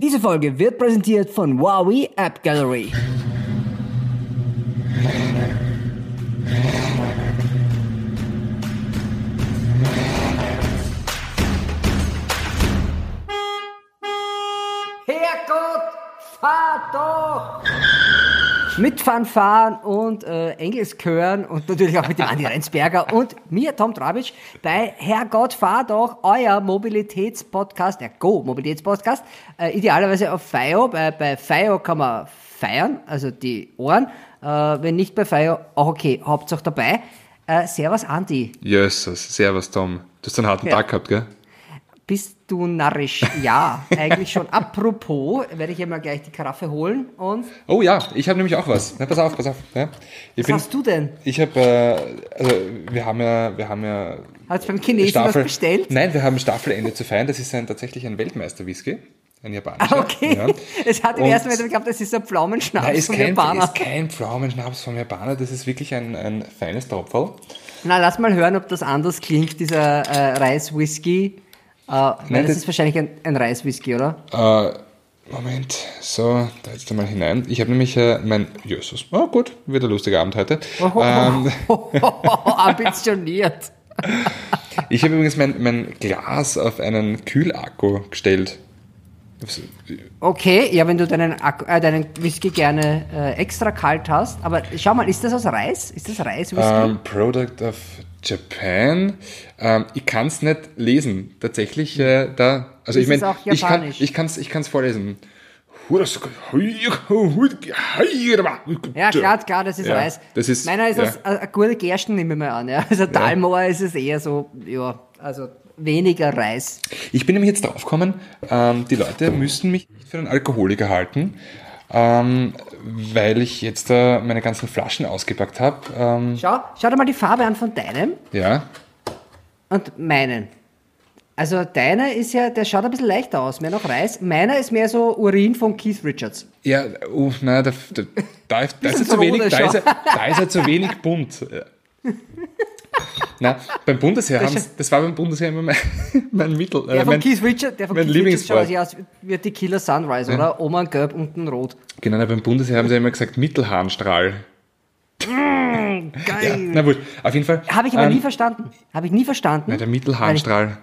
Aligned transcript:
Diese 0.00 0.20
Folge 0.20 0.56
wird 0.56 0.78
präsentiert 0.78 1.28
von 1.28 1.58
Huawei 1.58 2.08
App 2.14 2.40
Gallery. 2.44 2.92
Herrgott, 15.04 15.82
fahr 16.40 16.90
doch! 16.92 18.07
Mit 18.78 19.00
Fanfaren 19.00 19.74
und 19.80 20.22
äh, 20.22 20.52
Engelskören 20.52 21.44
und 21.44 21.68
natürlich 21.68 21.98
auch 21.98 22.06
mit 22.06 22.18
dem 22.20 22.26
Andi 22.26 22.46
Reinsberger 22.46 23.12
und 23.12 23.34
mir, 23.50 23.74
Tom 23.74 23.92
Trabitsch, 23.92 24.32
bei 24.62 24.94
Herrgott, 24.96 25.52
fahr 25.52 25.84
doch, 25.84 26.18
euer 26.22 26.60
Mobilitätspodcast, 26.60 28.00
der 28.00 28.10
Go 28.10 28.42
Mobilitätspodcast, 28.44 29.24
äh, 29.58 29.76
idealerweise 29.76 30.32
auf 30.32 30.42
FIO. 30.42 30.86
Bei, 30.88 31.10
bei 31.10 31.36
FIO 31.36 31.80
kann 31.80 31.98
man 31.98 32.28
feiern, 32.28 33.00
also 33.06 33.32
die 33.32 33.72
Ohren. 33.78 34.06
Äh, 34.42 34.46
wenn 34.46 34.94
nicht 34.94 35.16
bei 35.16 35.24
FIO, 35.24 35.58
auch 35.74 35.88
okay, 35.88 36.22
Hauptsache 36.24 36.62
dabei. 36.62 37.00
Äh, 37.48 37.66
servus, 37.66 38.04
Andi. 38.04 38.52
Jösses, 38.60 39.34
servus 39.34 39.70
Tom. 39.70 40.00
Du 40.22 40.26
hast 40.26 40.38
einen 40.38 40.46
harten 40.46 40.68
Ja. 40.68 40.76
Tag 40.76 40.88
gehabt, 40.88 41.08
gell? 41.08 41.26
Bist 42.08 42.36
du 42.46 42.66
narrisch? 42.66 43.20
Ja, 43.42 43.84
eigentlich 43.94 44.32
schon. 44.32 44.48
Apropos, 44.48 45.44
werde 45.54 45.74
ich 45.74 45.78
ja 45.78 45.84
mal 45.84 45.98
gleich 46.00 46.22
die 46.22 46.30
Karaffe 46.30 46.70
holen. 46.70 47.10
Und 47.18 47.44
Oh 47.66 47.82
ja, 47.82 47.98
ich 48.14 48.30
habe 48.30 48.38
nämlich 48.38 48.56
auch 48.56 48.66
was. 48.66 48.94
Na, 48.98 49.04
pass 49.04 49.18
auf, 49.18 49.36
pass 49.36 49.46
auf. 49.46 49.56
Ja. 49.74 49.90
Was 50.38 50.50
hast 50.50 50.72
du 50.72 50.82
denn? 50.82 51.10
Ich 51.24 51.38
habe, 51.38 51.60
äh, 51.60 52.42
also 52.42 52.56
wir 52.90 53.04
haben 53.04 53.20
ja, 53.20 53.56
wir 53.58 53.68
haben 53.68 53.84
ja 53.84 54.16
Hast 54.48 54.64
du 54.64 54.68
beim 54.72 54.80
Chinesen 54.80 55.22
was 55.22 55.34
bestellt? 55.34 55.90
Nein, 55.90 56.14
wir 56.14 56.22
haben 56.22 56.38
Staffelende 56.38 56.94
zu 56.94 57.04
feiern. 57.04 57.26
Das 57.26 57.38
ist 57.38 57.54
ein, 57.54 57.66
tatsächlich 57.66 58.06
ein 58.06 58.16
Weltmeister-Whisky, 58.16 58.96
ein 59.42 59.52
japanischer. 59.52 59.94
Ah, 59.94 60.00
okay. 60.00 60.34
Ja. 60.34 60.46
Es 60.86 61.02
hat 61.02 61.18
im 61.18 61.24
Und- 61.24 61.30
ersten 61.30 61.48
Moment 61.50 61.64
geglaubt, 61.64 61.86
das 61.88 62.00
ist 62.00 62.14
ein 62.14 62.22
Pflaumenschnaps 62.22 62.86
Nein, 62.86 62.96
ist 62.96 63.06
von 63.08 63.16
kein, 63.16 63.28
Japaner. 63.28 63.64
ist 63.64 63.74
kein 63.74 64.08
Pflaumenschnaps 64.08 64.82
vom 64.82 64.96
Japaner. 64.96 65.36
Das 65.36 65.50
ist 65.52 65.66
wirklich 65.66 65.94
ein, 65.94 66.16
ein 66.16 66.42
feines 66.58 66.88
Tropferl. 66.88 67.32
Na, 67.84 67.98
lass 67.98 68.18
mal 68.18 68.32
hören, 68.32 68.56
ob 68.56 68.66
das 68.68 68.82
anders 68.82 69.20
klingt, 69.20 69.60
dieser 69.60 70.00
äh, 70.06 70.38
Reiswhisky. 70.38 71.42
Äh, 71.88 71.92
weil 71.92 72.16
das, 72.30 72.46
das- 72.48 72.56
ist 72.58 72.66
wahrscheinlich 72.68 72.98
ein, 72.98 73.08
ein 73.24 73.36
Reiswhisky, 73.36 73.94
oder? 73.94 74.16
Äh, 74.32 74.78
Moment, 75.30 75.76
so, 76.00 76.48
da 76.62 76.70
jetzt 76.72 76.90
mal 76.94 77.04
hinein. 77.06 77.44
Ich 77.48 77.60
habe 77.60 77.70
nämlich 77.70 77.96
äh, 77.98 78.18
mein, 78.24 78.46
Jesus, 78.64 79.04
oh 79.10 79.26
gut, 79.26 79.52
wird 79.66 79.84
ein 79.84 79.90
lustiger 79.90 80.20
Abend 80.20 80.34
heute. 80.36 80.58
Ähm, 80.80 81.52
Ambitioniert. 82.44 83.72
ich 84.88 85.02
habe 85.02 85.14
übrigens 85.14 85.36
mein, 85.36 85.54
mein 85.62 85.94
Glas 86.00 86.56
auf 86.56 86.80
einen 86.80 87.24
Kühlakku 87.24 88.00
gestellt. 88.10 88.58
Okay, 90.20 90.68
ja, 90.74 90.86
wenn 90.88 90.98
du 90.98 91.06
deinen, 91.06 91.32
äh, 91.66 91.80
deinen 91.80 92.06
Whisky 92.20 92.50
gerne 92.50 93.04
äh, 93.14 93.32
extra 93.34 93.70
kalt 93.70 94.08
hast. 94.08 94.38
Aber 94.42 94.62
schau 94.76 94.94
mal, 94.94 95.08
ist 95.08 95.22
das 95.22 95.32
aus 95.32 95.46
Reis? 95.46 95.90
Ist 95.92 96.08
das 96.08 96.24
Reiswhisky? 96.24 96.66
Ähm, 96.72 96.98
Product 97.04 97.62
of 97.62 97.76
Japan. 98.28 99.14
Ähm, 99.58 99.86
ich 99.94 100.06
kann 100.06 100.26
es 100.26 100.42
nicht 100.42 100.60
lesen. 100.76 101.34
Tatsächlich, 101.40 101.98
äh, 101.98 102.28
da, 102.34 102.74
also 102.84 102.98
Ist 103.00 103.04
ich 103.10 103.20
meine, 103.20 103.34
es 103.46 103.52
ich 103.54 103.60
kann 103.60 103.72
japanisch? 103.72 104.00
ich 104.00 104.12
kann's, 104.14 104.36
ich 104.38 104.48
kann's 104.50 104.68
vorlesen. 104.68 105.16
Ja, 108.94 109.10
klar, 109.10 109.38
klar, 109.38 109.64
das 109.64 109.78
ist 109.78 109.86
Ja, 109.86 109.94
Reis. 109.94 110.20
das 110.34 110.48
ist- 110.48 110.66
Meiner 110.66 110.88
ist 110.88 110.98
ja. 110.98 111.04
aus 111.04 111.16
äh, 111.16 111.20
eine 111.38 111.48
gute 111.48 111.76
Gersten, 111.76 112.14
nehme 112.14 112.34
ich 112.34 112.38
mal 112.38 112.50
an. 112.50 112.68
Ja. 112.68 112.84
Also 112.90 113.06
Dalmor 113.06 113.62
ist 113.64 113.80
es 113.80 113.94
eher 113.94 114.20
so, 114.20 114.50
ja, 114.66 114.98
also 115.18 115.48
weniger 115.76 116.36
Reis. 116.36 116.80
Ich 117.12 117.24
bin 117.24 117.34
nämlich 117.34 117.48
jetzt 117.52 117.64
draufgekommen, 117.64 118.14
ähm, 118.50 118.84
die 118.90 118.96
Leute 118.96 119.30
müssen 119.30 119.70
mich 119.70 119.88
nicht 119.88 120.08
für 120.08 120.18
einen 120.18 120.26
Alkoholiker 120.26 120.88
halten, 120.88 121.34
ähm, 121.90 122.52
weil 123.14 123.40
ich 123.42 123.62
jetzt 123.62 123.90
äh, 123.90 124.18
meine 124.20 124.40
ganzen 124.40 124.68
Flaschen 124.68 125.06
ausgepackt 125.06 125.60
habe. 125.60 125.78
Ähm, 125.96 126.38
Schau, 126.40 126.58
schau 126.80 126.90
dir 126.90 126.96
mal 126.96 127.04
die 127.04 127.12
Farbe 127.12 127.44
an 127.44 127.54
von 127.56 127.74
deinem 127.74 128.12
ja, 128.32 128.64
und 129.68 129.98
meinen. 129.98 130.48
Also 131.36 131.62
deiner 131.64 132.12
ist 132.12 132.32
ja, 132.32 132.50
der 132.50 132.64
schaut 132.64 132.84
ein 132.84 132.90
bisschen 132.90 133.06
leichter 133.06 133.40
aus, 133.40 133.60
mehr 133.60 133.70
nach 133.70 133.88
Reis. 133.88 134.20
Meiner 134.20 134.58
ist 134.58 134.72
mehr 134.72 134.88
so 134.88 135.16
Urin 135.16 135.54
von 135.54 135.76
Keith 135.76 136.02
Richards. 136.04 136.46
ja, 136.64 136.84
oh, 137.14 137.30
nein, 137.42 137.62
da, 137.62 137.70
da, 137.94 138.02
da, 138.48 138.60
ist- 138.62 138.76
da, 138.80 138.88
ist 138.88 138.98
er 139.00 139.04
zu 139.06 139.16
Bisschen 139.16 139.20
wenig, 139.20 139.42
Rode 139.42 139.50
da, 139.50 139.58
ist 139.58 139.74
er, 139.74 139.82
schon. 139.82 139.92
da 140.16 140.26
ist 140.26 140.38
er 140.40 140.48
zu 140.48 140.66
wenig 140.66 140.96
bunt. 141.00 141.46
Na, 143.40 143.56
beim 143.86 143.98
Bundesheer 143.98 144.40
haben 144.40 144.56
das 144.76 144.90
war 144.90 145.00
beim 145.00 145.14
Bundesheer 145.14 145.48
immer 145.50 145.62
mein, 145.62 145.76
mein 146.32 146.52
Mittel. 146.56 146.82
Der 146.86 146.96
Äh, 146.96 146.98
von 147.00 147.06
mein, 147.08 147.20
Keith 147.20 147.42
Richards, 147.42 147.76
der 147.76 147.86
von 147.86 147.96
Keith 147.96 148.14
Richards 148.14 148.46
schaut 148.46 148.76
aus 148.76 148.96
wie 149.22 149.38
die 149.38 149.50
Killer 149.52 149.78
Sunrise, 149.78 150.32
oder? 150.34 150.58
Oben 150.60 150.90
gelb, 150.90 151.14
unten 151.14 151.46
rot. 151.48 151.76
genau, 152.00 152.18
na, 152.18 152.24
beim 152.24 152.42
Bundesheer 152.42 152.78
haben 152.78 152.88
sie 152.88 152.96
immer 152.96 153.10
gesagt 153.12 153.36
Mittelharnstrahl. 153.36 154.34
Geil. 155.28 156.58
Na 156.72 156.82
gut, 156.82 156.96
auf 157.22 157.34
jeden 157.34 157.44
Fall. 157.46 157.62
Habe 157.68 157.88
ich 157.88 157.94
aber 157.94 158.04
ähm, 158.04 158.14
nie 158.14 158.20
verstanden. 158.20 158.64
Habe 158.94 159.06
ich 159.06 159.12
nie 159.12 159.24
verstanden. 159.24 159.66
na, 159.70 159.76
der 159.76 159.86
Mittelharnstrahl. 159.86 160.78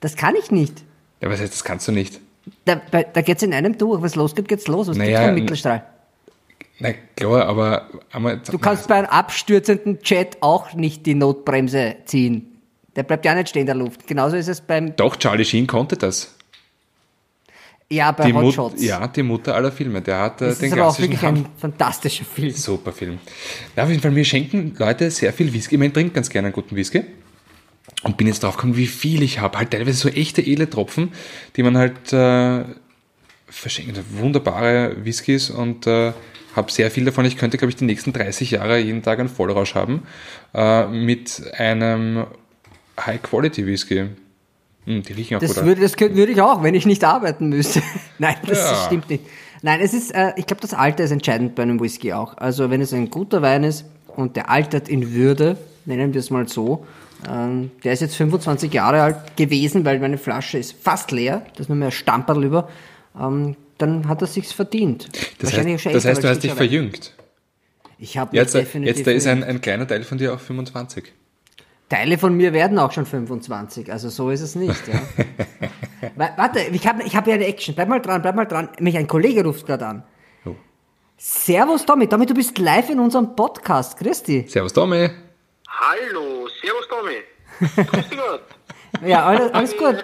Das 0.00 0.16
kann 0.16 0.34
ich 0.36 0.50
nicht. 0.50 0.82
Ja, 1.20 1.30
was 1.30 1.40
heißt, 1.40 1.52
das 1.52 1.64
kannst 1.64 1.88
du 1.88 1.92
nicht. 1.92 2.20
Da, 2.64 2.76
da 2.90 3.22
geht's 3.22 3.42
in 3.42 3.52
einem 3.54 3.78
durch. 3.78 4.02
Was 4.02 4.14
losgeht, 4.14 4.48
geht's 4.48 4.68
los. 4.68 4.88
Was 4.88 4.96
Naja, 4.96 5.20
gibt's 5.20 5.28
n- 5.28 5.34
Mittelstrahl? 5.34 5.86
Na 6.78 6.92
klar, 7.14 7.46
aber 7.46 7.88
einmal, 8.12 8.40
Du 8.50 8.58
kannst 8.58 8.88
bei 8.88 8.96
einem 8.96 9.06
abstürzenden 9.06 9.98
Jet 10.04 10.36
auch 10.40 10.74
nicht 10.74 11.06
die 11.06 11.14
Notbremse 11.14 11.96
ziehen. 12.04 12.52
Der 12.94 13.02
bleibt 13.02 13.24
ja 13.24 13.34
nicht 13.34 13.48
stehen 13.48 13.60
in 13.60 13.66
der 13.66 13.74
Luft. 13.74 14.06
Genauso 14.06 14.36
ist 14.36 14.48
es 14.48 14.60
beim, 14.60 14.94
Doch, 14.96 15.16
Charlie 15.16 15.44
Sheen 15.44 15.66
konnte 15.66 15.96
das. 15.96 16.34
ja, 17.90 18.10
bei 18.12 18.26
Die 18.26 18.34
Hot 18.34 18.42
Mut, 18.42 18.54
Shots. 18.54 18.82
ja, 18.82 19.06
die 19.08 19.22
Mutter 19.22 19.54
aller 19.54 19.70
Filme. 19.72 20.02
Der 20.02 20.18
hat 20.18 20.42
äh, 20.42 20.46
das 20.48 20.58
den 20.58 20.68
ist 20.68 20.72
aber 20.78 20.88
auch 20.88 20.98
wirklich 20.98 21.22
Namen. 21.22 21.44
ein 21.44 21.46
fantastischer 21.58 22.24
Film. 22.24 22.50
Super 22.52 22.92
Film. 22.92 23.18
Ja, 23.76 23.84
auf 23.84 23.90
jeden 23.90 24.02
Fall, 24.02 24.10
mir 24.10 24.24
schenken 24.24 24.74
Leute 24.78 25.10
sehr 25.10 25.32
viel 25.32 25.52
Whisky. 25.52 25.76
Ich 25.76 25.78
meine, 25.78 25.92
trinke 25.92 26.12
ganz 26.14 26.28
gerne 26.30 26.46
einen 26.48 26.54
guten 26.54 26.74
Whisky. 26.76 27.04
Und 28.02 28.16
bin 28.18 28.26
jetzt 28.26 28.42
drauf 28.42 28.56
gekommen, 28.56 28.76
wie 28.76 28.86
viel 28.86 29.22
ich 29.22 29.40
habe. 29.40 29.56
Halt 29.58 29.70
teilweise 29.70 29.96
so 29.96 30.08
echte 30.08 30.44
Eletropfen, 30.44 31.12
die 31.56 31.62
man 31.62 31.78
halt 31.78 32.12
äh, 32.12 32.64
verschenkt. 33.60 33.98
Wunderbare 34.18 34.96
Whiskys 35.04 35.50
und 35.50 35.86
äh, 35.86 36.12
habe 36.54 36.70
sehr 36.72 36.90
viel 36.90 37.04
davon. 37.04 37.24
Ich 37.24 37.36
könnte, 37.36 37.58
glaube 37.58 37.70
ich, 37.70 37.76
die 37.76 37.84
nächsten 37.84 38.12
30 38.12 38.52
Jahre 38.52 38.78
jeden 38.78 39.02
Tag 39.02 39.18
einen 39.18 39.28
Vollrausch 39.28 39.74
haben 39.74 40.02
äh, 40.54 40.86
mit 40.86 41.42
einem 41.58 42.26
High-Quality-Whisky. 42.98 44.06
Hm, 44.86 45.02
die 45.02 45.12
riechen 45.12 45.36
auch 45.36 45.40
Das 45.40 45.54
gut. 45.54 45.64
würde, 45.64 45.80
das 45.82 45.96
könnte, 45.96 46.16
würde 46.16 46.32
ich 46.32 46.40
auch, 46.40 46.62
wenn 46.62 46.74
ich 46.74 46.86
nicht 46.86 47.04
arbeiten 47.04 47.48
müsste. 47.48 47.82
Nein, 48.18 48.36
das 48.46 48.58
Ja. 48.58 48.84
stimmt 48.86 49.10
nicht. 49.10 49.24
Nein, 49.62 49.80
es 49.80 49.94
ist, 49.94 50.14
äh, 50.14 50.32
ich 50.36 50.46
glaube, 50.46 50.60
das 50.62 50.74
Alter 50.74 51.04
ist 51.04 51.10
entscheidend 51.10 51.54
bei 51.54 51.62
einem 51.62 51.80
Whisky 51.80 52.12
auch. 52.12 52.36
Also 52.36 52.70
wenn 52.70 52.80
es 52.80 52.92
ein 52.92 53.10
guter 53.10 53.42
Wein 53.42 53.64
ist 53.64 53.84
und 54.06 54.36
der 54.36 54.50
altert 54.50 54.88
in 54.88 55.12
Würde, 55.12 55.56
nennen 55.86 56.12
wir 56.14 56.20
es 56.20 56.30
mal 56.30 56.46
so, 56.46 56.86
ähm, 57.28 57.70
der 57.82 57.94
ist 57.94 58.00
jetzt 58.00 58.14
25 58.16 58.72
Jahre 58.72 59.02
alt 59.02 59.36
gewesen, 59.36 59.84
weil 59.84 59.98
meine 59.98 60.18
Flasche 60.18 60.58
ist 60.58 60.76
fast 60.80 61.10
leer, 61.10 61.44
da 61.54 61.60
ist 61.60 61.68
nur 61.68 61.76
mehr 61.76 61.88
ein 61.88 61.92
Stamperl 61.92 62.44
über, 62.44 62.68
ähm, 63.20 63.56
dann 63.78 64.08
hat 64.08 64.22
er 64.22 64.26
sich's 64.26 64.52
verdient. 64.52 65.08
Das 65.38 65.50
Wahrscheinlich 65.50 65.74
heißt, 65.74 65.82
schon 65.84 65.92
das 65.92 66.04
heißt 66.04 66.24
du 66.24 66.28
hast 66.28 66.42
dich 66.42 66.52
verjüngt. 66.52 67.14
Ich 67.98 68.18
habe 68.18 68.36
Jetzt, 68.36 68.54
äh, 68.54 68.60
definitiv 68.60 68.96
jetzt 68.96 69.06
da 69.06 69.10
ist 69.10 69.26
ein, 69.26 69.42
ein 69.42 69.60
kleiner 69.60 69.86
Teil 69.86 70.02
von 70.04 70.18
dir 70.18 70.34
auf 70.34 70.42
25. 70.42 71.12
Teile 71.88 72.18
von 72.18 72.36
mir 72.36 72.52
werden 72.52 72.78
auch 72.78 72.90
schon 72.92 73.06
25, 73.06 73.92
also 73.92 74.08
so 74.08 74.30
ist 74.30 74.40
es 74.40 74.54
nicht. 74.56 74.88
Ja. 74.88 75.00
Wa- 76.16 76.32
Warte, 76.36 76.60
ich 76.60 76.86
habe 76.86 77.02
ich 77.04 77.14
hab 77.14 77.26
ja 77.26 77.34
eine 77.34 77.46
Action. 77.46 77.74
Bleib 77.74 77.88
mal 77.88 78.00
dran, 78.00 78.22
bleib 78.22 78.34
mal 78.34 78.44
dran. 78.44 78.70
Mich 78.80 78.96
ein 78.98 79.06
Kollege 79.06 79.44
ruft 79.44 79.66
gerade 79.66 79.86
an. 79.86 80.02
Oh. 80.44 80.56
Servus 81.16 81.86
Tommy, 81.86 82.08
Tommy, 82.08 82.26
du 82.26 82.34
bist 82.34 82.58
live 82.58 82.90
in 82.90 82.98
unserem 82.98 83.36
Podcast. 83.36 83.98
Grüß 83.98 84.24
dich. 84.24 84.50
Servus 84.50 84.72
Tommy. 84.72 85.08
Hallo, 85.68 86.48
servus 86.60 86.88
Tommy. 86.88 87.86
Grüß 87.86 88.08
dich 88.08 88.18
Gott. 88.18 88.42
Ja, 89.06 89.24
alles, 89.26 89.52
alles 89.54 89.76
gut. 89.76 90.02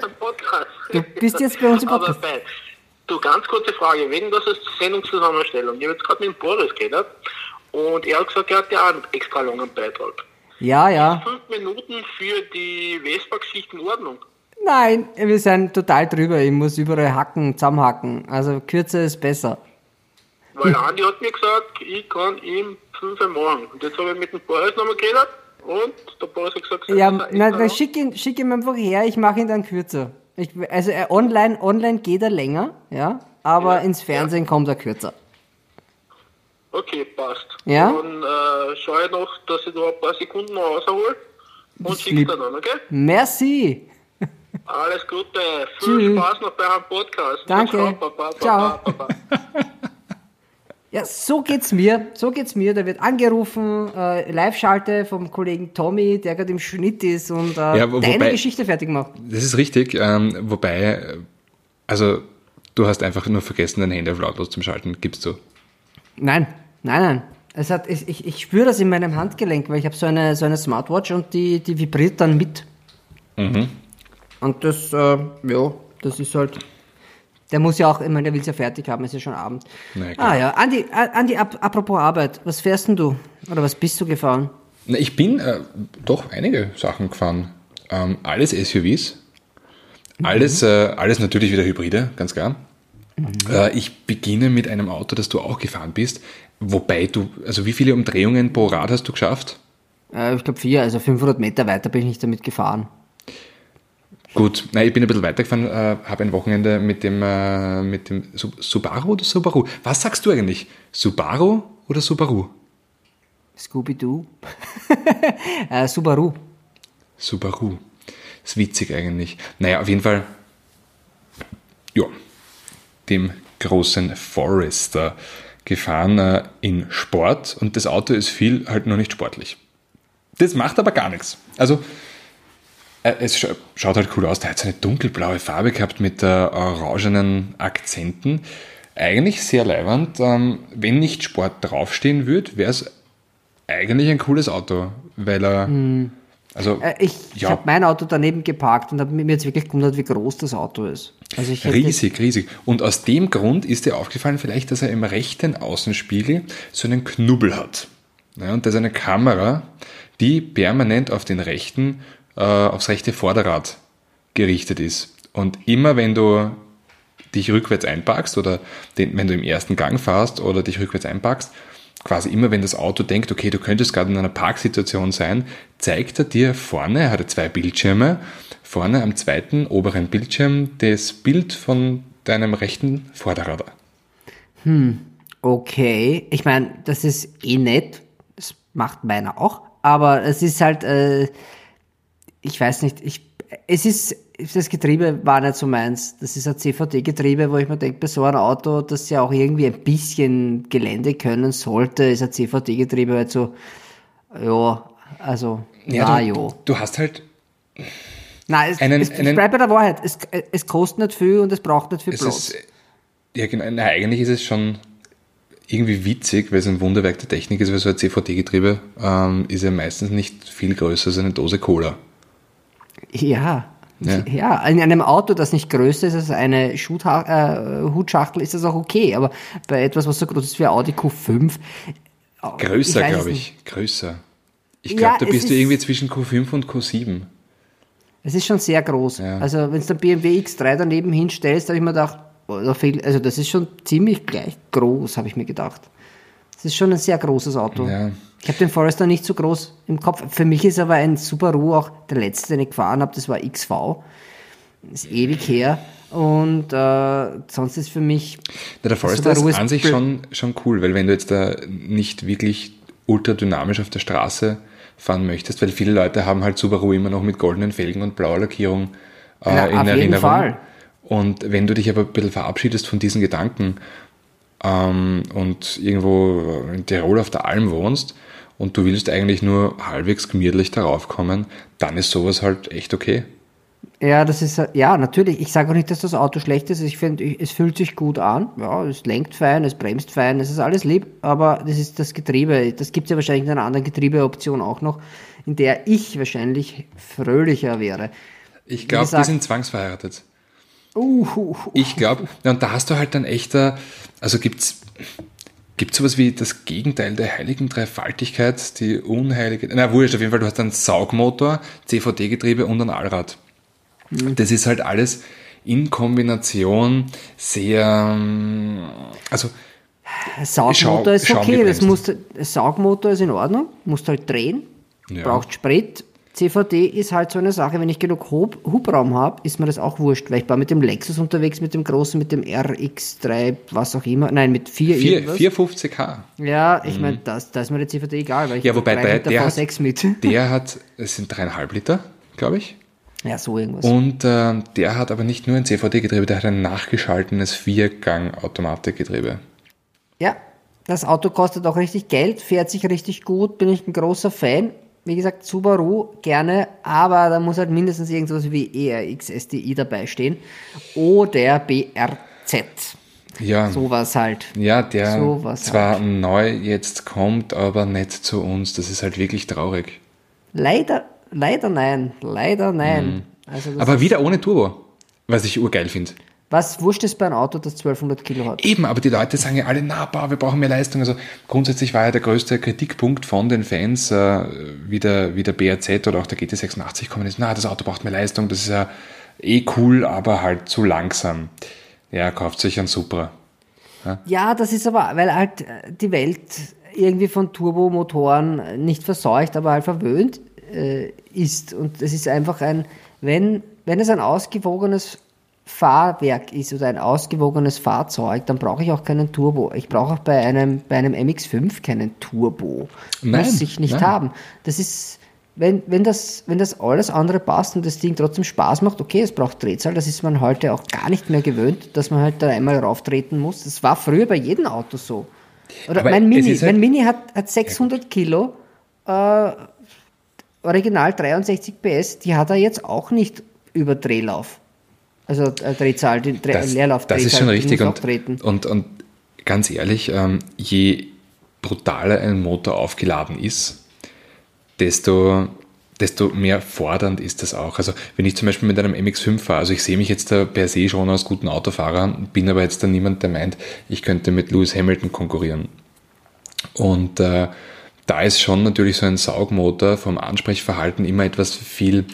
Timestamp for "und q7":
236.53-237.23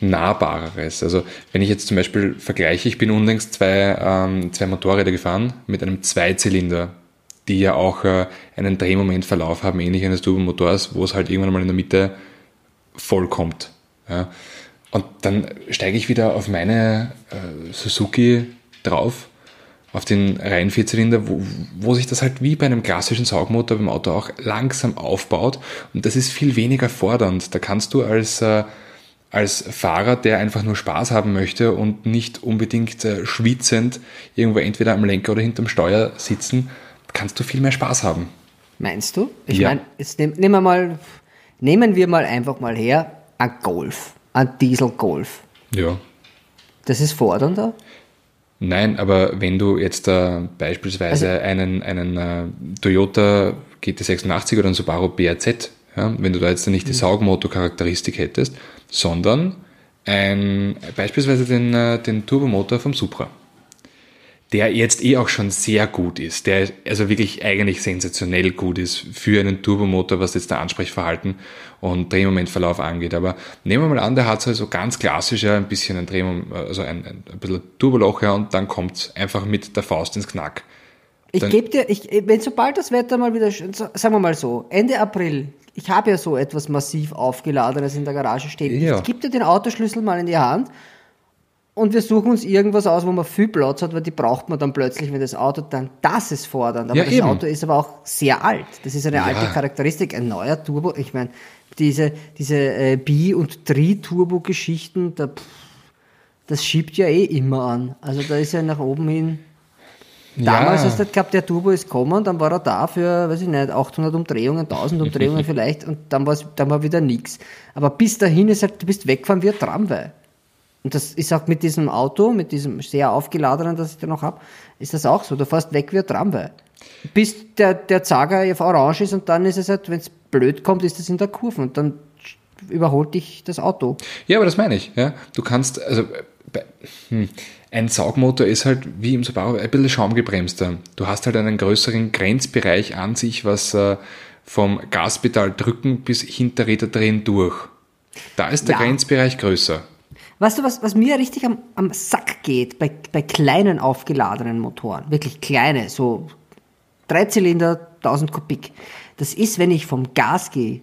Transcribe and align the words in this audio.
nahbareres. 0.00 1.02
Also 1.02 1.24
wenn 1.52 1.62
ich 1.62 1.68
jetzt 1.68 1.86
zum 1.86 1.96
Beispiel 1.96 2.34
vergleiche, 2.34 2.88
ich 2.88 2.98
bin 2.98 3.10
unlängst 3.10 3.54
zwei, 3.54 3.96
ähm, 4.00 4.52
zwei 4.52 4.66
Motorräder 4.66 5.10
gefahren 5.10 5.54
mit 5.66 5.82
einem 5.82 6.02
Zweizylinder, 6.02 6.90
die 7.48 7.60
ja 7.60 7.74
auch 7.74 8.04
äh, 8.04 8.26
einen 8.56 8.78
Drehmomentverlauf 8.78 9.62
haben, 9.62 9.80
ähnlich 9.80 10.04
eines 10.04 10.20
Turbomotors, 10.20 10.94
wo 10.94 11.04
es 11.04 11.14
halt 11.14 11.30
irgendwann 11.30 11.52
mal 11.52 11.62
in 11.62 11.68
der 11.68 11.74
Mitte 11.74 12.16
voll 12.94 13.28
kommt. 13.28 13.70
Ja. 14.08 14.30
Und 14.90 15.04
dann 15.22 15.46
steige 15.70 15.96
ich 15.96 16.08
wieder 16.08 16.34
auf 16.34 16.48
meine 16.48 17.12
äh, 17.30 17.72
Suzuki 17.72 18.46
drauf, 18.82 19.28
auf 19.92 20.04
den 20.04 20.38
reinen 20.38 20.70
Vierzylinder, 20.70 21.28
wo, 21.28 21.42
wo 21.78 21.94
sich 21.94 22.06
das 22.06 22.22
halt 22.22 22.42
wie 22.42 22.56
bei 22.56 22.66
einem 22.66 22.82
klassischen 22.82 23.24
Saugmotor 23.24 23.78
beim 23.78 23.88
Auto 23.88 24.12
auch 24.12 24.30
langsam 24.38 24.96
aufbaut. 24.96 25.58
Und 25.94 26.06
das 26.06 26.16
ist 26.16 26.32
viel 26.32 26.56
weniger 26.56 26.88
fordernd. 26.88 27.54
Da 27.54 27.58
kannst 27.58 27.94
du 27.94 28.04
als, 28.04 28.42
äh, 28.42 28.64
als 29.30 29.62
Fahrer, 29.70 30.16
der 30.16 30.38
einfach 30.38 30.62
nur 30.62 30.76
Spaß 30.76 31.10
haben 31.10 31.32
möchte 31.32 31.72
und 31.72 32.06
nicht 32.06 32.42
unbedingt 32.42 33.04
äh, 33.04 33.26
schwitzend 33.26 34.00
irgendwo 34.34 34.60
entweder 34.60 34.94
am 34.94 35.04
Lenker 35.04 35.32
oder 35.32 35.42
hinterm 35.42 35.68
Steuer 35.68 36.12
sitzen, 36.16 36.70
kannst 37.12 37.38
du 37.38 37.44
viel 37.44 37.60
mehr 37.60 37.72
Spaß 37.72 38.02
haben. 38.02 38.28
Meinst 38.78 39.16
du? 39.16 39.30
Ich 39.46 39.58
Ja. 39.58 39.68
meine, 39.70 39.80
jetzt 39.98 40.18
nehm, 40.18 40.30
nehmen 40.36 40.52
wir 40.54 40.60
mal, 40.60 40.98
nehmen 41.60 41.96
wir 41.96 42.06
mal 42.08 42.24
einfach 42.24 42.60
mal 42.60 42.76
her, 42.76 43.10
ein 43.38 43.52
Golf, 43.62 44.12
ein 44.32 44.50
Diesel-Golf. 44.60 45.40
Ja. 45.74 45.98
Das 46.84 47.00
ist 47.00 47.12
fordernder? 47.12 47.74
Nein, 48.58 48.98
aber 48.98 49.38
wenn 49.40 49.58
du 49.58 49.76
jetzt 49.76 50.08
äh, 50.08 50.40
beispielsweise 50.56 51.28
Also- 51.30 51.42
einen, 51.42 51.82
einen 51.82 52.16
äh, 52.16 52.44
Toyota 52.80 53.52
GT86 53.82 54.54
oder 54.58 54.66
einen 54.66 54.74
Subaru 54.74 55.08
BRZ, 55.08 55.70
ja, 55.96 56.14
wenn 56.18 56.32
du 56.32 56.38
da 56.38 56.48
jetzt 56.48 56.66
nicht 56.68 56.88
die 56.88 56.92
Saugmotor-Charakteristik 56.94 58.18
hättest, 58.18 58.54
sondern 58.88 59.56
ein, 60.04 60.76
beispielsweise 60.96 61.44
den, 61.44 61.74
äh, 61.74 61.98
den 62.00 62.26
Turbomotor 62.26 62.78
vom 62.78 62.94
Supra, 62.94 63.28
der 64.52 64.72
jetzt 64.72 65.04
eh 65.04 65.16
auch 65.16 65.28
schon 65.28 65.50
sehr 65.50 65.86
gut 65.88 66.20
ist, 66.20 66.46
der 66.46 66.68
also 66.86 67.08
wirklich 67.08 67.44
eigentlich 67.44 67.82
sensationell 67.82 68.52
gut 68.52 68.78
ist 68.78 69.04
für 69.12 69.40
einen 69.40 69.62
Turbomotor, 69.62 70.20
was 70.20 70.34
jetzt 70.34 70.50
der 70.50 70.60
Ansprechverhalten 70.60 71.34
und 71.80 72.12
Drehmomentverlauf 72.12 72.78
angeht. 72.78 73.14
Aber 73.14 73.36
nehmen 73.64 73.84
wir 73.84 73.94
mal 73.94 73.98
an, 73.98 74.14
der 74.14 74.26
hat 74.26 74.42
so 74.42 74.50
also 74.50 74.68
ganz 74.68 74.98
klassisch 74.98 75.42
ja, 75.42 75.56
ein 75.56 75.68
bisschen 75.68 75.98
ein 75.98 76.06
Drehmoment, 76.06 76.52
also 76.52 76.82
ein, 76.82 77.04
ein, 77.04 77.24
ein 77.32 77.38
bisschen 77.40 77.62
Turboloch 77.78 78.22
ja, 78.22 78.32
und 78.32 78.54
dann 78.54 78.68
kommt 78.68 79.12
einfach 79.16 79.44
mit 79.44 79.76
der 79.76 79.82
Faust 79.82 80.14
ins 80.16 80.28
Knack. 80.28 80.62
Ich 81.32 81.46
gebe 81.48 81.68
dir, 81.68 81.90
ich, 81.90 82.08
wenn 82.24 82.40
sobald 82.40 82.78
das 82.78 82.92
Wetter 82.92 83.18
mal 83.18 83.34
wieder, 83.34 83.50
sagen 83.50 84.14
wir 84.14 84.18
mal 84.20 84.34
so, 84.34 84.66
Ende 84.70 84.98
April, 85.00 85.48
ich 85.76 85.90
habe 85.90 86.10
ja 86.10 86.18
so 86.18 86.36
etwas 86.36 86.68
massiv 86.68 87.12
aufgeladenes 87.12 87.94
in 87.96 88.04
der 88.04 88.14
Garage 88.14 88.48
stehen. 88.48 88.80
Ja. 88.82 88.96
Ich 88.96 89.04
gebe 89.04 89.20
dir 89.20 89.30
den 89.30 89.42
Autoschlüssel 89.42 90.02
mal 90.02 90.18
in 90.18 90.26
die 90.26 90.38
Hand 90.38 90.70
und 91.74 91.92
wir 91.92 92.00
suchen 92.00 92.30
uns 92.30 92.44
irgendwas 92.44 92.86
aus, 92.86 93.04
wo 93.04 93.12
man 93.12 93.26
viel 93.26 93.48
Platz 93.48 93.82
hat, 93.82 93.92
weil 93.92 94.00
die 94.00 94.10
braucht 94.10 94.48
man 94.48 94.58
dann 94.58 94.72
plötzlich, 94.72 95.12
wenn 95.12 95.20
das 95.20 95.34
Auto 95.34 95.60
dann, 95.60 95.90
das 96.00 96.32
ist 96.32 96.46
fordernd. 96.46 96.90
Aber 96.90 96.98
Ja, 96.98 97.04
das 97.04 97.12
eben. 97.12 97.26
Auto 97.26 97.46
ist 97.46 97.62
aber 97.62 97.76
auch 97.76 97.90
sehr 98.04 98.42
alt. 98.42 98.64
Das 98.84 98.94
ist 98.94 99.06
eine 99.06 99.22
alte 99.22 99.46
Charakteristik, 99.52 100.14
ein 100.14 100.26
neuer 100.28 100.64
Turbo. 100.64 100.94
Ich 100.96 101.12
meine, 101.12 101.28
diese, 101.78 102.12
diese 102.38 102.56
äh, 102.56 102.96
Bi- 102.96 103.34
und 103.34 103.66
Tri-Turbo-Geschichten, 103.66 105.14
da, 105.14 105.26
pff, 105.26 105.42
das 106.46 106.64
schiebt 106.64 106.96
ja 106.96 107.06
eh 107.08 107.24
immer 107.24 107.64
an. 107.64 107.96
Also 108.00 108.22
da 108.22 108.38
ist 108.38 108.52
ja 108.52 108.62
nach 108.62 108.78
oben 108.78 109.08
hin. 109.08 109.38
Damals 110.36 110.82
ja, 110.82 110.88
hast 110.88 110.98
du 110.98 111.04
halt 111.04 111.12
gehabt, 111.12 111.34
der 111.34 111.46
Turbo 111.46 111.70
ist 111.70 111.84
gekommen, 111.84 112.22
dann 112.22 112.38
war 112.38 112.52
er 112.52 112.58
da 112.58 112.86
für, 112.86 113.28
weiß 113.28 113.40
ich 113.40 113.48
nicht, 113.48 113.70
800 113.70 114.14
Umdrehungen, 114.14 114.60
1000 114.60 115.00
Umdrehungen 115.02 115.44
vielleicht 115.46 115.84
und 115.84 115.98
dann, 116.10 116.26
war's, 116.26 116.44
dann 116.56 116.68
war 116.68 116.82
wieder 116.82 117.00
nichts. 117.00 117.38
Aber 117.74 117.90
bis 117.90 118.18
dahin 118.18 118.48
ist 118.48 118.62
halt, 118.62 118.80
du 118.80 118.86
bist 118.86 119.06
weggefahren 119.06 119.42
wie 119.42 119.50
ein 119.50 119.58
Tramway. 119.58 120.10
Und 120.84 120.94
das 120.94 121.14
ist 121.14 121.32
auch 121.32 121.46
mit 121.46 121.62
diesem 121.62 121.88
Auto, 121.88 122.32
mit 122.32 122.52
diesem 122.52 122.80
sehr 122.80 123.10
aufgeladenen, 123.10 123.76
das 123.76 123.92
ich 123.92 123.98
da 123.98 124.06
noch 124.06 124.22
habe, 124.22 124.40
ist 124.78 124.94
das 124.94 125.06
auch 125.06 125.24
so. 125.24 125.34
Du 125.34 125.44
fährst 125.44 125.72
weg 125.72 125.92
wie 125.92 125.98
ein 125.98 126.06
Tramway. 126.06 126.50
Bis 127.14 127.54
der, 127.54 127.74
der 127.74 128.02
Zager 128.02 128.50
auf 128.50 128.60
orange 128.60 129.00
ist 129.02 129.12
und 129.12 129.28
dann 129.28 129.46
ist 129.46 129.56
es 129.56 129.68
halt, 129.68 129.88
wenn 129.88 129.98
es 129.98 130.10
blöd 130.10 130.62
kommt, 130.62 130.84
ist 130.84 131.00
es 131.00 131.08
in 131.08 131.18
der 131.18 131.28
Kurve 131.28 131.62
und 131.62 131.76
dann 131.76 131.94
überholt 132.68 133.14
dich 133.14 133.42
das 133.44 133.58
Auto. 133.58 133.96
Ja, 134.26 134.38
aber 134.38 134.44
das 134.44 134.56
meine 134.56 134.74
ich. 134.74 134.92
Ja. 134.94 135.14
Du 135.34 135.42
kannst, 135.42 135.82
also 135.82 136.02
äh, 136.02 136.22
bei, 136.52 136.64
hm, 137.08 137.28
ein 137.76 137.88
Saugmotor 137.88 138.46
ist 138.46 138.64
halt 138.64 138.88
wie 139.00 139.12
im 139.12 139.22
Subaru 139.22 139.56
ein 139.56 139.70
bisschen 139.70 139.90
schaumgebremster. 139.90 140.78
Du 140.96 141.06
hast 141.06 141.26
halt 141.26 141.36
einen 141.36 141.58
größeren 141.58 142.10
Grenzbereich 142.10 142.96
an 142.96 143.16
sich, 143.16 143.44
was 143.44 143.74
äh, 143.74 143.98
vom 144.44 144.80
Gaspedal 144.90 145.52
drücken 145.54 146.00
bis 146.00 146.22
Hinterräder 146.22 146.86
drehen 146.86 147.24
durch. 147.24 147.68
Da 148.36 148.48
ist 148.48 148.68
der 148.68 148.76
Ja. 148.76 148.82
Grenzbereich 148.82 149.36
größer. 149.36 149.82
Weißt 150.38 150.58
du, 150.58 150.62
was, 150.62 150.82
was 150.82 150.94
mir 150.94 151.18
richtig 151.18 151.44
am, 151.44 151.58
am 151.74 151.92
Sack 151.92 152.42
geht 152.42 152.78
bei, 152.78 152.90
bei 153.12 153.20
kleinen 153.20 153.78
aufgeladenen 153.78 154.58
Motoren, 154.58 155.10
wirklich 155.10 155.42
kleine, 155.42 155.90
so 155.90 156.28
Dreizylinder, 157.08 157.88
1000 157.96 158.32
Kubik, 158.32 158.72
das 159.18 159.34
ist, 159.34 159.58
wenn 159.58 159.70
ich 159.70 159.84
vom 159.84 160.14
Gas 160.14 160.50
gehe, 160.50 160.80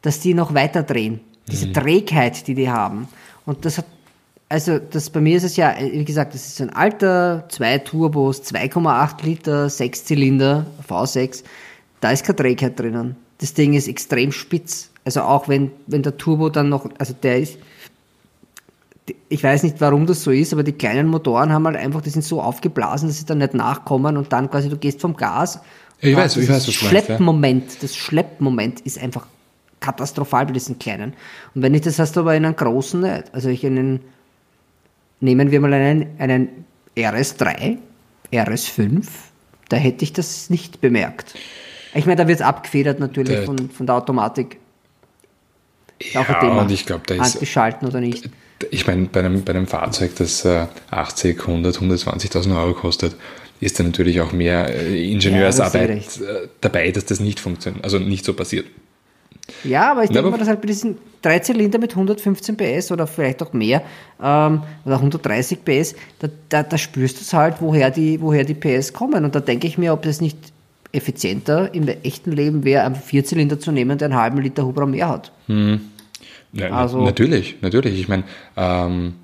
dass 0.00 0.20
die 0.20 0.32
noch 0.32 0.54
weiter 0.54 0.82
drehen. 0.82 1.20
Diese 1.50 1.72
Trägheit, 1.72 2.46
die 2.46 2.54
die 2.54 2.70
haben. 2.70 3.08
Und 3.44 3.64
das 3.64 3.78
hat, 3.78 3.86
also 4.50 4.78
das 4.78 5.08
bei 5.10 5.20
mir 5.20 5.36
ist 5.36 5.44
es 5.44 5.56
ja, 5.56 5.74
wie 5.80 6.04
gesagt, 6.04 6.34
das 6.34 6.46
ist 6.48 6.60
ein 6.60 6.70
alter, 6.70 7.46
zwei 7.48 7.78
Turbos, 7.78 8.42
2,8 8.42 9.24
Liter, 9.24 9.70
Sechszylinder, 9.70 10.66
V6, 10.86 11.44
da 12.00 12.10
ist 12.10 12.24
keine 12.24 12.36
Trägheit 12.36 12.78
drinnen. 12.78 13.16
Das 13.38 13.54
Ding 13.54 13.74
ist 13.74 13.88
extrem 13.88 14.32
spitz. 14.32 14.90
Also 15.04 15.22
auch 15.22 15.48
wenn, 15.48 15.70
wenn 15.86 16.02
der 16.02 16.16
Turbo 16.18 16.50
dann 16.50 16.68
noch, 16.68 16.90
also 16.98 17.14
der 17.22 17.38
ist, 17.38 17.58
ich 19.28 19.42
weiß 19.42 19.62
nicht, 19.62 19.80
warum 19.80 20.06
das 20.06 20.24
so 20.24 20.32
ist, 20.32 20.52
aber 20.52 20.64
die 20.64 20.72
kleinen 20.72 21.06
Motoren 21.06 21.52
haben 21.52 21.66
halt 21.66 21.76
einfach, 21.76 22.00
die 22.00 22.10
sind 22.10 22.22
so 22.22 22.42
aufgeblasen, 22.42 23.08
dass 23.08 23.18
sie 23.18 23.26
dann 23.26 23.38
nicht 23.38 23.54
nachkommen 23.54 24.16
und 24.16 24.32
dann 24.32 24.50
quasi 24.50 24.68
du 24.68 24.76
gehst 24.76 25.00
vom 25.00 25.16
Gas. 25.16 25.60
Ja, 26.00 26.08
ich 26.08 26.16
weiß, 26.16 26.36
ich 26.38 26.48
weiß, 26.48 26.56
was 26.56 26.64
du 26.64 26.70
meinst, 26.70 26.82
ja. 26.82 26.88
Schleppmoment, 26.88 27.82
das 27.82 27.96
Schleppmoment 27.96 28.80
ist 28.80 29.00
einfach 29.00 29.26
katastrophal 29.78 30.46
bei 30.46 30.52
diesen 30.52 30.78
kleinen. 30.80 31.14
Und 31.54 31.62
wenn 31.62 31.72
ich 31.72 31.82
das 31.82 32.00
hast 32.00 32.16
du 32.16 32.20
aber 32.20 32.34
in 32.34 32.44
einem 32.44 32.56
großen 32.56 33.00
nicht. 33.00 33.32
Also 33.32 33.48
ich 33.48 33.62
in 33.62 33.78
einen, 33.78 34.00
nehmen 35.20 35.50
wir 35.50 35.60
mal 35.60 35.72
einen, 35.72 36.06
einen 36.18 36.48
RS3, 36.96 37.76
RS5, 38.32 39.06
da 39.68 39.76
hätte 39.76 40.04
ich 40.04 40.12
das 40.12 40.50
nicht 40.50 40.80
bemerkt. 40.80 41.34
Ich 41.94 42.06
meine, 42.06 42.16
da 42.16 42.28
wird 42.28 42.40
es 42.40 42.44
abgefedert 42.46 43.00
natürlich 43.00 43.36
Der- 43.36 43.44
von, 43.44 43.70
von 43.70 43.86
der 43.86 43.96
Automatik. 43.96 44.58
Ja, 46.12 46.24
Thema. 46.24 46.62
und 46.62 46.70
ich 46.70 46.86
glaube, 46.86 47.02
da 47.06 47.14
ist- 47.16 47.34
Angeschalten 47.36 47.86
oder 47.86 48.00
nicht. 48.00 48.28
Ich 48.70 48.86
meine, 48.86 49.06
bei 49.06 49.20
einem, 49.20 49.42
bei 49.44 49.52
einem 49.54 49.66
Fahrzeug, 49.66 50.14
das 50.16 50.44
äh, 50.44 50.66
80, 50.90 51.40
100, 51.40 51.76
120.000 51.78 52.56
Euro 52.58 52.74
kostet, 52.74 53.16
ist 53.60 53.78
da 53.78 53.84
natürlich 53.84 54.20
auch 54.20 54.32
mehr 54.32 54.68
äh, 54.74 55.10
Ingenieursarbeit 55.12 55.88
Ja, 55.90 55.94
da 55.94 56.00
hast 56.00 56.20
du 56.20 56.24
äh, 56.24 56.48
dabei, 56.60 56.90
dass 56.90 57.04
das 57.06 57.20
nicht 57.20 57.40
funktioniert, 57.40 57.84
also 57.84 57.98
nicht 57.98 58.24
so 58.24 58.32
passiert. 58.34 58.66
Ja, 59.64 59.92
aber 59.92 60.04
ich 60.04 60.10
denke 60.10 60.30
mal, 60.30 60.38
dass 60.38 60.48
halt 60.48 60.60
bei 60.60 60.66
diesen 60.66 60.98
drei 61.22 61.38
Zylinder 61.40 61.78
mit 61.78 61.92
115 61.92 62.56
PS 62.56 62.92
oder 62.92 63.06
vielleicht 63.06 63.42
auch 63.42 63.52
mehr 63.52 63.82
ähm, 64.22 64.62
oder 64.84 64.96
130 64.96 65.64
PS, 65.64 65.94
da, 66.18 66.28
da, 66.48 66.62
da 66.62 66.78
spürst 66.78 67.18
du 67.18 67.22
es 67.22 67.32
halt, 67.32 67.56
woher 67.60 67.90
die, 67.90 68.20
woher 68.20 68.44
die 68.44 68.54
PS 68.54 68.92
kommen. 68.92 69.24
Und 69.24 69.34
da 69.34 69.40
denke 69.40 69.66
ich 69.66 69.78
mir, 69.78 69.92
ob 69.92 70.02
das 70.02 70.20
nicht 70.20 70.38
effizienter 70.92 71.72
im 71.74 71.86
echten 71.88 72.32
Leben 72.32 72.64
wäre, 72.64 72.84
einen 72.84 72.96
Vierzylinder 72.96 73.60
zu 73.60 73.70
nehmen, 73.70 73.98
der 73.98 74.06
einen 74.06 74.18
halben 74.18 74.38
Liter 74.40 74.64
Hubraum 74.66 74.90
mehr 74.92 75.08
hat. 75.08 75.30
Ja, 76.52 76.70
Also- 76.70 77.04
natürlich, 77.04 77.56
natürlich. 77.60 78.00
Ich 78.00 78.08
meine, 78.08 78.24
ähm, 78.56 79.14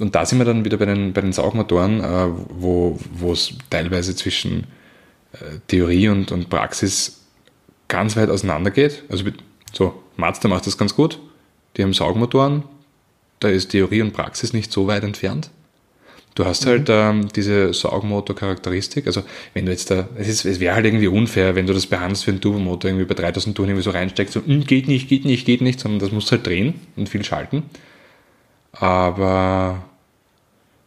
und 0.00 0.14
da 0.14 0.24
sind 0.24 0.38
wir 0.38 0.44
dann 0.44 0.64
wieder 0.64 0.78
bei 0.78 0.86
den, 0.86 1.12
bei 1.12 1.20
den 1.20 1.32
Saugmotoren, 1.32 2.00
äh, 2.00 2.26
wo 2.48 2.98
es 3.32 3.54
teilweise 3.68 4.14
zwischen 4.16 4.64
äh, 5.32 5.58
Theorie 5.68 6.08
und, 6.08 6.32
und 6.32 6.48
Praxis 6.48 7.20
ganz 7.88 8.16
weit 8.16 8.30
auseinander 8.30 8.70
geht. 8.70 9.04
Also 9.10 9.24
so, 9.72 10.02
Mazda 10.16 10.48
macht 10.48 10.66
das 10.66 10.78
ganz 10.78 10.94
gut. 10.94 11.18
Die 11.76 11.82
haben 11.82 11.94
Saugmotoren, 11.94 12.64
da 13.38 13.48
ist 13.48 13.70
Theorie 13.70 14.02
und 14.02 14.12
Praxis 14.12 14.52
nicht 14.52 14.72
so 14.72 14.86
weit 14.86 15.04
entfernt. 15.04 15.50
Du 16.34 16.44
hast 16.44 16.64
halt 16.64 16.88
ähm, 16.88 17.28
diese 17.34 17.74
Saugmotor-Charakteristik. 17.74 19.06
Also, 19.06 19.24
wenn 19.52 19.66
du 19.66 19.72
jetzt 19.72 19.90
da, 19.90 20.08
es, 20.16 20.28
ist, 20.28 20.44
es 20.44 20.60
wäre 20.60 20.74
halt 20.76 20.86
irgendwie 20.86 21.08
unfair, 21.08 21.56
wenn 21.56 21.66
du 21.66 21.74
das 21.74 21.86
behandelst 21.86 22.24
für 22.24 22.30
einen 22.30 22.40
Turbomotor, 22.40 22.88
irgendwie 22.88 23.04
bei 23.06 23.14
3000 23.14 23.56
Touren 23.56 23.70
irgendwie 23.70 23.82
so 23.84 23.90
reinsteckst, 23.90 24.34
so, 24.34 24.40
"Hm, 24.44 24.64
geht 24.64 24.86
nicht, 24.86 25.08
geht 25.08 25.24
nicht, 25.24 25.44
geht 25.44 25.60
nicht, 25.60 25.80
sondern 25.80 25.98
das 25.98 26.12
musst 26.12 26.28
du 26.30 26.36
halt 26.36 26.46
drehen 26.46 26.74
und 26.96 27.08
viel 27.08 27.24
schalten. 27.24 27.64
Aber, 28.72 29.84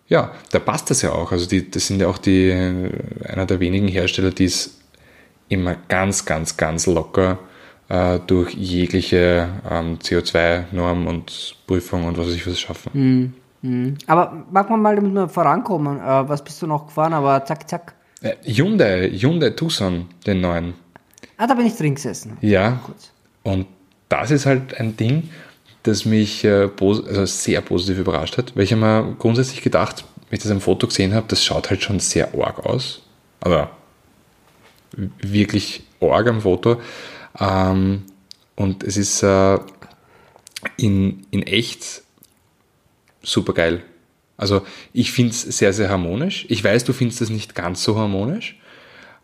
ja, 0.07 0.33
da 0.51 0.59
passt 0.59 0.89
das 0.89 1.01
ja 1.01 1.11
auch. 1.11 1.31
Also, 1.33 1.45
die, 1.45 1.69
das 1.69 1.87
sind 1.87 1.99
ja 2.01 2.07
auch 2.07 2.17
die, 2.17 2.49
äh, 2.49 2.89
einer 3.27 3.45
der 3.45 3.59
wenigen 3.59 3.89
Hersteller, 3.89 4.31
die 4.31 4.45
es 4.45 4.79
immer 5.49 5.75
ganz, 5.89 6.25
ganz, 6.25 6.55
ganz 6.55 6.85
locker 6.87 7.37
durch 8.27 8.53
jegliche 8.53 9.49
ähm, 9.69 9.99
CO2-Norm 9.99 11.05
und 11.05 11.55
Prüfung 11.67 12.05
und 12.05 12.17
was 12.17 12.27
weiß 12.27 12.35
ich 12.35 12.47
was 12.47 12.59
schaffen. 12.59 13.33
Aber 14.07 14.45
machen 14.51 14.69
wir 14.69 14.77
mal, 14.77 14.95
damit 14.95 15.13
wir 15.13 15.29
vorankommen. 15.29 15.99
Äh, 15.99 16.27
was 16.27 16.43
bist 16.43 16.61
du 16.61 16.67
noch 16.67 16.87
gefahren? 16.87 17.13
Aber 17.13 17.45
zack, 17.45 17.69
zack. 17.69 17.93
Äh, 18.21 18.35
Hyundai, 18.43 19.09
Hyundai 19.09 19.51
Tucson, 19.51 20.09
den 20.25 20.41
neuen. 20.41 20.73
Ah, 21.37 21.47
da 21.47 21.53
bin 21.53 21.65
ich 21.65 21.75
drin 21.75 21.95
gesessen. 21.95 22.37
Ja, 22.41 22.79
Kurz. 22.85 23.11
und 23.43 23.67
das 24.09 24.31
ist 24.31 24.45
halt 24.45 24.79
ein 24.79 24.97
Ding, 24.97 25.29
das 25.83 26.05
mich 26.05 26.43
äh, 26.43 26.67
pos 26.67 27.05
also 27.05 27.25
sehr 27.25 27.61
positiv 27.61 27.99
überrascht 27.99 28.37
hat, 28.37 28.55
weil 28.55 28.63
ich 28.63 28.75
mir 28.75 29.15
grundsätzlich 29.17 29.61
gedacht, 29.61 30.03
wenn 30.29 30.37
ich 30.37 30.43
das 30.43 30.51
am 30.51 30.61
Foto 30.61 30.87
gesehen 30.87 31.13
habe, 31.13 31.25
das 31.29 31.43
schaut 31.43 31.69
halt 31.69 31.83
schon 31.83 31.99
sehr 31.99 32.33
arg 32.35 32.65
aus. 32.65 33.01
Aber 33.39 33.71
wirklich 35.21 35.83
arg 36.01 36.27
am 36.27 36.41
Foto. 36.41 36.81
Ähm, 37.39 38.03
und 38.55 38.83
es 38.83 38.97
ist 38.97 39.23
äh, 39.23 39.59
in, 40.77 41.25
in 41.31 41.43
echt 41.43 42.03
super 43.21 43.53
geil. 43.53 43.83
Also 44.37 44.61
ich 44.93 45.11
finde 45.11 45.31
es 45.31 45.41
sehr, 45.41 45.73
sehr 45.73 45.89
harmonisch. 45.89 46.45
Ich 46.49 46.63
weiß, 46.63 46.83
du 46.83 46.93
findest 46.93 47.21
es 47.21 47.29
nicht 47.29 47.55
ganz 47.55 47.83
so 47.83 47.97
harmonisch. 47.97 48.59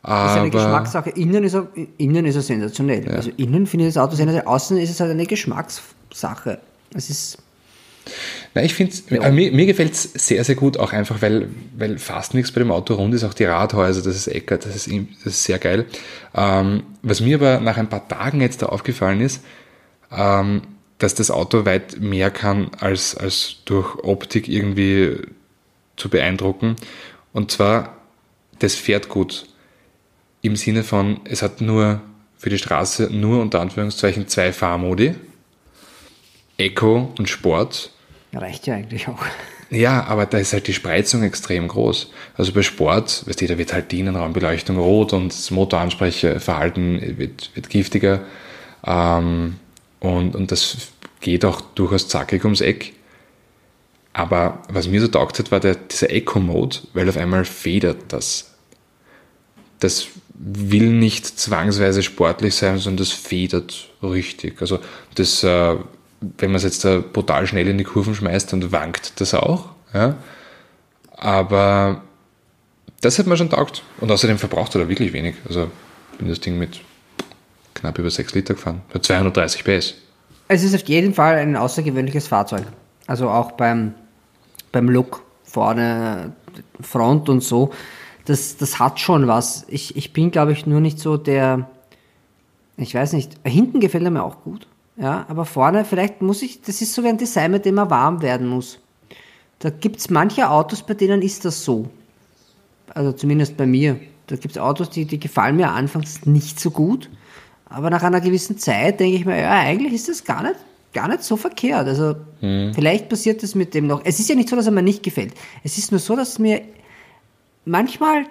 Das 0.02 0.32
ist 0.32 0.38
eine 0.38 0.42
aber- 0.42 0.50
Geschmackssache. 0.52 1.10
Innen 1.12 1.44
ist 1.44 1.56
er, 1.56 1.68
innen 1.98 2.26
ist 2.26 2.36
er 2.36 2.42
sensationell. 2.42 3.10
Also 3.10 3.32
innen 3.36 3.68
finde 3.68 3.88
ich 3.88 3.94
das 3.94 4.02
Auto 4.02 4.16
sensationell. 4.16 4.48
Außen 4.48 4.78
ist 4.78 4.90
es 4.92 5.00
halt 5.00 5.12
eine 5.12 5.26
Geschmackssache. 5.26 6.60
Es 6.94 7.10
ist, 7.10 7.38
Na, 8.54 8.64
ich 8.64 8.74
finde 8.74 8.94
äh, 9.12 9.32
mir, 9.32 9.52
mir 9.52 9.66
gefällt 9.66 9.94
es 9.94 10.04
sehr, 10.04 10.44
sehr 10.44 10.56
gut, 10.56 10.78
auch 10.78 10.94
einfach, 10.94 11.22
weil, 11.22 11.50
weil 11.78 11.98
fast 12.00 12.34
nichts 12.34 12.52
bei 12.52 12.60
dem 12.60 12.72
Auto 12.72 12.96
rund 12.96 13.14
ist, 13.14 13.24
auch 13.24 13.34
die 13.34 13.46
Rathäuser, 13.46 14.02
das 14.02 14.16
ist 14.16 14.28
Eckert, 14.28 14.66
das 14.66 14.76
ist, 14.76 14.90
das 15.24 15.34
ist 15.34 15.44
sehr 15.44 15.60
geil. 15.60 15.86
Ähm, 16.36 16.84
was 17.02 17.22
mir 17.22 17.36
aber 17.36 17.60
nach 17.60 17.78
ein 17.78 17.90
paar 17.90 18.08
Tagen 18.08 18.42
jetzt 18.42 18.62
da 18.62 18.68
aufgefallen 18.68 19.22
ist, 19.22 19.42
ähm, 20.12 20.62
dass 20.98 21.16
das 21.16 21.32
Auto 21.32 21.66
weit 21.66 22.00
mehr 22.00 22.32
kann, 22.32 22.72
als, 22.80 23.16
als 23.16 23.58
durch 23.66 23.96
Optik 24.04 24.48
irgendwie 24.48 25.18
zu 25.96 26.10
beeindrucken. 26.10 26.76
Und 27.34 27.52
zwar, 27.52 27.98
das 28.60 28.76
fährt 28.76 29.10
gut. 29.10 29.48
Im 30.42 30.56
Sinne 30.56 30.84
von, 30.84 31.22
es 31.26 31.42
hat 31.42 31.62
nur 31.62 32.02
für 32.38 32.50
die 32.50 32.58
Straße 32.58 33.10
nur 33.12 33.42
unter 33.42 33.60
Anführungszeichen 33.62 34.28
zwei 34.28 34.54
Fahrmodi. 34.54 35.16
Eco 36.60 37.14
und 37.18 37.30
Sport. 37.30 37.92
reicht 38.34 38.68
ja 38.68 38.76
eigentlich 38.76 39.08
auch. 39.08 39.24
Ja, 39.72 40.06
aber 40.06 40.26
da 40.26 40.40
ist 40.40 40.54
halt 40.54 40.68
die 40.68 40.74
Spreizung 40.74 41.22
extrem 41.24 41.68
groß. 41.68 42.12
Also 42.36 42.54
bei 42.54 42.64
Sport, 42.64 43.24
weißt 43.28 43.42
du, 43.42 43.48
da 43.48 43.58
wird 43.58 43.72
halt 43.72 43.92
die 43.92 44.00
Innenraumbeleuchtung 44.00 44.78
rot 44.78 45.14
und 45.14 45.32
das 45.32 45.52
Motoransprecherverhalten 45.52 47.18
wird, 47.18 47.52
wird 47.54 47.70
giftiger. 47.70 48.22
Ähm, 48.86 49.58
und, 50.00 50.36
und 50.36 50.52
das 50.52 50.78
geht 51.22 51.46
auch 51.46 51.62
durchaus 51.62 52.08
zackig 52.08 52.44
ums 52.46 52.62
Eck. 52.62 52.94
Aber 54.14 54.64
was 54.70 54.88
mir 54.88 55.02
so 55.02 55.08
taugt 55.08 55.38
hat, 55.38 55.52
war 55.52 55.60
der, 55.60 55.76
dieser 55.76 56.10
Eco-Mode, 56.10 56.78
weil 56.94 57.08
auf 57.08 57.18
einmal 57.18 57.46
federt 57.46 58.12
das. 58.12 58.56
Das 59.80 60.08
will 60.34 60.90
nicht 60.90 61.26
zwangsweise 61.26 62.02
sportlich 62.02 62.56
sein, 62.56 62.80
sondern 62.80 63.06
das 63.06 63.12
federt 63.12 63.90
richtig. 64.02 64.62
Also 64.62 64.80
das, 65.14 65.44
äh, 65.44 65.76
wenn 66.22 66.52
man 66.52 66.58
es 66.58 66.64
jetzt 66.64 66.84
da 66.86 67.00
brutal 67.00 67.48
schnell 67.48 67.68
in 67.68 67.78
die 67.78 67.84
Kurven 67.84 68.16
schmeißt, 68.16 68.52
dann 68.52 68.72
wankt 68.72 69.22
das 69.22 69.34
auch. 69.34 69.70
Ja? 69.94 70.16
Aber 71.16 72.02
das 73.02 73.20
hat 73.20 73.28
mir 73.28 73.38
schon 73.38 73.50
taugt. 73.50 73.84
Und 74.00 74.12
außerdem 74.12 74.38
verbraucht 74.38 74.76
er 74.76 74.82
da 74.82 74.90
wirklich 74.90 75.14
wenig. 75.14 75.36
Also 75.48 75.70
bin 76.18 76.28
das 76.28 76.40
Ding 76.40 76.58
mit 76.58 76.82
knapp 77.74 77.98
über 77.98 78.10
6 78.10 78.34
Liter 78.34 78.54
gefahren. 78.54 78.82
Bei 78.92 79.00
230 79.00 79.64
PS. 79.64 79.96
Es 80.48 80.64
ist 80.64 80.76
auf 80.76 80.88
jeden 80.88 81.14
Fall 81.14 81.36
ein 81.36 81.56
außergewöhnliches 81.56 82.28
Fahrzeug. 82.28 82.64
Also 83.08 83.30
auch 83.30 83.54
beim, 83.54 83.94
beim 84.72 84.90
Look 84.90 85.24
vorne, 85.44 86.34
Front 86.82 87.30
und 87.30 87.44
so. 87.44 87.72
Das, 88.26 88.58
das 88.58 88.80
hat 88.80 89.00
schon 89.00 89.28
was. 89.28 89.66
Ich, 89.68 89.96
ich 89.96 90.14
bin, 90.14 90.32
glaube 90.32 90.52
ich, 90.52 90.66
nur 90.66 90.82
nicht 90.82 91.00
so 91.00 91.18
der. 91.18 91.70
Ich 92.78 92.94
weiß 92.94 93.14
nicht. 93.14 93.34
Hinten 93.44 93.80
gefällt 93.80 94.04
er 94.04 94.12
mir 94.12 94.24
auch 94.24 94.44
gut. 94.44 94.68
Ja, 95.00 95.26
aber 95.30 95.46
vorne, 95.46 95.86
vielleicht 95.86 96.22
muss 96.22 96.42
ich. 96.42 96.62
Das 96.62 96.82
ist 96.82 96.94
so 96.94 97.04
wie 97.04 97.08
ein 97.08 97.18
Design, 97.18 97.52
mit 97.52 97.66
dem 97.66 97.78
er 97.78 97.90
warm 97.90 98.22
werden 98.22 98.48
muss. 98.48 98.80
Da 99.60 99.70
gibt 99.70 99.98
es 100.00 100.10
manche 100.10 100.50
Autos, 100.50 100.84
bei 100.84 100.94
denen 100.94 101.22
ist 101.22 101.46
das 101.46 101.64
so. 101.64 101.88
Also 102.94 103.14
zumindest 103.14 103.56
bei 103.56 103.66
mir. 103.66 104.00
Da 104.28 104.36
gibt 104.36 104.56
es 104.56 104.58
Autos, 104.58 104.90
die, 104.90 105.06
die 105.06 105.20
gefallen 105.20 105.56
mir 105.56 105.70
anfangs 105.70 106.26
nicht 106.26 106.60
so 106.60 106.70
gut. 106.70 107.10
Aber 107.66 107.90
nach 107.90 108.04
einer 108.04 108.20
gewissen 108.20 108.58
Zeit 108.58 109.00
denke 109.00 109.16
ich 109.16 109.26
mir, 109.26 109.40
ja, 109.40 109.60
eigentlich 109.60 109.94
ist 109.94 110.10
das 110.10 110.24
gar 110.24 110.44
nicht, 110.44 110.56
gar 110.92 111.08
nicht 111.08 111.24
so 111.24 111.38
verkehrt. 111.38 111.88
Also 111.88 112.16
vielleicht 112.40 113.10
passiert 113.10 113.42
das 113.42 113.56
mit 113.56 113.74
dem 113.74 113.88
noch. 113.88 114.02
Es 114.04 114.20
ist 114.20 114.30
ja 114.30 114.36
nicht 114.36 114.50
so, 114.50 114.56
dass 114.56 114.66
er 114.66 114.72
mir 114.72 114.82
nicht 114.82 115.04
gefällt. 115.04 115.34
Es 115.64 115.78
ist 115.78 115.92
nur 115.92 116.00
so, 116.00 116.16
dass 116.16 116.40
mir 116.40 116.62
manchmal, 117.66 118.26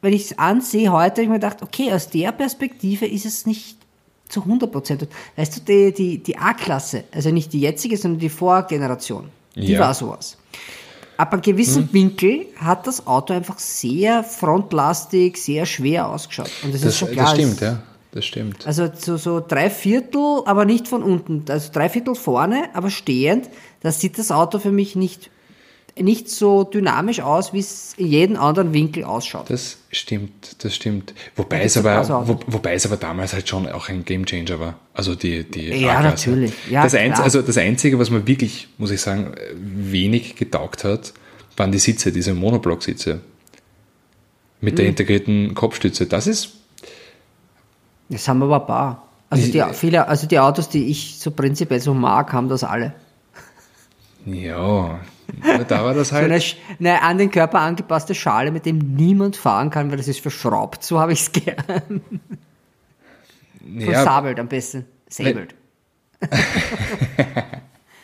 wenn 0.00 0.12
ich 0.12 0.30
es 0.30 0.38
ansehe 0.38 0.90
heute, 0.90 1.12
habe 1.12 1.22
ich 1.22 1.28
mir 1.28 1.34
gedacht, 1.34 1.62
okay, 1.62 1.92
aus 1.92 2.08
der 2.08 2.32
Perspektive 2.32 3.06
ist 3.06 3.26
es 3.26 3.46
nicht 3.46 3.83
zu 4.28 4.40
100 4.42 4.70
Prozent. 4.72 5.06
Weißt 5.36 5.56
du, 5.56 5.60
die, 5.60 5.92
die, 5.92 6.18
die 6.22 6.36
A-Klasse, 6.38 7.04
also 7.12 7.30
nicht 7.30 7.52
die 7.52 7.60
jetzige, 7.60 7.96
sondern 7.96 8.20
die 8.20 8.28
Vorgeneration, 8.28 9.28
die 9.54 9.72
Ja. 9.72 9.80
war 9.80 9.94
sowas. 9.94 10.36
Ab 11.16 11.32
einem 11.32 11.42
gewissen 11.42 11.88
Winkel 11.92 12.46
hat 12.56 12.86
das 12.88 13.06
Auto 13.06 13.32
einfach 13.34 13.58
sehr 13.60 14.24
frontlastig, 14.24 15.36
sehr 15.36 15.64
schwer 15.66 16.08
ausgeschaut. 16.08 16.50
Und 16.64 16.74
das, 16.74 16.80
ist 16.82 16.86
Das, 16.86 16.98
schon 16.98 17.10
klar. 17.12 17.26
das 17.26 17.34
stimmt, 17.34 17.60
ja. 17.60 17.82
Das 18.10 18.24
stimmt. 18.24 18.66
Also 18.66 18.88
so, 18.96 19.16
so 19.16 19.40
drei 19.46 19.70
Viertel, 19.70 20.42
aber 20.46 20.64
nicht 20.64 20.86
von 20.88 21.02
unten. 21.02 21.44
Also 21.48 21.70
drei 21.72 21.88
Viertel 21.88 22.14
vorne, 22.14 22.68
aber 22.72 22.90
stehend. 22.90 23.48
Das 23.80 24.00
sieht 24.00 24.18
das 24.18 24.30
Auto 24.30 24.58
für 24.60 24.70
mich 24.70 24.94
nicht 24.96 25.30
nicht 25.96 26.28
so 26.28 26.64
dynamisch 26.64 27.20
aus, 27.20 27.52
wie 27.52 27.60
es 27.60 27.94
in 27.96 28.06
jedem 28.08 28.36
anderen 28.36 28.72
Winkel 28.72 29.04
ausschaut. 29.04 29.48
Das 29.48 29.78
stimmt, 29.92 30.56
das 30.64 30.74
stimmt. 30.74 31.14
Wobei, 31.36 31.58
Da 31.58 31.64
es 31.64 31.76
aber, 31.76 32.26
wo, 32.26 32.38
wobei 32.46 32.74
es 32.74 32.84
aber 32.84 32.96
damals 32.96 33.32
halt 33.32 33.48
schon 33.48 33.68
auch 33.68 33.88
ein 33.88 34.04
Gamechanger 34.04 34.58
war. 34.58 34.78
Also 34.92 35.14
die, 35.14 35.44
die 35.44 35.68
Ja, 35.68 36.02
natürlich. 36.02 36.52
Ja, 36.68 36.82
das, 36.82 36.94
Einz 36.94 37.20
also 37.20 37.42
das 37.42 37.56
Einzige, 37.58 37.98
was 37.98 38.10
mir 38.10 38.26
wirklich, 38.26 38.68
muss 38.78 38.90
ich 38.90 39.00
sagen, 39.00 39.34
wenig 39.54 40.34
getaugt 40.36 40.82
hat, 40.84 41.12
waren 41.56 41.70
die 41.70 41.78
Sitze, 41.78 42.10
diese 42.10 42.34
Monoblock-Sitze. 42.34 43.20
Mit 44.60 44.72
Hm. 44.72 44.76
der 44.76 44.86
integrierten 44.86 45.54
Kopfstütze. 45.54 46.06
Das 46.06 46.26
ist, 46.26 46.54
Das 48.08 48.26
haben 48.28 48.42
aber 48.42 48.60
ein 48.60 48.66
paar. 48.66 49.08
Also 49.30 49.50
die, 49.50 49.62
viele, 49.74 50.06
also 50.08 50.26
die 50.26 50.38
Autos, 50.38 50.68
die 50.68 50.86
ich 50.86 51.18
so 51.18 51.30
prinzipiell 51.30 51.80
so 51.80 51.94
mag, 51.94 52.32
haben 52.32 52.48
das 52.48 52.62
alle. 52.64 52.94
ja, 54.26 55.00
da 55.68 55.84
war 55.84 55.94
das 55.94 56.08
So 56.10 56.16
eine, 56.16 56.34
halt. 56.34 56.56
Eine 56.78 57.02
an 57.02 57.18
den 57.18 57.30
Körper 57.30 57.60
angepasste 57.60 58.14
Schale, 58.14 58.50
mit 58.50 58.66
dem 58.66 58.78
niemand 58.78 59.36
fahren 59.36 59.70
kann, 59.70 59.90
weil 59.90 59.96
das 59.96 60.08
ist 60.08 60.20
verschraubt. 60.20 60.82
So 60.82 61.00
habe 61.00 61.12
ich 61.12 61.20
es 61.20 61.32
gern. 61.32 62.02
ja, 63.78 63.92
Versabelt 63.92 64.38
am 64.38 64.48
besten. 64.48 64.84
Sabelt. 65.08 65.54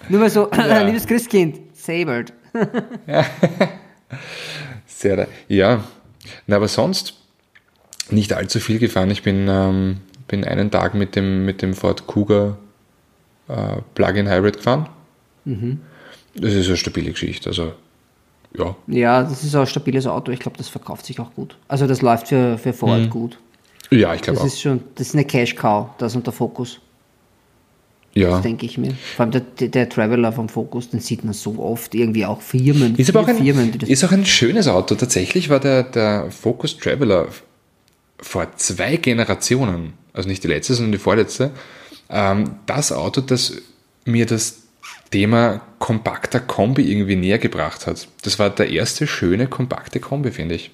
Nur 0.08 0.20
mal 0.20 0.30
so, 0.30 0.50
liebes 0.84 1.06
Christkind, 1.06 1.60
sabelt. 1.74 2.32
Sehr, 4.86 5.28
ja, 5.48 5.84
na, 6.46 6.56
aber 6.56 6.68
sonst 6.68 7.14
nicht 8.10 8.32
allzu 8.32 8.60
viel 8.60 8.78
gefahren. 8.78 9.10
Ich 9.10 9.22
bin, 9.22 9.46
ähm, 9.48 10.00
bin 10.28 10.44
einen 10.44 10.70
Tag 10.70 10.94
mit 10.94 11.16
dem, 11.16 11.44
mit 11.44 11.62
dem 11.62 11.74
Ford 11.74 12.06
Kuga 12.06 12.56
äh, 13.48 13.76
Plug-in 13.94 14.28
Hybrid 14.28 14.58
gefahren. 14.58 14.88
Das 16.34 16.54
ist 16.54 16.66
eine 16.68 16.76
stabile 16.76 17.10
Geschichte. 17.12 17.48
Also, 17.50 17.72
ja, 18.56 18.74
Ja, 18.86 19.22
das 19.22 19.44
ist 19.44 19.54
auch 19.54 19.60
ein 19.62 19.66
stabiles 19.66 20.06
Auto. 20.06 20.32
Ich 20.32 20.40
glaube, 20.40 20.56
das 20.58 20.68
verkauft 20.68 21.06
sich 21.06 21.18
auch 21.20 21.32
gut. 21.34 21.56
Also 21.68 21.86
das 21.86 22.02
läuft 22.02 22.28
für, 22.28 22.58
für 22.58 22.72
Ford 22.72 23.00
Mhm. 23.02 23.10
gut. 23.10 23.38
ja 23.90 24.14
ich 24.14 24.22
glaube 24.22 24.36
Das 24.38 24.42
auch. 24.42 24.46
ist 24.52 24.60
schon, 24.60 24.80
das 24.94 25.08
ist 25.08 25.14
eine 25.14 25.24
Cash-Cow, 25.24 25.90
das 25.98 26.14
und 26.16 26.26
der 26.26 26.32
Focus, 26.32 26.78
Ja. 28.14 28.40
denke 28.40 28.66
ich 28.66 28.76
mir. 28.78 28.92
Vor 29.16 29.24
allem 29.24 29.30
der, 29.32 29.68
der, 29.68 29.88
Traveler 29.88 30.32
vom 30.32 30.48
Focus, 30.48 30.90
den 30.90 31.00
sieht 31.00 31.24
man 31.24 31.32
so 31.34 31.58
oft, 31.58 31.94
irgendwie 31.94 32.26
auch 32.26 32.40
Firmen. 32.40 32.96
Ist 32.96 33.10
aber 33.10 33.20
auch 33.20 33.28
ein, 33.28 33.36
Firmen, 33.38 33.70
die 33.72 33.78
das 33.78 33.88
ist 33.88 34.04
auch 34.04 34.12
ein 34.12 34.26
schönes 34.26 34.66
Auto. 34.68 34.94
Tatsächlich 34.96 35.48
war 35.48 35.60
der, 35.60 35.84
der 35.84 36.30
Focus 36.30 36.76
Traveler 36.76 37.28
vor 38.20 38.48
zwei 38.56 38.96
Generationen, 38.96 39.92
also 40.12 40.28
nicht 40.28 40.42
die 40.44 40.48
letzte, 40.48 40.74
sondern 40.74 40.92
die 40.92 40.98
vorletzte, 40.98 41.52
ähm, 42.08 42.56
das 42.66 42.90
Auto, 42.92 43.20
das 43.20 43.54
mir 44.04 44.26
das 44.26 44.59
Thema 45.10 45.60
kompakter 45.78 46.40
Kombi 46.40 46.90
irgendwie 46.90 47.16
näher 47.16 47.38
gebracht 47.38 47.86
hat. 47.86 48.08
Das 48.22 48.38
war 48.38 48.50
der 48.50 48.70
erste 48.70 49.06
schöne 49.06 49.46
kompakte 49.48 50.00
Kombi, 50.00 50.30
finde 50.30 50.54
ich. 50.54 50.70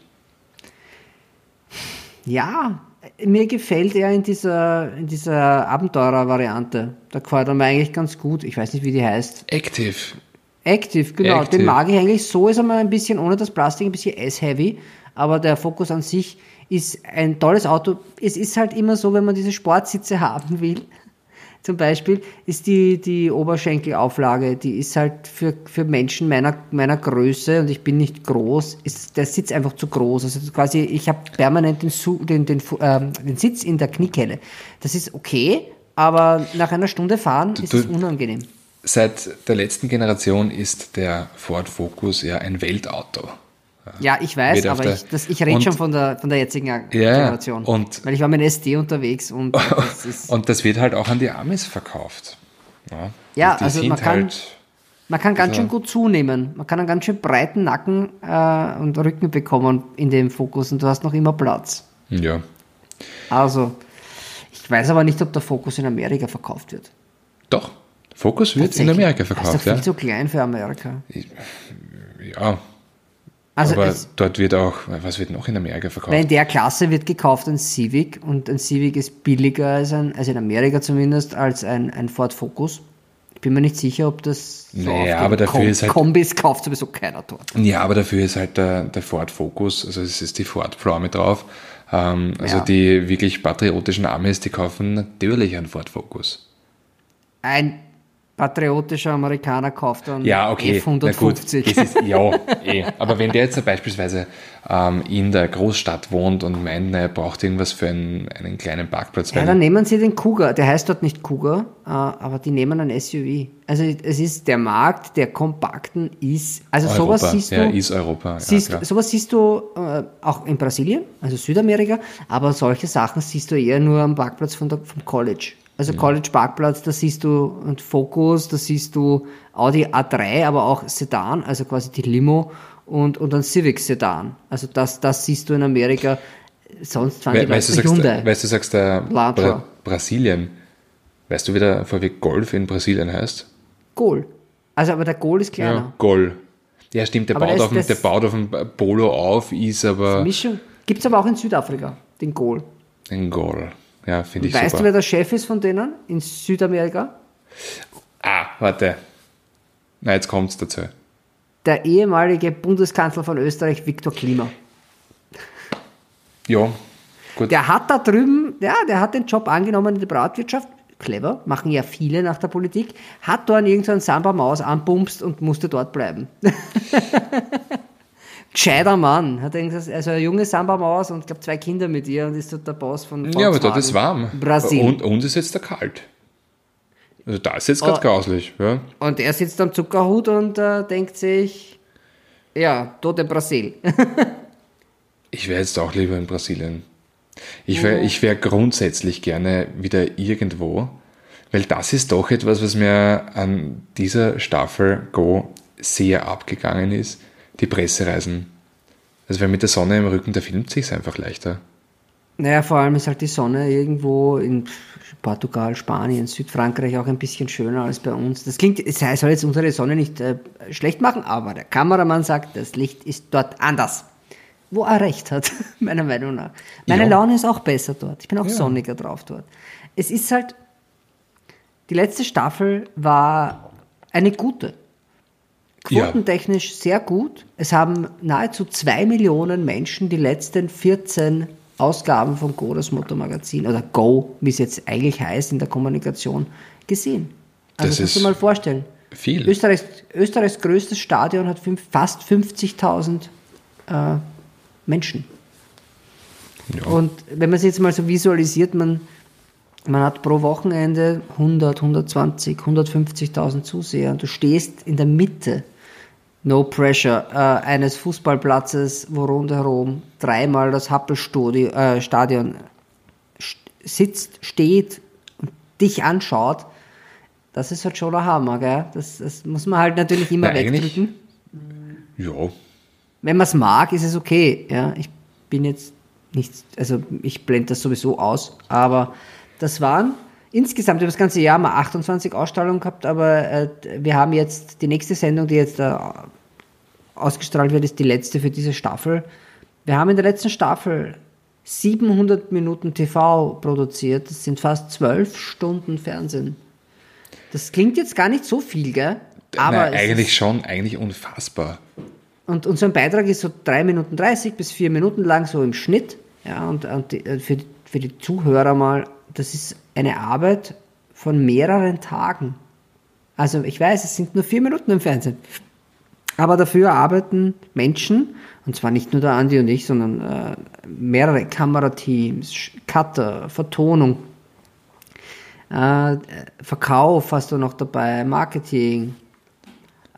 Ja, 2.25 2.81
mir 3.25 3.47
gefällt 3.47 3.95
er 3.95 4.13
in 4.13 4.23
dieser, 4.23 4.93
in 4.97 5.07
dieser 5.07 5.69
Abenteurer-Variante. 5.69 6.95
Da 7.11 7.19
gefällt 7.19 7.49
er 7.49 7.55
mir 7.55 7.65
eigentlich 7.65 7.93
ganz 7.93 8.19
gut. 8.19 8.45
Ich 8.45 8.57
weiß 8.57 8.75
nicht, 8.75 8.85
wie 8.85 8.93
die 8.93 9.05
heißt. 9.05 9.45
Active. 9.49 9.95
Active, 10.65 11.13
genau. 11.13 11.43
Active. 11.43 11.59
Den 11.59 11.67
mag 11.67 11.89
ich 11.89 11.97
eigentlich. 11.97 12.27
So 12.27 12.49
ist 12.49 12.57
er 12.57 12.65
mal 12.65 12.79
ein 12.79 12.91
bisschen 12.91 13.19
ohne 13.19 13.37
das 13.37 13.51
Plastik, 13.51 13.87
ein 13.87 13.93
bisschen 13.93 14.17
S-heavy. 14.17 14.79
Aber 15.15 15.39
der 15.39 15.57
Fokus 15.57 15.91
an 15.91 16.03
sich 16.03 16.39
ist 16.69 17.07
ein 17.07 17.39
tolles 17.39 17.65
Auto. 17.65 17.99
Es 18.21 18.37
ist 18.37 18.57
halt 18.57 18.75
immer 18.75 18.97
so, 18.97 19.15
wenn 19.15 19.25
man 19.25 19.35
diese 19.35 19.53
Sportsitze 19.53 20.21
haben 20.21 20.61
will, 20.61 20.83
zum 21.67 21.77
Beispiel, 21.77 22.23
ist 22.47 22.67
die, 22.69 22.99
die 23.01 23.31
Oberschenkelauflage, 23.31 24.57
die 24.57 24.79
ist 24.79 24.95
halt 24.97 25.27
für, 25.27 25.53
für 25.65 25.85
Menschen 25.85 26.29
meiner, 26.29 26.57
meiner 26.71 26.97
Größe 26.97 27.61
und 27.61 27.69
ich 27.69 27.83
bin 27.83 27.97
nicht 27.97 28.25
groß, 28.25 28.79
ist 28.85 29.17
der 29.17 29.27
Sitz 29.27 29.51
einfach 29.53 29.75
zu 29.75 29.89
groß. 29.89 30.25
Also 30.25 30.53
quasi, 30.53 30.81
ich 30.81 31.09
habe 31.09 31.19
permanent 31.37 31.83
den, 31.83 31.93
den, 32.27 32.47
den, 32.47 32.63
ähm, 32.81 33.13
den 33.23 33.37
Sitz 33.37 33.65
in 33.65 33.79
der 33.79 33.89
Kniekelle. 33.89 34.39
Das 34.81 34.95
ist 34.95 35.13
okay, 35.13 35.63
aber 35.97 36.47
nach 36.55 36.71
einer 36.73 36.87
Stunde 36.89 37.19
fahren 37.19 37.55
ist 37.61 37.73
du- 37.73 37.79
es 37.79 37.87
unangenehm. 37.87 38.41
Seit 38.85 39.49
der 39.49 39.57
letzten 39.57 39.89
Generation 39.89 40.53
ist 40.53 40.97
der 40.97 41.29
Ford 41.35 41.69
Focus 41.69 42.23
ja 42.23 42.39
ein 42.39 42.63
Weltauto. 42.63 43.29
Ja, 44.01 44.19
ich 44.21 44.37
weiß, 44.37 44.67
aber 44.67 44.85
ich, 44.93 45.05
das, 45.07 45.29
ich 45.29 45.43
rede 45.43 45.61
schon 45.63 45.73
von 45.73 45.93
der, 45.93 46.19
von 46.19 46.29
der 46.29 46.39
jetzigen 46.39 46.89
Generation. 46.91 47.65
und- 47.65 48.05
Weil 48.05 48.15
ich 48.15 48.21
war 48.21 48.29
mit 48.29 48.41
SD 48.41 48.77
unterwegs 48.77 49.31
und 49.31 49.53
das 50.05 50.27
Und 50.29 50.49
das 50.49 50.65
wird 50.65 50.79
halt 50.79 50.95
auch 50.95 51.09
an 51.09 51.19
die 51.19 51.31
Amis 51.31 51.65
verkauft. 51.65 52.37
Ja, 52.91 53.11
Ja, 53.35 53.57
also 53.57 53.83
man 53.85 53.99
kann- 53.99 54.23
halt. 54.25 54.57
man 55.09 55.21
kann 55.21 55.35
ganz 55.35 55.57
schön 55.57 55.69
gut 55.69 55.89
zunehmen. 55.89 56.51
Man 56.57 56.67
kann 56.67 56.79
einen 56.81 56.89
ganz 56.89 57.05
schön 57.05 57.21
breiten 57.21 57.65
Nacken 57.65 58.11
äh, 58.23 58.81
und 58.81 58.97
Rücken 58.99 59.31
bekommen 59.31 59.85
in 59.97 60.11
dem 60.11 60.31
Fokus 60.31 60.73
und 60.73 60.83
du 60.83 60.87
hast 60.87 61.05
noch 61.05 61.15
immer 61.15 61.33
Platz. 61.33 61.85
Ja. 62.09 62.41
Also, 63.31 63.73
ich 64.53 64.71
weiß 64.71 64.91
aber 64.91 65.05
nicht, 65.05 65.21
ob 65.23 65.33
der 65.33 65.43
Fokus 65.43 65.79
in 65.79 65.87
Amerika 65.87 66.27
verkauft 66.29 66.73
wird. 66.73 66.91
Doch. 67.51 67.71
Focus 68.15 68.57
wird 68.57 68.75
in. 68.79 68.89
Amerika 68.89 69.19
Das 69.19 69.21
ist 69.21 69.27
verkauft, 69.35 69.55
doch 69.55 69.61
viel 69.61 69.73
ja. 69.75 69.83
zu 69.83 69.93
klein 69.95 70.29
für 70.29 70.41
Amerika. 70.43 71.03
Ja, 72.35 72.59
Also, 73.57 73.73
aber 73.75 73.87
es, 73.87 74.09
dort 74.17 74.39
wird 74.39 74.53
auch, 74.55 74.75
was 74.87 75.19
wird 75.19 75.31
noch 75.31 75.49
in 75.49 75.57
Amerika 75.57 75.89
verkauft? 75.91 76.13
weil 76.13 76.23
in 76.23 76.29
der 76.29 76.45
Klasse 76.45 76.91
wird 76.91 77.07
gekauft 77.07 77.49
ein 77.49 77.57
Civic 77.59 78.21
und 78.25 78.51
ein 78.51 78.59
Civic 78.59 78.97
ist 78.97 79.25
billiger 79.25 79.67
als 79.69 79.93
ein, 79.95 80.15
also 80.15 80.31
in 80.31 80.37
Amerika 80.37 80.81
zumindest, 80.83 81.35
als 81.35 81.65
ein, 81.65 81.91
ein 81.91 82.09
Ford 82.11 82.35
Focus. 82.35 82.83
Ich 83.35 83.41
bin 83.41 83.55
mir 83.55 83.63
nicht 83.63 83.77
sicher, 83.77 84.09
ob 84.09 84.23
das 84.23 84.71
so 84.73 84.91
Naja, 84.91 85.19
aber 85.21 85.37
dafür 85.39 85.61
Kom 85.61 85.69
ist 85.69 85.83
halt- 85.83 85.93
Kombis 85.93 86.35
kauft 86.37 86.65
sowieso 86.65 86.87
keiner 86.87 87.25
dort. 87.27 87.51
Ja, 87.57 87.81
aber 87.81 87.95
dafür 87.95 88.23
ist 88.25 88.37
halt 88.37 88.57
der, 88.59 88.85
der 88.85 89.03
Ford 89.03 89.31
Focus, 89.31 89.87
also 89.87 90.03
es 90.03 90.21
ist 90.21 90.39
die 90.39 90.45
Ford 90.45 90.77
mit 91.01 91.15
drauf. 91.15 91.45
Ähm, 91.93 92.35
also 92.39 92.59
Ja. 92.59 92.65
die 92.65 93.09
wirklich 93.09 93.43
patriotischen 93.43 94.05
Amis, 94.05 94.41
die 94.41 94.51
kaufen 94.51 94.93
natürlich 94.95 95.57
einen 95.57 95.67
Ford 95.67 95.89
Focus. 95.89 96.47
Ein 97.43 97.79
patriotischer 98.37 99.13
Amerikaner 99.13 99.71
kauft 99.71 100.09
dann 100.09 100.25
Ja, 100.25 100.51
okay. 100.53 100.83
Na 100.85 101.13
gut, 101.13 101.39
F150. 101.39 101.83
ist, 101.83 101.97
ja, 102.07 102.31
eh. 102.65 102.85
Aber 102.99 103.19
wenn 103.19 103.33
der 103.33 103.45
jetzt 103.45 103.65
beispielsweise 103.65 104.27
ähm, 104.69 105.03
in 105.09 105.33
der 105.33 105.49
Großstadt 105.49 106.13
wohnt 106.13 106.45
und 106.45 106.63
meint, 106.63 106.95
er 106.95 107.09
braucht 107.09 107.43
irgendwas 107.43 107.73
für 107.73 107.89
einen, 107.89 108.29
einen 108.29 108.59
kleinen 108.59 108.91
Parkplatz, 108.91 109.33
Ja, 109.33 109.45
dann 109.47 109.59
nehmen 109.59 109.87
sie 109.87 109.99
den 109.99 110.15
Cougar. 110.15 110.53
Der 110.53 110.67
heißt 110.67 110.89
dort 110.89 111.03
nicht 111.03 111.23
Cougar, 111.23 111.65
äh, 111.87 111.91
aber 111.91 112.39
die 112.39 112.51
nehmen 112.51 112.79
ein 112.81 113.01
SUV. 113.01 113.49
Also 113.67 113.85
es 113.85 114.21
ist 114.21 114.47
der 114.47 114.59
Markt 114.59 115.17
der 115.17 115.29
kompakten 115.29 116.11
ist. 116.21 116.63
Also 116.71 116.89
Europa, 116.89 117.19
sowas 117.19 117.33
siehst 117.33 117.53
du. 117.53 117.57
ja, 117.57 117.65
ist 117.65 117.91
Europa. 117.91 118.35
Ja, 118.35 118.41
siehst, 118.41 118.69
klar. 118.69 118.85
sowas 118.85 119.11
siehst 119.11 119.33
du 119.33 119.63
äh, 119.77 120.03
auch 120.21 120.47
in 120.47 120.59
Brasilien, 120.59 121.03
also 121.23 121.37
Südamerika, 121.37 121.99
aber 122.29 122.53
solche 122.53 122.87
Sachen 122.87 123.23
siehst 123.23 123.51
du 123.51 123.59
eher 123.59 123.81
nur 123.81 124.01
am 124.01 124.15
Parkplatz 124.15 124.55
von 124.55 124.69
der, 124.69 124.79
vom 124.79 125.05
College. 125.05 125.53
Also 125.79 125.93
College 125.93 126.31
Parkplatz, 126.33 126.83
da 126.83 126.91
siehst 126.91 127.23
du 127.25 127.45
und 127.45 127.83
Focus, 127.83 128.49
da 128.49 128.57
siehst 128.57 128.97
du 128.97 129.27
Audi 129.53 129.85
A3, 129.85 130.47
aber 130.47 130.65
auch 130.65 130.89
Sedan, 130.89 131.45
also 131.45 131.67
quasi 131.67 131.91
die 131.91 132.03
Limo 132.03 132.51
und, 132.87 133.19
und 133.19 133.35
ein 133.35 133.43
Civic 133.43 133.79
Sedan. 133.79 134.37
Also 134.49 134.69
das, 134.73 135.01
das 135.01 135.27
siehst 135.27 135.51
du 135.51 135.55
in 135.55 135.63
Amerika. 135.63 136.19
Sonst 136.81 137.23
fahren 137.23 137.35
die 137.35 137.47
We 137.47 137.51
weißt, 137.51 137.69
du 137.69 137.73
sagst, 137.75 138.05
weißt 138.05 138.45
du, 138.45 138.49
sagst 138.49 138.73
der 138.73 139.03
Lantra. 139.11 139.43
Bra 139.43 139.65
Brasilien. 139.85 140.51
Weißt 141.29 141.47
du, 141.49 141.55
wie 141.55 141.59
der 141.59 141.85
VW 141.85 142.11
Golf 142.21 142.55
in 142.55 142.67
Brasilien 142.67 143.13
heißt? 143.13 143.47
Gol. 143.95 144.27
Also 144.75 144.93
aber 144.93 145.05
der 145.05 145.15
Gol 145.15 145.41
ist 145.41 145.53
kleiner. 145.53 145.75
Ja, 145.75 145.93
Gol. 145.99 146.37
Ja, 146.93 147.05
stimmt, 147.05 147.29
der 147.29 147.37
Aber 147.37 147.47
baut, 147.47 147.61
auf 147.61 147.73
dem, 147.73 147.87
der 147.87 147.95
baut 147.97 148.25
auf 148.25 148.31
dem 148.31 148.49
Polo 148.77 149.11
auf, 149.11 149.53
ist 149.53 149.85
aber 149.85 150.23
Mischung. 150.23 150.61
Gibt 150.87 151.01
es 151.01 151.07
aber 151.07 151.19
auch 151.19 151.27
in 151.27 151.37
Südafrika, 151.37 151.97
den 152.21 152.33
Gol. 152.33 152.63
ein 153.11 153.29
Gol. 153.29 153.71
Ja, 154.07 154.23
finde 154.23 154.49
ich 154.49 154.55
Weißt 154.55 154.71
super. 154.71 154.79
du, 154.79 154.85
wer 154.85 154.93
der 154.93 155.03
Chef 155.03 155.33
ist 155.33 155.45
von 155.45 155.61
denen 155.61 155.95
in 156.09 156.21
Südamerika? 156.21 157.15
ah, 158.23 158.47
warte. 158.61 158.97
Na, 160.01 160.15
jetzt 160.15 160.29
kommt's 160.29 160.57
dazu. 160.57 160.83
Der 161.65 161.85
ehemalige 161.85 162.53
Bundeskanzler 162.53 163.25
von 163.25 163.39
Österreich, 163.39 163.85
Viktor 163.87 164.13
Klima. 164.13 164.49
Ja, 166.47 166.71
gut. 167.35 167.51
Der 167.51 167.67
hat 167.67 167.91
da 167.91 167.99
drüben, 167.99 168.55
ja, 168.61 168.75
der 168.87 169.01
hat 169.01 169.15
den 169.15 169.27
Job 169.27 169.49
angenommen 169.49 169.95
in 169.95 170.01
der 170.01 170.07
Privatwirtschaft. 170.07 170.69
Clever, 170.99 171.43
machen 171.45 171.73
ja 171.73 171.83
viele 171.83 172.23
nach 172.23 172.39
der 172.39 172.49
Politik. 172.49 172.95
Hat 173.21 173.49
dort 173.49 173.67
irgendeinen 173.67 174.01
Samba-Maus 174.01 174.63
anpumpst 174.63 175.23
und 175.23 175.43
musste 175.43 175.69
dort 175.69 175.93
bleiben. 175.93 176.29
Gescheiter 178.57 178.97
Mann. 178.97 179.43
Hat 179.43 179.55
er 179.55 179.63
gesagt, 179.69 179.95
also 179.95 180.11
eine 180.13 180.21
junge 180.21 180.47
Samba-Maus 180.47 181.11
und 181.11 181.21
ich 181.21 181.27
glaube 181.27 181.41
zwei 181.43 181.59
Kinder 181.59 181.89
mit 181.89 182.09
ihr 182.09 182.27
und 182.27 182.35
ist 182.35 182.51
dort 182.53 182.67
der 182.67 182.73
Boss 182.73 183.05
von 183.05 183.31
ja, 183.33 183.49
aber 183.49 183.59
dort 183.59 183.75
Volkswagen. 183.75 183.79
ist 183.81 183.95
warm. 184.33 184.41
Brasilien. 184.41 184.87
Und 184.87 185.03
uns 185.03 185.25
ist 185.27 185.35
jetzt 185.35 185.55
da 185.55 185.59
kalt. 185.59 186.03
Also 187.27 187.39
da 187.39 187.57
ist 187.57 187.69
jetzt 187.69 187.83
gerade 187.83 187.99
Oh. 187.99 188.01
grauslich. 188.01 188.55
Ja. 188.59 188.81
Und 188.99 189.21
er 189.21 189.33
sitzt 189.35 189.61
am 189.61 189.75
Zuckerhut 189.75 190.29
und 190.29 190.57
äh, 190.57 190.85
denkt 190.87 191.17
sich, 191.19 191.79
ja, 192.55 192.95
tote 193.01 193.25
Brasil. 193.25 193.75
Ich 195.33 195.49
wäre 195.49 195.61
jetzt 195.61 195.79
auch 195.79 195.93
lieber 195.95 196.17
in 196.17 196.27
Brasilien. 196.27 196.83
Ich 197.67 197.83
wäre 197.83 198.01
ich 198.01 198.23
wär 198.23 198.37
grundsätzlich 198.37 199.21
gerne 199.21 199.67
wieder 199.77 200.19
irgendwo, 200.19 200.89
weil 201.51 201.63
das 201.65 201.93
ist 201.93 202.13
doch 202.13 202.31
etwas, 202.31 202.63
was 202.63 202.75
mir 202.75 203.27
an 203.35 203.83
dieser 203.99 204.39
Staffel 204.39 205.09
Go 205.13 205.53
sehr 205.79 206.27
abgegangen 206.27 206.93
ist, 206.93 207.21
die 207.61 207.67
Pressereisen. 207.67 208.47
Also 209.29 209.41
wenn 209.41 209.51
mit 209.51 209.63
der 209.63 209.69
Sonne 209.69 209.99
im 209.99 210.07
Rücken, 210.07 210.33
da 210.33 210.41
filmt 210.41 210.71
sich 210.71 210.93
einfach 210.93 211.19
leichter. 211.19 211.59
Naja, 212.39 212.63
vor 212.63 212.79
allem 212.79 212.95
ist 212.97 213.07
halt 213.07 213.23
die 213.23 213.27
Sonne 213.27 213.71
irgendwo 213.71 214.37
in 214.37 214.65
Portugal, 215.23 215.75
Spanien, 215.75 216.27
Südfrankreich 216.27 216.99
auch 216.99 217.07
ein 217.07 217.19
bisschen 217.19 217.49
schöner 217.49 217.85
als 217.85 217.99
bei 217.99 218.13
uns. 218.13 218.45
Das 218.45 218.59
klingt, 218.59 218.79
es 218.79 218.99
soll 218.99 219.31
jetzt 219.31 219.43
unsere 219.45 219.73
Sonne 219.73 219.97
nicht 219.97 220.21
äh, 220.21 220.37
schlecht 220.71 221.01
machen, 221.01 221.23
aber 221.23 221.55
der 221.55 221.65
Kameramann 221.65 222.25
sagt, 222.25 222.55
das 222.57 222.77
Licht 222.77 223.05
ist 223.05 223.27
dort 223.31 223.61
anders. 223.61 224.05
Wo 224.71 224.85
er 224.85 225.01
recht 225.01 225.31
hat, 225.31 225.51
meiner 225.81 226.05
Meinung 226.05 226.35
nach. 226.35 226.51
Meine 226.87 227.05
Ja. 227.05 227.09
Laune 227.09 227.35
ist 227.37 227.47
auch 227.47 227.61
besser 227.61 227.95
dort. 227.95 228.23
Ich 228.23 228.29
bin 228.29 228.39
auch 228.39 228.47
Ja. 228.47 228.53
sonniger 228.53 228.95
drauf 228.95 229.25
dort. 229.25 229.45
Es 229.97 230.11
ist 230.11 230.31
halt, 230.31 230.55
die 231.89 231.95
letzte 231.95 232.23
Staffel 232.25 232.85
war 232.97 233.71
eine 234.13 234.31
gute. 234.33 234.75
Ja. 235.91 236.07
Quotentechnisch 236.07 236.75
sehr 236.75 237.01
gut. 237.01 237.47
Es 237.57 237.73
haben 237.73 238.09
nahezu 238.23 238.65
zwei 238.65 239.07
Millionen 239.07 239.65
Menschen 239.65 240.09
die 240.09 240.17
letzten 240.17 240.69
14 240.69 241.47
Ausgaben 241.79 242.37
von 242.37 242.57
Go, 242.57 242.75
das 242.75 242.91
Motormagazin, 242.91 243.67
oder 243.67 243.83
Go, 243.93 244.37
wie 244.41 244.51
es 244.51 244.59
jetzt 244.59 244.83
eigentlich 244.87 245.21
heißt 245.21 245.53
in 245.53 245.59
der 245.59 245.69
Kommunikation, 245.69 246.47
gesehen. 246.87 247.31
Also 247.77 247.91
Das 247.91 247.99
kannst 247.99 248.15
du 248.17 248.19
ist 248.21 248.23
mal 248.23 248.35
vorstellen. 248.35 248.85
viel. 249.13 249.47
Österreichs, 249.49 249.85
Österreichs 250.15 250.59
größtes 250.61 250.99
Stadion 250.99 251.47
hat 251.47 251.59
fünf, 251.59 251.83
fast 251.91 252.23
50.000 252.23 253.21
äh, 253.89 254.17
Menschen. 254.87 255.25
Ja. 256.75 256.91
Und 256.91 257.11
wenn 257.31 257.51
man 257.51 257.59
sich 257.59 257.69
jetzt 257.69 257.81
mal 257.81 257.93
so 257.93 258.09
visualisiert, 258.09 258.75
man, 258.75 259.01
man 259.87 260.03
hat 260.03 260.23
pro 260.23 260.41
Wochenende 260.43 261.21
100, 261.33 261.77
120, 261.77 262.59
150.000 262.59 263.63
Zuseher 263.63 264.13
und 264.13 264.23
du 264.23 264.27
stehst 264.27 264.83
in 264.85 264.97
der 264.97 265.07
Mitte, 265.07 265.63
no 266.47 266.63
pressure, 266.63 267.27
äh, 267.33 267.37
eines 267.67 267.97
Fußballplatzes, 267.97 269.09
wo 269.11 269.25
rundherum 269.25 270.03
dreimal 270.21 270.71
das 270.71 270.89
Happelstadion 270.91 271.73
äh, 271.73 272.01
Stadion 272.01 272.55
st- 273.41 273.57
sitzt, 273.85 274.39
steht 274.43 275.01
und 275.39 275.51
dich 275.81 276.05
anschaut. 276.05 276.65
Das 277.53 277.73
ist 277.73 277.85
halt 277.85 277.99
schon 277.99 278.13
der 278.13 278.25
Hammer, 278.25 278.59
gell? 278.59 278.85
Das, 278.95 279.19
das 279.19 279.45
muss 279.45 279.67
man 279.67 279.81
halt 279.81 279.97
natürlich 279.97 280.31
immer 280.31 280.49
Na, 280.49 280.55
wegdrücken. 280.55 281.15
ja. 282.17 282.33
Wenn 283.23 283.37
man 283.37 283.45
es 283.45 283.55
mag, 283.55 283.93
ist 283.93 284.05
es 284.05 284.15
okay. 284.15 284.67
Ja, 284.71 284.95
ich 284.97 285.11
bin 285.51 285.65
jetzt 285.65 285.93
nicht, 286.33 286.53
also 286.79 287.03
ich 287.23 287.45
blende 287.45 287.71
das 287.71 287.81
sowieso 287.83 288.21
aus, 288.21 288.57
aber 288.69 289.15
das 289.59 289.81
waren 289.81 290.15
insgesamt 290.53 291.01
über 291.01 291.07
das 291.07 291.17
ganze 291.17 291.41
Jahr 291.41 291.59
mal 291.59 291.73
28 291.81 292.33
Ausstrahlungen 292.35 292.79
gehabt, 292.79 293.05
aber 293.05 293.51
äh, 293.51 293.69
wir 293.99 294.15
haben 294.15 294.33
jetzt 294.33 294.81
die 294.81 294.87
nächste 294.87 295.17
Sendung, 295.17 295.49
die 295.49 295.57
jetzt 295.57 295.81
äh, 295.81 295.93
ausgestrahlt 297.17 297.73
wird, 297.73 297.85
ist 297.85 297.99
die 297.99 298.05
letzte 298.05 298.41
für 298.41 298.51
diese 298.51 298.73
Staffel. 298.73 299.25
Wir 299.85 299.97
haben 299.99 300.11
in 300.11 300.17
der 300.17 300.25
letzten 300.25 300.51
Staffel 300.51 301.15
700 301.65 302.53
Minuten 302.53 302.95
TV 302.95 303.55
produziert. 303.61 304.31
Das 304.31 304.45
sind 304.45 304.61
fast 304.61 304.91
12 304.93 305.37
Stunden 305.37 305.99
Fernsehen. 305.99 306.57
Das 307.53 307.73
klingt 307.73 307.97
jetzt 307.97 308.15
gar 308.17 308.29
nicht 308.29 308.45
so 308.45 308.61
viel, 308.61 308.93
gell? 308.93 309.17
Aber 309.57 309.77
Nein, 309.77 309.95
eigentlich 309.95 310.35
schon, 310.35 310.65
eigentlich 310.65 310.97
unfassbar. 310.97 311.79
und 312.47 312.67
unser 312.67 312.89
Beitrag 312.91 313.27
ist 313.27 313.41
so 313.41 313.51
3 313.65 313.85
Minuten 313.85 314.17
30 314.17 314.55
bis 314.55 314.71
4 314.73 314.91
Minuten 314.91 315.25
lang, 315.25 315.47
so 315.47 315.63
im 315.63 315.73
Schnitt. 315.73 316.17
Ja, 316.45 316.69
und, 316.69 316.85
und 316.85 317.13
die, 317.13 317.25
äh, 317.25 317.39
für, 317.39 317.57
die- 317.57 317.67
für 317.85 317.99
die 318.01 318.19
Zuhörer 318.19 318.75
mal, 318.75 319.07
das 319.35 319.55
ist 319.55 319.77
eine 319.95 320.19
Arbeit 320.21 320.75
von 321.15 321.45
mehreren 321.45 322.01
Tagen. 322.01 322.55
Also 323.37 323.63
ich 323.63 323.81
weiß, 323.81 324.05
es 324.05 324.17
sind 324.17 324.35
nur 324.35 324.45
4 324.45 324.61
Minuten 324.61 324.91
im 324.91 325.01
Fernsehen. 325.01 325.39
Aber 326.37 326.57
dafür 326.57 326.93
arbeiten 326.93 327.55
Menschen, 327.75 328.35
und 328.67 328.77
zwar 328.77 328.91
nicht 328.91 329.13
nur 329.13 329.23
der 329.23 329.33
Andi 329.33 329.59
und 329.59 329.69
ich, 329.69 329.87
sondern 329.87 330.21
äh, 330.21 330.57
mehrere 330.87 331.47
Kamerateams, 331.47 332.53
Cutter, 332.87 333.49
Vertonung, 333.49 334.19
äh, 335.71 336.17
Verkauf 336.63 337.33
hast 337.33 337.53
du 337.53 337.59
noch 337.59 337.73
dabei, 337.75 338.25
Marketing, 338.25 339.15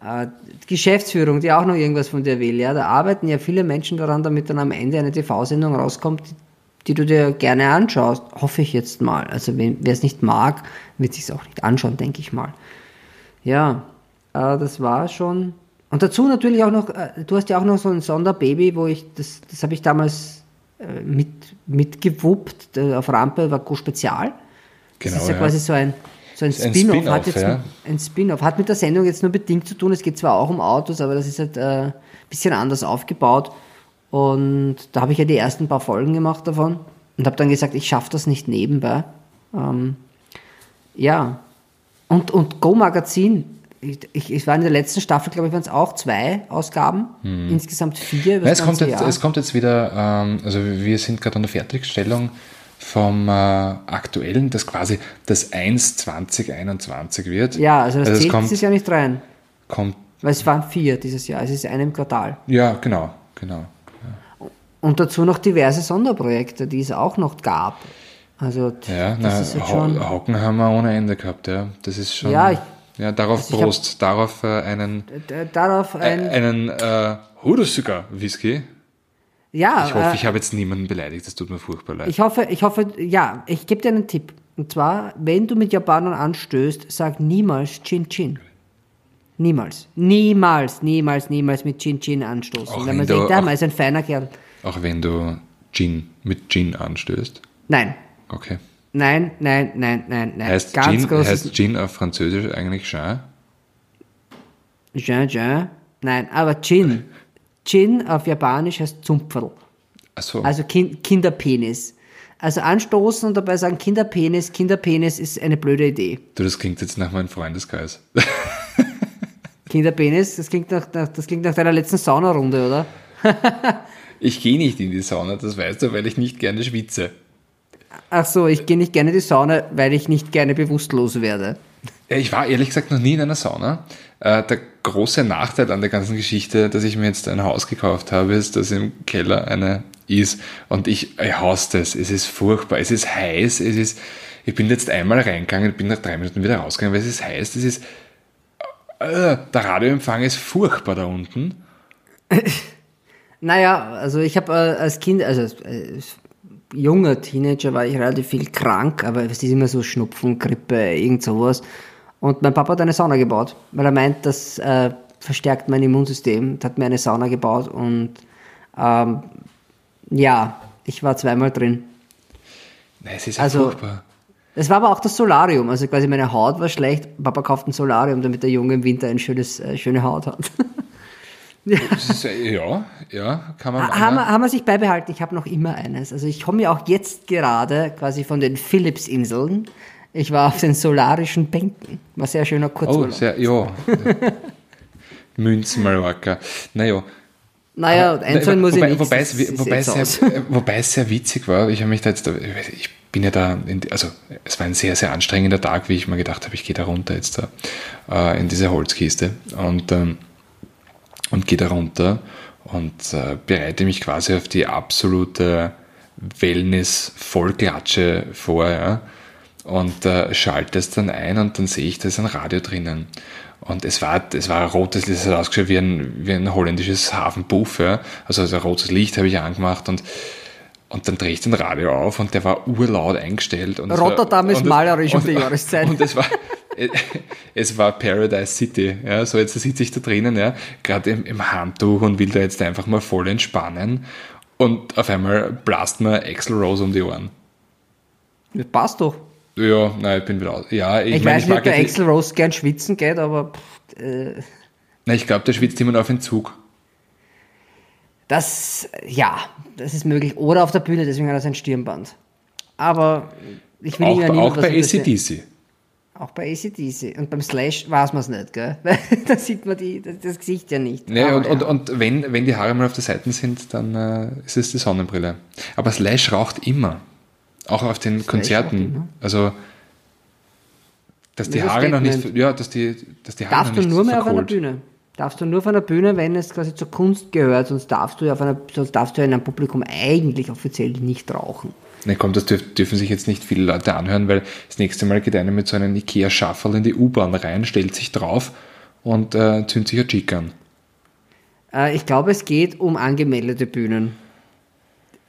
äh, 0.03 0.27
Geschäftsführung, 0.67 1.41
die 1.41 1.53
auch 1.53 1.65
noch 1.65 1.75
irgendwas 1.75 2.09
von 2.09 2.23
dir 2.23 2.39
will. 2.39 2.57
Ja, 2.57 2.75
da 2.75 2.87
arbeiten 2.87 3.29
ja 3.29 3.39
viele 3.39 3.65
Menschen 3.65 3.97
daran, 3.97 4.23
damit 4.23 4.51
dann 4.51 4.59
am 4.59 4.73
Ende 4.73 4.99
eine 4.99 5.13
TV-Sendung 5.13 5.75
rauskommt, 5.75 6.23
die, 6.29 6.35
die 6.89 6.95
du 6.95 7.07
dir 7.07 7.33
gerne 7.33 7.69
anschaust. 7.69 8.23
Hoffe 8.35 8.63
ich 8.63 8.73
jetzt 8.73 9.01
mal. 9.01 9.27
Also 9.29 9.53
wer 9.57 9.93
es 9.93 10.03
nicht 10.03 10.23
mag, 10.23 10.63
wird 10.99 11.15
sich 11.15 11.33
auch 11.33 11.45
nicht 11.45 11.65
anschauen, 11.65 11.97
denke 11.97 12.21
ich 12.21 12.33
mal. 12.33 12.53
Ja, 13.43 13.83
äh, 14.35 14.59
das 14.59 14.81
war 14.81 15.09
schon. 15.09 15.55
Und 15.91 16.03
dazu 16.03 16.29
natürlich 16.29 16.63
auch 16.65 16.71
noch, 16.71 16.91
äh, 16.91 17.25
du 17.27 17.37
hast 17.37 17.49
ja 17.49 17.59
auch 17.59 17.65
noch 17.65 17.79
so 17.79 17.89
ein 17.89 18.01
Sonderbaby, 18.01 18.75
wo 18.75 18.87
ich, 18.87 19.07
das, 19.15 19.41
das 19.51 19.63
habe 19.63 19.75
ich 19.75 19.83
damals 19.83 20.43
äh, 20.79 21.01
mit, 21.01 21.29
mitgewuppt, 21.67 22.79
auf 22.79 23.09
Rampe 23.09 23.51
war 23.51 23.59
Go 23.61 23.75
Spezial. 23.75 24.33
Genau, 24.99 25.15
das 25.15 25.23
ist 25.23 25.29
ja, 25.29 25.35
ja. 25.35 25.41
quasi 25.41 25.59
so 25.59 25.73
ein, 25.73 25.95
so 26.35 26.45
ein 26.45 26.53
Spin-off. 26.53 26.97
Spin-off, 26.97 27.15
hat 27.15 27.27
jetzt 27.27 27.41
ja. 27.43 27.61
ein 27.87 27.99
Spin-off. 27.99 28.43
Hat 28.43 28.59
mit 28.59 28.69
der 28.69 28.77
Sendung 28.77 29.05
jetzt 29.05 29.23
nur 29.23 29.33
bedingt 29.33 29.67
zu 29.67 29.75
tun. 29.75 29.93
Es 29.93 30.03
geht 30.03 30.19
zwar 30.19 30.35
auch 30.35 30.51
um 30.51 30.61
Autos, 30.61 31.01
aber 31.01 31.15
das 31.15 31.27
ist 31.27 31.39
halt 31.39 31.57
äh, 31.57 31.61
ein 31.61 31.95
bisschen 32.29 32.53
anders 32.53 32.83
aufgebaut. 32.83 33.51
Und 34.11 34.77
da 34.93 35.01
habe 35.03 35.13
ich 35.13 35.19
ja 35.19 35.25
die 35.25 35.37
ersten 35.37 35.69
paar 35.69 35.81
Folgen 35.81 36.13
gemacht 36.13 36.47
davon 36.47 36.81
und 37.17 37.27
habe 37.27 37.37
dann 37.37 37.49
gesagt, 37.49 37.75
ich 37.75 37.87
schaffe 37.87 38.11
das 38.11 38.27
nicht 38.27 38.49
nebenbei. 38.49 39.05
Ähm, 39.55 39.97
ja. 40.95 41.41
Und, 42.09 42.31
und 42.31 42.61
Go 42.61 42.75
Magazin, 42.75 43.58
ich, 43.81 44.33
ich, 44.33 44.47
war 44.47 44.55
in 44.55 44.63
der 44.63 44.71
letzten 44.71 45.01
Staffel, 45.01 45.33
glaube 45.33 45.49
ich, 45.49 45.53
waren 45.53 45.63
es 45.63 45.69
auch 45.69 45.95
zwei 45.95 46.43
Ausgaben. 46.49 47.07
Insgesamt 47.23 47.97
vier. 47.99 48.39
Nein, 48.41 48.49
es, 48.53 48.63
kommt 48.65 48.81
jetzt, 48.81 48.91
Jahr. 48.91 49.07
es 49.09 49.21
kommt 49.21 49.37
jetzt 49.37 49.55
wieder, 49.55 49.93
ähm, 49.95 50.41
also 50.45 50.59
wir 50.65 50.99
sind 50.99 51.21
gerade 51.21 51.37
an 51.37 51.43
der 51.43 51.49
Fertigstellung 51.51 52.31
vom 52.79 53.29
äh, 53.29 53.33
aktuellen, 53.33 54.51
das 54.51 54.67
quasi 54.67 54.99
das 55.27 55.53
1 55.53 55.97
2021 55.97 57.27
wird. 57.27 57.57
ja, 57.57 57.83
also 57.83 57.99
das 58.01 58.09
es 58.11 58.19
zählt 58.21 58.31
kommt, 58.33 58.45
dieses 58.45 58.61
Jahr 58.61 58.71
nicht 58.73 58.89
rein. 58.89 59.21
kommt, 59.69 59.97
Weil 60.23 60.33
es 60.33 60.45
waren 60.47 60.63
vier 60.63 60.99
dieses 60.99 61.27
Jahr. 61.29 61.43
Es 61.43 61.51
ist 61.51 61.67
einem 61.67 61.93
Quartal. 61.93 62.37
ja, 62.47 62.73
genau, 62.81 63.11
genau. 63.35 63.65
Und 64.81 65.01
dazu 65.01 65.25
noch 65.25 65.39
diverse 65.39 65.81
Sonderprojekte, 65.83 66.69
die 66.69 66.81
es 66.81 66.93
auch 66.93 67.17
noch 67.17 67.39
gab. 67.39 67.79
Also 68.39 68.73
Ja, 68.87 69.17
das 69.17 69.19
na, 69.21 69.41
ist 69.41 69.55
jetzt 69.55 69.65
Ho- 69.65 69.71
schon. 69.89 70.09
Hocken 70.11 70.41
haben 70.41 70.57
wir 70.57 70.71
ohne 70.71 70.95
Ende 70.97 71.17
gehabt, 71.17 71.49
ja. 71.49 71.67
Das 71.83 71.99
ist 71.99 72.15
schon. 72.15 72.31
Ja, 72.31 72.53
ich- 72.53 72.59
ja 72.99 73.13
darauf 73.13 73.39
also 73.41 73.49
ich 73.55 73.61
hab- 73.61 73.65
Prost, 73.67 74.03
darauf 74.03 74.43
äh, 74.45 74.63
einen, 74.63 75.05
Darauf 75.53 75.97
ein. 75.97 76.27
äh, 76.27 76.29
einen 76.29 76.69
äh, 76.69 77.17
Whisky. 78.11 78.63
ja, 79.53 79.87
Ich 79.87 79.95
hoffe, 79.95 80.11
äh, 80.11 80.15
ich 80.15 80.27
habe 80.27 80.37
jetzt 80.37 80.53
niemanden 80.53 80.87
beleidigt, 80.89 81.27
das 81.27 81.35
tut 81.35 81.51
mir 81.51 81.59
furchtbar 81.59 81.95
leid. 81.97 82.09
ich 82.09 82.21
hoffe, 82.21 82.47
ich 82.51 82.63
hoffe, 82.63 82.87
ja, 82.99 83.43
ich 83.47 83.67
gebe 83.67 83.81
dir 83.81 83.89
einen 83.89 84.07
Tipp. 84.07 84.33
Und 84.57 84.73
zwar, 84.73 85.15
wenn 85.17 85.47
du 85.47 85.55
mit 85.55 85.73
Japanern 85.73 86.13
anstößt, 86.15 86.87
sag 86.91 87.21
niemals 87.21 87.81
Chin 87.85 88.09
Chin. 88.09 88.39
Niemals. 89.37 89.87
Niemals, 89.95 90.83
niemals, 90.83 91.31
niemals 91.31 91.65
mit 91.65 91.79
Chin 91.79 92.01
Chin 92.01 92.25
anstoßen. 92.25 92.69
Auch 92.69 92.81
Wenn 92.81 92.87
wenn 92.87 92.97
man 92.99 93.07
du- 93.07 93.15
denkt, 93.19 93.31
ah, 93.33 93.41
man 93.41 93.55
ist 93.55 93.63
ein 93.63 93.71
feiner 93.71 94.03
Kerl. 94.03 94.29
Auch 94.65 94.83
wenn 94.83 95.01
du 95.01 95.39
Gin 95.71 96.11
mit 96.25 96.49
Gin 96.49 96.75
anstößt. 96.75 97.41
Nein. 97.69 97.95
Okay. 98.31 98.59
Nein, 98.99 99.31
nein, 99.39 99.73
nein, 99.77 100.05
nein, 100.09 100.33
nein. 100.37 100.49
Heißt, 100.49 100.75
Ganz 100.75 101.09
Gin, 101.09 101.25
heißt 101.25 101.55
Gin 101.55 101.77
auf 101.77 101.93
Französisch 101.93 102.53
eigentlich 102.53 102.83
Jean? 102.83 103.21
Jean, 104.97 105.29
Jean. 105.29 105.71
Nein, 106.03 106.29
aber 106.33 106.61
Chin. 106.61 107.05
Chin 107.65 108.09
auf 108.09 108.27
Japanisch 108.27 108.81
heißt 108.81 109.05
Zumpferl. 109.05 109.53
Achso. 110.17 110.43
Also 110.43 110.65
kind, 110.65 111.05
Kinderpenis. 111.05 111.95
Also 112.41 112.61
anstoßen 112.61 113.29
und 113.29 113.37
dabei 113.37 113.57
sagen 113.57 113.79
Kinderpenis, 113.79 114.51
Kinderpenis 114.51 115.21
ist 115.21 115.41
eine 115.41 115.57
blöde 115.57 115.87
Idee. 115.87 116.19
du, 116.35 116.43
das 116.43 116.59
klingt 116.59 116.81
jetzt 116.81 116.99
nach 116.99 117.13
meinem 117.13 117.29
Freundeskreis. 117.29 118.01
Kinderpenis, 119.69 120.37
das 120.37 120.49
klingt 120.49 120.73
nach, 120.73 120.93
nach, 120.93 121.07
das 121.09 121.27
klingt 121.29 121.45
nach 121.45 121.55
deiner 121.55 121.73
letzten 121.73 121.99
Saunarunde, 121.99 122.67
oder? 122.67 122.87
Ich 124.21 124.43
gehe 124.43 124.59
nicht 124.59 124.81
in 124.81 124.91
die 124.91 125.01
Sauna, 125.01 125.37
das 125.37 125.57
weißt 125.57 125.81
du, 125.81 125.93
weil 125.93 126.05
ich 126.05 126.17
nicht 126.17 126.41
gerne 126.41 126.65
schwitze. 126.65 127.13
Ach 128.11 128.27
so, 128.27 128.47
ich 128.47 128.67
gehe 128.67 128.77
nicht 128.77 128.93
gerne 128.93 129.11
in 129.11 129.17
die 129.17 129.21
Sauna, 129.21 129.65
weil 129.73 129.93
ich 129.93 130.09
nicht 130.09 130.33
gerne 130.33 130.55
bewusstlos 130.55 131.21
werde. 131.21 131.57
Ich 132.09 132.33
war 132.33 132.47
ehrlich 132.47 132.69
gesagt 132.69 132.91
noch 132.91 132.99
nie 132.99 133.15
in 133.15 133.21
einer 133.21 133.35
Sauna. 133.35 133.85
Äh, 134.21 134.43
der 134.43 134.59
große 134.83 135.25
Nachteil 135.25 135.71
an 135.71 135.81
der 135.81 135.91
ganzen 135.91 136.17
Geschichte, 136.17 136.71
dass 136.71 136.85
ich 136.85 136.97
mir 136.97 137.07
jetzt 137.07 137.29
ein 137.29 137.43
Haus 137.43 137.67
gekauft 137.67 138.13
habe, 138.13 138.35
ist, 138.35 138.57
dass 138.57 138.71
im 138.71 138.93
Keller 139.05 139.49
eine 139.49 139.85
ist 140.07 140.41
und 140.69 140.89
ich, 140.89 141.19
ich 141.19 141.39
hasse 141.39 141.79
das. 141.79 141.95
Es 141.95 142.11
ist 142.11 142.27
furchtbar, 142.27 142.79
es 142.79 142.91
ist 142.91 143.15
heiß, 143.15 143.61
es 143.61 143.77
ist, 143.77 143.99
ich 144.47 144.55
bin 144.55 144.69
jetzt 144.69 144.89
einmal 144.89 145.21
reingegangen, 145.21 145.75
bin 145.75 145.89
nach 145.89 145.99
drei 145.99 146.17
Minuten 146.17 146.43
wieder 146.43 146.57
rausgegangen, 146.57 146.95
weil 146.95 147.03
es 147.03 147.15
ist 147.15 147.23
heiß, 147.23 147.57
es 147.57 147.65
ist, 147.65 147.85
äh, 149.01 149.37
der 149.53 149.65
Radioempfang 149.65 150.23
ist 150.23 150.37
furchtbar 150.37 150.95
da 150.95 151.05
unten. 151.05 151.63
Naja, 153.41 153.93
also 153.93 154.19
ich 154.19 154.37
habe 154.37 154.53
äh, 154.53 154.81
als 154.83 154.99
Kind, 154.99 155.23
also 155.23 155.43
als, 155.43 155.63
als 155.63 156.17
junger 156.75 157.21
Teenager 157.21 157.73
war 157.75 157.87
ich 157.87 157.95
relativ 157.97 158.29
viel 158.29 158.47
krank, 158.51 159.05
aber 159.05 159.25
es 159.25 159.43
ist 159.43 159.51
immer 159.51 159.69
so 159.69 159.83
Schnupfen, 159.83 160.39
Grippe, 160.39 160.95
irgend 160.95 161.23
sowas. 161.23 161.63
Und 162.21 162.43
mein 162.43 162.53
Papa 162.55 162.73
hat 162.73 162.81
eine 162.81 162.93
Sauna 162.93 163.17
gebaut, 163.17 163.57
weil 163.73 163.87
er 163.87 163.93
meint, 163.93 164.27
dass 164.27 164.59
äh, 164.59 164.91
verstärkt 165.21 165.69
mein 165.69 165.83
Immunsystem, 165.83 166.59
hat 166.63 166.79
mir 166.79 166.87
eine 166.87 166.99
Sauna 166.99 167.29
gebaut 167.29 167.69
und 167.69 168.11
ähm, 168.77 169.23
ja, 170.11 170.61
ich 170.85 171.03
war 171.03 171.17
zweimal 171.17 171.51
drin. 171.51 171.85
Nein, 173.01 173.15
es 173.17 173.27
ist 173.29 173.37
ja 173.39 173.45
Also- 173.45 173.65
furchtbar. 173.65 174.03
Es 174.55 174.69
war 174.69 174.79
aber 174.79 174.91
auch 174.91 174.99
das 174.99 175.15
Solarium, 175.17 175.71
also 175.71 175.87
quasi 175.87 176.09
meine 176.09 176.33
Haut 176.33 176.59
war 176.59 176.69
schlecht. 176.69 177.09
Papa 177.23 177.43
kauft 177.43 177.69
ein 177.69 177.73
Solarium, 177.73 178.23
damit 178.23 178.43
der 178.43 178.51
Junge 178.51 178.75
im 178.75 178.83
Winter 178.83 179.07
ein 179.07 179.21
schönes, 179.21 179.61
äh, 179.61 179.77
schöne 179.77 180.03
Haut 180.03 180.27
hat. 180.27 180.39
Äh, 181.71 182.55
ja, 182.55 182.85
ja, 183.11 183.55
kann 183.59 183.75
man 183.75 183.89
haben, 183.89 184.17
wir, 184.17 184.29
haben 184.29 184.43
wir 184.43 184.49
sich 184.49 184.65
beibehalten. 184.65 185.13
Ich 185.13 185.23
habe 185.23 185.35
noch 185.35 185.47
immer 185.47 185.75
eines. 185.75 186.13
Also 186.13 186.27
ich 186.27 186.43
komme 186.43 186.63
ja 186.63 186.73
auch 186.73 186.87
jetzt 186.89 187.27
gerade 187.27 187.93
quasi 187.99 188.25
von 188.25 188.41
den 188.41 188.57
Philippsinseln. 188.57 189.69
Ich 190.13 190.31
war 190.31 190.49
auf 190.49 190.61
den 190.61 190.75
solarischen 190.75 191.47
Bänken. 191.47 192.01
War 192.17 192.27
sehr 192.27 192.45
schöner 192.45 192.67
Oh, 192.67 192.79
Kurzurlaub. 192.79 193.13
sehr, 193.13 193.39
ja. 193.39 193.71
Münzen, 195.37 195.83
Mallorca. 195.83 196.39
Naja. 196.75 197.05
naja, 197.77 198.19
einzeln 198.19 198.61
muss 198.61 198.75
ich 198.75 198.79
wobei, 198.79 198.89
nicht. 198.91 198.99
wobei, 198.99 199.19
es, 199.19 199.59
wobei, 199.59 199.79
es 199.79 199.87
sehr, 200.15 200.43
wobei 200.49 200.77
es 200.79 200.93
sehr 200.93 201.09
witzig 201.11 201.47
war, 201.47 201.69
ich 201.69 201.81
habe 201.81 201.91
mich 201.91 202.01
da 202.01 202.11
jetzt, 202.11 202.27
ich 202.27 202.91
bin 203.13 203.23
ja 203.23 203.31
da, 203.31 203.57
in, 203.67 203.81
also 203.91 204.09
es 204.45 204.59
war 204.59 204.67
ein 204.67 204.75
sehr, 204.75 204.97
sehr 204.97 205.13
anstrengender 205.13 205.61
Tag, 205.61 205.89
wie 205.89 205.95
ich 205.95 206.09
mir 206.09 206.17
gedacht 206.17 206.45
habe, 206.45 206.55
ich 206.57 206.65
gehe 206.65 206.75
da 206.75 206.85
runter 206.85 207.15
jetzt 207.15 207.39
da 207.39 207.49
äh, 208.11 208.41
in 208.41 208.49
diese 208.49 208.71
Holzkiste 208.71 209.31
und, 209.57 209.93
ähm, 209.93 210.19
und 211.31 211.47
gehe 211.47 211.59
da 211.59 211.69
runter 211.69 212.19
und 212.65 213.13
äh, 213.13 213.37
bereite 213.47 213.85
mich 213.85 214.01
quasi 214.01 214.35
auf 214.35 214.49
die 214.49 214.67
absolute 214.67 215.73
Wellness-Vollklatsche 216.17 218.27
vor, 218.33 218.69
ja 218.69 219.03
und 219.69 220.07
äh, 220.07 220.35
schalte 220.35 220.79
es 220.79 220.91
dann 220.91 221.11
ein 221.11 221.39
und 221.39 221.59
dann 221.59 221.67
sehe 221.67 221.87
ich, 221.87 221.99
da 221.99 222.09
ist 222.09 222.19
ein 222.19 222.27
Radio 222.27 222.61
drinnen. 222.61 223.07
Und 223.61 223.85
es 223.85 224.01
war, 224.01 224.23
es 224.33 224.49
war 224.49 224.63
ein 224.63 224.69
rotes 224.69 225.07
Licht, 225.07 225.21
es 225.21 225.27
hat 225.27 225.35
ausgeschaut 225.35 225.69
wie 225.69 225.77
ein, 225.77 226.15
wie 226.21 226.33
ein 226.33 226.55
holländisches 226.55 227.13
Hafenbuff, 227.13 227.79
ja. 227.79 228.01
Also, 228.27 228.43
also 228.43 228.57
ein 228.57 228.63
rotes 228.63 228.91
Licht 228.91 229.19
habe 229.19 229.29
ich 229.29 229.39
angemacht 229.39 229.91
und, 229.91 230.03
und 230.89 231.07
dann 231.07 231.19
drehe 231.19 231.33
ich 231.33 231.43
den 231.43 231.53
Radio 231.53 231.93
auf 231.93 232.19
und 232.19 232.33
der 232.33 232.45
war 232.45 232.67
urlaut 232.67 233.17
eingestellt. 233.17 233.79
Und 233.79 233.91
Rotterdam 233.91 234.47
war, 234.47 234.53
ist 234.53 234.63
und 234.63 234.69
malerisch 234.69 235.15
um 235.15 235.21
und- 235.21 235.29
die 235.29 235.33
Jahreszeit. 235.33 235.89
Und 235.89 236.01
es 236.01 236.17
war, 236.17 236.25
es 237.55 237.77
war 237.79 237.99
Paradise 237.99 238.53
City, 238.55 238.97
ja. 239.05 239.25
So 239.27 239.39
jetzt 239.39 239.55
sitze 239.55 239.83
ich 239.83 239.91
da 239.91 240.01
drinnen, 240.01 240.37
ja, 240.37 240.55
gerade 240.83 241.11
im, 241.11 241.25
im 241.25 241.53
Handtuch 241.53 242.03
und 242.03 242.19
will 242.19 242.31
da 242.31 242.41
jetzt 242.41 242.61
einfach 242.63 242.87
mal 242.87 243.01
voll 243.01 243.29
entspannen. 243.29 244.05
Und 244.57 244.99
auf 244.99 245.09
einmal 245.11 245.53
blast 245.53 246.01
mir 246.01 246.25
Axel 246.25 246.57
Rose 246.57 246.83
um 246.83 246.93
die 246.93 247.03
Ohren. 247.03 247.31
Das 248.55 248.67
passt 248.67 249.01
doch. 249.01 249.15
Ja, 249.57 249.93
nein, 250.01 250.21
ich 250.21 250.25
bin 250.25 250.41
wieder 250.41 250.55
aus. 250.55 250.67
Ja, 250.71 251.01
ich, 251.03 251.17
Ich, 251.17 251.25
meine, 251.25 251.37
weiß 251.37 251.43
ich 251.45 251.49
nicht, 251.49 251.59
ob 251.59 251.65
der 251.65 251.79
Axel 251.79 252.05
Rose 252.07 252.35
gern 252.35 252.53
schwitzen 252.53 252.97
geht, 252.97 253.19
aber 253.19 253.53
pff, 253.53 254.01
äh, 254.01 254.35
nein, 255.07 255.17
ich 255.17 255.27
glaube, 255.27 255.45
der 255.45 255.53
schwitzt 255.53 255.81
immer 255.81 255.93
noch 255.93 256.01
auf 256.01 256.09
Entzug. 256.09 256.57
das, 258.29 258.89
ja, 259.07 259.39
das 259.77 259.95
ist 259.95 260.05
möglich. 260.05 260.37
Oder 260.37 260.63
auf 260.65 260.71
der 260.71 260.81
Bühne, 260.81 261.05
deswegen 261.07 261.29
hat 261.29 261.35
er 261.35 261.41
sein 261.41 261.55
Stirnband. 261.55 262.15
Aber 262.77 263.31
ich 263.81 263.99
will 263.99 264.07
Auch, 264.07 264.21
ja 264.21 264.29
niemand 264.29 264.59
auch 264.59 264.63
bei. 264.63 264.79
ACDC. 264.79 265.43
Auch 266.19 266.33
bei 266.33 266.51
ACDC. 266.51 267.17
Und 267.17 267.31
beim 267.31 267.41
Slash 267.41 267.89
weiß 267.89 268.13
man 268.13 268.21
es 268.21 268.29
nicht, 268.29 268.53
gell? 268.53 268.77
Weil 268.83 268.99
da 269.29 269.37
sieht 269.37 269.67
man 269.67 269.77
die, 269.77 270.03
das, 270.03 270.19
das 270.21 270.39
Gesicht 270.39 270.71
ja 270.73 270.81
nicht. 270.81 271.09
Ne, 271.09 271.27
Aber 271.27 271.37
und, 271.37 271.47
und, 271.47 271.61
ja. 271.63 271.67
und 271.69 272.01
wenn, 272.01 272.33
wenn 272.33 272.45
die 272.45 272.57
Haare 272.57 272.75
mal 272.75 272.87
auf 272.87 272.93
der 272.93 273.05
Seite 273.05 273.31
sind, 273.31 273.73
dann 273.73 273.95
äh, 273.95 274.31
ist 274.45 274.57
es 274.57 274.73
die 274.73 274.79
Sonnenbrille. 274.79 275.37
Aber 275.77 275.93
Slash 275.93 276.33
raucht 276.33 276.67
immer. 276.67 277.01
Auch 277.69 277.85
auf 277.85 278.01
den 278.01 278.17
raucht 278.17 278.27
Konzerten. 278.27 279.09
Also, 279.21 279.53
dass 281.37 281.51
die 281.51 281.61
Das 281.61 281.69
Haare 281.69 281.89
noch 281.89 282.01
nicht, 282.01 282.35
ja, 282.35 282.53
dass 282.53 282.69
die, 282.69 282.97
dass 283.23 283.37
die 283.37 283.47
Haare 283.47 283.55
Darfst 283.55 283.75
noch 283.75 283.83
du 283.83 283.87
nicht 283.87 283.95
nur 283.95 284.05
mehr 284.05 284.21
auf 284.21 284.27
einer 284.27 284.39
verkohlt. 284.39 284.49
Bühne? 284.49 284.79
Darfst 285.17 285.41
du 285.41 285.47
nur 285.47 285.59
auf 285.59 285.67
einer 285.69 285.81
Bühne, 285.81 286.17
wenn 286.17 286.35
es 286.35 286.51
quasi 286.51 286.75
zur 286.75 286.91
Kunst 286.91 287.31
gehört, 287.31 287.69
sonst 287.69 287.89
darfst 287.89 288.21
du 288.21 288.25
ja 288.25 288.33
auf 288.33 288.41
einer, 288.41 288.57
sonst 288.75 288.93
darfst 288.93 289.17
du 289.17 289.21
ja 289.21 289.27
in 289.27 289.35
einem 289.35 289.45
Publikum 289.45 289.85
eigentlich 289.85 290.51
offiziell 290.51 290.91
nicht 290.91 291.33
rauchen. 291.33 291.75
Ne, 292.05 292.17
komm, 292.17 292.33
das 292.33 292.47
dürf, 292.47 292.75
dürfen 292.75 292.97
sich 292.97 293.11
jetzt 293.11 293.29
nicht 293.29 293.45
viele 293.45 293.65
Leute 293.65 293.95
anhören, 293.95 294.29
weil 294.29 294.43
das 294.69 294.79
nächste 294.79 295.07
Mal 295.07 295.21
geht 295.21 295.35
einer 295.37 295.51
mit 295.51 295.67
so 295.67 295.77
einem 295.77 295.95
Ikea-Shuffle 295.97 296.77
in 296.77 296.83
die 296.83 296.95
U-Bahn 296.95 297.35
rein, 297.35 297.65
stellt 297.65 297.95
sich 297.95 298.13
drauf 298.13 298.53
und 299.03 299.35
äh, 299.35 299.67
zündet 299.67 299.89
sich 299.89 300.01
ein 300.01 300.09
Chick 300.09 300.33
an. 300.33 300.53
Äh, 301.73 301.95
ich 301.95 302.07
glaube, 302.07 302.31
es 302.31 302.45
geht 302.45 302.81
um 302.81 302.97
angemeldete 302.97 303.67
Bühnen. 303.67 304.17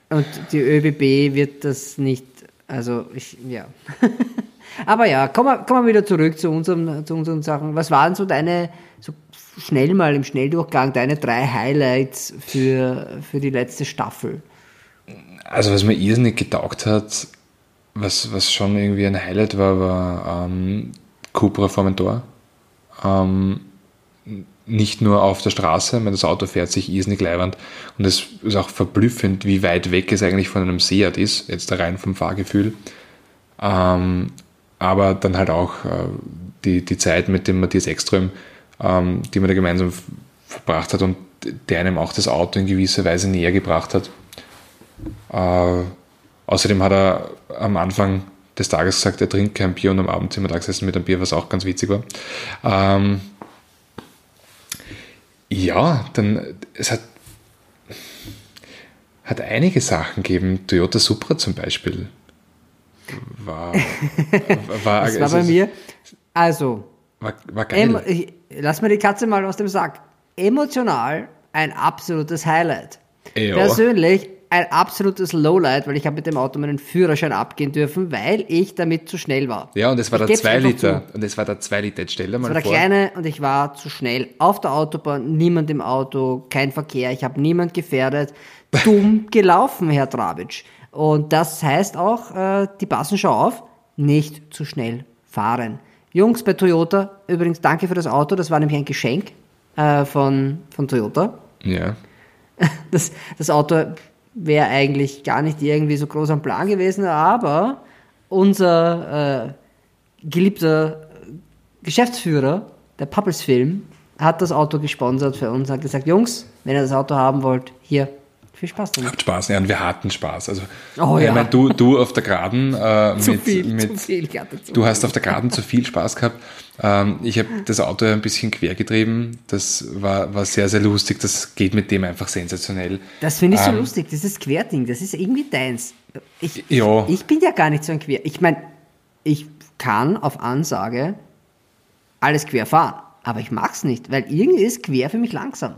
Und 0.09 0.25
die 0.51 0.59
ÖBB 0.59 1.35
wird 1.35 1.63
das 1.63 1.97
nicht, 1.97 2.25
also 2.67 3.05
ich, 3.13 3.37
ja. 3.47 3.67
Aber 4.85 5.05
ja, 5.05 5.27
kommen 5.27 5.49
wir, 5.49 5.57
kommen 5.65 5.85
wir 5.85 5.89
wieder 5.89 6.05
zurück 6.05 6.39
zu, 6.39 6.49
unserem, 6.49 7.05
zu 7.05 7.15
unseren 7.15 7.43
Sachen. 7.43 7.75
Was 7.75 7.91
waren 7.91 8.15
so 8.15 8.25
deine, 8.25 8.69
so 8.99 9.13
schnell 9.57 9.93
mal 9.93 10.15
im 10.15 10.23
Schnelldurchgang, 10.23 10.93
deine 10.93 11.15
drei 11.15 11.45
Highlights 11.45 12.33
für, 12.39 13.19
für 13.29 13.39
die 13.39 13.49
letzte 13.49 13.85
Staffel? 13.85 14.41
Also 15.43 15.73
was 15.73 15.83
mir 15.83 15.93
irrsinnig 15.93 16.37
getaugt 16.37 16.85
hat, 16.85 17.27
was, 17.95 18.31
was 18.31 18.51
schon 18.51 18.77
irgendwie 18.77 19.05
ein 19.05 19.19
Highlight 19.19 19.57
war, 19.57 19.79
war 19.79 20.45
ähm, 20.45 20.91
Cupra 21.33 21.67
Formentor. 21.67 22.23
Ähm, 23.03 23.61
nicht 24.65 25.01
nur 25.01 25.23
auf 25.23 25.41
der 25.41 25.49
Straße, 25.49 25.99
meine, 25.99 26.11
das 26.11 26.23
Auto 26.23 26.45
fährt 26.45 26.71
sich 26.71 26.89
irrsinnig 26.89 27.19
leibend 27.19 27.57
und 27.97 28.05
es 28.05 28.27
ist 28.43 28.55
auch 28.55 28.69
verblüffend, 28.69 29.43
wie 29.43 29.63
weit 29.63 29.91
weg 29.91 30.11
es 30.11 30.21
eigentlich 30.21 30.49
von 30.49 30.61
einem 30.61 30.79
Seat 30.79 31.17
ist, 31.17 31.49
jetzt 31.49 31.71
rein 31.71 31.97
vom 31.97 32.15
Fahrgefühl. 32.15 32.73
Ähm, 33.61 34.27
aber 34.77 35.15
dann 35.15 35.37
halt 35.37 35.49
auch 35.49 35.85
äh, 35.85 36.05
die, 36.63 36.85
die 36.85 36.97
Zeit 36.97 37.29
mit 37.29 37.47
dem 37.47 37.59
Matthias 37.59 37.87
Ekström, 37.87 38.29
ähm, 38.79 39.23
die 39.33 39.39
man 39.39 39.49
da 39.49 39.55
gemeinsam 39.55 39.91
verbracht 40.47 40.93
hat 40.93 41.01
und 41.01 41.17
der 41.69 41.79
einem 41.79 41.97
auch 41.97 42.13
das 42.13 42.27
Auto 42.27 42.59
in 42.59 42.67
gewisser 42.67 43.05
Weise 43.05 43.29
näher 43.29 43.51
gebracht 43.51 43.93
hat. 43.93 44.09
Äh, 45.31 45.83
außerdem 46.47 46.83
hat 46.83 46.91
er 46.91 47.29
am 47.57 47.77
Anfang 47.77 48.23
des 48.57 48.69
Tages 48.69 48.95
gesagt, 48.95 49.21
er 49.21 49.29
trinkt 49.29 49.55
kein 49.55 49.73
Bier 49.73 49.91
und 49.91 49.99
am 49.99 50.09
Abend 50.09 50.33
sind 50.33 50.43
wir 50.43 50.49
da 50.49 50.57
gesessen 50.57 50.85
mit 50.85 50.95
einem 50.95 51.05
Bier, 51.05 51.21
was 51.21 51.33
auch 51.33 51.49
ganz 51.49 51.65
witzig 51.65 51.89
war. 51.89 52.03
Ähm, 52.63 53.21
ja, 55.49 56.05
dann, 56.13 56.57
es 56.73 56.91
hat, 56.91 56.99
hat 59.23 59.41
einige 59.41 59.81
Sachen 59.81 60.23
gegeben. 60.23 60.67
Toyota 60.67 60.99
Supra 60.99 61.37
zum 61.37 61.53
Beispiel 61.53 62.09
war, 63.39 63.73
war, 64.83 65.05
Das 65.05 65.19
war 65.19 65.23
also 65.23 65.37
bei 65.37 65.43
mir, 65.43 65.69
also, 66.33 66.83
War, 67.19 67.33
war 67.51 67.65
geil. 67.65 68.03
Ich, 68.05 68.33
lass 68.49 68.81
mir 68.81 68.89
die 68.89 68.97
Katze 68.99 69.25
mal 69.25 69.43
aus 69.45 69.57
dem 69.57 69.67
Sack. 69.67 70.01
Emotional 70.35 71.27
ein 71.51 71.71
absolutes 71.73 72.45
Highlight. 72.45 72.99
Ja. 73.35 73.55
Persönlich 73.55 74.29
ein 74.51 74.71
absolutes 74.71 75.31
Lowlight, 75.31 75.87
weil 75.87 75.95
ich 75.95 76.05
habe 76.07 76.15
mit 76.15 76.25
dem 76.25 76.35
Auto 76.37 76.57
meinen 76.59 76.79
Führerschein 76.79 77.31
abgehen 77.31 77.71
dürfen, 77.71 78.11
weil 78.11 78.45
ich 78.47 78.73
damit 78.73 79.07
zu 79.07 79.17
schnell 79.17 79.47
war. 79.47 79.69
ja, 79.75 79.91
und 79.91 79.99
es 79.99 80.11
war 80.11 80.19
Ich 80.19 80.25
der 80.25 80.27
geb's 80.27 80.41
2 80.41 80.49
einfach 80.49 80.67
Liter. 80.69 81.07
zu. 81.07 81.13
Und 81.15 81.23
es 81.23 81.37
war 81.37 81.45
der 81.45 81.59
2 81.59 81.81
Liter. 81.81 82.01
Jetzt 82.01 82.13
stell 82.13 82.31
dir 82.31 82.39
mal 82.39 82.47
war 82.47 82.53
der 82.55 82.63
vor. 82.63 82.71
Kleine 82.71 83.11
und 83.15 83.25
ich 83.25 83.41
war 83.41 83.75
zu 83.75 83.89
schnell. 83.89 84.29
Auf 84.39 84.59
der 84.61 84.71
Autobahn, 84.73 85.37
niemand 85.37 85.69
im 85.69 85.81
Auto, 85.81 86.45
kein 86.49 86.71
Verkehr, 86.71 87.11
ich 87.11 87.23
habe 87.23 87.39
niemand 87.39 87.73
gefährdet. 87.73 88.33
Dumm 88.83 89.27
gelaufen, 89.31 89.89
Herr 89.91 90.09
Trabitsch. 90.09 90.63
Und 90.91 91.31
das 91.31 91.61
heißt 91.61 91.95
auch, 91.97 92.35
äh, 92.35 92.67
die 92.81 92.85
passen 92.87 93.17
schon 93.19 93.31
auf, 93.31 93.63
nicht 93.97 94.53
zu 94.53 94.65
schnell 94.65 95.05
fahren. 95.23 95.79
Jungs 96.11 96.41
bei 96.41 96.53
Toyota, 96.53 97.19
übrigens 97.27 97.61
danke 97.61 97.87
für 97.87 97.93
das 97.93 98.07
Auto, 98.07 98.35
das 98.35 98.49
war 98.49 98.59
nämlich 98.59 98.77
ein 98.79 98.85
Geschenk 98.85 99.31
äh, 99.75 100.05
von, 100.05 100.59
von 100.71 100.87
Toyota. 100.87 101.37
Ja. 101.63 101.95
Das, 102.91 103.11
das 103.37 103.49
Auto 103.49 103.93
wäre 104.33 104.67
eigentlich 104.67 105.23
gar 105.23 105.41
nicht 105.41 105.61
irgendwie 105.61 105.97
so 105.97 106.07
groß 106.07 106.29
am 106.29 106.41
Plan 106.41 106.67
gewesen, 106.67 107.05
aber 107.05 107.81
unser 108.29 109.45
äh, 109.45 109.53
geliebter 110.23 111.07
Geschäftsführer, 111.83 112.67
der 112.99 113.05
Puppels 113.05 113.41
Film, 113.41 113.83
hat 114.17 114.41
das 114.41 114.51
Auto 114.51 114.79
gesponsert 114.79 115.37
für 115.37 115.49
uns, 115.49 115.69
hat 115.69 115.81
gesagt, 115.81 116.05
Jungs, 116.05 116.45
wenn 116.63 116.75
ihr 116.75 116.81
das 116.81 116.91
Auto 116.91 117.15
haben 117.15 117.41
wollt, 117.41 117.71
hier, 117.81 118.09
viel 118.59 118.69
Spaß 118.69 118.91
damit. 118.91 119.11
Habt 119.11 119.21
Spaß, 119.21 119.47
ja, 119.49 119.57
und 119.57 119.67
wir 119.67 119.79
hatten 119.79 120.11
Spaß. 120.11 120.49
Also, 120.49 120.61
Oh 120.97 121.17
ich 121.17 121.25
ja. 121.25 121.33
meine, 121.33 121.49
du, 121.49 121.69
du 121.69 121.99
auf 121.99 122.13
der 122.13 122.23
Geraden 122.23 122.73
äh, 122.73 123.15
Zu 123.19 123.31
mit, 123.31 123.41
viel, 123.41 123.63
mit 123.65 123.99
zu 123.99 124.05
viel, 124.05 124.27
Gatte, 124.27 124.61
zu 124.63 124.73
Du 124.73 124.85
hast 124.85 125.03
auf 125.05 125.11
der 125.11 125.21
Geraden 125.21 125.49
zu 125.51 125.61
viel 125.61 125.85
Spaß 125.85 126.15
gehabt. 126.15 126.41
Ähm, 126.81 127.19
ich 127.23 127.39
habe 127.39 127.49
das 127.65 127.79
Auto 127.79 128.05
ein 128.05 128.21
bisschen 128.21 128.51
quer 128.51 128.75
getrieben. 128.75 129.39
Das 129.47 129.85
war, 130.01 130.33
war 130.33 130.45
sehr, 130.45 130.69
sehr 130.69 130.79
lustig. 130.81 131.19
Das 131.19 131.55
geht 131.55 131.73
mit 131.73 131.89
dem 131.91 132.03
einfach 132.03 132.27
sensationell. 132.27 132.99
Das 133.21 133.39
finde 133.39 133.57
ich 133.57 133.63
so 133.63 133.71
Ähm, 133.71 133.77
lustig, 133.77 134.07
dieses 134.09 134.39
Querding, 134.39 134.85
das 134.85 135.01
ist 135.01 135.13
irgendwie 135.13 135.45
deins. 135.49 135.93
Ich, 136.41 136.63
Ja. 136.69 137.05
ich 137.07 137.25
bin 137.25 137.39
ja 137.41 137.51
gar 137.51 137.69
nicht 137.69 137.83
so 137.83 137.91
ein 137.91 137.99
Quer. 137.99 138.25
Ich 138.25 138.41
meine, 138.41 138.57
ich 139.23 139.45
kann 139.77 140.17
auf 140.17 140.39
Ansage 140.39 141.15
alles 142.19 142.45
quer 142.45 142.65
fahren, 142.65 142.95
aber 143.23 143.39
ich 143.39 143.51
mag's 143.51 143.83
nicht, 143.83 144.11
weil 144.11 144.25
irgendwie 144.29 144.63
ist 144.63 144.83
quer 144.83 145.09
für 145.09 145.17
mich 145.17 145.31
langsam. 145.31 145.75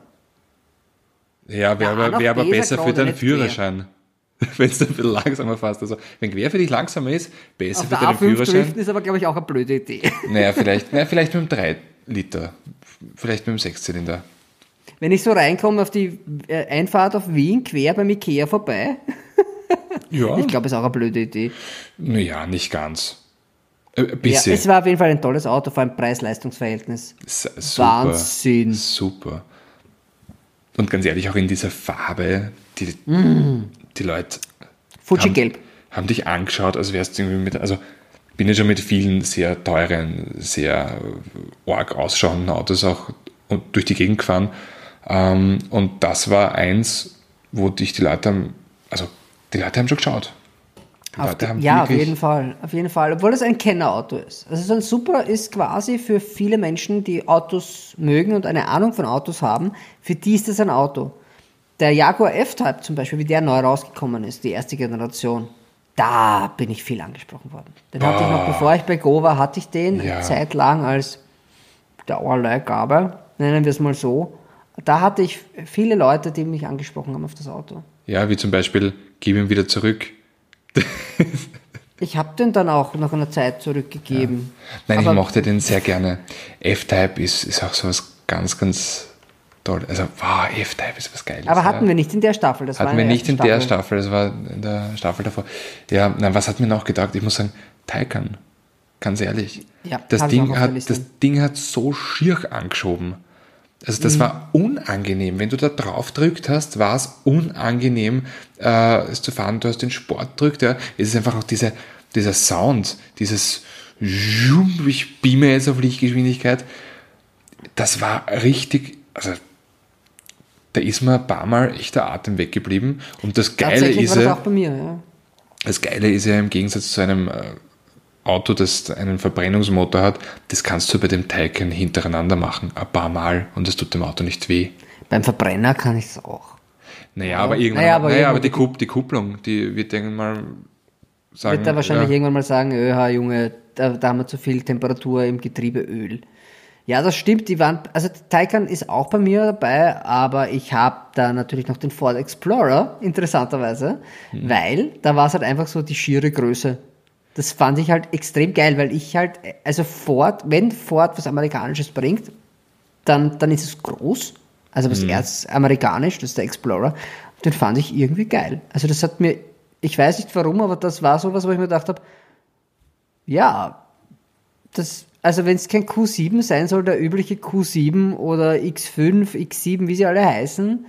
Ja, 1.52 1.80
wäre 1.80 1.98
Ja, 2.00 2.06
aber, 2.08 2.20
wär 2.20 2.32
aber 2.32 2.46
besser 2.46 2.78
für 2.84 2.94
deinen. 2.94 3.14
Führerschein. 3.16 3.86
Wenn 4.58 4.70
es 4.72 4.82
ein 4.82 4.88
bisschen 4.88 5.12
langsamer 5.12 5.56
fährst. 5.56 5.82
Also, 5.84 5.98
wenn 6.20 6.32
quer 6.32 6.50
für 6.50 6.58
dich 6.58 6.70
langsamer 6.72 7.12
ist, 7.12 7.32
besser 7.60 7.82
Auf 7.82 7.90
für 7.90 7.96
deinen 7.96 8.16
A5 8.16 8.18
Führerschein. 8.18 8.56
driften 8.56 8.82
ist 8.82 8.90
aber, 8.90 9.02
glaube 9.02 9.20
ich, 9.20 9.28
auch 9.28 9.36
eine 9.36 9.46
blöde 9.46 9.76
Idee. 9.76 10.02
Naja, 10.32 10.52
vielleicht, 10.54 10.92
naja, 10.92 11.06
vielleicht 11.06 11.36
mit 11.36 11.44
dem 11.44 11.50
3, 11.50 11.76
Liter. 12.08 12.54
Vielleicht 13.16 13.46
mit 13.46 13.56
dem 13.56 13.60
Sechszylinder. 13.60 14.24
Wenn 15.00 15.12
ich 15.12 15.22
so 15.22 15.32
reinkomme 15.32 15.80
auf 15.82 15.92
die 15.92 16.18
äh, 16.48 16.66
Einfahrt 16.68 17.16
auf 17.16 17.32
Wien, 17.32 17.64
quer 17.64 17.94
beim 17.94 18.10
Ikea 18.10 18.48
vorbei, 18.48 18.98
Ja. 20.10 20.38
ich 20.40 20.48
glaube, 20.48 20.66
ist 20.66 20.74
auch 20.74 20.80
eine 20.82 20.90
blöde 20.90 21.20
Idee. 21.20 21.52
Naja, 22.00 22.48
nicht 22.48 22.72
ganz. 22.72 23.18
Äh, 23.96 24.02
Ein 24.02 24.10
Ja, 24.10 24.16
bisschen. 24.16 24.54
es 24.54 24.68
war 24.68 24.80
auf 24.80 24.86
jeden 24.88 24.98
Fall 24.98 25.12
ein 25.12 25.22
tolles 25.22 25.46
Auto, 25.46 25.70
vor 25.70 25.82
allem 25.82 25.96
Preis-Leistungs-Verhältnis. 25.96 27.16
Wahnsinn. 27.78 28.74
Super. 28.74 29.46
Und 30.78 30.90
ganz 30.90 31.06
ehrlich, 31.06 31.30
auch 31.30 31.36
in 31.36 31.48
dieser 31.48 31.70
Farbe, 31.70 32.52
die, 32.78 32.96
Mm. 33.06 33.70
die 33.98 34.04
Leute 34.04 34.40
Fuji 35.04 35.24
haben, 35.24 35.34
Gelb. 35.34 35.60
haben 35.92 36.08
dich 36.08 36.28
angeschaut, 36.28 36.78
als 36.78 36.94
wärst 36.94 37.18
du 37.18 37.24
irgendwie 37.24 37.44
mit, 37.44 37.56
also 37.58 37.78
bin 38.38 38.48
ja 38.48 38.54
schon 38.54 38.68
mit 38.68 38.80
vielen 38.80 39.22
sehr 39.22 39.64
teuren, 39.64 40.32
sehr 40.40 41.00
arg 41.68 41.96
ausschauenden 41.96 42.50
Autos 42.50 42.84
auch 42.84 43.14
und 43.50 43.62
durch 43.74 43.86
die 43.86 43.94
Gegend 43.94 44.20
gefahren. 44.20 44.50
Ähm, 45.08 45.60
und 45.70 46.04
das 46.04 46.30
war 46.30 46.56
eins, 46.56 47.20
wo 47.52 47.70
dich 47.70 47.94
die 47.94 48.02
Leute 48.02 48.30
haben, 48.30 48.54
also 48.90 49.08
die 49.54 49.58
Leute 49.58 49.80
haben 49.80 49.88
schon 49.88 49.98
geschaut. 49.98 50.34
Auf 51.18 51.36
die, 51.36 51.46
ja, 51.60 51.84
auf 51.84 51.90
jeden 51.90 52.16
Fall, 52.16 52.56
auf 52.62 52.72
jeden 52.72 52.90
Fall. 52.90 53.12
Obwohl 53.12 53.34
es 53.34 53.42
ein 53.42 53.58
Kennerauto 53.58 54.18
ist. 54.18 54.48
Also 54.50 54.64
so 54.64 54.74
ein 54.74 54.82
Super 54.82 55.26
ist 55.26 55.52
quasi 55.52 55.98
für 55.98 56.22
viele 56.22 56.58
Menschen, 56.58 57.04
die 57.04 57.28
Autos 57.28 57.94
mögen 57.98 58.34
und 58.34 58.46
eine 58.46 58.70
Ahnung 58.70 58.94
von 58.94 59.06
Autos 59.06 59.42
haben, 59.42 59.74
für 60.02 60.16
die 60.16 60.36
ist 60.36 60.48
das 60.48 60.62
ein 60.62 60.70
Auto. 60.70 61.12
Der 61.82 61.92
Jaguar 61.92 62.34
F-Type 62.36 62.82
zum 62.82 62.96
Beispiel, 62.96 63.20
wie 63.20 63.26
der 63.26 63.42
neu 63.42 63.60
rausgekommen 63.60 64.24
ist, 64.24 64.44
die 64.46 64.52
erste 64.52 64.78
Generation, 64.78 65.50
da 65.98 66.54
bin 66.56 66.70
ich 66.70 66.84
viel 66.84 67.02
angesprochen 67.02 67.52
worden. 67.52 67.74
Den 67.94 68.04
hatte 68.04 68.24
ich 68.24 68.30
noch, 68.30 68.46
bevor 68.46 68.74
ich 68.76 68.84
bei 68.84 68.96
Go 68.96 69.22
war, 69.22 69.38
hatte 69.38 69.60
ich 69.60 69.68
den 69.68 70.02
Ja. 70.02 70.16
eine 70.16 70.22
Zeit 70.24 70.54
lang 70.54 70.86
als 70.86 71.20
Dauerleihgabe, 72.06 73.20
nennen 73.38 73.66
wir 73.66 73.70
es 73.70 73.80
mal 73.80 73.94
so. 73.94 74.38
Da 74.86 75.02
hatte 75.02 75.22
ich 75.22 75.40
viele 75.66 75.96
Leute, 75.96 76.32
die 76.32 76.46
mich 76.46 76.66
angesprochen 76.66 77.14
haben 77.14 77.26
auf 77.26 77.36
das 77.36 77.48
Auto. 77.48 77.84
Ja, 78.06 78.30
wie 78.30 78.38
zum 78.38 78.52
Beispiel, 78.52 78.94
gib 79.20 79.36
ihm 79.36 79.50
wieder 79.50 79.68
zurück. 79.68 80.08
Ich 82.02 82.18
habe 82.18 82.36
den 82.36 82.52
dann 82.52 82.68
auch 82.68 82.96
nach 82.96 83.14
einer 83.14 83.30
Zeit 83.30 83.62
zurückgegeben. 83.62 84.52
Nein, 84.88 84.98
Aber- 84.98 85.12
ich 85.12 85.16
mochte 85.16 85.44
den 85.44 85.60
sehr 85.60 85.82
gerne. 85.82 86.18
F-Type 86.60 87.22
ist, 87.22 87.44
ist 87.44 87.64
auch 87.64 87.76
sowas 87.76 88.14
ganz, 88.26 88.58
ganz 88.58 89.06
toll. 89.64 89.86
Also, 89.88 90.08
wow, 90.18 90.50
F-Type 90.52 90.98
ist 90.98 91.14
was 91.14 91.24
Geiles. 91.24 91.48
Aber 91.48 91.64
hatten 91.64 91.86
ja. 91.86 91.90
wir 91.90 91.96
nicht 91.96 92.12
in 92.12 92.22
der 92.22 92.34
Staffel. 92.34 92.66
Das 92.66 92.80
war 92.80 92.88
Hatten 92.88 92.98
wir 92.98 93.06
nicht 93.06 93.30
in 93.30 93.38
ersten 93.38 93.48
der 93.48 93.62
Staffel, 93.62 94.00
das 94.00 94.10
war 94.10 94.34
in 94.50 94.64
der 94.64 94.98
Staffel 94.98 95.24
davor. 95.24 95.46
Ja, 95.92 96.16
na, 96.18 96.34
was 96.34 96.48
hat 96.48 96.60
mir 96.60 96.66
noch 96.66 96.86
gedacht? 96.86 97.14
Ich 97.14 97.22
muss 97.22 97.36
sagen, 97.36 97.52
Taycan. 97.86 98.38
Ganz 99.00 99.22
ehrlich. 99.22 99.66
Ja, 99.84 100.00
das, 100.10 100.28
Ding 100.28 100.58
hat, 100.58 100.72
das 100.76 101.20
Ding 101.20 101.40
hat 101.40 101.56
so 101.56 101.94
schier 101.94 102.52
angeschoben. 102.52 103.16
Also 103.86 104.04
das 104.04 104.20
war 104.20 104.50
unangenehm. 104.52 105.40
Wenn 105.40 105.50
du 105.50 105.58
da 105.58 105.70
drauf 105.70 106.12
drückt 106.12 106.50
hast, 106.50 106.78
war 106.78 106.96
es 106.96 107.16
unangenehm, 107.24 108.28
äh, 108.60 109.02
es 109.08 109.22
zu 109.24 109.32
fahren. 109.32 109.60
Du 109.60 109.68
hast 109.68 109.82
den 109.82 109.90
Sport 109.90 110.40
drückt, 110.40 110.62
ja. 110.62 110.78
Es 110.98 111.10
ist 111.10 111.16
einfach 111.16 111.36
auch 111.36 111.44
diese, 111.44 111.74
dieser 112.14 112.34
Sound, 112.34 112.98
dieses 113.18 113.64
ich 114.02 115.22
beame 115.22 115.52
jetzt 115.52 115.70
auf 115.70 115.80
Lichtgeschwindigkeit. 115.80 116.66
Das 117.76 118.02
war 118.02 118.26
richtig, 118.28 118.98
also 119.14 119.34
da 120.74 120.82
ist 120.82 121.02
mir 121.02 121.16
ein 121.16 121.28
paar 121.28 121.46
Mal 121.46 121.76
echt 121.76 121.96
der 121.96 122.10
Atem 122.10 122.38
weggeblieben. 122.38 123.02
Und 123.22 123.38
das 123.38 123.58
Geile 123.58 123.90
ist 123.90 124.10
war 124.10 124.16
das 124.16 124.26
ja, 124.26 124.34
auch 124.34 124.40
bei 124.40 124.52
mir, 124.52 124.76
ja. 124.76 125.00
das 125.64 125.82
Geile 125.82 126.10
ist 126.10 126.26
ja 126.26 126.40
im 126.40 126.50
Gegensatz 126.50 126.92
zu 126.92 127.02
einem 127.02 127.28
äh, 127.28 127.54
Auto, 128.24 128.54
das 128.54 128.90
einen 128.92 129.18
Verbrennungsmotor 129.20 130.02
hat, 130.02 130.20
das 130.50 130.64
kannst 130.64 130.94
du 130.94 131.00
bei 131.00 131.08
dem 131.08 131.28
Taycan 131.28 131.72
hintereinander 131.72 132.36
machen, 132.36 132.72
ein 132.76 132.88
paar 132.92 133.10
Mal 133.10 133.48
und 133.56 133.68
es 133.68 133.76
tut 133.76 133.94
dem 133.94 134.04
Auto 134.04 134.24
nicht 134.24 134.48
weh. 134.50 134.70
Beim 135.10 135.24
Verbrenner 135.24 135.74
kann 135.74 135.98
ich 135.98 136.06
es 136.06 136.24
auch. 136.24 136.56
Naja, 137.16 137.40
aber 137.40 137.58
irgendwann, 137.58 137.84
Naja, 137.84 137.88
naja, 137.88 137.96
aber 137.98 138.06
aber, 138.08 138.16
irgendwann 138.16 138.42
die, 138.42 138.48
die- 138.50 138.56
Kup, 138.56 138.78
die 138.78 138.86
Kupplung, 138.88 139.42
die 139.42 139.76
wird 139.76 139.92
irgendwann 139.92 140.16
mal 140.16 140.44
sagen. 141.34 141.58
Wird 141.58 141.68
er 141.68 141.76
wahrscheinlich 141.76 142.08
ja, 142.10 142.14
irgendwann 142.14 142.34
mal 142.34 142.44
sagen, 142.44 142.72
öha, 142.74 143.10
Junge, 143.10 143.52
da, 143.76 143.90
da 143.90 144.08
haben 144.10 144.20
wir 144.20 144.28
zu 144.28 144.38
viel 144.38 144.62
Temperatur 144.62 145.24
im 145.26 145.42
Getriebeöl. 145.42 146.22
Ja, 146.86 147.02
das 147.02 147.16
stimmt. 147.16 147.48
Die 147.50 147.60
waren, 147.60 147.80
also 147.94 148.10
Taycan 148.30 148.68
ist 148.68 148.88
auch 148.90 149.10
bei 149.10 149.18
mir 149.20 149.46
dabei, 149.46 150.04
aber 150.06 150.50
ich 150.50 150.74
habe 150.74 150.98
da 151.16 151.32
natürlich 151.34 151.68
noch 151.68 151.78
den 151.78 151.92
Ford 151.92 152.16
Explorer, 152.18 152.98
interessanterweise, 153.02 154.00
Hm. 154.32 154.50
weil 154.50 154.92
da 155.02 155.16
war 155.16 155.28
es 155.28 155.34
halt 155.34 155.44
einfach 155.44 155.68
so 155.68 155.82
die 155.82 155.96
schiere 155.96 156.32
Größe. 156.32 156.78
Das 157.34 157.54
fand 157.54 157.80
ich 157.80 157.92
halt 157.92 158.14
extrem 158.14 158.54
geil, 158.54 158.78
weil 158.78 158.92
ich 158.92 159.16
halt, 159.16 159.40
also 159.64 159.84
Ford, 159.84 160.44
wenn 160.46 160.72
Ford 160.72 161.18
was 161.18 161.28
Amerikanisches 161.28 161.90
bringt, 161.90 162.32
dann, 163.06 163.40
dann 163.40 163.52
ist 163.52 163.64
es 163.64 163.82
groß. 163.82 164.34
Also 164.74 164.90
was 164.90 165.04
erst 165.04 165.50
amerikanisch, 165.50 166.18
das 166.18 166.32
ist 166.32 166.38
der 166.38 166.46
Explorer. 166.46 166.94
Den 167.44 167.54
fand 167.54 167.78
ich 167.78 167.96
irgendwie 167.96 168.26
geil. 168.26 168.62
Also 168.72 168.88
das 168.88 169.04
hat 169.04 169.20
mir, 169.20 169.38
ich 169.82 169.98
weiß 169.98 170.20
nicht 170.20 170.36
warum, 170.36 170.62
aber 170.62 170.76
das 170.76 171.02
war 171.02 171.20
sowas, 171.20 171.46
wo 171.46 171.52
ich 171.52 171.58
mir 171.58 171.64
gedacht 171.64 171.90
habe, 171.90 172.02
ja, 173.26 173.82
das, 174.74 175.06
also 175.22 175.46
wenn 175.46 175.56
es 175.56 175.68
kein 175.68 175.86
Q7 175.86 176.42
sein 176.42 176.68
soll, 176.68 176.84
der 176.84 177.02
übliche 177.02 177.36
Q7 177.36 178.16
oder 178.16 178.54
X5, 178.54 179.36
X7, 179.36 179.88
wie 179.88 179.96
sie 179.96 180.06
alle 180.06 180.26
heißen, 180.26 180.86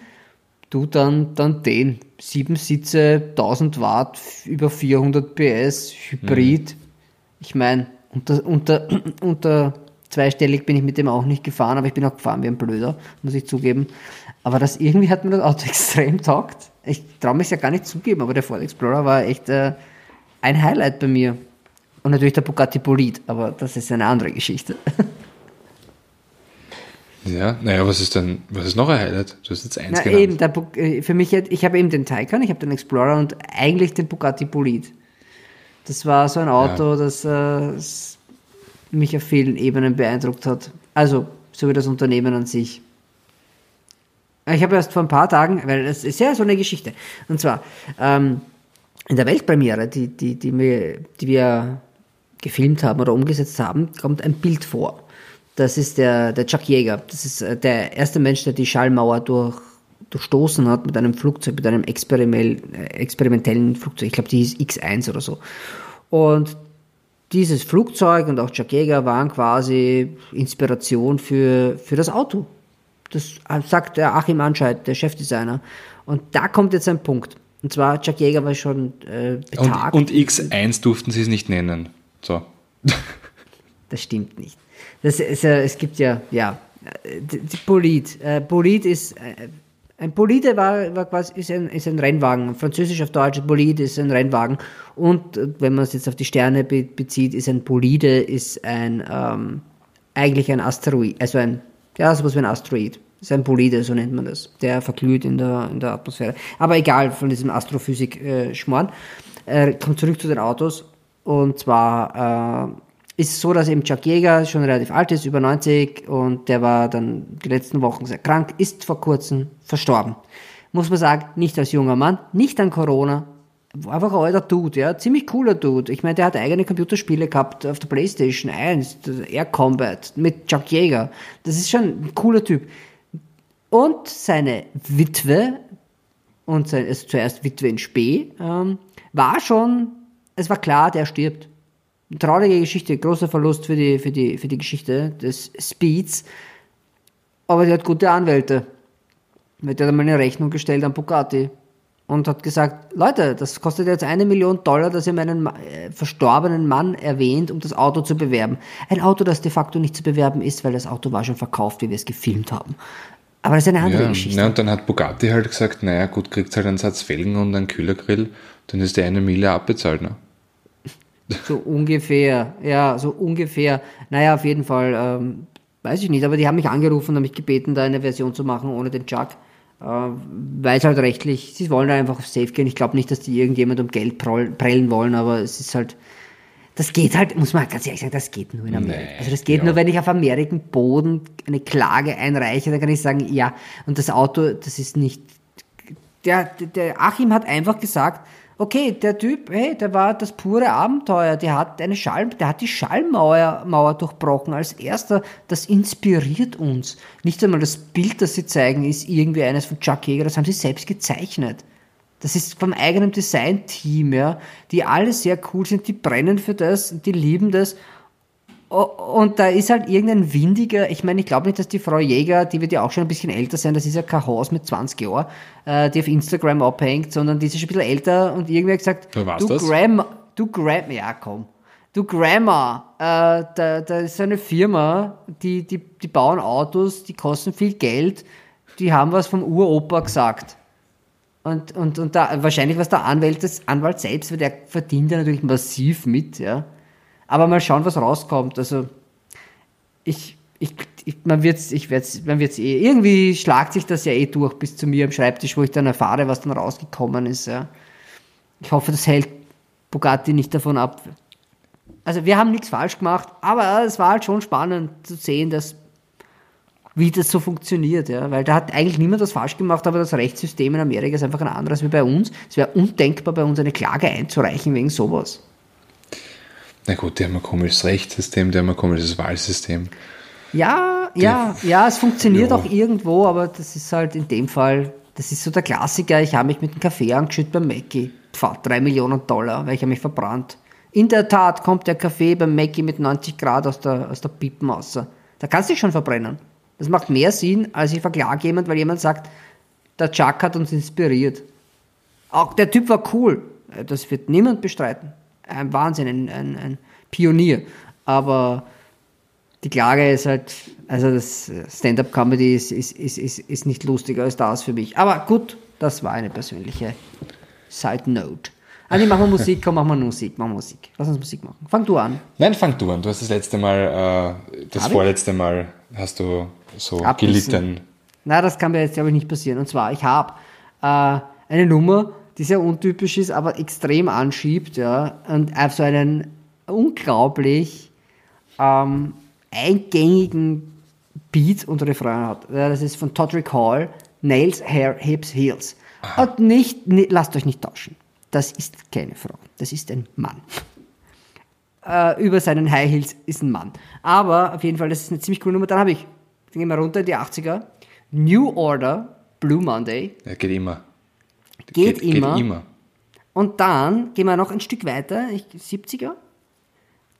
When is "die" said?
49.86-50.08, 50.08-50.34, 50.36-50.56, 51.20-51.26, 58.52-58.66, 64.28-64.38, 96.16-96.24, 117.44-117.48, 143.76-143.98, 144.10-144.38, 144.48-144.58, 147.66-147.72, 168.96-169.02, 176.36-176.46, 183.20-183.40, 202.60-202.68, 214.70-214.84, 215.88-215.92, 217.02-217.10, 221.68-221.78, 222.46-222.62, 225.90-226.00, 227.38-227.46, 235.42-235.66, 235.66-235.76, 235.78-236.08, 237.04-237.12, 238.78-238.90, 277.18-277.24, 278.50-278.58, 309.64-309.70, 332.38-332.44, 357.06-357.16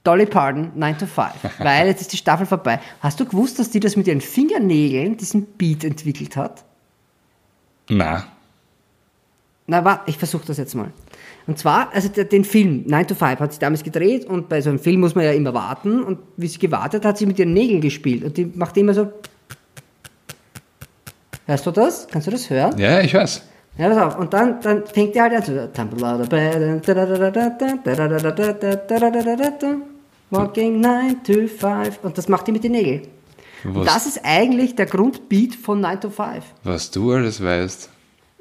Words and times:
Dolly 0.05 0.27
Parton, 0.27 0.73
9 0.75 0.99
to 0.99 1.07
5. 1.07 1.31
Weil 1.59 1.87
jetzt 1.87 2.01
ist 2.01 2.13
die 2.13 2.17
Staffel 2.17 2.47
vorbei. 2.47 2.81
Hast 3.01 3.21
du 3.21 3.25
gewusst, 3.25 3.59
dass 3.59 3.71
die 3.71 3.81
das 3.81 3.97
mit 3.97 4.09
ihren 4.09 4.21
Fingernägeln, 4.21 5.17
diesen 5.17 5.47
Beat 5.47 5.85
entwickelt 5.85 6.37
hat? 6.37 6.65
Na, 7.89 8.25
Na, 9.67 9.85
warte, 9.85 10.11
ich 10.11 10.19
versuche 10.19 10.47
das 10.47 10.59
jetzt 10.59 10.75
mal. 10.75 10.93
Und 11.47 11.59
zwar, 11.59 11.93
also 11.93 12.09
den 12.09 12.45
Film 12.45 12.85
9 12.87 13.09
to 13.09 13.15
5 13.15 13.41
hat 13.41 13.53
sie 13.53 13.59
damals 13.59 13.83
gedreht 13.83 14.25
und 14.25 14.49
bei 14.49 14.61
so 14.61 14.71
einem 14.71 14.79
Film 14.79 15.01
muss 15.01 15.15
man 15.15 15.25
ja 15.25 15.33
immer 15.33 15.55
warten 15.55 16.03
und 16.03 16.19
wie 16.37 16.49
sie 16.49 16.59
gewartet 16.59 17.05
hat, 17.05 17.11
hat 17.11 17.19
sie 17.19 17.27
mit 17.27 17.39
ihren 17.39 17.53
Nägeln 17.53 17.81
gespielt 17.81 18.25
und 18.25 18.37
die 18.37 18.47
macht 18.47 18.77
immer 18.77 18.95
so. 18.95 19.13
Hörst 21.47 21.67
du 21.67 21.71
das? 21.71 22.07
Kannst 22.09 22.27
du 22.27 22.31
das 22.31 22.51
hören? 22.51 22.79
ja, 22.79 23.01
ich 23.01 23.15
weiß. 23.15 23.43
Ja, 23.79 23.89
pass 23.89 23.99
auf. 23.99 24.19
Und 24.19 24.33
dann, 24.33 24.61
dann 24.61 24.87
fängt 24.87 25.17
er 25.17 25.23
halt 25.25 25.49
an 25.79 25.91
bed. 26.29 26.75
Walking 30.31 30.81
9 30.81 31.23
to 31.25 31.47
5. 31.47 31.99
Und 32.03 32.17
das 32.19 32.29
macht 32.29 32.47
die 32.47 32.53
mit 32.53 32.65
den 32.65 32.73
Nägeln. 32.73 33.03
Und 33.65 33.77
Was, 33.77 33.87
das 33.95 34.07
ist 34.07 34.21
eigentlich 34.25 34.75
der 34.75 34.87
Grundbeat 34.87 35.55
von 35.55 35.81
9 35.81 36.01
to 36.01 36.11
5. 36.11 36.45
was 36.65 36.91
du 36.91 37.13
alles 37.13 37.43
weißt. 37.43 37.89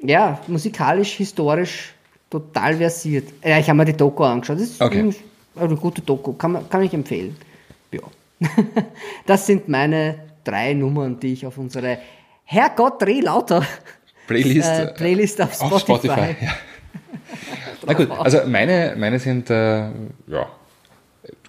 Ja, 0.00 0.40
musikalisch, 0.48 1.12
historisch 1.12 1.94
total 2.28 2.76
versiert. 2.76 3.28
Ja, 3.44 3.58
ich 3.58 3.68
habe 3.68 3.76
mir 3.76 3.84
die 3.84 3.96
Doku 3.96 4.24
angeschaut. 4.24 4.56
Das 4.56 4.64
ist 4.64 4.80
Okay. 4.82 4.98
übrigens 5.00 5.16
eine 5.54 5.76
gute 5.76 6.00
Doku, 6.00 6.32
kann, 6.32 6.52
man, 6.52 6.68
kann 6.68 6.82
ich 6.82 6.92
empfehlen. 6.94 7.36
Ja. 7.92 8.00
Das 9.26 9.46
sind 9.46 9.68
meine 9.68 10.16
drei 10.42 10.72
Nummern, 10.74 11.20
die 11.20 11.34
ich 11.34 11.46
auf 11.46 11.56
unsere 11.58 11.98
Herrgott, 12.44 13.00
dreh 13.00 13.20
lauter 13.20 13.64
Playlist, 14.26 14.68
äh, 14.68 14.86
Playlist 14.88 15.40
auf 15.40 15.80
Spotify. 15.80 16.36
ja. 16.40 16.52
Na 17.86 17.92
gut, 17.94 18.10
also 18.10 18.40
meine, 18.46 18.94
meine 18.96 19.18
sind, 19.18 19.50
äh, 19.50 19.88
ja, 20.28 20.48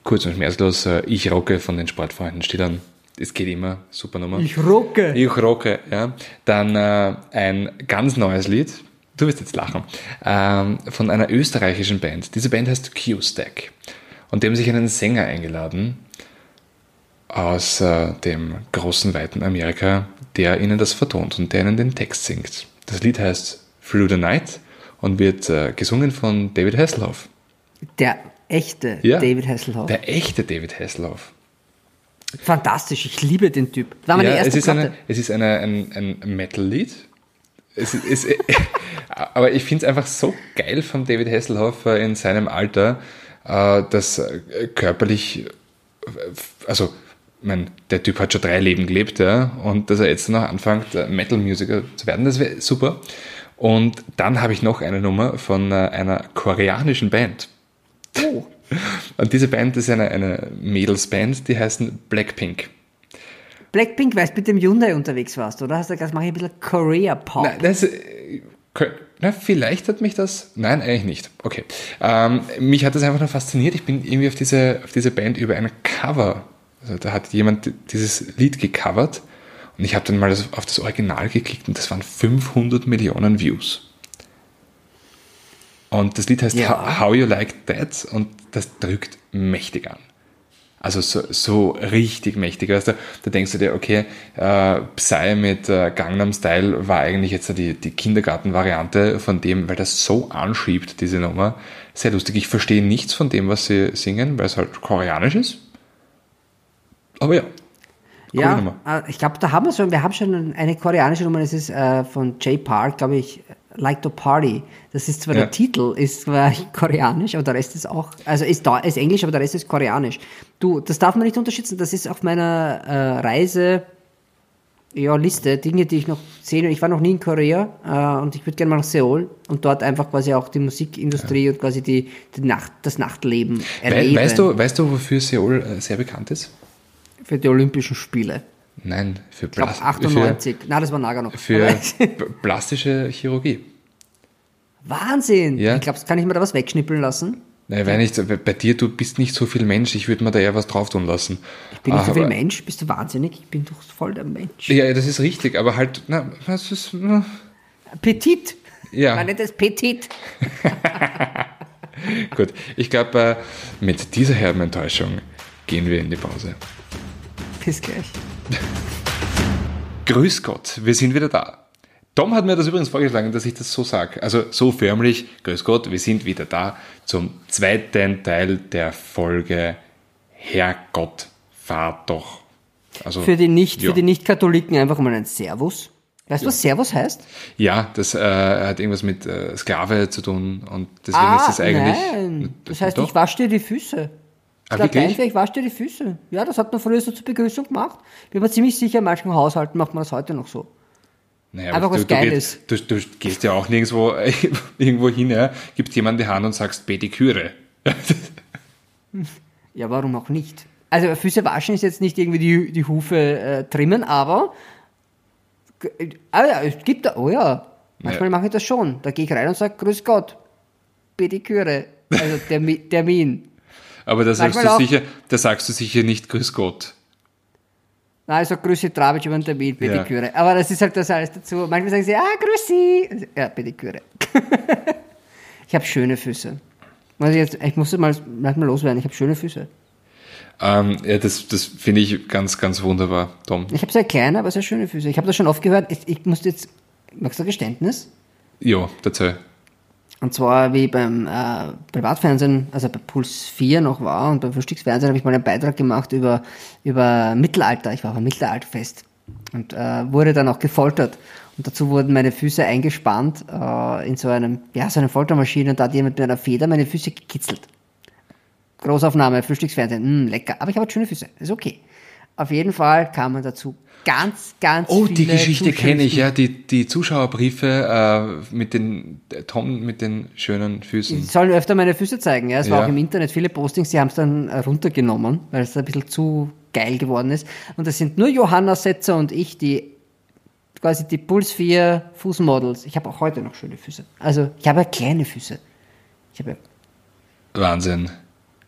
kurz 0.03 0.25
und 0.25 0.35
schmerzlos, 0.35 0.85
äh, 0.85 1.03
ich 1.05 1.31
rocke 1.31 1.59
von 1.59 1.77
den 1.77 1.87
Sportfreunden, 1.87 2.41
steht 2.41 2.59
dann, 2.59 2.81
es 3.19 3.33
geht 3.33 3.47
immer, 3.47 3.77
super 3.91 4.19
Nummer. 4.19 4.39
Ich 4.39 4.57
rocke. 4.57 5.13
Ich 5.13 5.37
rocke, 5.37 5.79
ja. 5.91 6.13
Dann 6.45 6.75
äh, 6.75 7.15
ein 7.31 7.71
ganz 7.87 8.17
neues 8.17 8.47
Lied, 8.47 8.73
du 9.17 9.27
wirst 9.27 9.39
jetzt 9.39 9.55
lachen, 9.55 9.83
ähm, 10.25 10.79
von 10.89 11.09
einer 11.09 11.29
österreichischen 11.29 11.99
Band. 11.99 12.33
Diese 12.35 12.49
Band 12.49 12.67
heißt 12.67 12.95
Q-Stack. 12.95 13.71
Und 14.31 14.41
die 14.41 14.47
haben 14.47 14.55
sich 14.55 14.67
einen 14.67 14.87
Sänger 14.87 15.25
eingeladen 15.25 15.99
aus 17.33 17.81
äh, 17.81 18.13
dem 18.23 18.55
großen, 18.71 19.13
weiten 19.13 19.43
Amerika, 19.43 20.07
der 20.37 20.61
ihnen 20.61 20.77
das 20.77 20.93
vertont 20.93 21.39
und 21.39 21.51
der 21.53 21.61
ihnen 21.61 21.77
den 21.77 21.95
Text 21.95 22.25
singt. 22.25 22.67
Das 22.85 23.01
Lied 23.03 23.19
heißt 23.19 23.63
Through 23.89 24.09
the 24.09 24.17
Night 24.17 24.59
und 25.01 25.19
wird 25.19 25.49
äh, 25.49 25.73
gesungen 25.75 26.11
von 26.11 26.53
David 26.53 26.77
Hasselhoff. 26.77 27.27
Der 27.99 28.19
echte 28.49 28.99
Ja. 29.01 29.19
David 29.19 29.47
Hasselhoff. 29.47 29.87
Der 29.87 30.07
echte 30.07 30.43
David 30.43 30.79
Hasselhoff. 30.79 31.31
Fantastisch, 32.41 33.05
ich 33.05 33.21
liebe 33.21 33.51
den 33.51 33.71
Typ. 33.71 33.95
Das 34.01 34.07
war 34.09 34.17
meine 34.17 34.29
Ja, 34.29 34.35
erste 34.37 34.49
es 34.49 34.55
ist, 34.55 34.63
Platte. 34.65 34.79
eine, 34.79 34.93
es 35.07 35.17
ist 35.17 35.31
eine, 35.31 35.59
ein, 35.59 36.19
ein 36.23 36.35
Metal-Lied. 36.35 36.91
Aber 39.09 39.51
ich 39.51 39.63
finde 39.63 39.85
es 39.85 39.89
einfach 39.89 40.05
so 40.07 40.33
geil 40.55 40.81
von 40.83 41.05
David 41.05 41.27
Hasselhoff 41.29 41.85
äh, 41.85 42.03
in 42.03 42.15
seinem 42.15 42.47
Alter, 42.47 43.01
äh, 43.45 43.83
dass 43.89 44.19
äh, 44.19 44.67
körperlich, 44.75 45.45
also 46.67 46.93
mein, 47.43 47.71
der 47.89 48.03
Typ 48.03 48.19
hat 48.19 48.33
schon 48.33 48.41
drei 48.41 48.59
Leben 48.59 48.87
gelebt, 48.87 49.19
ja, 49.19 49.51
und 49.63 49.89
dass 49.89 49.99
er 49.99 50.07
jetzt 50.07 50.29
noch 50.29 50.43
anfängt, 50.43 50.95
äh, 50.95 51.07
Metal-Musiker 51.07 51.83
zu 51.95 52.07
werden, 52.07 52.25
das 52.25 52.39
wäre 52.39 52.61
super. 52.61 52.99
Und 53.57 54.03
dann 54.17 54.41
habe 54.41 54.53
ich 54.53 54.61
noch 54.61 54.81
eine 54.81 54.99
Nummer 54.99 55.37
von 55.37 55.71
äh, 55.71 55.75
einer 55.75 56.25
koreanischen 56.33 57.09
Band. 57.09 57.49
Oh. 58.21 58.45
Und 59.17 59.33
diese 59.33 59.47
Band 59.47 59.77
ist 59.77 59.89
eine, 59.89 60.09
eine 60.09 60.47
Mädelsband, 60.59 61.47
die 61.47 61.57
heißen 61.57 61.99
Blackpink. 62.09 62.69
Blackpink, 63.71 64.15
weil 64.15 64.27
du 64.27 64.33
mit 64.35 64.47
dem 64.47 64.57
Hyundai 64.59 64.95
unterwegs 64.95 65.37
warst, 65.37 65.61
oder? 65.61 65.77
Hast 65.77 65.89
du 65.89 65.93
gesagt, 65.93 66.09
das 66.09 66.13
mache 66.13 66.25
ich 66.25 66.31
ein 66.31 66.33
bisschen 66.33 66.59
Korea-Pop. 66.59 67.43
Na, 67.45 67.57
das, 67.61 67.83
äh, 67.83 68.41
na, 69.19 69.31
vielleicht 69.31 69.87
hat 69.87 70.01
mich 70.01 70.15
das. 70.15 70.51
Nein, 70.55 70.81
eigentlich 70.81 71.05
nicht. 71.05 71.29
Okay. 71.43 71.63
Ähm, 72.01 72.41
mich 72.59 72.85
hat 72.85 72.95
das 72.95 73.03
einfach 73.03 73.19
nur 73.19 73.29
fasziniert. 73.29 73.75
Ich 73.75 73.83
bin 73.83 74.03
irgendwie 74.03 74.27
auf 74.27 74.35
diese, 74.35 74.81
auf 74.83 74.91
diese 74.91 75.11
Band 75.11 75.37
über 75.37 75.55
ein 75.55 75.71
Cover. 75.83 76.43
Also 76.83 76.97
da 76.97 77.11
hat 77.13 77.31
jemand 77.33 77.71
dieses 77.91 78.37
Lied 78.37 78.59
gecovert 78.59 79.21
und 79.77 79.85
ich 79.85 79.95
habe 79.95 80.05
dann 80.05 80.17
mal 80.19 80.31
auf 80.31 80.65
das 80.65 80.79
Original 80.79 81.29
geklickt 81.29 81.67
und 81.67 81.77
das 81.77 81.89
waren 81.91 82.01
500 82.01 82.85
Millionen 82.87 83.39
Views. 83.39 83.89
Und 85.89 86.17
das 86.17 86.27
Lied 86.27 86.41
heißt 86.41 86.55
Ja. 86.55 86.99
How- 86.99 87.15
You 87.15 87.25
Like 87.25 87.65
That 87.67 88.05
und 88.11 88.27
das 88.51 88.79
drückt 88.79 89.17
mächtig 89.31 89.89
an. 89.89 89.97
Also 90.79 90.99
so, 90.99 91.23
so 91.31 91.69
richtig 91.71 92.35
mächtig. 92.35 92.69
Weißt 92.69 92.89
du, 92.89 92.95
da 93.23 93.31
denkst 93.31 93.53
du 93.53 93.57
dir, 93.57 93.73
okay, 93.73 94.03
äh, 94.35 94.81
Psy 94.97 95.35
mit 95.35 95.69
äh, 95.69 95.91
Gangnam 95.95 96.33
Style 96.33 96.89
war 96.89 96.99
eigentlich 96.99 97.31
jetzt 97.31 97.57
die, 97.57 97.73
die 97.73 97.91
Kindergarten-Variante 97.91 99.19
von 99.19 99.39
dem, 99.39 99.69
weil 99.69 99.77
das 99.77 100.03
so 100.03 100.29
anschiebt, 100.29 100.99
diese 100.99 101.19
Nummer. 101.19 101.57
Sehr 101.93 102.11
lustig. 102.11 102.35
Ich 102.35 102.47
verstehe 102.47 102.83
nichts 102.83 103.13
von 103.13 103.29
dem, 103.29 103.47
was 103.47 103.67
sie 103.67 103.91
singen, 103.95 104.37
weil 104.37 104.47
es 104.47 104.57
halt 104.57 104.81
koreanisch 104.81 105.35
ist. 105.35 105.57
Aber 107.19 107.35
ja, 107.35 107.43
ja, 108.33 108.55
Nummer. 108.55 108.75
äh, 108.87 109.01
ich 109.09 109.19
glaube, 109.19 109.35
da 109.39 109.51
haben 109.51 109.65
wir 109.67 109.73
schon, 109.73 109.91
wir 109.91 110.01
haben 110.01 110.13
schon 110.13 110.53
eine 110.53 110.75
koreanische 110.75 111.23
Nummer, 111.23 111.39
das 111.39 111.53
ist 111.53 111.69
äh, 111.69 112.03
von 112.03 112.35
Jay 112.41 112.57
Park, 112.57 112.97
glaube 112.97 113.15
ich, 113.15 113.41
Like 113.75 114.01
to 114.03 114.09
Party. 114.09 114.61
Das 114.91 115.07
ist 115.09 115.21
zwar 115.23 115.35
Ja. 115.35 115.41
der 115.41 115.51
Titel, 115.51 115.93
ist 115.95 116.21
zwar 116.21 116.51
koreanisch, 116.73 117.35
aber 117.35 117.43
der 117.43 117.53
Rest 117.55 117.75
ist 117.75 117.87
auch, 117.89 118.11
also 118.25 118.45
ist, 118.45 118.65
da, 118.65 118.79
ist 118.79 118.97
Englisch, 118.97 119.23
aber 119.23 119.31
der 119.31 119.41
Rest 119.41 119.55
ist 119.55 119.67
koreanisch. 119.67 120.19
Du, 120.59 120.79
das 120.79 120.99
darf 120.99 121.15
man 121.15 121.25
nicht 121.25 121.37
unterschätzen, 121.37 121.77
das 121.77 121.93
ist 121.93 122.07
auf 122.07 122.23
meiner 122.23 122.81
äh, 122.85 123.19
Reise, 123.19 123.83
ja, 124.95 125.15
Liste, 125.15 125.57
Dinge, 125.57 125.87
die 125.87 125.97
ich 125.97 126.07
noch 126.07 126.19
sehen. 126.43 126.65
Ich 126.69 126.81
war 126.81 126.89
noch 126.89 126.99
nie 126.99 127.11
in 127.11 127.19
Korea 127.19 127.69
äh, 127.83 128.21
und 128.21 128.35
ich 128.35 128.45
würde 128.45 128.55
gerne 128.55 128.69
mal 128.69 128.75
nach 128.77 128.83
Seoul 128.83 129.29
und 129.47 129.65
dort 129.65 129.81
einfach 129.81 130.09
quasi 130.11 130.33
auch 130.35 130.49
die 130.49 130.59
Musikindustrie 130.59 131.49
und 131.49 131.59
quasi 131.59 131.81
die, 131.81 132.09
die 132.35 132.41
Nacht, 132.41 132.71
das 132.83 132.99
Nachtleben 132.99 133.59
We 133.59 133.65
erleben 133.81 134.15
weißt, 134.15 134.37
du, 134.37 134.55
weißt 134.57 134.77
du, 134.77 134.91
wofür 134.91 135.19
Seoul 135.19 135.61
äh, 135.63 135.81
sehr 135.81 135.97
bekannt 135.97 136.29
ist? 136.29 136.51
Für 137.23 137.37
die 137.37 137.47
Olympischen 137.47 137.95
Spiele. 137.95 138.43
Nein, 138.83 139.19
für, 139.29 139.45
Ich 139.45 139.51
glaube 139.51 139.71
Plas- 139.71 139.81
98. 139.81 140.55
Nein, 140.67 140.81
das 140.81 140.91
war 140.91 140.99
Nagano. 140.99 141.29
für, 141.31 141.37
für 141.77 142.03
Aber- 142.03 142.25
plastische 142.41 143.07
Chirurgie. 143.09 143.63
Wahnsinn! 144.85 145.57
Ja. 145.57 145.75
Ich 145.75 145.81
glaube, 145.81 145.99
kann 146.07 146.17
ich 146.17 146.25
mir 146.25 146.33
da 146.33 146.41
was 146.41 146.53
wegschnippeln 146.53 146.99
lassen? 146.99 147.41
Nein, 147.69 147.85
weil 147.87 147.97
nicht, 147.97 148.19
bei 148.43 148.51
dir, 148.53 148.75
du 148.75 148.89
bist 148.89 149.17
nicht 149.19 149.33
so 149.33 149.45
viel 149.45 149.63
Mensch, 149.63 149.95
ich 149.95 150.09
würde 150.09 150.23
mir 150.25 150.31
da 150.31 150.39
eher 150.39 150.53
was 150.53 150.67
drauf 150.67 150.89
tun 150.89 151.05
lassen. 151.05 151.37
Ich 151.71 151.79
bin 151.79 151.93
nicht 151.93 152.05
so 152.05 152.13
viel 152.13 152.23
Aber- 152.23 152.33
Mensch, 152.35 152.63
bist 152.65 152.81
du 152.81 152.89
wahnsinnig? 152.89 153.33
Ich 153.39 153.47
bin 153.47 153.63
doch 153.63 153.81
voll 153.81 154.13
der 154.13 154.25
Mensch. 154.25 154.67
Ja, 154.69 154.83
ja, 154.85 154.93
das 154.93 155.07
ist 155.07 155.21
richtig, 155.21 155.57
aber 155.57 155.77
halt, 155.77 156.01
na, 156.07 156.29
was 156.45 156.71
ist, 156.73 156.93
na, 156.93 157.25
Petit! 158.01 158.55
Ja. 158.91 159.15
Man 159.15 159.27
nennt 159.27 159.39
es 159.39 159.51
Petit. 159.53 160.09
gut. 162.35 162.53
Ich 162.75 162.89
glaube, 162.89 163.37
äh, 163.81 163.83
mit 163.85 164.15
dieser 164.15 164.33
herben 164.33 164.61
Enttäuschung 164.61 165.19
gehen 165.67 165.85
wir 165.87 165.99
in 165.99 166.09
die 166.09 166.15
Pause. 166.15 166.55
Bis 167.65 167.81
gleich. 167.81 168.05
Grüß 170.05 170.43
Gott, 170.43 170.81
wir 170.83 170.93
sind 170.93 171.13
wieder 171.13 171.29
da. 171.29 171.59
Tom 172.15 172.35
hat 172.35 172.45
mir 172.45 172.55
das 172.55 172.67
übrigens 172.67 172.89
vorgeschlagen, 172.89 173.31
dass 173.31 173.45
ich 173.45 173.53
das 173.53 173.71
so 173.71 173.83
sage. 173.83 174.21
Also 174.21 174.45
so 174.51 174.71
förmlich, 174.71 175.25
Grüß 175.43 175.63
Gott, 175.63 175.89
wir 175.89 175.99
sind 175.99 176.25
wieder 176.25 176.45
da 176.45 176.77
zum 177.05 177.31
zweiten 177.47 178.23
Teil 178.23 178.57
der 178.57 178.91
Folge 178.91 179.77
Herrgott, 180.33 181.27
fahr 181.51 182.03
doch. 182.05 182.41
Also, 183.03 183.21
Für 183.21 183.37
die 183.37 183.47
nicht, 183.47 183.81
ja. 183.81 183.89
für 183.89 183.95
die 183.95 184.03
Nicht-Katholiken 184.03 184.77
einfach 184.77 184.99
mal 184.99 185.13
ein 185.13 185.25
Servus. 185.25 185.89
Weißt 186.27 186.43
du, 186.43 186.47
was 186.47 186.61
Servus 186.61 186.93
heißt? 186.93 187.21
Ja, 187.57 187.89
das 187.95 188.13
äh, 188.13 188.19
hat 188.19 188.79
irgendwas 188.79 189.03
mit 189.03 189.25
äh, 189.25 189.57
Sklave 189.57 190.09
zu 190.09 190.21
tun 190.21 190.63
und 190.69 190.87
deswegen 191.07 191.35
ist 191.35 191.47
das 191.47 191.59
eigentlich. 191.59 191.95
Ah, 191.95 192.15
nein. 192.15 192.53
Das 192.65 192.81
heißt, 192.81 192.97
Doch. 192.97 193.07
ich 193.07 193.15
wasche 193.15 193.37
dir 193.37 193.47
die 193.47 193.59
Füße. 193.59 194.09
Ah, 194.73 194.83
Latein 194.83 195.01
wirklich? 195.01 195.15
für 195.17 195.23
ich 195.23 195.35
wasche 195.35 195.53
dir 195.53 195.61
die 195.63 195.69
Füße. 195.69 196.17
Ja, 196.31 196.45
das 196.45 196.57
hat 196.57 196.71
man 196.71 196.81
früher 196.81 197.01
so 197.01 197.11
zur 197.11 197.25
Begrüßung 197.25 197.65
gemacht. 197.65 197.99
Bin 198.31 198.41
mir 198.41 198.49
ziemlich 198.49 198.77
sicher, 198.77 198.99
in 198.99 199.03
manchen 199.05 199.33
Haushalten 199.33 199.77
macht 199.77 199.93
man 199.93 200.03
das 200.03 200.11
heute 200.11 200.33
noch 200.33 200.47
so. 200.47 200.67
Naja, 201.51 201.69
Einfach 201.73 201.83
aber 201.87 201.95
was 201.95 202.01
du, 202.01 202.07
Geiles. 202.07 202.59
gehst, 202.67 202.89
du, 202.91 202.95
du 202.99 203.05
gehst 203.19 203.43
ja 203.43 203.51
auch 203.53 203.69
nirgendwo 203.69 204.13
irgendwo 204.79 205.09
hin, 205.09 205.29
ja, 205.29 205.51
gibst 205.75 205.95
jemand 205.95 206.19
die 206.19 206.25
Hand 206.27 206.45
und 206.45 206.53
sagst 206.53 206.85
Pediküre. 206.85 207.51
Ja, 209.75 209.89
warum 209.89 210.15
auch 210.15 210.29
nicht? 210.29 210.65
Also 210.89 211.15
Füße 211.15 211.43
waschen 211.45 211.73
ist 211.75 211.81
jetzt 211.81 212.01
nicht 212.01 212.17
irgendwie 212.17 212.39
die, 212.39 212.71
die 212.71 212.85
Hufe 212.85 213.15
äh, 213.17 213.63
trimmen, 213.63 214.03
aber 214.03 214.53
ah 216.31 216.45
ja, 216.45 216.61
es 216.61 216.83
gibt 216.85 217.05
da, 217.05 217.15
oh 217.15 217.29
ja, 217.29 217.65
manchmal 217.99 218.29
Ja. 218.29 218.37
mache 218.37 218.45
ich 218.45 218.51
das 218.51 218.63
schon. 218.63 219.01
Da 219.01 219.11
gehe 219.11 219.25
ich 219.25 219.31
rein 219.31 219.47
und 219.47 219.57
sage, 219.57 219.73
grüß 219.77 220.03
Gott, 220.03 220.37
Pediküre, 221.17 221.85
also 222.11 222.35
Termi- 222.49 222.87
Termin. 222.89 223.47
Aber 224.05 224.25
da 224.25 224.33
sagst, 224.33 224.55
du 224.55 224.59
Manchmal 224.59 224.75
auch. 224.75 224.79
sicher, 224.79 225.01
da 225.29 225.37
sagst 225.37 225.69
du 225.69 225.73
sicher 225.73 226.03
nicht 226.03 226.29
Grüß 226.29 226.53
Gott. 226.53 226.93
Nein, 228.25 228.43
ich 228.43 228.49
sage 228.49 228.61
Grüße 228.61 228.93
Trabic 228.93 229.25
über 229.25 229.37
den 229.37 229.43
Termin, 229.43 229.75
Pediküre. 229.75 230.33
Aber 230.33 230.55
das 230.55 230.71
ist 230.71 230.81
halt 230.81 230.95
das 230.95 231.11
alles 231.11 231.31
dazu. 231.31 231.67
Manchmal 231.69 231.89
sagen 231.89 232.03
sie, 232.03 232.15
ah, 232.15 232.35
grüß 232.39 232.67
Sie. 232.67 233.27
Ja, 233.35 233.49
Pediküre. 233.49 234.01
ich 235.67 235.75
habe 235.75 235.85
schöne 235.85 236.15
Füße. 236.15 236.57
Ich, 237.19 237.35
jetzt, 237.35 237.57
ich 237.61 237.75
muss 237.75 237.91
das 237.91 237.99
mal, 237.99 238.15
mal 238.25 238.55
loswerden, 238.59 238.97
ich 238.99 239.05
habe 239.05 239.13
schöne 239.13 239.35
Füße. 239.35 239.67
Ähm, 240.61 240.97
ja, 241.03 241.17
das, 241.17 241.47
das 241.47 241.65
finde 241.65 242.01
ich 242.01 242.27
ganz, 242.27 242.57
ganz 242.57 242.81
wunderbar, 242.81 243.33
Tom. 243.45 243.67
Ich 243.71 243.81
habe 243.81 243.91
sehr 243.91 244.03
kleine, 244.03 244.39
aber 244.39 244.51
sehr 244.51 244.61
schöne 244.61 244.87
Füße. 244.87 245.09
Ich 245.09 245.17
habe 245.17 245.27
das 245.27 245.35
schon 245.35 245.47
oft 245.47 245.61
gehört. 245.61 245.91
Ich, 245.91 245.99
ich 246.05 246.25
musste 246.25 246.49
jetzt, 246.49 246.69
magst 247.13 247.39
du 247.39 247.43
ein 247.43 247.47
Geständnis? 247.47 248.09
Ja, 248.59 248.89
dazu. 249.01 249.33
Und 250.23 250.33
zwar, 250.33 250.71
wie 250.71 250.85
ich 250.85 250.91
beim 250.91 251.27
äh, 251.27 251.73
Privatfernsehen, 251.91 252.67
also 252.71 252.87
bei 252.87 252.97
Puls 253.05 253.43
4 253.43 253.81
noch 253.81 253.99
war 253.99 254.31
und 254.31 254.39
beim 254.39 254.53
Frühstücksfernsehen 254.53 255.09
habe 255.09 255.17
ich 255.17 255.25
mal 255.25 255.33
einen 255.33 255.43
Beitrag 255.43 255.75
gemacht 255.75 256.13
über, 256.13 256.43
über 256.85 257.35
Mittelalter. 257.35 257.91
Ich 257.91 258.05
war 258.05 258.11
auf 258.11 258.15
einem 258.15 258.23
Mittelalterfest 258.23 259.03
und 259.51 259.73
äh, 259.73 260.09
wurde 260.13 260.31
dann 260.31 260.47
auch 260.47 260.59
gefoltert. 260.59 261.17
Und 261.57 261.67
dazu 261.67 261.89
wurden 261.89 262.13
meine 262.13 262.31
Füße 262.31 262.63
eingespannt 262.63 263.43
äh, 263.51 264.07
in 264.07 264.15
so 264.15 264.29
einem, 264.29 264.59
ja, 264.73 264.89
so 264.89 265.01
eine 265.01 265.09
Foltermaschine 265.09 265.71
und 265.71 265.81
da 265.81 265.83
hat 265.83 265.93
jemand 265.93 266.17
mit 266.17 266.23
einer 266.23 266.37
Feder 266.37 266.67
meine 266.67 266.85
Füße 266.85 267.11
gekitzelt. 267.11 267.67
Großaufnahme, 268.77 269.43
Frühstücksfernsehen, 269.43 270.27
mm, 270.27 270.27
lecker. 270.29 270.55
Aber 270.59 270.71
ich 270.71 270.77
habe 270.77 270.89
schöne 270.89 271.05
Füße, 271.05 271.27
ist 271.37 271.51
okay. 271.51 271.81
Auf 272.37 272.49
jeden 272.49 272.71
Fall 272.71 273.11
kam 273.11 273.33
man 273.33 273.43
dazu 273.43 273.75
ganz, 274.05 274.55
ganz 274.59 274.89
Oh, 274.89 275.05
die 275.07 275.25
Geschichte 275.25 275.71
kenne 275.71 276.03
ich, 276.03 276.15
ja. 276.15 276.31
Die, 276.31 276.49
die 276.67 276.85
Zuschauerbriefe 276.87 278.41
äh, 278.51 278.55
mit 278.55 278.73
den 278.73 279.21
der 279.31 279.47
Tom 279.47 279.81
mit 279.81 280.01
den 280.01 280.27
schönen 280.35 280.83
Füßen. 280.83 281.23
sollen 281.23 281.51
öfter 281.51 281.75
meine 281.75 281.93
Füße 281.93 282.19
zeigen. 282.19 282.49
Ja. 282.49 282.59
Es 282.59 282.69
war 282.69 282.79
Ja. 282.79 282.85
auch 282.85 282.89
im 282.89 282.97
Internet 282.97 283.31
viele 283.31 283.49
Postings, 283.49 283.89
die 283.89 283.99
haben 283.99 284.09
es 284.09 284.15
dann 284.15 284.49
äh, 284.49 284.59
runtergenommen, 284.59 285.39
weil 285.51 285.61
es 285.63 285.75
ein 285.77 285.85
bisschen 285.85 286.07
zu 286.07 286.51
geil 286.73 286.97
geworden 286.97 287.31
ist. 287.31 287.47
Und 287.77 287.87
das 287.87 287.97
sind 287.97 288.17
nur 288.17 288.27
Johanna 288.27 288.75
Setzer 288.75 289.15
und 289.17 289.31
ich, 289.31 289.57
die 289.57 289.91
quasi 290.81 291.07
die 291.07 291.17
Puls 291.17 291.51
4 291.51 292.11
Fußmodels. 292.15 292.85
Ich 292.85 292.95
habe 292.97 293.09
auch 293.09 293.19
heute 293.21 293.41
noch 293.41 293.55
schöne 293.55 293.77
Füße. 293.77 294.03
Also 294.19 294.49
ich 294.59 294.67
habe 294.67 294.79
ja 294.81 294.85
kleine 294.85 295.23
Füße. 295.23 295.59
Ich 296.33 296.39
habe 296.39 296.51
ja 296.51 296.57
Wahnsinn. 297.61 298.09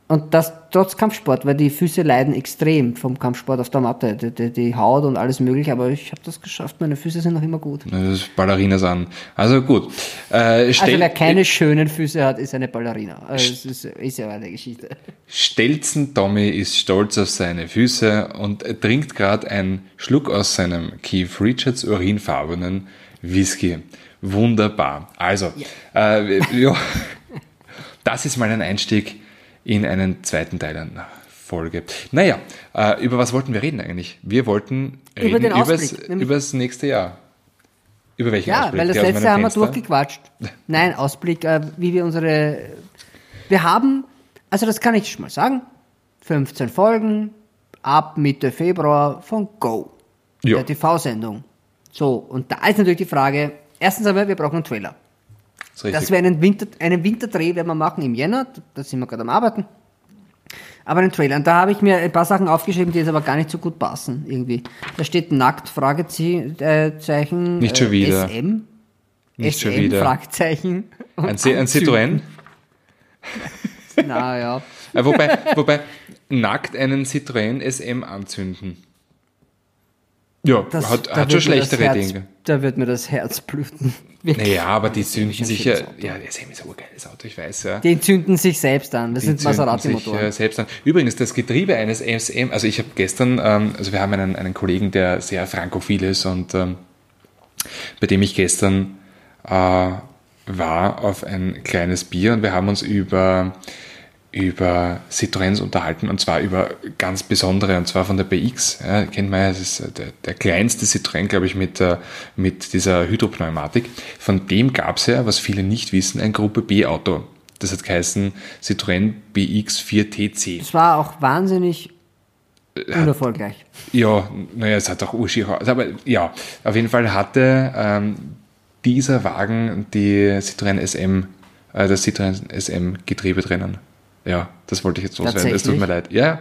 Und 0.08 0.36
das 0.36 0.54
trotz 0.72 0.98
Kampfsport, 0.98 1.48
weil 1.48 1.56
die 1.56 1.72
Füße 1.72 2.04
leiden 2.04 2.36
extrem 2.36 2.96
vom 2.96 3.18
Kampfsport 3.18 3.60
auf 3.60 3.72
der 3.72 3.82
Matte. 3.82 4.16
Die, 4.16 4.30
die, 4.30 4.52
die 4.52 4.76
Haut 4.76 5.04
und 5.04 5.18
alles 5.18 5.40
mögliche, 5.40 5.72
aber 5.72 5.90
ich 5.90 6.12
habe 6.12 6.22
das 6.24 6.40
geschafft. 6.40 6.76
Meine 6.80 6.96
Füße 6.96 7.22
sind 7.22 7.34
noch 7.34 7.42
immer 7.42 7.58
gut. 7.58 7.86
Das 7.90 8.04
ist 8.04 8.36
Ballerinas 8.36 8.84
an. 8.84 9.08
Also 9.36 9.64
gut. 9.64 9.92
Äh, 10.30 10.68
Also 10.68 10.86
wer 10.86 11.10
keine 11.10 11.44
schönen 11.44 11.88
Füße 11.88 12.24
hat, 12.24 12.38
ist 12.38 12.54
eine 12.54 12.68
Ballerina. 12.68 13.20
Also 13.28 13.50
das 13.50 13.66
ist, 13.66 13.86
ist 13.86 14.20
ja 14.20 14.30
eine 14.30 14.52
Geschichte. 14.52 14.90
Stelzen 15.28 16.14
Tommy 16.14 16.50
ist 16.50 16.78
stolz 16.78 17.18
auf 17.18 17.30
seine 17.32 17.68
Füße 17.68 18.34
und 18.40 18.62
er 18.62 18.80
trinkt 18.80 19.16
gerade 19.16 19.50
einen 19.50 19.88
Schluck 19.98 20.30
aus 20.30 20.54
seinem 20.54 21.02
Keith 21.02 21.42
Richards 21.42 21.84
urinfarbenen 21.84 22.90
Whisky. 23.24 23.80
Wunderbar. 24.22 25.10
Also, 25.18 25.52
äh, 25.96 26.40
ja, 26.56 26.76
das 28.04 28.28
ist 28.28 28.38
mal 28.38 28.52
ein 28.52 28.62
Einstieg 28.62 29.25
in 29.66 29.86
einen 29.86 30.24
zweiten 30.24 30.58
Teil 30.60 30.78
einer 30.78 31.08
Folge. 31.28 31.84
Naja, 32.12 32.40
äh, 32.74 33.04
über 33.04 33.18
was 33.18 33.34
wollten 33.34 33.54
wir 33.54 33.62
reden 33.62 33.82
eigentlich? 33.82 34.20
Wir 34.22 34.46
wollten 34.46 35.02
Über 35.16 35.26
reden 35.26 35.42
den 35.44 35.52
übers, 35.52 35.70
Ausblick, 35.70 36.10
nämlich- 36.10 36.28
übers 36.28 36.54
nächste 36.54 36.88
Jahr. 36.88 37.18
Über 38.18 38.32
welchen 38.32 38.52
Ja, 38.52 38.66
Ausblick? 38.66 38.80
weil 38.80 38.88
das 38.88 38.96
letzte 38.98 39.14
meinem 39.22 39.30
haben 39.34 39.42
wir 39.42 39.50
durchgequatscht. 39.50 40.22
Nein, 40.68 40.96
Ausblick, 40.96 41.44
äh, 41.44 41.60
wie 41.76 41.94
wir 41.94 42.06
unsere. 42.06 42.70
Wir 43.50 43.62
haben, 43.64 44.06
also 44.50 44.66
das 44.66 44.80
kann 44.80 44.96
ich 44.96 45.12
schon 45.12 45.24
mal 45.24 45.30
sagen, 45.30 45.62
15 46.22 46.70
Folgen 46.70 47.32
ab 47.82 48.18
Mitte 48.18 48.52
Februar 48.52 49.22
von 49.22 49.50
Go, 49.60 49.92
Ja. 50.44 50.58
der 50.58 50.66
TV-Sendung. 50.66 51.44
So, 51.92 52.16
und 52.16 52.52
da 52.52 52.66
ist 52.68 52.78
natürlich 52.78 52.98
die 53.00 53.06
Frage: 53.06 53.52
erstens 53.80 54.08
einmal, 54.08 54.28
wir 54.28 54.36
brauchen 54.36 54.56
einen 54.56 54.64
Trailer. 54.64 54.96
Das. 55.82 55.92
Dass 55.92 56.12
wir 56.12 56.18
einen, 56.18 56.42
Winter, 56.42 56.68
einen 56.80 57.04
Winterdreh 57.04 57.54
werden 57.56 57.68
wir 57.68 57.76
machen 57.76 58.02
im 58.04 58.16
Jänner, 58.16 58.48
da 58.74 58.84
sind 58.84 59.00
wir 59.00 59.08
gerade 59.08 59.22
am 59.24 59.30
Arbeiten. 59.30 59.66
Aber 60.86 61.00
einen 61.02 61.12
Trailer. 61.12 61.36
Und 61.38 61.48
da 61.48 61.62
habe 61.62 61.72
ich 61.72 61.82
mir 61.82 61.98
ein 61.98 62.12
paar 62.12 62.26
Sachen 62.26 62.48
aufgeschrieben, 62.48 62.94
die 62.94 63.00
jetzt 63.00 63.08
aber 63.08 63.22
gar 63.22 63.36
nicht 63.36 63.50
so 63.50 63.58
gut 63.58 63.78
passen, 63.80 64.24
irgendwie. 64.28 64.62
Da 64.98 65.04
steht 65.04 65.32
nackt, 65.32 65.68
Fragezeichen, 65.68 66.56
äh, 66.60 66.92
Nicht 67.60 67.78
schon 67.78 67.92
wieder. 67.92 68.30
SM. 68.30 68.62
Nicht 69.38 69.58
SM, 69.60 69.68
schon 69.72 69.76
wieder. 69.82 70.00
Fragezeichen. 70.02 70.84
und 71.16 71.26
Ein, 71.26 71.38
C- 71.38 71.58
ein. 71.58 71.66
Citroën? 71.66 72.22
Na 74.06 74.38
ja. 74.38 74.62
Äh, 74.94 75.04
wobei, 75.04 75.40
wobei, 75.56 75.80
nackt 76.30 76.76
einen 76.76 77.04
Citroën 77.06 77.62
SM 77.62 78.04
anzünden. 78.04 78.78
Ja, 80.48 80.66
Das, 80.70 80.90
hat, 80.90 81.08
da 81.08 81.16
hat 81.18 81.32
schon 81.32 81.42
schlechtere 81.42 81.84
Herz, 81.84 82.08
Dinge. 82.08 82.28
Da 82.44 82.62
wird 82.62 82.78
mir 82.78 82.86
das 82.86 83.10
Herz 83.10 83.42
blüten. 83.42 83.94
Wirklich. 84.24 84.48
Naja, 84.48 84.66
aber 84.66 84.90
die 84.90 85.04
zünden 85.04 85.46
sich 85.46 85.66
ja. 85.66 85.76
Ja, 86.00 86.16
SM 86.16 86.52
ist 86.52 86.64
ein 86.64 86.68
urgeiles 86.68 87.06
Auto, 87.06 87.28
ich 87.28 87.38
weiß 87.38 87.64
ja. 87.64 87.80
Die 87.80 88.00
zünden 88.00 88.38
sich 88.38 88.60
selbst 88.60 88.96
an. 88.96 89.14
Das 89.14 89.22
Die 89.22 89.28
sind 89.28 89.44
Maserati-Motoren. 89.44 90.20
äh, 90.20 90.32
selbst 90.32 90.60
an. 90.60 90.66
Übrigens, 90.84 91.16
das 91.16 91.34
Getriebe 91.36 91.76
eines 91.76 92.00
SM, 92.00 92.50
also 92.52 92.66
ich 92.66 92.80
habe 92.80 92.90
gestern, 92.96 93.40
ähm, 93.44 93.76
also 93.78 93.92
wir 93.92 94.00
haben 94.02 94.14
einen, 94.14 94.36
einen 94.36 94.54
Kollegen, 94.56 94.90
der 94.92 95.22
sehr 95.22 95.46
frankophil 95.46 96.04
ist 96.04 96.26
und 96.26 96.56
ähm, 96.56 96.76
bei 98.00 98.08
dem 98.08 98.22
ich 98.24 98.36
gestern 98.36 98.98
äh, 99.44 99.92
war 100.48 101.04
auf 101.04 101.24
ein 101.24 101.62
kleines 101.64 102.04
Bier 102.04 102.34
und 102.34 102.42
wir 102.42 102.52
haben 102.54 102.68
uns 102.68 102.82
über, 102.82 103.54
über 104.36 105.00
Citroëns 105.10 105.62
unterhalten 105.62 106.10
und 106.10 106.20
zwar 106.20 106.42
über 106.42 106.72
ganz 106.98 107.24
besondere 107.24 107.78
und 107.78 107.88
zwar 107.88 108.04
von 108.04 108.18
der 108.18 108.26
BX. 108.26 108.80
Ja, 108.86 109.06
kennt 109.06 109.30
man 109.30 109.40
ja, 109.40 109.48
das 109.48 109.62
ist 109.62 109.80
äh, 109.80 109.92
der, 109.92 110.08
der 110.26 110.34
kleinste 110.34 110.86
Citroën, 110.86 111.28
glaube 111.28 111.46
ich, 111.46 111.56
mit, 111.56 111.80
äh, 111.80 111.96
mit 112.36 112.74
dieser 112.74 113.08
Hydropneumatik. 113.08 113.90
Von 114.20 114.46
dem 114.48 114.74
gab 114.74 114.98
es 114.98 115.06
ja, 115.06 115.26
was 115.26 115.40
viele 115.40 115.64
nicht 115.64 115.94
wissen, 115.94 116.20
ein 116.20 116.34
Gruppe 116.34 116.62
B-Auto. 116.62 117.24
Das 117.60 117.72
hat 117.72 117.84
geheißen 117.84 118.34
Citroën 118.62 119.14
BX4TC. 119.34 120.60
Das 120.60 120.74
war 120.74 120.98
auch 120.98 121.22
wahnsinnig 121.22 121.92
Äh, 122.76 122.94
unerfolgreich. 122.94 123.66
Ja, 123.94 124.30
naja, 124.54 124.76
es 124.76 124.90
hat 124.90 125.02
auch 125.02 125.14
urschier. 125.14 125.48
Aber 125.66 125.86
ja, 126.04 126.34
auf 126.66 126.76
jeden 126.76 126.90
Fall 126.90 127.14
hatte 127.14 127.72
ähm, 127.74 128.16
dieser 128.84 129.24
Wagen 129.24 129.86
die 129.94 130.28
Citroën 130.42 130.86
SM, 130.86 131.24
äh, 131.72 131.88
das 131.88 132.06
Citroën 132.06 132.52
SM 132.52 132.96
Getriebe 133.06 133.40
drinnen. 133.40 133.78
Ja, 134.26 134.50
das 134.68 134.84
wollte 134.84 135.02
ich 135.02 135.08
jetzt 135.08 135.18
loswerden. 135.20 135.54
Es 135.54 135.64
tut 135.64 135.78
mir 135.78 135.86
leid. 135.86 136.12
Ja, 136.12 136.40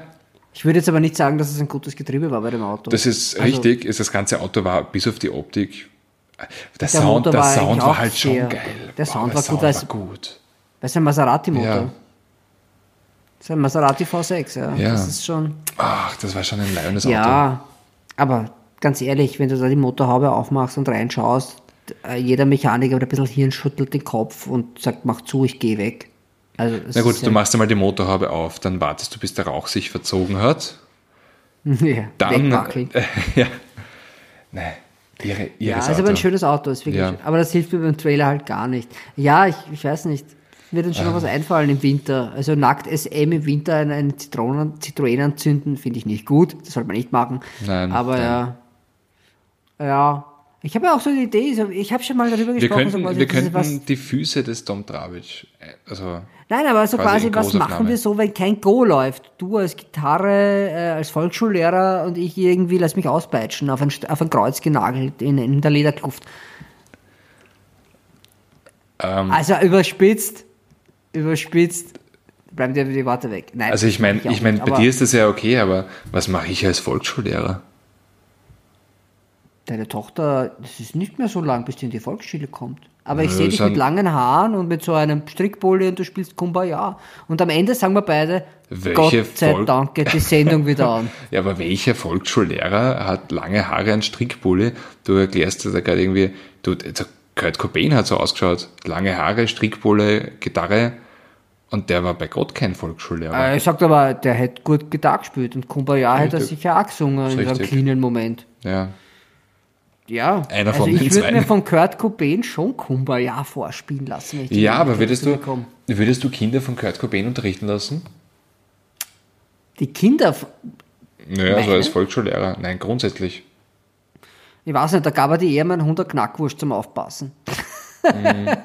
Ich 0.55 0.65
würde 0.65 0.79
jetzt 0.79 0.89
aber 0.89 1.01
nicht 1.01 1.17
sagen, 1.17 1.37
dass 1.39 1.51
es 1.51 1.61
ein 1.61 1.69
gutes 1.69 1.95
Getriebe 1.97 2.31
war 2.31 2.41
bei 2.41 2.51
dem 2.51 2.63
Auto. 2.63 2.91
das 2.91 3.07
ist 3.07 3.35
Also, 3.39 3.45
richtig. 3.47 3.85
Ist 3.85 4.01
das 4.01 4.11
ganze 4.11 4.41
Auto 4.41 4.65
war 4.65 4.85
bis 4.91 5.07
auf 5.07 5.19
die 5.19 5.31
Optik. 5.31 5.91
Der, 6.39 6.49
Der 6.81 6.89
Sound, 6.89 7.27
der 7.27 7.35
war 7.35 7.55
Sound 7.55 7.81
war 7.83 7.99
halt 7.99 8.17
schon 8.17 8.49
geil. 8.49 8.61
der 8.97 9.05
Boah, 9.05 9.13
Sound 9.13 9.35
war 9.35 9.43
gut, 9.43 9.45
Sound 9.45 9.63
weil 9.63 9.75
war 9.75 9.83
es- 9.83 9.89
gut. 9.89 10.41
Das 10.81 10.91
ist 10.91 10.97
ein 10.97 11.03
Maserati-Motor. 11.05 11.67
Ja. 11.69 11.91
Das 13.39 13.47
ist 13.47 13.51
ein 13.51 13.59
Maserati 13.61 14.05
V6, 14.05 14.59
ja. 14.59 14.75
Ja. 14.77 14.91
Das 14.93 15.07
ist 15.09 15.25
schon. 15.25 15.55
Ach, 15.77 16.17
das 16.17 16.35
war 16.35 16.43
schon 16.45 16.61
ein 16.61 16.75
leibendes 16.75 17.05
Auto. 17.07 17.13
Ja, 17.13 17.65
aber 18.17 18.51
ganz 18.81 19.01
ehrlich, 19.01 19.39
wenn 19.39 19.49
du 19.49 19.59
da 19.59 19.69
die 19.69 19.77
Motorhaube 19.77 20.31
aufmachst 20.33 20.79
und 20.79 20.89
reinschaust, 20.89 21.57
äh, 22.09 22.17
jeder 22.17 22.47
Mechaniker 22.47 22.95
mit 22.95 23.03
ein 23.03 23.09
bisschen 23.09 23.27
Hirn 23.27 23.53
schüttelt 23.53 23.93
den 23.93 24.05
Kopf 24.05 24.47
und 24.47 24.79
sagt, 24.81 25.05
mach 25.05 25.21
zu, 25.23 25.45
ich 25.45 25.59
gehe 25.59 25.79
weg. 25.79 26.11
Also, 26.57 26.77
Na 26.95 27.03
gut, 27.03 27.21
du 27.21 27.27
ja, 27.27 27.33
machst 27.33 27.55
einmal 27.55 27.67
die 27.69 27.75
Motorhaube 27.75 28.31
auf, 28.31 28.61
dann 28.61 28.81
wartest 28.81 29.15
du, 29.15 29.19
bis 29.19 29.35
der 29.35 29.47
Rauch 29.47 29.67
sich 29.67 29.91
verzogen 29.91 30.37
hat. 30.41 30.79
ja, 31.65 32.05
Dann. 32.19 32.53
Äh, 32.53 32.87
ja. 33.35 33.47
Nein. 34.53 34.73
Ihre, 35.23 35.51
Ja, 35.59 35.79
ist 35.79 35.89
aber 35.89 35.99
ein 36.01 36.05
Auto. 36.07 36.17
schönes 36.17 36.45
Auto, 36.45 36.71
ist 36.71 36.85
wirklich 36.87 37.01
Ja. 37.01 37.09
schön. 37.11 37.19
Aber 37.25 37.39
das 37.39 37.53
hilft 37.53 37.73
mir 37.73 37.79
beim 37.81 37.97
Trailer 37.97 38.27
halt 38.27 38.47
gar 38.47 38.69
nicht. 38.69 38.89
Ja, 39.17 39.47
ich, 39.47 39.55
ich 39.73 39.85
weiß 39.85 40.05
nicht. 40.07 40.27
Wird 40.71 40.87
uns 40.87 40.97
schon 40.97 41.07
Ah. 41.07 41.11
noch 41.11 41.17
was 41.17 41.25
einfallen 41.25 41.71
im 41.71 41.83
Winter. 41.83 42.33
Also 42.35 42.55
nackt 42.57 42.87
SM 42.89 43.31
im 43.33 43.47
Winter 43.47 43.77
einen, 43.77 43.93
einen 43.93 44.19
Zitronen, 44.19 44.75
Citroën 44.81 45.23
anzünden, 45.23 45.77
finde 45.77 45.99
ich 46.01 46.07
nicht 46.07 46.27
gut. 46.27 46.57
Das 46.65 46.75
sollte 46.75 46.89
man 46.89 46.97
nicht 46.97 47.13
machen. 47.13 47.41
Nein, 47.65 47.93
Aber 47.93 48.19
ja. 48.21 48.57
Ja. 49.79 50.25
Ich 50.63 50.75
habe 50.75 50.87
ja 50.87 50.95
auch 50.97 51.01
so 51.01 51.11
eine 51.11 51.23
Idee, 51.23 51.53
so- 51.55 51.69
ich 51.69 51.93
habe 51.93 52.03
schon 52.03 52.17
mal 52.17 52.31
darüber 52.31 52.55
Wir 52.55 52.61
gesprochen. 52.61 52.87
so 52.87 52.91
könnten, 52.93 53.03
quasi, 53.07 53.19
wir 53.21 53.27
könnten 53.27 53.87
die 53.87 53.97
Füße 53.97 54.43
des 54.43 54.65
Tom 54.65 54.85
Travic, 54.87 55.47
äh, 55.61 55.75
also 55.89 56.23
nein, 56.49 56.67
aber 56.67 56.87
so 56.87 56.97
quasi 56.97 57.31
quasi, 57.31 57.55
was 57.59 57.69
machen 57.69 57.89
wir 57.89 57.97
so, 57.97 58.17
wenn 58.19 58.33
kein 58.33 58.61
Go 58.61 58.85
läuft? 58.85 59.33
Du 59.39 59.59
als 59.59 59.77
Gitarre, 59.77 60.71
äh, 60.71 60.91
als 60.91 61.11
Volksschullehrer 61.11 62.05
und 62.07 62.19
ich 62.19 62.37
irgendwie 62.37 62.79
lass 62.79 62.97
mich 62.97 63.09
auspeitschen, 63.09 63.71
auf 63.71 63.83
ein, 63.83 63.91
auf 64.09 64.21
ein 64.21 64.31
Kreuz 64.31 64.61
genagelt 64.61 65.23
in, 65.23 65.39
in 65.39 65.61
der 65.61 65.71
Lederkluft. 65.71 66.25
also 68.99 69.55
überspitzt, 69.61 70.45
überspitzt, 71.13 71.99
bleiben 72.53 72.75
dir 72.75 72.85
die 72.85 73.05
Worte 73.05 73.31
weg. 73.31 73.53
Nein, 73.55 73.73
Also 73.73 73.87
ich 73.87 73.99
meine, 74.01 74.21
ich 74.25 74.43
meine, 74.43 74.59
bei 74.59 74.77
dir 74.81 74.89
ist 74.89 75.01
das 75.01 75.13
ja 75.13 75.29
okay, 75.29 75.59
aber 75.59 75.87
was 76.13 76.29
mache 76.29 76.49
ich 76.49 76.65
als 76.67 76.79
Volksschullehrer? 76.79 77.63
Deine 79.67 79.89
Tochter, 79.89 80.57
das 80.61 80.79
ist 80.81 80.95
nicht 80.95 81.19
mehr 81.19 81.29
so 81.29 81.41
lang, 81.41 81.65
bis 81.65 81.77
die 81.77 81.87
in 81.87 81.91
die 81.91 82.01
Volksschule 82.01 82.47
kommt. 82.47 82.81
Aber 83.07 83.23
ich 83.23 83.31
sehe 83.33 83.49
dich 83.49 83.61
mit 83.61 83.77
langen 83.77 84.11
Haaren 84.11 84.55
und 84.55 84.67
mit 84.67 84.83
so 84.83 84.95
einem 84.95 85.23
Strickpulli 85.29 85.89
und 85.89 85.99
du 85.99 86.05
spielst 86.05 86.37
Kumbaya. 86.37 86.99
Und 87.29 87.43
am 87.43 87.51
Ende 87.51 87.75
sagen 87.75 87.93
wir 87.93 88.01
beide, 88.03 88.45
Welche 88.71 88.95
Gott 88.95 89.37
sei 89.37 89.53
Volk- 89.53 89.67
Dank 89.67 89.95
geht 89.95 90.13
die 90.15 90.21
Sendung 90.21 90.67
wieder 90.67 90.89
an. 90.89 91.11
Ja, 91.31 91.41
aber 91.41 91.59
welcher 91.59 91.95
Volksschullehrer 91.95 93.07
hat 93.07 93.31
lange 93.31 93.69
Haare, 93.69 93.93
einen 93.93 94.01
Strickbulle? 94.03 94.73
Du 95.05 95.13
erklärst 95.17 95.67
da 95.67 95.81
gerade 95.81 96.01
irgendwie, 96.01 96.31
du, 96.63 96.75
Kurt 97.37 97.59
Cobain 97.59 97.95
hat 97.95 98.07
so 98.07 98.17
ausgeschaut, 98.17 98.69
lange 98.85 99.17
Haare, 99.19 99.49
Strickbulle, 99.49 100.33
Gitarre 100.41 100.93
und 101.71 101.91
der 101.91 102.05
war 102.05 102.15
bei 102.15 102.29
Gott 102.29 102.55
kein 102.55 102.75
Volksschullehrer. 102.75 103.51
Äh, 103.53 103.57
Ich 103.59 103.65
sag 103.65 103.83
aber, 103.83 104.15
der 104.15 104.33
hätte 104.35 104.63
gut 104.63 104.91
Gitarre 104.91 105.19
gespielt 105.19 105.57
und 105.57 105.69
Kumbaya 105.69 106.17
hätte 106.17 106.37
er 106.37 106.43
sicher 106.43 106.79
auch 106.81 106.87
gesungen 106.87 107.39
in 107.39 107.47
einem 107.49 107.59
cleanen 107.59 108.01
Moment. 108.01 108.47
Ja, 108.63 108.89
Ja, 110.07 110.43
Einer 110.51 110.73
also 110.73 110.85
von 110.85 110.93
den 110.93 111.03
ich 111.03 111.15
würde 111.15 111.33
mir 111.33 111.43
von 111.43 111.65
Kurt 111.65 111.99
Cobain 111.99 112.43
schon 112.43 112.77
Kumbaya 112.77 113.43
vorspielen 113.45 114.07
lassen. 114.07 114.47
Ja 114.51 114.75
aber 114.75 114.99
würdest 114.99 115.25
du, 115.25 115.39
würdest 115.87 116.23
du 116.25 116.31
Kinder 116.31 116.61
von 116.61 116.77
Kurt 116.77 116.99
Cobain 116.99 117.27
unterrichten 117.27 117.67
lassen? 117.67 118.03
Die 119.81 119.87
Kinder, 119.87 120.37
Naja, 121.27 121.55
also 121.55 121.67
Meine? 121.67 121.75
als 121.75 121.89
Volksschullehrer. 121.89 122.59
Nein, 122.61 122.79
grundsätzlich. 122.79 123.43
ich 124.65 124.75
weiß 124.75 124.93
nicht, 124.93 125.07
da 125.07 125.11
gab 125.11 125.31
er 125.31 125.39
die 125.39 125.55
eher 125.55 125.65
meinen 125.65 125.81
100 125.81 126.09
Knackwurst 126.09 126.61
zum 126.61 126.73
Aufpassen. 126.73 127.33
Mhm. 128.05 128.49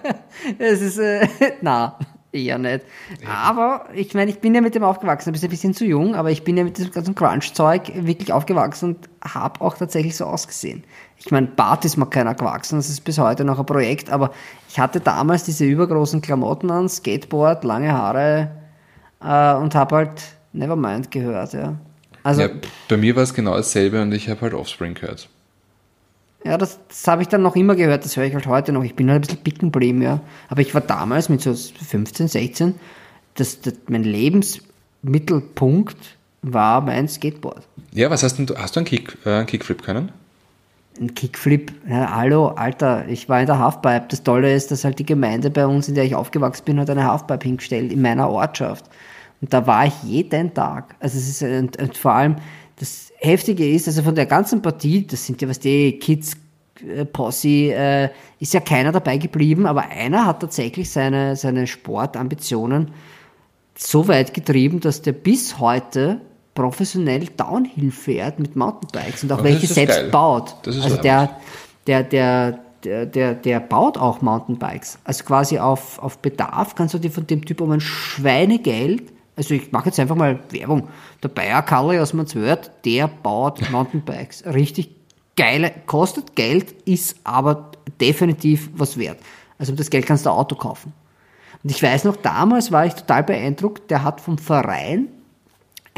Es 0.58 0.82
ist, 0.82 0.98
äh, 0.98 1.28
na, 1.62 1.98
eher 2.32 2.58
nicht. 2.58 2.86
Aber 3.28 3.88
ich 3.94 4.14
meine, 4.14 4.32
ich 4.32 4.40
bin 4.40 4.56
ja 4.56 4.62
mit 4.62 4.76
dem 4.76 4.84
aufgewachsen, 4.84 5.32
bist 5.32 5.44
ein 5.44 5.50
bisschen 5.50 5.74
zu 5.74 5.86
jung, 5.86 6.16
aber 6.16 6.32
ich 6.32 6.44
bin 6.44 6.56
ja 6.58 6.64
mit 6.64 6.78
diesem 6.78 6.92
ganzen 6.92 7.16
Crunch-Zeug 7.16 7.92
wirklich 7.96 8.32
aufgewachsen 8.32 8.96
und 8.96 9.10
habe 9.22 9.62
auch 9.62 9.78
tatsächlich 9.78 10.16
so 10.16 10.26
ausgesehen. 10.26 10.84
Ich 11.20 11.32
meine, 11.32 11.48
Bart 11.48 11.84
ist 11.84 11.98
mir 11.98 12.06
keiner 12.06 12.34
gewachsen, 12.34 12.78
das 12.78 12.90
ist 12.90 13.02
bis 13.02 13.18
heute 13.18 13.44
noch 13.44 13.60
ein 13.60 13.66
Projekt, 13.66 14.10
aber 14.10 14.32
ich 14.70 14.80
hatte 14.80 15.02
damals 15.02 15.44
diese 15.44 15.66
übergroßen 15.66 16.22
Klamotten 16.22 16.72
an, 16.72 16.88
Skateboard, 16.88 17.66
lange 17.66 17.92
Haare 17.92 18.52
äh, 19.22 19.54
und 19.56 19.76
habe 19.76 19.96
halt 19.98 20.22
Nevermind 20.54 21.12
gehört, 21.12 21.54
ja. 21.54 21.76
Also, 22.24 22.42
Ja, 22.44 22.50
bei 22.88 22.98
mir 22.98 23.16
war 23.16 23.24
es 23.24 23.34
genau 23.34 23.56
dasselbe 23.56 24.02
und 24.02 24.14
ich 24.14 24.30
habe 24.30 24.42
halt 24.42 24.54
Offspring 24.54 24.94
gehört. 24.94 25.28
Ja, 26.46 26.58
das, 26.58 26.80
das 26.88 27.06
habe 27.08 27.22
ich 27.22 27.28
dann 27.28 27.42
noch 27.42 27.58
immer 27.58 27.76
gehört, 27.76 28.06
das 28.06 28.16
höre 28.16 28.24
ich 28.24 28.34
halt 28.34 28.48
heute 28.48 28.72
noch. 28.72 28.84
Ich 28.84 28.96
bin 28.96 29.10
halt 29.10 29.18
ein 29.20 29.28
bisschen 29.28 29.44
bicken 29.44 29.72
geblieben, 29.72 30.02
ja. 30.02 30.22
Aber 30.48 30.62
ich 30.62 30.74
war 30.74 30.80
damals 30.82 31.28
mit 31.28 31.42
so 31.42 31.54
15, 31.54 32.30
16, 32.30 32.76
das, 33.36 33.60
das, 33.62 33.74
mein 33.88 34.04
Lebensmittelpunkt 34.04 35.98
war 36.42 36.80
mein 36.82 37.10
Skateboard. 37.10 37.68
Ja, 37.92 38.10
was 38.10 38.24
hast 38.24 38.38
denn 38.38 38.46
du? 38.46 38.56
Hast 38.56 38.76
du 38.76 38.80
einen, 38.80 38.88
Kick, 38.88 39.18
äh, 39.26 39.32
einen 39.32 39.48
Kickflip 39.48 39.84
können? 39.84 40.14
Ein 40.98 41.14
Kickflip, 41.14 41.72
ja, 41.88 42.16
hallo, 42.16 42.48
Alter, 42.48 43.08
ich 43.08 43.30
war 43.30 43.40
in 43.40 43.46
der 43.46 43.60
Halfpipe. 43.60 44.06
Das 44.10 44.24
Tolle 44.24 44.54
ist, 44.54 44.72
dass 44.72 44.84
halt 44.84 45.00
die 45.00 45.06
Gemeinde 45.06 45.50
bei 45.50 45.66
uns, 45.66 45.88
in 45.88 45.96
der 45.96 46.04
ich 46.04 46.16
aufgewachsen 46.16 46.66
bin, 46.66 46.80
hat 46.80 46.90
eine 46.90 47.06
Halfpipe 47.06 47.46
hingestellt, 47.46 47.94
in 47.94 48.02
meiner 48.02 48.30
Ortschaft. 48.30 48.86
Und 49.42 49.54
da 49.54 49.66
war 49.66 49.86
ich 49.86 49.94
jeden 50.04 50.54
Tag. 50.54 50.96
Also 51.00 51.18
es 51.18 51.30
ist, 51.30 51.44
und, 51.44 51.78
und 51.82 51.98
vor 51.98 52.14
allem, 52.14 52.36
das 52.78 53.12
Heftige 53.18 53.70
ist, 53.70 53.88
also 53.88 54.04
von 54.04 54.16
der 54.16 54.26
ganzen 54.26 54.62
Partie, 54.62 55.06
das 55.06 55.26
sind 55.26 55.42
ja 55.42 55.48
was 55.48 55.60
die 55.60 56.00
Kids, 56.00 56.36
äh, 56.86 57.06
Posse, 57.06 57.74
äh, 57.74 58.10
ist 58.40 58.54
ja 58.54 58.60
keiner 58.60 58.92
dabei 58.92 59.18
geblieben, 59.18 59.66
aber 59.66 59.90
einer 59.90 60.26
hat 60.26 60.42
tatsächlich 60.42 60.90
seine, 60.90 61.36
seine 61.36 61.68
Sportambitionen 61.68 62.92
so 63.76 64.08
weit 64.08 64.34
getrieben, 64.34 64.80
dass 64.80 65.02
der 65.02 65.14
bis 65.14 65.60
heute 65.60 66.20
professionell 66.54 67.28
Downhill 67.38 67.92
fährt 67.92 68.40
mit 68.40 68.56
Mountainbikes 68.56 69.24
und 69.24 69.32
auch 69.32 69.38
das 69.38 69.46
welche 69.46 69.68
selbst 69.68 69.98
geil. 69.98 70.10
baut. 70.10 70.56
Also 70.66 70.98
der, 70.98 71.38
der, 71.88 72.04
der, 72.04 72.60
der, 72.84 73.06
der, 73.06 73.34
der 73.36 73.60
baut 73.60 73.98
auch 73.98 74.22
Mountainbikes. 74.22 75.00
Also 75.04 75.24
quasi 75.24 75.60
auf, 75.60 76.00
auf 76.00 76.18
Bedarf 76.20 76.76
kannst 76.76 76.94
du 76.94 77.00
dir 77.00 77.12
von 77.12 77.28
dem 77.28 77.46
Typ 77.46 77.62
um 77.62 77.72
ein 77.72 77.82
Schweinegeld, 77.82 79.12
also 79.36 79.54
ich 79.54 79.72
mache 79.72 79.86
jetzt 79.86 80.00
einfach 80.02 80.18
mal 80.18 80.40
Werbung, 80.50 80.90
der 81.24 81.30
Bayer 81.30 81.62
Kalle 81.62 82.02
aus 82.02 82.14
Manswörth, 82.14 82.72
der 82.84 83.08
baut 83.08 83.70
Mountainbikes. 83.72 84.46
Richtig 84.46 84.96
geile, 85.38 85.72
kostet 85.86 86.36
Geld, 86.36 86.74
ist 86.86 87.16
aber 87.24 87.72
definitiv 88.02 88.70
was 88.74 88.98
wert. 88.98 89.18
Also 89.58 89.72
um 89.72 89.78
das 89.78 89.90
Geld 89.90 90.06
kannst 90.06 90.26
du 90.26 90.30
ein 90.30 90.36
Auto 90.36 90.56
kaufen. 90.56 90.92
Und 91.64 91.72
ich 91.72 91.82
weiß 91.82 92.04
noch, 92.04 92.18
damals 92.18 92.74
war 92.74 92.86
ich 92.86 92.96
total 92.96 93.24
beeindruckt, 93.24 93.90
der 93.90 94.04
hat 94.04 94.20
vom 94.20 94.38
Verein 94.38 95.08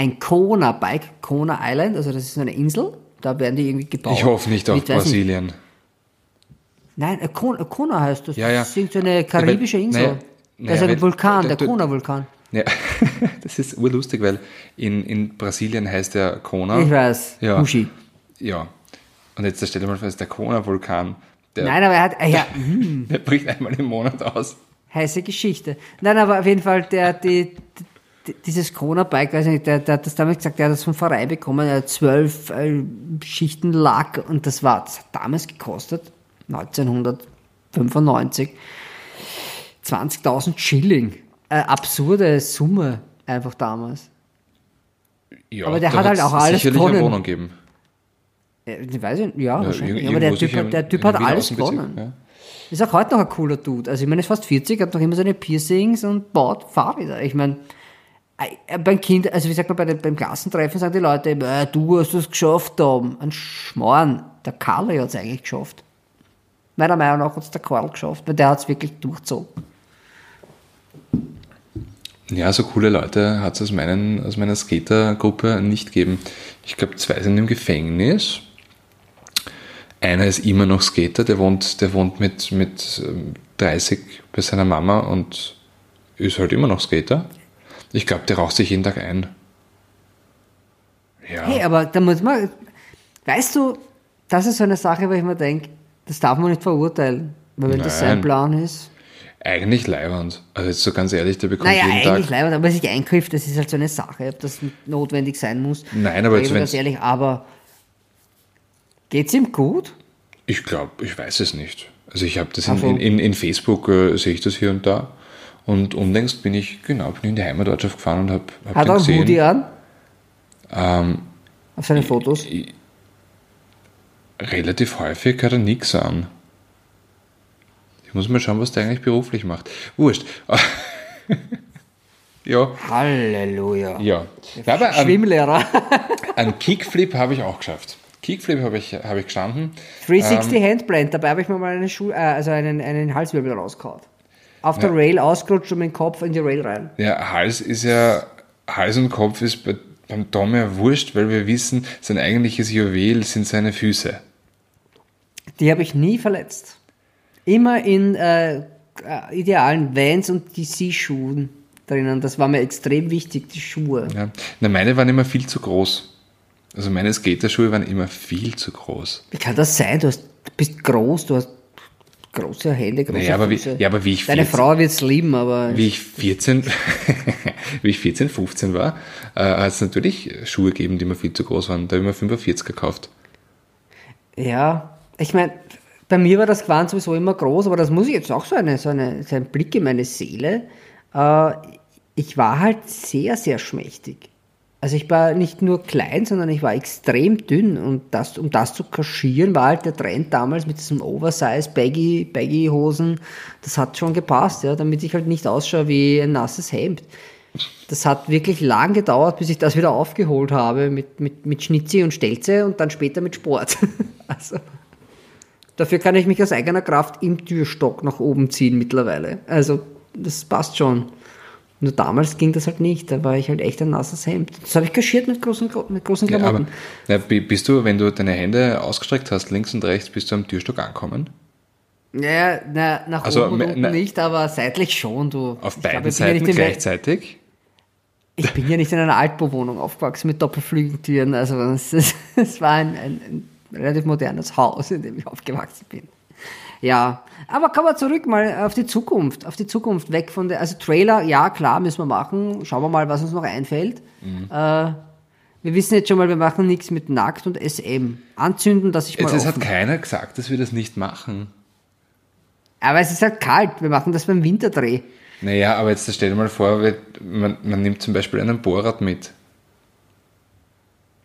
ein 0.01 0.17
Kona 0.17 0.71
Bike, 0.71 1.21
Kona 1.21 1.59
Island, 1.61 1.95
also 1.95 2.11
das 2.11 2.23
ist 2.23 2.37
eine 2.39 2.53
Insel, 2.53 2.93
da 3.21 3.37
werden 3.37 3.55
die 3.55 3.69
irgendwie 3.69 3.85
gebaut. 3.85 4.13
Ich 4.17 4.23
hoffe 4.25 4.49
nicht 4.49 4.67
auf 4.67 4.75
Mit, 4.77 4.85
Brasilien. 4.85 5.53
Nein, 6.95 7.21
äh, 7.21 7.27
Kona, 7.27 7.63
Kona 7.65 7.99
heißt 8.01 8.27
das. 8.27 8.35
Ja, 8.35 8.49
ja. 8.49 8.59
Das 8.61 8.75
ist 8.75 8.93
so 8.93 8.99
eine 8.99 9.23
karibische 9.23 9.77
Insel. 9.77 10.01
naja, 10.01 10.17
da 10.57 10.73
ist 10.73 10.81
naja, 10.81 10.93
ein 10.93 11.01
Vulkan, 11.01 11.47
der 11.47 11.57
Kona-Vulkan. 11.57 12.25
Ja, 12.51 12.63
das 13.43 13.59
ist 13.59 13.77
urlustig, 13.77 14.21
weil 14.21 14.39
in, 14.75 15.05
in 15.05 15.37
Brasilien 15.37 15.87
heißt 15.87 16.15
der 16.15 16.37
Kona. 16.37 16.81
Ich 16.81 16.89
weiß, 16.89 17.37
Ja. 17.41 17.59
Mushi. 17.59 17.87
Ja. 18.39 18.67
Und 19.37 19.45
jetzt 19.45 19.65
stell 19.67 19.81
dir 19.81 19.87
mal 19.87 19.97
vor, 19.97 20.05
das 20.07 20.15
ist 20.15 20.19
der 20.19 20.27
Kona-Vulkan. 20.27 21.15
Der, 21.55 21.65
Nein, 21.65 21.83
aber 21.83 21.93
er 21.93 22.01
hat, 22.01 22.19
äh, 22.19 22.29
ja, 22.29 22.47
der 22.55 23.19
bricht 23.19 23.47
einmal 23.47 23.73
im 23.75 23.85
Monat 23.85 24.23
aus. 24.23 24.57
heiße 24.95 25.21
Geschichte. 25.21 25.77
Nein, 26.01 26.17
aber 26.17 26.39
auf 26.39 26.45
jeden 26.47 26.61
Fall, 26.63 26.81
der, 26.83 27.13
die, 27.13 27.55
dieses 28.45 28.73
Corona-Bike, 28.73 29.33
weiß 29.33 29.47
ich 29.47 29.51
nicht, 29.53 29.67
der, 29.67 29.79
der 29.79 29.93
hat 29.95 30.05
das 30.05 30.15
damals 30.15 30.37
gesagt, 30.37 30.59
der 30.59 30.67
hat 30.67 30.73
das 30.73 30.83
vom 30.83 30.93
Verein 30.93 31.27
bekommen, 31.27 31.67
er 31.67 31.77
hat 31.77 31.89
zwölf 31.89 32.49
äh, 32.51 32.83
Schichten 33.23 33.73
Lack 33.73 34.23
und 34.29 34.45
das 34.45 34.61
war, 34.63 34.83
das 34.85 34.99
hat 34.99 35.05
damals 35.11 35.47
gekostet, 35.47 36.11
1995, 36.49 38.51
20.000 39.85 40.57
Schilling. 40.57 41.13
Eine 41.49 41.67
absurde 41.69 42.39
Summe 42.39 42.99
einfach 43.25 43.53
damals. 43.55 44.09
Ja, 45.49 45.67
Aber 45.67 45.79
der 45.79 45.91
hat 45.93 46.05
halt 46.05 46.21
auch 46.21 46.33
alles 46.33 46.61
sicherlich 46.61 46.81
eine 46.81 46.91
gewonnen. 46.91 47.05
Wohnung 47.05 47.23
geben. 47.23 47.49
Äh, 48.65 48.83
Ich 48.85 49.01
weiß 49.01 49.19
nicht, 49.19 49.37
ja, 49.37 49.59
Ja, 49.61 49.65
wahrscheinlich. 49.65 50.07
aber 50.07 50.19
der 50.19 50.35
Typ, 50.35 50.53
hat, 50.55 50.71
der 50.73 50.87
Typ 50.87 51.03
hat 51.03 51.15
alles 51.15 51.49
gewonnen. 51.49 51.93
ja. 51.97 52.13
Ist 52.69 52.81
auch 52.81 52.93
heute 52.93 53.11
noch 53.15 53.19
ein 53.19 53.27
cooler 53.29 53.57
Dude. 53.57 53.91
Also 53.91 54.03
ich 54.03 54.07
meine, 54.07 54.21
er 54.21 54.23
ist 54.23 54.27
fast 54.27 54.45
40, 54.45 54.79
hat 54.79 54.93
noch 54.93 55.01
immer 55.01 55.15
seine 55.17 55.33
Piercings 55.33 56.05
und 56.05 56.31
baut 56.31 56.63
Fahrräder. 56.71 57.21
Ich 57.21 57.33
meine, 57.33 57.55
äh, 57.55 57.57
beim 58.83 58.99
Kind, 59.01 59.31
also 59.31 59.49
wie 59.49 59.53
sagt 59.53 59.69
man, 59.69 59.75
bei 59.75 59.85
den, 59.85 59.99
beim 59.99 60.15
Klassentreffen 60.15 60.79
sagen 60.79 60.93
die 60.93 60.99
Leute 60.99 61.31
äh, 61.31 61.67
du 61.71 61.99
hast 61.99 62.13
es 62.13 62.29
geschafft, 62.29 62.77
Tom. 62.77 63.17
Ein 63.19 63.31
Schmarrn. 63.31 64.23
Der 64.45 64.53
Karl 64.53 64.99
hat 64.99 65.09
es 65.09 65.15
eigentlich 65.15 65.43
geschafft. 65.43 65.83
Meiner 66.75 66.95
Meinung 66.95 67.19
nach 67.19 67.35
hat 67.35 67.43
es 67.43 67.51
der 67.51 67.61
Karl 67.61 67.89
geschafft, 67.89 68.23
weil 68.25 68.33
der 68.33 68.49
hat 68.49 68.59
es 68.59 68.67
wirklich 68.67 68.91
durchgezogen. 68.99 69.47
Ja, 72.31 72.53
so 72.53 72.63
coole 72.63 72.89
Leute 72.89 73.41
hat 73.41 73.59
es 73.59 73.61
aus, 73.61 73.77
aus 74.25 74.37
meiner 74.37 74.55
Skatergruppe 74.55 75.61
nicht 75.61 75.87
gegeben. 75.87 76.17
Ich 76.65 76.77
glaube, 76.77 76.95
zwei 76.95 77.21
sind 77.21 77.37
im 77.37 77.45
Gefängnis. 77.45 78.39
Einer 79.99 80.25
ist 80.25 80.39
immer 80.45 80.65
noch 80.65 80.81
Skater, 80.81 81.23
der 81.23 81.37
wohnt, 81.37 81.81
der 81.81 81.93
wohnt 81.93 82.19
mit, 82.19 82.51
mit 82.51 83.01
ähm, 83.05 83.33
30 83.57 83.99
bei 84.31 84.41
seiner 84.41 84.65
Mama 84.65 84.99
und 84.99 85.55
ist 86.15 86.39
halt 86.39 86.53
immer 86.53 86.67
noch 86.67 86.79
Skater. 86.79 87.29
Ich 87.93 88.07
glaube, 88.07 88.23
der 88.27 88.37
raucht 88.37 88.55
sich 88.55 88.69
jeden 88.69 88.83
Tag 88.83 88.97
ein. 88.97 89.27
Ja. 91.31 91.43
Hey, 91.43 91.61
aber 91.63 91.85
da 91.85 91.99
muss 91.99 92.21
man, 92.21 92.49
weißt 93.25 93.55
du, 93.55 93.77
das 94.27 94.45
ist 94.45 94.57
so 94.57 94.63
eine 94.63 94.77
Sache, 94.77 95.09
wo 95.09 95.13
ich 95.13 95.23
mir 95.23 95.35
denke, 95.35 95.69
das 96.05 96.19
darf 96.19 96.37
man 96.37 96.49
nicht 96.49 96.63
verurteilen. 96.63 97.35
Weil 97.57 97.71
wenn 97.71 97.79
das 97.79 97.99
sein 97.99 98.09
Nein. 98.09 98.21
Plan 98.21 98.53
ist. 98.53 98.89
Eigentlich 99.43 99.87
leiwand. 99.87 100.41
Also 100.53 100.69
jetzt 100.69 100.83
so 100.83 100.93
ganz 100.93 101.13
ehrlich, 101.13 101.37
der 101.37 101.47
bekommt 101.47 101.69
Naja, 101.69 101.85
jeden 101.85 102.09
eigentlich 102.09 102.27
Tag. 102.27 102.41
leider, 102.41 102.55
aber 102.55 102.71
sich 102.71 102.87
eingrifft, 102.87 103.33
das 103.33 103.47
ist 103.47 103.57
halt 103.57 103.69
so 103.69 103.75
eine 103.75 103.87
Sache, 103.87 104.29
ob 104.29 104.39
das 104.39 104.59
notwendig 104.85 105.37
sein 105.37 105.61
muss. 105.61 105.83
Nein, 105.93 106.25
aber 106.25 106.39
jetzt, 106.39 106.51
mir 106.51 106.59
ganz 106.59 106.73
ehrlich, 106.73 106.99
aber 106.99 107.45
geht's 109.09 109.33
ihm 109.33 109.51
gut? 109.51 109.93
Ich 110.45 110.63
glaube, 110.63 111.03
ich 111.03 111.17
weiß 111.17 111.39
es 111.39 111.53
nicht. 111.53 111.89
Also 112.11 112.25
ich 112.25 112.37
habe 112.37 112.49
das 112.53 112.67
in, 112.67 112.97
in, 112.97 113.19
in 113.19 113.33
Facebook, 113.33 113.89
äh, 113.89 114.17
sehe 114.17 114.33
ich 114.33 114.41
das 114.41 114.55
hier 114.55 114.69
und 114.69 114.85
da. 114.85 115.09
Und 115.65 115.93
unlängst 115.95 116.43
bin 116.43 116.53
ich, 116.53 116.81
genau, 116.83 117.11
bin 117.11 117.31
in 117.31 117.35
die 117.35 117.43
Heimatortschaft 117.43 117.97
gefahren 117.97 118.21
und 118.21 118.31
habe 118.31 118.43
hab 118.65 118.75
Hat 118.75 118.87
er 118.87 118.95
einen. 118.95 119.19
Hoodie 119.19 119.41
an? 119.41 119.65
Ähm, 120.71 121.19
Auf 121.75 121.85
seinen 121.85 122.03
Fotos? 122.03 122.45
relativ 124.41 124.99
häufig 124.99 125.41
hat 125.43 125.51
er 125.51 125.59
nichts 125.59 125.95
an. 125.95 126.27
Ich 128.05 128.13
muss 128.13 128.27
mal 128.27 128.39
schauen, 128.39 128.59
was 128.59 128.71
der 128.71 128.83
eigentlich 128.83 129.01
beruflich 129.01 129.45
macht. 129.45 129.69
Wurscht. 129.95 130.25
ja, 132.45 132.71
Halleluja. 132.89 133.99
ja. 134.01 134.25
Na, 134.65 134.73
aber 134.73 134.89
einen, 134.89 135.05
Schwimmlehrer. 135.05 135.63
einen 136.35 136.59
Kickflip 136.59 137.13
habe 137.13 137.33
ich 137.35 137.43
auch 137.43 137.59
geschafft. 137.59 137.97
Kickflip 138.21 138.61
habe 138.61 138.77
ich, 138.77 138.93
habe 138.93 139.19
ich 139.19 139.25
gestanden. 139.25 139.71
360 140.07 140.57
Ähm. 140.57 140.63
Handplant, 140.63 141.13
dabei 141.13 141.29
habe 141.29 141.41
ich 141.41 141.47
mir 141.47 141.57
mal 141.57 141.75
eine 141.75 141.87
Schuh, 141.87 142.11
äh, 142.11 142.15
also 142.15 142.51
einen, 142.51 142.81
einen 142.81 143.15
Halswirbel 143.15 143.53
rausgehauen. 143.53 144.01
Auf 144.61 144.79
der 144.79 144.93
Rail 144.93 145.17
ausgerutscht 145.19 145.71
und 145.71 145.79
mit 145.79 145.91
dem 145.91 145.93
Kopf 145.93 146.21
in 146.21 146.33
die 146.33 146.39
Rail 146.39 146.61
rein. 146.61 146.89
Ja, 146.97 147.31
Hals 147.31 147.61
ist 147.61 147.83
ja, 147.83 148.25
Hals 148.69 148.97
und 148.97 149.09
Kopf 149.09 149.41
ist 149.41 149.63
bei, 149.63 149.75
beim 150.07 150.29
Tom 150.29 150.53
ja 150.53 150.77
wurscht, 150.77 151.15
weil 151.15 151.29
wir 151.29 151.47
wissen, 151.47 151.85
sein 151.99 152.17
eigentliches 152.17 152.71
Juwel 152.71 153.23
sind 153.23 153.47
seine 153.47 153.73
Füße. 153.73 154.19
Die 155.59 155.71
habe 155.71 155.81
ich 155.81 155.95
nie 155.95 156.17
verletzt. 156.17 156.77
Immer 157.45 157.83
in 157.83 158.15
äh, 158.15 158.57
äh, 158.57 158.63
idealen 159.31 159.95
Vans 159.95 160.29
und 160.29 160.55
DC-Schuhen 160.55 161.49
drinnen. 161.87 162.21
Das 162.21 162.39
war 162.39 162.47
mir 162.47 162.59
extrem 162.59 163.09
wichtig, 163.09 163.49
die 163.49 163.59
Schuhe. 163.59 164.07
Ja. 164.13 164.29
Na, 164.59 164.69
meine 164.69 164.95
waren 164.97 165.09
immer 165.09 165.25
viel 165.25 165.47
zu 165.47 165.59
groß. 165.59 166.09
Also 166.75 166.89
meine 166.89 167.11
Skaterschuhe 167.13 167.71
waren 167.71 167.83
immer 167.83 168.07
viel 168.07 168.55
zu 168.55 168.71
groß. 168.71 169.25
Wie 169.31 169.37
kann 169.37 169.55
das 169.55 169.75
sein? 169.75 169.99
Du, 169.99 170.07
hast, 170.07 170.21
du 170.21 170.51
bist 170.55 170.83
groß, 170.83 171.25
du 171.25 171.35
hast 171.35 171.49
große 172.33 172.71
Hände, 172.73 173.03
große 173.03 173.17
Naja, 173.17 173.35
aber 173.35 173.49
wie- 173.49 173.57
Füße. 173.57 173.75
ja, 173.79 173.87
aber 173.89 174.03
wie 174.05 174.13
ich 174.13 174.25
Deine 174.25 174.43
14 174.45 174.57
Frau 174.59 174.77
wird 174.77 174.89
es 174.91 175.01
lieben, 175.01 175.35
aber 175.35 175.75
Wie 175.75 175.87
ich 175.87 175.99
14, 175.99 176.63
wie 177.81 177.89
ich 177.89 177.99
14, 177.99 178.29
15 178.29 178.73
war, 178.73 178.97
äh, 179.35 179.41
hat 179.43 179.67
es 179.67 179.81
natürlich 179.81 180.33
Schuhe 180.45 180.69
gegeben, 180.71 180.97
die 180.97 181.05
mir 181.05 181.15
viel 181.15 181.33
zu 181.33 181.43
groß 181.43 181.69
waren. 181.69 181.87
Da 181.87 181.95
habe 181.97 182.03
ich 182.03 182.07
mir 182.07 182.13
45 182.13 182.65
gekauft. 182.65 183.09
ja, 184.37 184.97
ich 185.17 185.33
meine, 185.33 185.53
bei 186.09 186.17
mir 186.17 186.39
war 186.39 186.45
das 186.45 186.63
Gewand 186.63 186.89
sowieso 186.89 187.13
immer 187.15 187.33
groß, 187.33 187.67
aber 187.67 187.77
das 187.77 187.89
muss 187.89 188.07
ich 188.07 188.13
jetzt 188.13 188.31
auch 188.31 188.45
so, 188.45 188.55
eine, 188.55 188.77
so, 188.77 188.89
eine, 188.89 189.23
so 189.23 189.35
ein 189.35 189.45
Blick 189.45 189.75
in 189.75 189.83
meine 189.83 190.03
Seele. 190.05 190.63
Äh, 191.13 191.51
ich 192.15 192.37
war 192.37 192.59
halt 192.59 192.89
sehr, 192.89 193.37
sehr 193.37 193.59
schmächtig. 193.59 194.29
Also 194.83 194.95
ich 194.95 195.07
war 195.11 195.35
nicht 195.35 195.61
nur 195.61 195.83
klein, 195.83 196.25
sondern 196.25 196.49
ich 196.49 196.63
war 196.63 196.73
extrem 196.73 197.45
dünn 197.45 197.77
und 197.77 198.01
das, 198.09 198.39
um 198.39 198.49
das 198.49 198.73
zu 198.73 198.83
kaschieren, 198.83 199.53
war 199.53 199.67
halt 199.67 199.85
der 199.85 199.95
Trend 199.95 200.33
damals 200.33 200.65
mit 200.65 200.79
diesem 200.79 201.03
Oversize 201.03 201.69
Baggy, 201.71 202.25
Baggy 202.25 202.65
Hosen. 202.65 203.19
Das 203.61 203.77
hat 203.77 203.95
schon 203.95 204.13
gepasst, 204.13 204.63
ja, 204.63 204.75
damit 204.75 205.03
ich 205.03 205.13
halt 205.13 205.27
nicht 205.27 205.45
ausschaue 205.45 205.87
wie 205.87 206.19
ein 206.19 206.31
nasses 206.31 206.71
Hemd. 206.71 207.03
Das 207.89 208.07
hat 208.07 208.27
wirklich 208.27 208.59
lang 208.59 208.93
gedauert, 208.93 209.37
bis 209.37 209.49
ich 209.49 209.59
das 209.59 209.75
wieder 209.75 209.91
aufgeholt 209.91 210.51
habe 210.51 210.89
mit, 210.89 211.19
mit, 211.19 211.45
mit 211.45 211.61
Schnitzi 211.61 212.01
und 212.01 212.11
Stelze 212.11 212.65
und 212.65 212.79
dann 212.79 212.89
später 212.89 213.21
mit 213.21 213.35
Sport. 213.35 213.77
also, 214.27 214.55
dafür 215.75 215.99
kann 215.99 216.15
ich 216.15 216.25
mich 216.25 216.41
aus 216.41 216.51
eigener 216.51 216.81
Kraft 216.81 217.21
im 217.21 217.45
Türstock 217.45 218.03
nach 218.03 218.19
oben 218.19 218.49
ziehen 218.49 218.79
mittlerweile. 218.79 219.39
Also, 219.45 219.81
das 220.15 220.43
passt 220.43 220.77
schon. 220.77 221.11
Nur 221.83 221.91
damals 221.93 222.37
ging 222.37 222.53
das 222.53 222.67
halt 222.67 222.79
nicht, 222.79 223.09
da 223.11 223.23
war 223.23 223.35
ich 223.37 223.49
halt 223.49 223.59
echt 223.59 223.81
ein 223.81 223.89
nasses 223.89 224.27
Hemd. 224.27 224.51
Das 224.61 224.75
habe 224.75 224.85
ich 224.85 224.93
kaschiert 224.93 225.27
mit 225.27 225.41
großen, 225.41 225.69
mit 225.89 226.05
großen 226.05 226.27
Ja, 226.27 226.37
aber 226.37 226.49
Klamotten. 226.49 226.67
ja, 227.07 227.17
bi- 227.17 227.41
bist 227.41 227.67
du, 227.67 227.83
wenn 227.83 227.97
du 227.97 228.11
deine 228.11 228.33
Hände 228.33 228.81
ausgestreckt 228.81 229.31
hast, 229.31 229.49
links 229.49 229.73
und 229.73 229.83
rechts, 229.83 230.09
bist 230.11 230.29
du 230.31 230.35
am 230.35 230.47
Türstock 230.47 230.77
ankommen? 230.77 231.29
Ja, 232.13 232.59
na, 232.71 233.01
nach 233.07 233.23
Also, 233.23 233.43
oben 233.45 233.53
und 233.53 233.57
me- 233.59 233.65
unten 233.67 233.81
na- 233.81 233.89
nicht, 233.89 234.19
aber 234.19 234.47
seitlich 234.47 234.93
schon, 234.93 235.29
du. 235.31 235.57
Auf 235.61 235.77
Ich 235.77 235.81
beiden 235.83 236.01
glaube, 236.03 236.07
ja 236.09 236.11
Seiten 236.11 236.45
der- 236.45 236.53
gleichzeitig? 236.53 237.37
Ich 238.35 238.51
bin 238.53 238.67
ja 238.69 238.77
nicht 238.77 238.91
in 238.91 238.99
einer 238.99 239.17
Altbauwohnung 239.17 239.79
aufgewachsen 239.79 240.27
mit 240.27 240.41
Doppelflügeltüren. 240.41 241.33
Also 241.33 241.57
es 241.61 241.93
war 242.61 242.71
ein, 242.73 242.95
ein, 242.95 243.21
ein 243.71 243.75
relativ 243.75 244.05
modernes 244.05 244.55
Haus, 244.55 244.91
in 244.91 245.01
dem 245.01 245.17
ich 245.17 245.25
aufgewachsen 245.27 245.85
bin. 245.89 246.03
Ja, 246.81 247.23
aber 247.47 247.69
kommen 247.69 247.87
wir 247.87 247.95
zurück 247.95 248.25
mal 248.25 248.65
auf 248.65 248.73
die 248.73 248.85
Zukunft. 248.85 249.45
Auf 249.45 249.55
die 249.55 249.67
Zukunft, 249.67 250.11
weg 250.11 250.31
von 250.31 250.47
der, 250.47 250.59
also 250.59 250.75
Trailer, 250.77 251.21
ja 251.21 251.49
klar, 251.49 251.79
müssen 251.79 251.99
wir 251.99 252.05
machen. 252.05 252.65
Schauen 252.65 252.81
wir 252.81 252.89
mal, 252.89 253.07
was 253.07 253.21
uns 253.21 253.31
noch 253.31 253.43
einfällt. 253.43 254.01
Mhm. 254.21 254.45
Äh, 254.49 254.93
wir 255.63 255.75
wissen 255.75 255.93
jetzt 255.93 256.09
schon 256.09 256.17
mal, 256.17 256.27
wir 256.27 256.35
machen 256.35 256.65
nichts 256.65 256.89
mit 256.89 257.09
Nackt 257.09 257.45
und 257.45 257.57
SM. 257.61 258.17
Anzünden, 258.35 258.91
dass 258.91 259.09
ich 259.09 259.19
mal 259.19 259.31
Jetzt, 259.31 259.41
es 259.41 259.45
hat 259.45 259.59
keiner 259.59 259.97
gesagt, 259.99 260.37
dass 260.37 260.49
wir 260.49 260.57
das 260.57 260.71
nicht 260.71 260.97
machen. 260.97 261.47
Aber 262.79 262.99
es 262.99 263.11
ist 263.11 263.21
halt 263.21 263.39
kalt, 263.39 263.81
wir 263.81 263.89
machen 263.89 264.11
das 264.11 264.25
beim 264.25 264.43
Winterdreh. 264.43 265.01
Naja, 265.41 265.75
aber 265.75 265.91
jetzt 265.91 266.11
stell 266.11 266.29
dir 266.29 266.35
mal 266.35 266.49
vor, 266.49 266.81
man, 267.21 267.57
man 267.63 267.81
nimmt 267.81 268.01
zum 268.01 268.13
Beispiel 268.13 268.39
einen 268.41 268.61
Bohrrad 268.61 269.01
mit. 269.01 269.31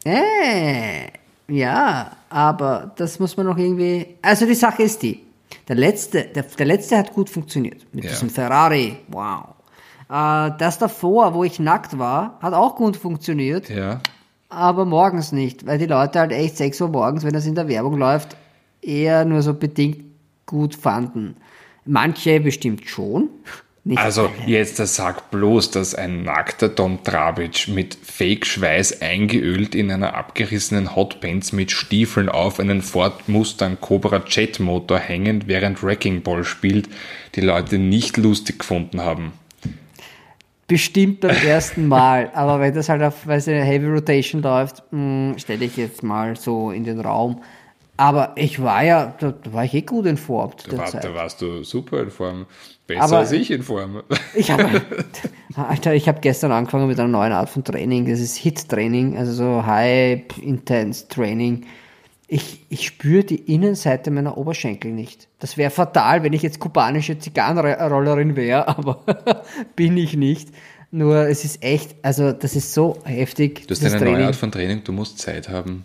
Äh, 0.05 1.09
ja, 1.49 2.13
aber 2.29 2.93
das 2.97 3.19
muss 3.19 3.37
man 3.37 3.47
noch 3.47 3.57
irgendwie. 3.57 4.17
Also 4.23 4.47
die 4.47 4.55
Sache 4.55 4.83
ist 4.83 5.03
die. 5.03 5.26
Der 5.69 5.77
letzte, 5.77 6.23
der, 6.25 6.45
der 6.45 6.67
letzte 6.67 6.97
hat 6.97 7.13
gut 7.13 7.29
funktioniert. 7.31 7.87
Mit 7.93 8.05
Ja. 8.05 8.11
diesem 8.11 8.31
Ferrari. 8.31 8.99
Wow. 9.09 9.55
Äh, 10.09 10.53
das 10.59 10.79
davor, 10.79 11.35
wo 11.35 11.43
ich 11.45 11.59
nackt 11.59 11.99
war, 11.99 12.39
hat 12.41 12.55
auch 12.55 12.77
gut 12.77 12.97
funktioniert, 12.97 13.69
Ja. 13.69 14.01
aber 14.49 14.85
morgens 14.85 15.33
nicht, 15.33 15.67
weil 15.67 15.79
die 15.79 15.87
Leute 15.87 16.21
halt 16.21 16.33
echt 16.33 16.57
6 16.57 16.81
Uhr 16.81 16.89
morgens, 16.89 17.25
wenn 17.25 17.33
das 17.33 17.47
in 17.47 17.55
der 17.57 17.67
Werbung 17.69 17.97
läuft, 17.99 18.37
eher 18.81 19.25
nur 19.25 19.43
so 19.43 19.55
bedingt 19.55 20.05
gut 20.47 20.77
fanden. 20.77 21.37
Manche 21.85 22.39
bestimmt 22.41 22.87
schon. 22.87 23.29
Nicht 23.87 24.01
Also 24.01 24.23
alle. 24.23 24.49
jetzt 24.49 24.81
das 24.81 24.97
sagt 24.97 25.31
bloß, 25.31 25.71
dass 25.71 25.95
ein 25.95 26.25
nackter 26.25 26.75
Tom 26.75 27.05
Trabic 27.05 27.69
mit 27.69 27.95
Fake-Schweiß 27.95 29.01
eingeölt 29.01 29.77
in 29.77 29.93
einer 29.93 30.15
abgerissenen 30.15 30.97
Hotpants 30.97 31.53
mit 31.53 31.71
Stiefeln 31.71 32.29
auf 32.29 32.59
einen 32.59 32.83
Ford 32.83 33.29
Mustang 33.29 33.79
Cobra 33.81 34.25
Jet 34.27 34.59
Motor 34.59 34.99
hängend, 34.99 35.47
während 35.47 35.85
Wrecking 35.85 36.23
Ball 36.23 36.43
spielt, 36.43 36.89
die 37.37 37.43
Leute 37.43 37.79
nicht 37.79 38.17
lustig 38.17 38.59
gefunden 38.59 39.03
haben. 39.03 39.35
Bestimmt 40.67 41.21
beim 41.21 41.37
ersten 41.47 41.87
Mal, 41.87 42.33
aber 42.35 42.59
wenn 42.59 42.75
das 42.75 42.89
halt 42.89 43.05
auf 43.05 43.25
es 43.29 43.47
eine 43.47 43.63
Heavy 43.63 43.87
Rotation 43.87 44.43
läuft, 44.43 44.83
stelle 45.37 45.65
ich 45.65 45.77
jetzt 45.77 46.03
mal 46.03 46.35
so 46.35 46.73
in 46.73 46.83
den 46.83 46.99
Raum. 46.99 47.41
Aber 47.97 48.33
ich 48.35 48.61
war 48.61 48.83
ja, 48.83 49.15
da, 49.21 49.33
war 49.53 49.65
ich 49.65 49.75
eh 49.75 49.83
gut 49.83 50.07
in 50.07 50.17
Form 50.17 50.53
Da, 50.69 50.77
war, 50.77 50.91
da 50.91 51.15
warst 51.15 51.41
du 51.41 51.63
super 51.63 52.03
in 52.03 52.11
Form. 52.11 52.47
Besser 52.87 53.03
Aber- 53.03 53.19
als 53.19 53.33
ich 53.33 53.51
in 53.51 53.63
Form. 53.63 54.03
Ich 54.35 54.51
habe, 54.51 54.83
Alter, 55.57 55.95
ich 55.95 56.09
habe 56.09 56.21
gestern 56.21 56.53
angefangen 56.53 56.87
mit 56.89 56.99
einer 57.01 57.09
neuen 57.09 57.33
Art 57.33 57.49
von 57.49 57.65
Training. 57.65 58.07
Das 58.09 58.21
ist 58.21 58.37
Hit-Training, 58.37 59.17
also 59.17 59.33
so 59.33 59.65
High-Intense-Training. 60.47 61.65
Ich, 62.29 62.67
ich 62.69 62.87
spüre 62.87 63.23
die 63.25 63.37
Innenseite 63.55 64.11
meiner 64.11 64.37
Oberschenkel 64.37 64.91
nicht. 64.93 65.29
Das 65.39 65.57
wäre 65.57 65.71
fatal, 65.71 66.23
wenn 66.25 66.33
ich 66.33 66.43
jetzt 66.43 66.59
kubanische 66.59 67.19
Zigarrenrollerin 67.19 68.35
wäre, 68.37 68.67
aber 68.77 69.03
bin 69.77 69.97
ich 69.97 70.17
nicht. 70.17 70.49
Nur 70.91 71.29
es 71.29 71.45
ist 71.45 71.63
echt, 71.63 71.95
also 72.03 72.33
das 72.33 72.57
ist 72.57 72.75
so 72.75 72.99
heftig. 73.05 73.67
Du 73.67 73.75
hast 73.75 73.85
eine 73.85 73.95
neue 73.95 74.05
Training. 74.05 74.27
Art 74.27 74.37
von 74.37 74.51
Training, 74.53 74.83
du 74.85 74.93
musst 74.93 75.19
Zeit 75.19 75.49
haben. 75.49 75.85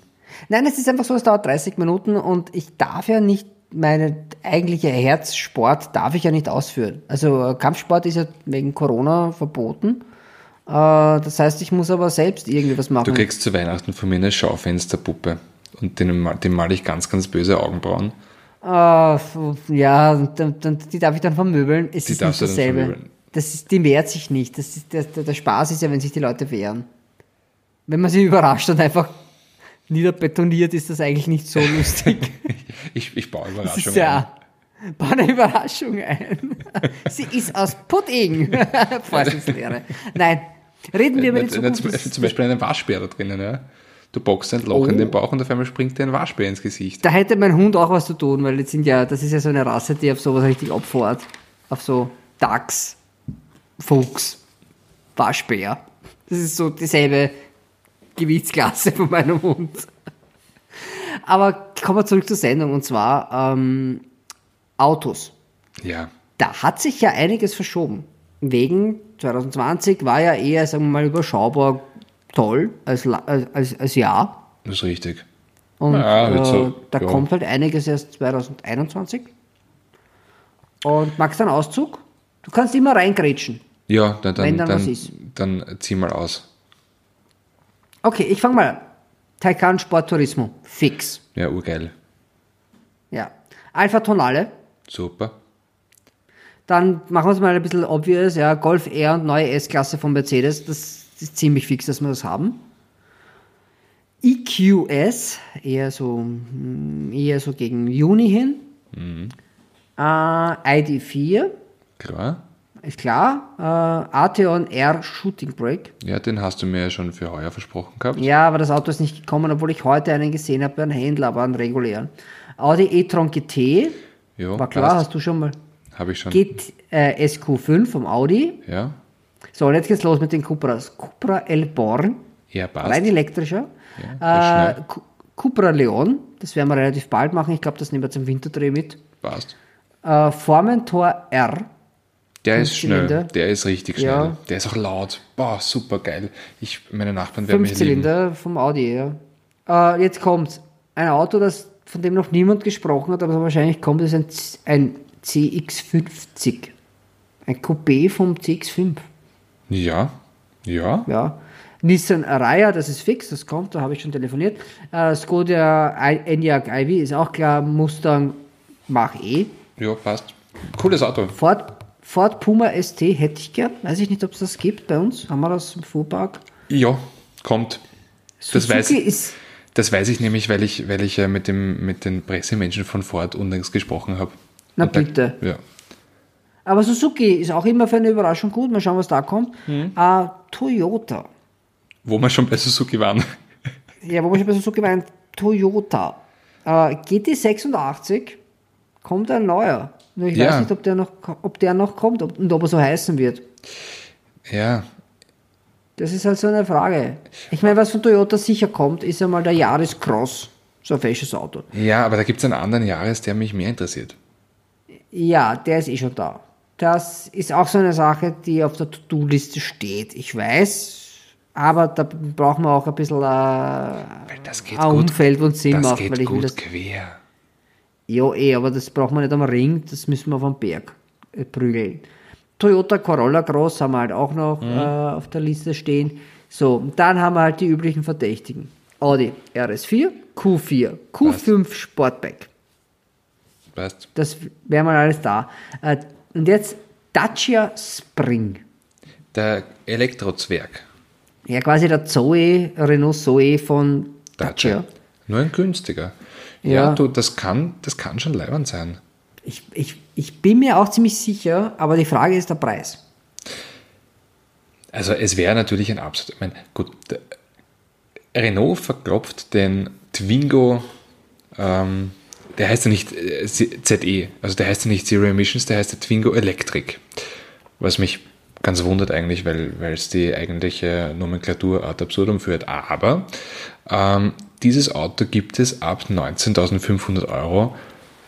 Nein, 0.50 0.66
es 0.66 0.78
ist 0.80 0.88
einfach 0.90 1.06
so, 1.06 1.14
es 1.16 1.24
dauert 1.24 1.46
30 1.46 1.78
Minuten 1.78 2.16
und 2.16 2.56
ich 2.56 2.76
darf 2.78 3.08
ja 3.08 3.20
nicht, 3.20 3.48
meine 3.74 4.16
eigentliche 4.44 4.90
Herzsport 4.90 5.96
darf 5.96 6.16
ich 6.16 6.24
ja 6.24 6.32
nicht 6.32 6.50
ausführen. 6.50 7.02
Also 7.08 7.50
äh, 7.50 7.56
Kampfsport 7.56 8.06
ist 8.06 8.16
ja 8.16 8.26
wegen 8.46 8.74
Corona 8.74 9.32
verboten. 9.32 10.02
Äh, 10.68 10.72
Das 10.74 11.40
heißt, 11.40 11.62
ich 11.62 11.72
muss 11.72 11.90
aber 11.92 12.10
selbst 12.10 12.48
irgendwie 12.48 12.78
was 12.78 12.88
Du 12.88 12.94
machen. 12.96 13.14
kriegst 13.14 13.42
zu 13.42 13.54
Weihnachten 13.54 13.94
von 13.94 14.10
mir 14.10 14.16
eine 14.16 14.32
Schaufensterpuppe. 14.32 15.38
Und 15.82 16.00
den, 16.00 16.20
mal- 16.20 16.36
dem 16.36 16.54
male 16.54 16.74
ich 16.74 16.84
ganz, 16.84 17.10
ganz 17.10 17.28
böse 17.28 17.60
Augenbrauen. 17.62 18.12
F- 18.64 19.38
ja, 19.70 20.12
und 20.12 20.94
die 20.94 21.00
darf 21.00 21.16
ich 21.16 21.22
dann 21.22 21.34
vermöbeln. 21.34 21.90
Es 21.94 22.06
Die 22.06 22.12
ist 22.14 22.22
nicht 22.22 22.40
du 22.42 22.46
dasselbe. 22.46 22.98
Das 23.32 23.54
ist, 23.56 23.72
die 23.72 23.84
wehrt 23.84 24.10
sich 24.10 24.30
nicht. 24.30 24.58
Das 24.58 24.76
ist, 24.78 24.94
der, 24.94 25.04
der 25.04 25.24
der 25.24 25.34
Spaß 25.34 25.72
ist 25.72 25.82
ja, 25.82 25.90
wenn 25.90 26.00
sich 26.02 26.12
die 26.12 26.20
Leute 26.20 26.52
wehren. 26.52 26.84
Wenn 27.88 28.02
man 28.02 28.12
sie 28.12 28.24
überrascht 28.30 28.70
und 28.70 28.80
einfach 28.80 29.10
niederbetoniert, 29.90 30.74
ist 30.74 30.90
das 30.90 31.02
eigentlich 31.02 31.28
nicht 31.28 31.48
so 31.48 31.60
lustig. 31.60 32.18
Ich, 32.96 33.16
ich 33.16 33.30
baue 33.30 33.48
Überraschungen. 33.50 33.96
ja. 33.98 34.36
Bau 34.98 35.06
eine 35.12 35.32
Überraschung 35.32 36.02
ein. 36.02 36.56
Sie 37.10 37.28
ist 37.32 37.54
aus 37.56 37.76
Pudding. 37.88 38.52
Vorsitzlehre. 39.04 39.84
Nein. 40.16 40.42
Reden 40.92 41.22
wir 41.22 41.30
über 41.30 41.42
die 41.44 41.48
Zukunft. 41.48 41.84
Zum, 41.84 42.12
zum 42.12 42.22
Beispiel 42.24 42.46
einen 42.46 42.60
Waschbär 42.60 43.00
da 43.00 43.06
drinnen, 43.08 43.40
ja. 43.40 43.60
Du 44.12 44.20
boxst 44.20 44.54
ein 44.56 44.64
Loch 44.66 44.80
Oh. 44.80 44.86
in 44.88 44.98
den 44.98 45.12
Bauch 45.12 45.32
und 45.32 45.42
auf 45.42 45.50
einmal 45.52 45.68
springt 45.68 45.98
dir 46.00 46.04
ein 46.04 46.12
Waschbär 46.12 46.50
ins 46.50 46.62
Gesicht. 46.64 47.06
Da 47.06 47.10
hätte 47.12 47.36
mein 47.36 47.56
Hund 47.56 47.76
auch 47.76 47.92
was 47.92 48.08
zu 48.08 48.14
tun, 48.14 48.44
weil 48.44 48.58
jetzt 48.60 48.72
sind 48.72 48.86
ja, 48.88 49.06
das 49.06 49.22
ist 49.22 49.32
ja 49.32 49.40
so 49.40 49.50
eine 49.50 49.64
Rasse, 49.66 49.94
die 49.94 50.12
auf 50.12 50.20
sowas 50.20 50.44
richtig 50.44 50.72
abfährt. 50.72 51.22
Auf 51.70 51.84
so 51.84 52.10
Dachs, 52.40 52.98
Fuchs, 53.80 54.40
Waschbär. 55.16 55.78
Das 56.28 56.40
ist 56.40 56.58
so 56.58 56.72
dieselbe 56.72 57.30
Gewichtsklasse 58.16 58.92
von 58.92 59.10
meinem 59.10 59.42
Hund. 59.42 59.88
Aber 61.26 61.74
kommen 61.84 62.00
wir 62.00 62.06
zurück 62.06 62.28
zur 62.28 62.38
Sendung 62.38 62.74
und 62.74 62.84
zwar 62.84 63.54
ähm, 63.54 64.02
Autos. 64.78 65.34
Ja. 65.84 66.10
Da 66.38 66.64
hat 66.64 66.82
sich 66.82 67.02
ja 67.02 67.12
einiges 67.12 67.54
verschoben. 67.54 68.04
Wegen 68.42 69.00
2020 69.20 70.04
war 70.04 70.22
ja 70.22 70.34
eher, 70.34 70.66
sagen 70.66 70.86
wir 70.86 70.90
mal, 70.90 71.06
überschaubar 71.06 71.82
toll 72.34 72.72
als, 72.86 73.08
als, 73.08 73.80
als, 73.80 73.96
Jahr. 73.96 74.52
Das 74.64 74.76
ist 74.76 74.84
richtig. 74.84 75.26
Und 75.78 75.94
Ja, 75.94 76.30
äh, 76.30 76.46
so, 76.46 76.74
da 76.90 77.00
ja. 77.00 77.08
kommt 77.08 77.32
halt 77.32 77.44
einiges 77.44 77.88
erst 77.88 78.14
2021. 78.14 79.22
Und 80.84 81.20
magst 81.20 81.40
du 81.40 81.44
einen 81.44 81.54
Auszug? 81.54 82.00
Du 82.42 82.50
kannst 82.50 82.74
immer 82.74 82.96
reingrätschen. 82.96 83.62
Ja, 83.88 84.18
dann, 84.22 84.34
dann, 84.34 84.46
Wenn 84.46 84.58
dann 84.58 84.70
was 84.70 84.84
dann, 84.84 84.92
ist. 84.92 85.12
dann 85.36 85.78
zieh 85.80 85.96
mal 85.96 86.12
aus. 86.12 86.51
Okay, 88.04 88.24
ich 88.24 88.42
fange 88.42 88.56
mal 88.56 88.68
an. 88.70 88.78
Taycan 89.40 89.80
Sport 89.80 90.10
Turismo. 90.10 90.50
Fix. 90.64 91.22
Ja, 91.36 91.50
urgeil. 91.50 91.92
Ja. 93.10 93.32
Alpha 93.74 94.00
Tonale. 94.00 94.52
Super. 94.88 95.32
Dann 96.68 97.02
machen 97.10 97.28
wir 97.28 97.34
es 97.34 97.40
mal 97.40 97.56
ein 97.56 97.62
bisschen 97.62 97.84
obvious. 97.84 98.36
Ja, 98.36 98.54
Golf 98.54 98.88
R 98.88 99.16
und 99.16 99.26
neue 99.26 99.50
S-Klasse 99.50 99.98
von 99.98 100.14
Mercedes. 100.14 100.66
Das 100.66 101.06
ist 101.20 101.38
ziemlich 101.38 101.68
fix, 101.68 101.86
dass 101.86 102.02
wir 102.02 102.08
das 102.10 102.24
haben. 102.24 102.60
EQS. 104.24 105.40
Eher 105.64 105.92
so, 105.92 106.18
mm, 106.18 107.12
eher 107.14 107.40
so 107.40 107.54
gegen 107.54 107.88
Juni 107.88 108.30
hin. 108.30 108.56
Mhm. 108.96 109.30
Äh, 109.98 110.02
ID4. 110.02 111.50
Klar. 111.98 112.44
Ist 112.84 112.98
klar. 112.98 113.50
Äh, 113.60 113.62
Arteon 113.64 114.70
R 114.72 115.04
Shooting 115.04 115.54
Brake. 115.56 115.92
Ja, 116.04 116.20
den 116.20 116.42
hast 116.42 116.62
du 116.62 116.66
mir 116.66 116.82
ja 116.84 116.90
schon 116.90 117.12
für 117.14 117.32
heuer 117.32 117.52
versprochen 117.52 117.94
gehabt. 118.00 118.20
Ja, 118.20 118.48
aber 118.48 118.58
das 118.58 118.72
Auto 118.72 118.90
ist 118.90 119.00
nicht 119.00 119.20
gekommen, 119.22 119.52
obwohl 119.52 119.70
ich 119.70 119.84
heute 119.84 120.12
einen 120.14 120.32
gesehen 120.32 120.64
habe, 120.64 120.82
einen 120.82 120.92
Händler, 120.92 121.28
aber 121.28 121.44
einen 121.44 121.54
regulären. 121.56 122.10
Audi 122.58 122.84
e-tron 122.86 123.30
GT. 123.30 123.92
Jo, 124.38 124.58
War 124.58 124.68
klar, 124.70 124.86
passt. 124.86 124.96
hast 124.98 125.14
du 125.14 125.20
schon 125.20 125.38
mal. 125.40 125.52
Habe 125.94 126.14
ich 126.14 126.20
schon. 126.20 126.32
Geht 126.32 126.74
äh, 126.90 127.24
SQ5 127.26 127.86
vom 127.86 128.08
Audi. 128.08 128.62
Ja. 128.68 128.92
So, 129.54 129.68
und 129.68 129.76
jetzt 129.76 129.88
geht's 129.88 130.04
los 130.04 130.20
mit 130.20 130.32
den 130.32 130.42
Cupras. 130.42 130.96
Cupra 130.98 131.40
El 131.40 131.68
Born, 131.68 132.16
Ja, 132.50 132.68
passt. 132.68 132.90
rein 132.90 133.06
elektrischer. 133.06 133.66
Ja, 134.20 134.70
äh, 134.72 134.76
Cu- 134.88 135.02
Cupra 135.36 135.70
Leon, 135.72 136.18
das 136.40 136.56
werden 136.56 136.70
wir 136.70 136.78
relativ 136.78 137.10
bald 137.10 137.34
machen. 137.34 137.54
Ich 137.54 137.62
glaube, 137.62 137.78
das 137.78 137.92
nehmen 137.92 138.04
wir 138.04 138.10
zum 138.10 138.26
Winterdreh 138.26 138.72
mit. 138.72 138.98
Passt. 139.22 139.56
Äh, 140.04 140.32
Formentor 140.32 141.28
R. 141.30 141.66
Der 142.46 142.62
ist 142.62 142.76
schnell. 142.76 143.08
Zylinder. 143.08 143.24
Der 143.26 143.50
ist 143.50 143.66
richtig 143.66 144.00
schnell. 144.00 144.10
Ja. 144.10 144.38
Der 144.50 144.58
ist 144.58 144.68
auch 144.68 144.76
laut. 144.76 145.22
Boah, 145.36 145.60
super 145.60 146.00
geil. 146.00 146.30
Ich, 146.60 146.80
meine 146.92 147.14
Nachbarn 147.14 147.48
werden 147.48 147.62
mich. 147.62 147.72
Fünfzylinder 147.72 148.34
vom 148.34 148.58
Audi, 148.58 148.96
ja. 148.96 149.16
Äh, 149.70 150.02
jetzt 150.02 150.22
kommt 150.22 150.60
ein 150.96 151.10
Auto, 151.10 151.40
das, 151.40 151.70
von 151.86 152.02
dem 152.02 152.14
noch 152.14 152.32
niemand 152.32 152.64
gesprochen 152.64 153.14
hat, 153.14 153.22
aber 153.22 153.40
wahrscheinlich 153.42 153.80
kommt, 153.80 154.02
ist 154.02 154.16
ein, 154.16 154.26
ein 154.66 154.96
CX50. 155.24 156.70
Ein 157.46 157.62
Coupé 157.62 158.10
vom 158.10 158.34
CX5. 158.34 158.96
Ja. 159.70 160.12
Ja. 160.66 161.06
Ja. 161.08 161.38
Nissan 161.84 162.24
Araya, 162.26 162.72
das 162.72 162.90
ist 162.90 163.02
fix, 163.02 163.30
das 163.30 163.46
kommt, 163.46 163.74
da 163.74 163.82
habe 163.82 163.94
ich 163.94 164.02
schon 164.02 164.12
telefoniert. 164.12 164.58
Äh, 164.92 165.16
Skoda 165.16 165.96
Enyaq 165.98 166.68
Ivy 166.68 167.00
ist 167.00 167.14
auch 167.14 167.32
klar, 167.32 167.62
Mustang 167.62 168.34
Mach 168.88 169.16
E. 169.22 169.46
Ja, 169.78 169.96
passt. 169.96 170.26
Cooles 170.78 171.02
Auto. 171.02 171.28
Ford, 171.28 171.74
Ford 172.12 172.42
Puma 172.42 172.72
ST 172.82 173.00
hätte 173.00 173.40
ich 173.40 173.54
gern. 173.54 173.72
Weiß 173.84 174.00
ich 174.00 174.10
nicht, 174.10 174.22
ob 174.26 174.34
es 174.34 174.40
das 174.40 174.58
gibt 174.58 174.88
bei 174.88 175.00
uns. 175.00 175.30
Haben 175.30 175.40
wir 175.40 175.48
das 175.48 175.78
im 175.78 175.84
Fuhrpark? 175.84 176.42
Ja, 176.68 176.98
kommt. 177.42 177.80
Das 178.38 178.50
Suzuki 178.50 178.74
weiß, 178.74 178.92
ist. 178.92 179.34
das 179.76 179.94
weiß 179.94 180.10
ich 180.10 180.20
nämlich, 180.20 180.50
weil 180.50 180.62
ich, 180.62 180.90
weil 180.90 181.02
ich 181.04 181.18
äh, 181.20 181.30
mit, 181.30 181.48
dem, 181.48 181.86
mit 181.86 182.04
den 182.04 182.22
Pressemenschen 182.22 182.84
von 182.84 183.02
Ford 183.02 183.34
unlängst 183.36 183.72
gesprochen 183.72 184.20
habe. 184.20 184.32
Na 184.76 184.84
Und 184.84 184.94
da- 184.96 185.00
bitte. 185.00 185.38
Ja. 185.40 185.56
Aber 186.66 186.84
Suzuki 186.84 187.28
ist 187.36 187.50
auch 187.50 187.66
immer 187.66 187.88
für 187.88 187.96
eine 187.96 188.10
Überraschung 188.10 188.52
gut. 188.52 188.72
Mal 188.72 188.82
schauen, 188.82 188.98
was 188.98 189.08
da 189.08 189.22
kommt. 189.22 189.56
Mhm. 189.68 189.94
Äh, 189.96 190.26
Toyota. 190.52 191.30
Wo 192.04 192.20
wir 192.20 192.30
schon 192.30 192.46
bei 192.46 192.58
Suzuki 192.58 193.00
waren. 193.00 193.24
Ja, 194.04 194.22
wo 194.22 194.36
ich 194.36 194.46
bei 194.46 194.52
Suzuki 194.52 194.82
meine, 194.82 195.06
Toyota. 195.38 196.18
Äh, 196.66 196.70
GT86 196.70 198.32
kommt 199.02 199.32
ein 199.32 199.46
neuer. 199.46 199.94
Ich 200.28 200.38
Ja. 200.38 200.50
weiß 200.52 200.60
nicht, 200.62 200.72
ob 200.72 200.84
der 200.84 200.96
noch, 200.96 201.12
ob 201.42 201.60
der 201.60 201.74
noch 201.74 201.96
kommt 201.96 202.22
ob, 202.22 202.38
und 202.38 202.52
ob 202.52 202.62
er 202.64 202.68
so 202.68 202.80
heißen 202.80 203.18
wird. 203.18 203.42
Ja, 204.52 204.84
Das 205.98 206.14
ist 206.14 206.26
halt 206.26 206.40
so 206.40 206.48
eine 206.48 206.66
Frage. 206.66 207.18
Ich 207.52 207.62
meine, 207.62 207.78
was 207.78 207.92
von 207.92 208.02
Toyota 208.02 208.38
sicher 208.38 208.68
kommt, 208.68 209.04
ist 209.04 209.22
einmal 209.22 209.44
der 209.44 209.54
Yaris 209.54 210.00
Cross. 210.00 210.50
So 210.84 210.96
ein 210.96 211.00
fesches 211.00 211.34
Auto. 211.36 211.62
ja 211.74 212.04
aber 212.06 212.18
da 212.18 212.24
gibt 212.24 212.40
es 212.40 212.46
einen 212.46 212.54
anderen 212.56 212.86
Jahres, 212.88 213.22
der 213.22 213.36
mich 213.36 213.54
mehr 213.54 213.70
interessiert. 213.70 214.16
Ja, 215.12 215.56
der 215.56 215.78
ist 215.80 215.90
eh 215.90 215.98
schon 215.98 216.16
da. 216.16 216.40
Das 216.78 217.28
ist 217.28 217.54
auch 217.54 217.68
so 217.68 217.78
eine 217.78 217.94
Sache, 217.94 218.34
die 218.46 218.64
auf 218.64 218.78
der 218.78 218.90
To-Do-Liste 218.90 219.60
steht. 219.60 220.16
Ich 220.16 220.36
weiß, 220.36 220.98
aber 221.54 221.88
da 221.88 222.02
brauchen 222.04 222.64
wir 222.64 222.72
auch 222.72 222.88
ein 222.88 222.96
bisschen 222.96 223.18
äh, 223.18 223.22
Weil 223.22 224.04
das 224.44 224.64
geht 224.64 224.80
ein 224.80 224.88
Umfeld, 224.88 225.40
es 225.40 225.62
Sinn 225.62 225.74
das 225.74 225.84
macht. 225.84 225.98
geht 226.00 226.12
weil 226.14 226.22
ich 226.22 226.30
will 226.30 226.36
gut 226.38 226.44
das, 226.46 226.56
quer. 226.56 227.18
Ja, 228.16 228.34
eh, 228.34 228.56
aber 228.56 228.72
das 228.72 228.90
braucht 228.90 229.14
man 229.14 229.24
nicht 229.24 229.34
am 229.34 229.42
Ring, 229.42 229.84
das 229.90 230.08
müssen 230.08 230.30
wir 230.32 230.36
auf 230.36 230.42
dem 230.42 230.60
Berg 230.60 230.94
äh, 231.34 231.46
prügeln. 231.46 232.00
Toyota 232.60 232.98
Corolla 232.98 233.42
Cross 233.42 233.82
haben 233.82 233.92
wir 233.92 234.00
halt 234.00 234.12
auch 234.12 234.34
noch 234.34 234.62
äh, 234.62 235.16
auf 235.16 235.28
der 235.30 235.42
Liste 235.42 235.74
stehen. 235.74 236.20
So, 236.50 236.92
dann 236.96 237.20
haben 237.20 237.36
wir 237.36 237.42
halt 237.42 237.60
die 237.62 237.68
üblichen 237.68 238.04
Verdächtigen. 238.04 238.70
Audi 239.00 239.32
RS4, 239.56 240.10
Q4, 240.36 240.98
Q5 241.12 241.74
Sportback. 241.74 242.50
Weißt 243.76 244.10
Das 244.14 244.38
wäre 244.66 244.84
mal 244.84 244.96
alles 244.98 245.22
da. 245.22 245.50
Äh, 245.82 245.98
Und 246.34 246.48
jetzt 246.48 246.76
Dacia 247.14 247.72
Spring. 247.78 248.60
der 249.34 249.64
Elektrozwerg. 249.86 250.84
Ja, 251.48 251.62
quasi 251.62 251.88
der 251.88 252.06
Zoe, 252.06 252.72
Renault 252.78 253.16
Zoe 253.16 253.58
von 253.58 254.10
Dacia. 254.38 254.84
Nur 255.28 255.40
ein 255.40 255.52
günstiger. 255.52 256.12
Ja, 256.64 256.72
Ja. 256.72 256.94
du, 256.94 257.08
das 257.08 257.36
kann, 257.36 257.76
das 257.82 257.98
kann 257.98 258.20
schon 258.20 258.34
leibend 258.34 258.68
sein. 258.68 258.98
Ich, 259.44 259.64
ich, 259.74 259.98
ich 260.16 260.42
bin 260.42 260.60
mir 260.60 260.78
auch 260.78 260.90
ziemlich 260.90 261.18
sicher, 261.18 261.74
aber 261.78 261.98
die 261.98 262.06
Frage 262.06 262.38
ist 262.38 262.50
der 262.50 262.56
Preis. 262.56 263.00
Also 264.92 265.14
es 265.14 265.38
wäre 265.38 265.56
natürlich 265.56 265.90
ein 265.90 266.00
absolut, 266.00 266.36
ich 266.36 266.40
meine, 266.42 266.54
gut, 266.74 266.92
Renault 268.36 268.80
verklopft 268.80 269.54
den 269.54 269.90
Twingo, 270.14 270.84
ähm, 271.58 272.12
der 272.58 272.68
heißt 272.70 272.86
ja 272.86 272.92
nicht 272.92 273.12
äh, 273.14 273.46
ZE, 273.48 274.28
also 274.42 274.56
der 274.56 274.68
heißt 274.68 274.86
ja 274.86 274.92
nicht 274.92 275.08
Zero 275.08 275.24
Emissions, 275.24 275.66
der 275.66 275.78
heißt 275.78 275.94
der 275.94 276.00
Twingo 276.00 276.34
Electric. 276.34 276.96
Was 277.80 277.98
mich 277.98 278.20
ganz 278.64 278.84
wundert 278.84 279.12
eigentlich, 279.12 279.46
weil 279.46 279.94
es 279.94 280.10
die 280.10 280.36
eigentliche 280.36 281.16
Nomenklatur 281.18 281.84
ad 281.84 282.04
absurdum 282.04 282.40
führt. 282.40 282.68
Aber 282.68 283.26
ähm, 283.90 284.34
dieses 284.64 284.94
Auto 284.94 285.26
gibt 285.26 285.60
es 285.60 285.82
ab 285.82 286.06
19.500 286.10 287.28
Euro 287.28 287.76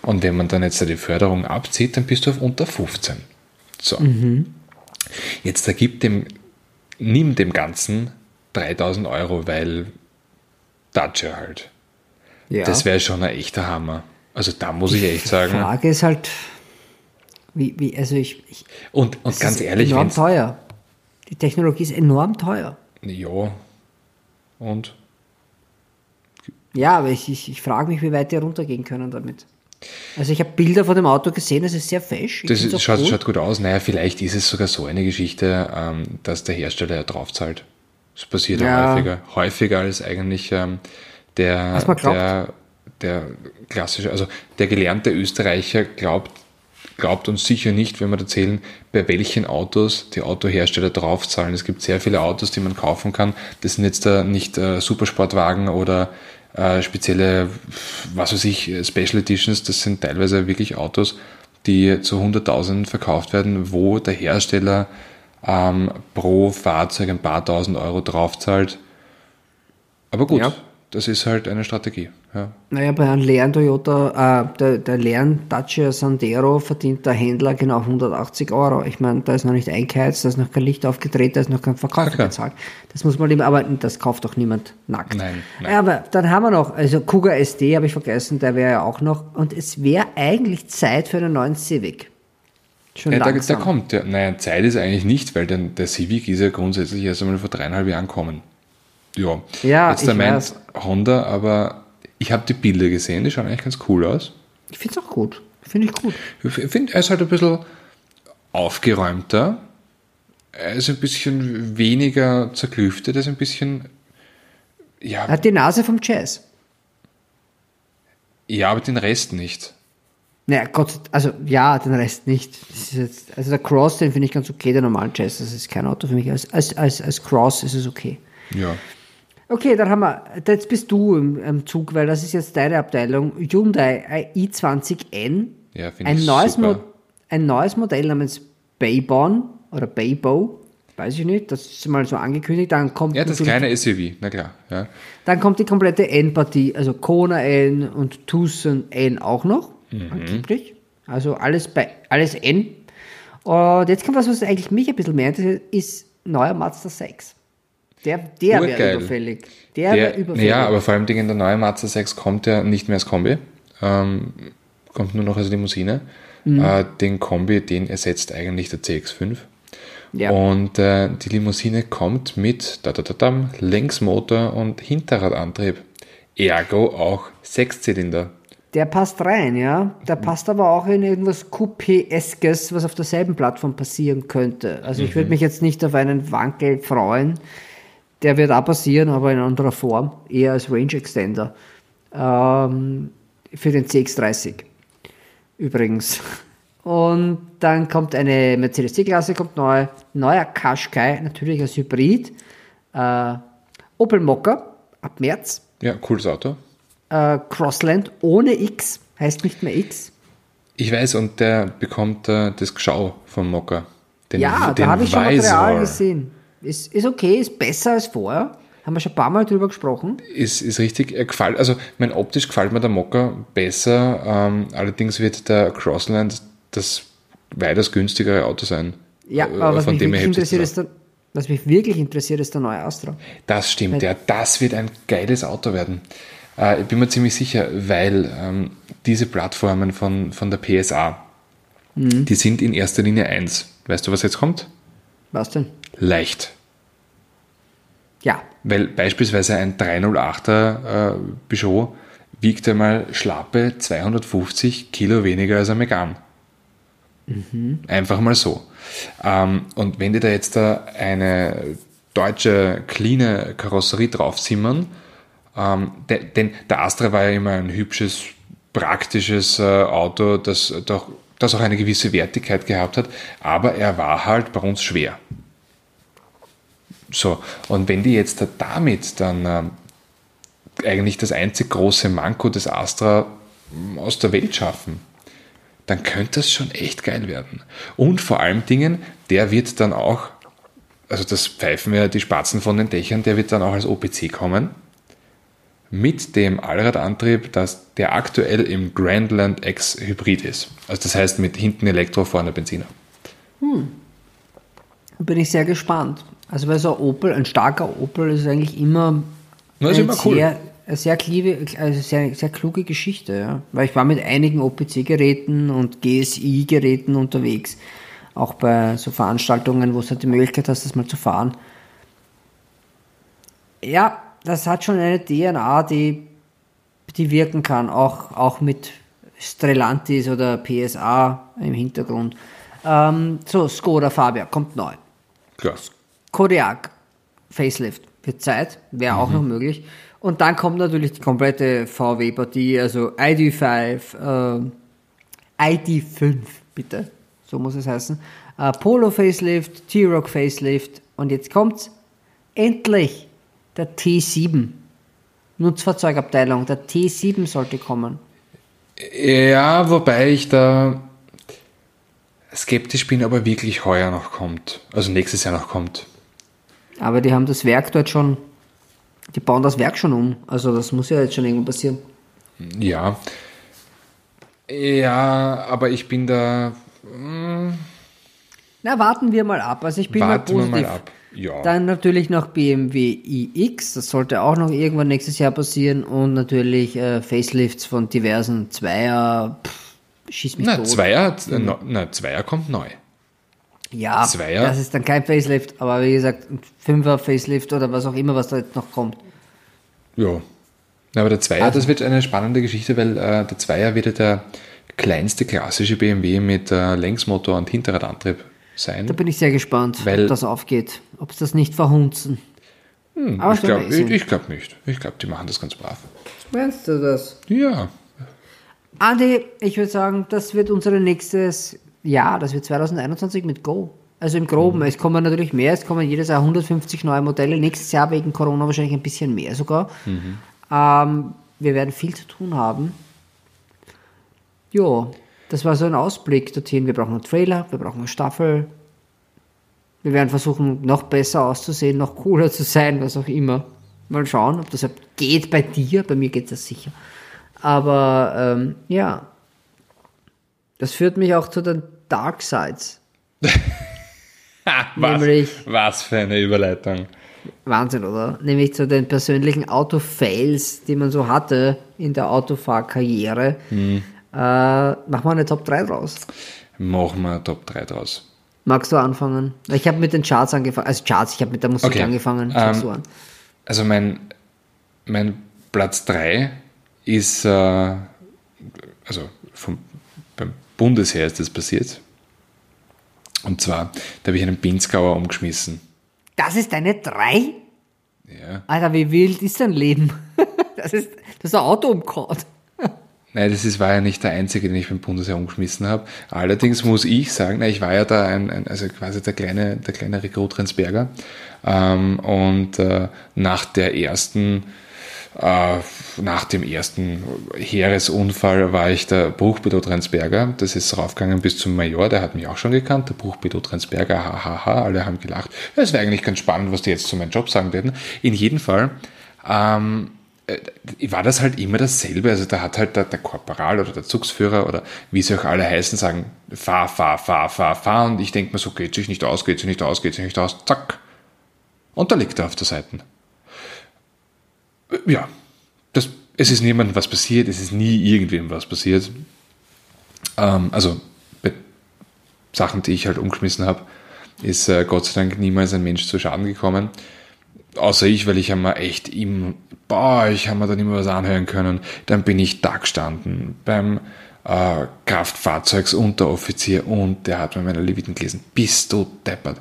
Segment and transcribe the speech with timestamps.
[0.01, 3.17] und wenn man dann jetzt die Förderung abzieht, dann bist du auf unter 15.
[3.81, 3.97] So.
[5.43, 6.25] Jetzt ergibt dem,
[6.99, 8.11] nimm dem Ganzen
[8.53, 9.87] 3000 Euro, weil
[10.93, 11.69] Dacia halt.
[12.49, 12.65] Ja.
[12.65, 14.03] Das wäre schon ein echter Hammer.
[14.33, 15.51] Also da muss ich echt Die sagen.
[15.51, 16.29] Frage ist halt,
[17.53, 20.57] wie, wie also ich, ich Und, und ganz ist ehrlich, enorm teuer.
[21.29, 22.77] Die Technologie ist enorm teuer.
[23.01, 23.51] ja.
[24.59, 24.95] Und
[26.73, 29.45] Ja, aber ich, ich, ich frage mich, wie weit die runtergehen können damit.
[30.17, 32.45] Also ich habe Bilder von dem Auto gesehen, es ist sehr fesch.
[32.45, 33.07] Ich das schaut, cool.
[33.07, 33.59] schaut gut aus.
[33.59, 37.65] Naja, vielleicht ist es sogar so eine Geschichte, ähm, dass der Hersteller ja draufzahlt.
[38.15, 39.21] Das passiert ja häufiger.
[39.35, 40.79] Häufiger als eigentlich ähm,
[41.37, 42.53] der, der,
[43.01, 43.27] der
[43.69, 44.27] klassische, also
[44.59, 46.31] der gelernte Österreicher glaubt,
[46.97, 51.53] glaubt uns sicher nicht, wenn wir erzählen, bei welchen Autos die Autohersteller draufzahlen.
[51.53, 53.33] Es gibt sehr viele Autos, die man kaufen kann.
[53.61, 56.09] Das sind jetzt äh, nicht äh, Supersportwagen oder
[56.53, 57.49] äh, spezielle,
[58.13, 59.63] was weiß ich, Special Editions.
[59.63, 61.17] Das sind teilweise wirklich Autos,
[61.65, 64.87] die zu 100.000 verkauft werden, wo der Hersteller
[65.45, 68.77] ähm, pro Fahrzeug ein paar tausend Euro draufzahlt.
[70.11, 70.53] Aber gut, Ja.
[70.93, 72.09] Das ist halt eine Strategie.
[72.35, 72.51] Ja.
[72.69, 77.79] Naja, bei einem leeren Toyota, äh, der, der leeren Dacia Sandero verdient der Händler genau
[77.79, 78.83] 180 Euro.
[78.83, 81.49] Ich meine, da ist noch nicht eingeheizt, da ist noch kein Licht aufgedreht, da ist
[81.49, 82.27] noch kein Verkauf Ja, klar.
[82.27, 82.53] bezahlt.
[82.91, 85.15] Das muss man lieber, aber das kauft doch niemand nackt.
[85.15, 85.75] Nein, nein.
[85.75, 89.01] Aber dann haben wir noch, also Kuga SD habe ich vergessen, der wäre ja auch
[89.01, 92.11] noch, und es wäre eigentlich Zeit für einen neuen Civic.
[92.95, 96.27] Schon Ja, da, da kommt, ja, naja, Zeit ist eigentlich nicht, weil der, der Civic
[96.27, 98.43] ist ja grundsätzlich erst einmal vor dreieinhalb Jahren gekommen.
[99.15, 100.55] Ja, Ja, jetzt der ich meint weiß.
[100.75, 101.83] Honda, aber
[102.17, 104.33] ich habe die Bilder gesehen, die schauen eigentlich ganz cool aus.
[104.71, 105.41] Ich finde es auch gut.
[105.61, 106.13] Finde ich gut.
[106.43, 107.59] Ich finde, er ist halt ein bisschen
[108.51, 109.59] aufgeräumter.
[110.51, 113.89] Er ist ein bisschen weniger zerklüftet, er ist ein bisschen,
[115.01, 116.43] ja, Hat die Nase vom Jazz.
[118.47, 119.73] ja, aber den Rest nicht.
[120.45, 122.57] Naja, Gott, also ja, den Rest nicht.
[122.69, 125.53] Das ist jetzt, also der Cross, den finde ich ganz okay, der normalen Jazz, das
[125.53, 126.29] ist kein Auto für mich.
[126.29, 128.19] Als, als, als, als Cross ist es okay.
[128.53, 128.75] Ja.
[129.53, 132.79] Okay, dann haben wir, jetzt bist du im, im Zug, weil das ist jetzt deine
[132.79, 133.33] Abteilung.
[133.37, 135.47] Hyundai i20N.
[135.75, 136.73] Ja, finde ein ich neues, super.
[136.73, 136.83] Mo
[137.29, 138.41] ein neues Modell namens
[138.79, 140.59] Baybon oder Baybo.
[140.97, 142.71] Weiß ich nicht, das ist mal so angekündigt.
[142.71, 144.51] Dann kommt, Ja, das kleine SUV, na klar.
[144.69, 144.87] Ja.
[145.25, 150.11] dann kommt die komplette N-Partie, also Kona N und Tucson N auch noch, Mhm.
[150.11, 150.75] angeblich.
[151.05, 152.67] Also alles bei alles N.
[153.43, 157.35] Und jetzt kommt was, was eigentlich mich ein bisschen mehr interessiert, ist neuer Mazda 6.
[158.05, 159.45] Der, der wäre überfällig.
[159.75, 160.49] Der, wäre Der, überfällig.
[160.49, 163.37] ja, aber vor allem Dingen der neue Mazda 6 kommt ja nicht mehr als Kombi,
[163.81, 164.33] ähm,
[164.93, 166.01] kommt nur noch als Limousine.
[166.45, 166.63] Mhm.
[166.63, 169.37] Äh, den Kombi, den ersetzt eigentlich der CX5.
[170.13, 170.29] Ja.
[170.29, 175.81] Und äh, die Limousine kommt mit da, da, da, dam, Längsmotor und Hinterradantrieb.
[176.35, 178.29] Ergo auch Sechszylinder.
[178.73, 179.95] Der passt rein, ja.
[180.07, 184.83] Der passt aber auch in irgendwas Coupé-eskes, was auf derselben Plattform passieren könnte.
[184.83, 187.35] Also ich würde mich jetzt nicht auf einen Wankel freuen.
[188.23, 191.53] Der wird auch passieren, aber in anderer Form, eher als Range Extender.
[192.13, 193.11] Ähm,
[193.53, 194.63] für den CX30
[195.57, 196.19] übrigens.
[196.83, 202.33] Und dann kommt eine Mercedes C-Klasse, kommt neu, neuer Qashqai, natürlich als Hybrid.
[202.93, 203.35] Äh,
[203.97, 205.61] Opel Mokka ab März.
[205.81, 206.57] Ja, cooles Auto.
[207.09, 210.11] Äh, Crossland ohne X, heißt nicht mehr X.
[210.75, 213.85] Ich weiß, und der bekommt äh, das Geschau vom Mocker.
[214.31, 216.31] Den, Ja, den da habe ich schon Material gesehen.
[216.63, 218.57] Ist, ist okay, ist besser als vorher.
[218.85, 220.17] Haben wir schon ein paar Mal drüber gesprochen.
[220.33, 225.19] Ist, ist richtig, er gefällt, also mein optisch gefällt mir der Mocker besser, ähm, allerdings
[225.21, 226.41] wird der Crossland
[226.71, 227.03] das
[227.55, 228.93] weitaus günstigere Auto sein.
[229.29, 230.87] Ja, Äh, aber was von mich, wirklich interessiert, ist der,
[231.33, 233.15] was mich wirklich interessiert, ist der neue Astra.
[233.47, 236.01] Das stimmt, ja, das wird ein geiles Auto werden.
[236.57, 238.71] Äh, ich bin mir ziemlich sicher, weil ähm,
[239.05, 241.19] diese Plattformen von, von der PSA,
[241.95, 242.25] Mhm.
[242.25, 243.67] die sind in erster Linie eins.
[243.85, 244.67] Weißt du, was jetzt kommt?
[245.33, 245.65] Was denn?
[245.97, 246.53] Leicht.
[248.21, 251.19] Ja, Weil beispielsweise ein 308er äh,
[251.49, 251.93] Peugeot
[252.39, 256.15] wiegt einmal schlappe 250 Kilo weniger als ein Megane.
[257.87, 258.65] Einfach mal so.
[259.23, 261.77] Ähm, und wenn die da jetzt da eine
[262.13, 264.87] deutsche, cleane Karosserie draufzimmern,
[265.55, 268.23] ähm, de, denn der Astra war ja immer ein hübsches,
[268.73, 271.07] praktisches äh, Auto, das, doch,
[271.39, 275.19] das auch eine gewisse Wertigkeit gehabt hat, aber er war halt bei uns schwer.
[277.11, 279.71] So, und wenn die jetzt damit dann ähm,
[280.83, 283.27] eigentlich das einzig große Manko des Astra
[283.71, 284.99] ähm, aus der Welt schaffen,
[285.85, 287.61] dann könnte das schon echt geil werden.
[287.97, 290.29] Und vor allem Dingen, der wird dann auch,
[291.09, 294.31] also das pfeifen ja die Spatzen von den Dächern, der wird dann auch als OPC
[294.31, 294.69] kommen.
[295.93, 300.71] Mit dem Allradantrieb, das der aktuell im Grandland X Hybrid ist.
[300.87, 302.85] Also das heißt mit hinten Elektro, vorne Benziner.
[305.19, 306.25] bin ich sehr gespannt.
[306.49, 309.21] Also weil so ein Opel, ein starker Opel ist eigentlich immer,
[309.79, 310.33] Na, ist immer cool.
[310.33, 313.33] sehr, eine sehr, kliebe, also sehr, sehr kluge Geschichte.
[313.33, 313.61] Ja.
[313.71, 317.77] Weil ich war mit einigen OPC-Geräten und GSI-Geräten unterwegs.
[318.33, 321.55] Auch bei so Veranstaltungen, wo du halt die Möglichkeit hast, das mal zu fahren.
[323.83, 326.27] Ja, das hat schon eine DNA, die,
[327.15, 328.91] die wirken kann, auch, auch mit
[329.39, 332.35] Stellantis oder PSA im Hintergrund.
[332.85, 334.93] Ähm, so, Skoda Fabia kommt neu.
[335.57, 335.75] Klar.
[336.31, 336.89] Kodiak
[337.49, 339.85] Facelift wird Zeit, wäre auch noch möglich.
[340.19, 344.71] Und dann kommt natürlich die komplette VW-Partie, also ID5,
[345.59, 346.37] äh, ID5,
[346.73, 347.11] bitte,
[347.45, 348.17] so muss es heißen.
[348.57, 351.91] Äh, Polo Facelift, T-Rock Facelift und jetzt kommt's
[352.55, 353.27] endlich
[353.77, 354.69] der T7.
[355.57, 358.19] Nutzfahrzeugabteilung, der T7 sollte kommen.
[359.13, 361.01] Ja, wobei ich da
[362.53, 364.81] skeptisch bin, ob er wirklich heuer noch kommt.
[364.93, 366.05] Also nächstes Jahr noch kommt.
[366.99, 368.37] Aber die haben das Werk dort schon,
[369.35, 370.35] die bauen das Werk schon um.
[370.47, 371.97] Also das muss ja jetzt schon irgendwo passieren.
[372.79, 373.17] Ja.
[374.69, 376.73] Ja, aber ich bin da.
[378.83, 379.83] Na, warten wir mal ab.
[379.83, 380.87] Also ich bin Warten wir mal positiv.
[380.87, 381.11] mal ab.
[381.35, 381.61] Ja.
[381.63, 383.17] Dann natürlich noch BMW
[383.53, 386.03] iX, das sollte auch noch irgendwann nächstes Jahr passieren.
[386.03, 389.59] Und natürlich äh, Facelifts von diversen Zweier.
[389.65, 389.95] Pff,
[390.29, 390.87] schieß mich Na, tot.
[390.87, 392.87] Zweier, äh, no- na, Zweier kommt neu.
[393.91, 394.63] ja, Zweier?
[394.63, 398.35] das ist dann kein Facelift, aber wie gesagt, ein Fünfer Facelift oder was auch immer,
[398.35, 399.17] was da jetzt noch kommt.
[400.15, 400.41] Ja.
[401.15, 404.11] Na, aber der Zweier, das wird eine spannende Geschichte, weil äh, der Zweier wird ja
[404.11, 404.43] der
[404.97, 408.43] kleinste klassische BMW mit äh, Längsmotor und Hinterradantrieb
[408.75, 409.07] sein.
[409.07, 412.37] Da bin ich sehr gespannt, Weil- ob das aufgeht, ob sie das nicht verhunzen.
[413.39, 414.11] aber ich glaube sehen.
[414.11, 414.75] ich, glaub nicht.
[414.85, 415.97] Ich glaube, die machen das ganz brav.
[416.51, 417.39] Meinst du das?
[417.47, 417.89] Ja.
[418.99, 423.91] Andi, ich würde sagen, das wird unser nächstes Jahr, das wird 2021 mit Go.
[424.19, 427.91] Also im Groben, es kommen natürlich mehr, es kommen jedes Jahr 150 neue Modelle, nächstes
[427.91, 429.89] Jahr wegen Corona wahrscheinlich ein bisschen mehr sogar.
[430.71, 432.93] Ähm, wir werden viel zu tun haben.
[434.71, 435.11] Jo,
[435.53, 436.87] das war so ein Ausblick dorthin.
[436.87, 438.65] Wir brauchen einen Trailer, wir brauchen eine Staffel.
[440.01, 443.63] Wir werden versuchen, noch besser auszusehen, noch cooler zu sein, was auch immer.
[444.09, 444.83] Mal schauen, ob das
[445.15, 446.01] geht bei dir.
[446.01, 446.91] Bei mir geht das sicher.
[447.61, 449.27] Aber ähm, ja,
[450.79, 452.99] das führt mich auch zu den Dark Sides.
[454.95, 457.05] Was, Nämlich- was für eine Überleitung.
[457.65, 458.39] Wahnsinn, oder?
[458.41, 463.57] Nämlich zu den persönlichen Auto-Fails, die man so hatte in der Autofahrkarriere.
[464.33, 466.15] Äh, machen wir eine Top 3 draus.
[466.77, 468.29] Machen wir Top 3 draus.
[468.65, 469.53] Magst du anfangen?
[469.67, 470.87] Ich habe mit den Charts angefangen.
[470.87, 472.01] Also Charts, ich habe mit der Musik Okay.
[472.03, 472.51] angefangen.
[472.55, 473.03] Ähm, an.
[473.65, 474.19] Also mein,
[475.05, 476.51] mein Platz 3
[477.05, 477.49] ist äh,
[479.05, 479.77] also vom,
[480.35, 481.99] beim Bundesheer ist das passiert.
[483.43, 483.91] Und zwar,
[484.23, 485.81] da habe ich einen Pinzgauer umgeschmissen.
[486.35, 487.51] Das ist deine drei?
[488.25, 488.63] Ja.
[488.67, 490.11] Alter, wie wild ist dein Leben?
[490.75, 492.35] Das ist, das ist ein Auto umgehauen.
[493.33, 496.05] Nein, das ist, war ja nicht der einzige, den ich beim Bundesheer umgeschmissen habe.
[496.29, 499.77] Allerdings muss ich sagen, na, ich war ja da ein, ein, also quasi der kleine,
[499.77, 501.07] der kleine Rekrut Rensberger.
[501.65, 504.63] Ähm, und äh, nach der ersten,
[505.39, 505.77] äh,
[506.21, 507.23] nach dem ersten
[507.57, 510.53] Heeresunfall war ich der Bruchpilot Rensberger.
[510.57, 514.23] Das ist raufgegangen bis zum Major, der hat mich auch schon gekannt, der Bruchpilot Rensberger,
[514.23, 515.49] hahaha, alle haben gelacht.
[515.75, 517.93] Es wäre eigentlich ganz spannend, was die jetzt zu meinem Job sagen werden.
[518.21, 518.91] In jedem Fall,
[519.49, 520.22] ähm, äh,
[521.09, 522.29] war das halt immer dasselbe.
[522.29, 525.63] Also da hat halt der, der Korporal oder der Zugsführer oder wie sie auch alle
[525.63, 528.05] heißen, sagen, fahr, fahr, fahr, fahr, fahr.
[528.05, 530.25] Und ich denke mir so, geht sich nicht aus, geht sich nicht aus, geht sich
[530.25, 530.99] nicht aus, zack.
[531.95, 532.99] Und da liegt er auf der Seite.
[535.05, 535.27] Ja,
[535.93, 539.09] das, es ist niemandem was passiert, es ist nie irgendwem was passiert.
[540.37, 540.99] Ähm, also
[541.41, 541.53] bei
[542.51, 543.81] Sachen, die ich halt umgeschmissen habe,
[544.41, 546.89] ist äh, Gott sei Dank niemals ein Mensch zu Schaden gekommen.
[547.77, 549.55] Außer ich, weil ich habe mir echt im,
[549.87, 551.79] boah, ich habe mir dann immer was anhören können.
[552.05, 553.99] Dann bin ich da gestanden beim
[554.43, 558.43] äh, Kraftfahrzeugsunteroffizier und der hat mir meine Leviten gelesen.
[558.53, 559.57] Bist du deppert?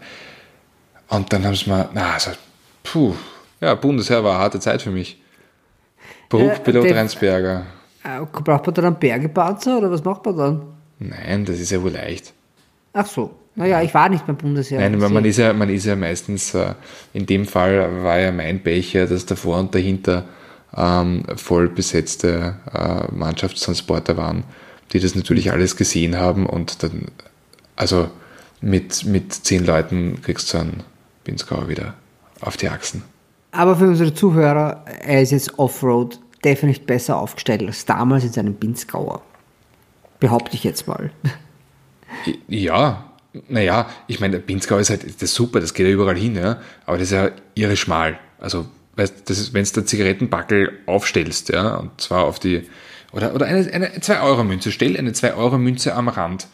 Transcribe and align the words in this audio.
Und 1.08 1.32
dann 1.32 1.44
haben 1.44 1.54
sie 1.54 1.70
mir, 1.70 1.88
na, 1.92 2.14
also, 2.14 2.30
puh, 2.82 3.14
ja, 3.60 3.74
Bundesheer 3.74 4.24
war 4.24 4.34
eine 4.34 4.42
harte 4.42 4.60
Zeit 4.60 4.82
für 4.82 4.90
mich. 4.90 5.20
Berufspilot. 6.28 6.86
Äh, 8.04 8.20
Braucht 8.24 8.66
man 8.66 8.74
dann 8.74 8.84
einen 8.86 8.98
Bergepanzer 8.98 9.78
oder 9.78 9.90
was 9.90 10.02
macht 10.02 10.24
man 10.26 10.36
dann? 10.36 10.62
Nein, 10.98 11.44
das 11.44 11.60
ist 11.60 11.70
ja 11.70 11.82
wohl 11.82 11.92
leicht. 11.92 12.32
Ach 12.92 13.06
so. 13.06 13.30
Naja, 13.54 13.82
ich 13.82 13.92
war 13.92 14.08
nicht 14.08 14.26
beim 14.26 14.36
Bundesheer. 14.36 14.80
Nein, 14.80 14.98
man, 14.98 15.08
Sie- 15.08 15.14
man, 15.14 15.24
ist 15.26 15.36
ja, 15.38 15.52
man 15.52 15.68
ist 15.68 15.84
ja 15.84 15.94
meistens, 15.96 16.54
äh, 16.54 16.74
in 17.12 17.26
dem 17.26 17.46
Fall 17.46 18.02
war 18.02 18.18
ja 18.18 18.32
mein 18.32 18.62
Becher, 18.62 19.06
dass 19.06 19.26
davor 19.26 19.58
und 19.58 19.74
dahinter 19.74 20.24
ähm, 20.74 21.22
voll 21.36 21.68
besetzte 21.68 22.56
äh, 22.72 23.14
Mannschaftstransporter 23.14 24.16
waren, 24.16 24.44
die 24.92 25.00
das 25.00 25.14
natürlich 25.14 25.52
alles 25.52 25.76
gesehen 25.76 26.16
haben 26.16 26.46
und 26.46 26.82
dann, 26.82 27.08
also 27.76 28.08
mit, 28.62 29.04
mit 29.04 29.32
zehn 29.34 29.66
Leuten 29.66 30.22
kriegst 30.22 30.52
du 30.54 30.58
einen 30.58 30.82
Pinzgauer 31.24 31.68
wieder 31.68 31.94
auf 32.40 32.56
die 32.56 32.68
Achsen. 32.70 33.02
Aber 33.50 33.76
für 33.76 33.86
unsere 33.88 34.14
Zuhörer, 34.14 34.82
er 35.04 35.20
ist 35.20 35.30
jetzt 35.32 35.58
Offroad 35.58 36.18
definitiv 36.42 36.86
besser 36.86 37.18
aufgestellt 37.18 37.62
als 37.62 37.84
damals 37.84 38.24
in 38.24 38.32
seinem 38.32 38.54
Pinzgauer. 38.54 39.20
Behaupte 40.20 40.54
ich 40.56 40.64
jetzt 40.64 40.88
mal. 40.88 41.10
Ja, 42.48 43.11
naja, 43.48 43.88
ich 44.08 44.20
meine, 44.20 44.32
der 44.32 44.40
Pinzgau 44.40 44.78
ist 44.78 44.90
halt 44.90 45.04
das 45.04 45.22
ist 45.22 45.34
super, 45.34 45.60
das 45.60 45.74
geht 45.74 45.86
ja 45.86 45.92
überall 45.92 46.16
hin, 46.16 46.36
ja, 46.36 46.60
aber 46.86 46.98
das 46.98 47.08
ist 47.08 47.12
ja 47.12 47.30
irre 47.54 47.76
schmal. 47.76 48.18
Also, 48.40 48.66
weißt 48.96 49.28
das 49.30 49.38
ist, 49.38 49.54
wenn 49.54 49.64
du 49.64 49.70
den 49.72 49.86
Zigarettenbackel 49.86 50.80
aufstellst, 50.86 51.48
ja, 51.48 51.76
und 51.76 52.00
zwar 52.00 52.24
auf 52.24 52.38
die, 52.38 52.68
oder, 53.12 53.34
oder 53.34 53.46
eine, 53.46 53.72
eine 53.72 53.88
2-Euro-Münze, 53.98 54.70
stell 54.72 54.96
eine 54.96 55.12
2-Euro-Münze 55.12 55.94
am 55.94 56.08
Rand, 56.08 56.46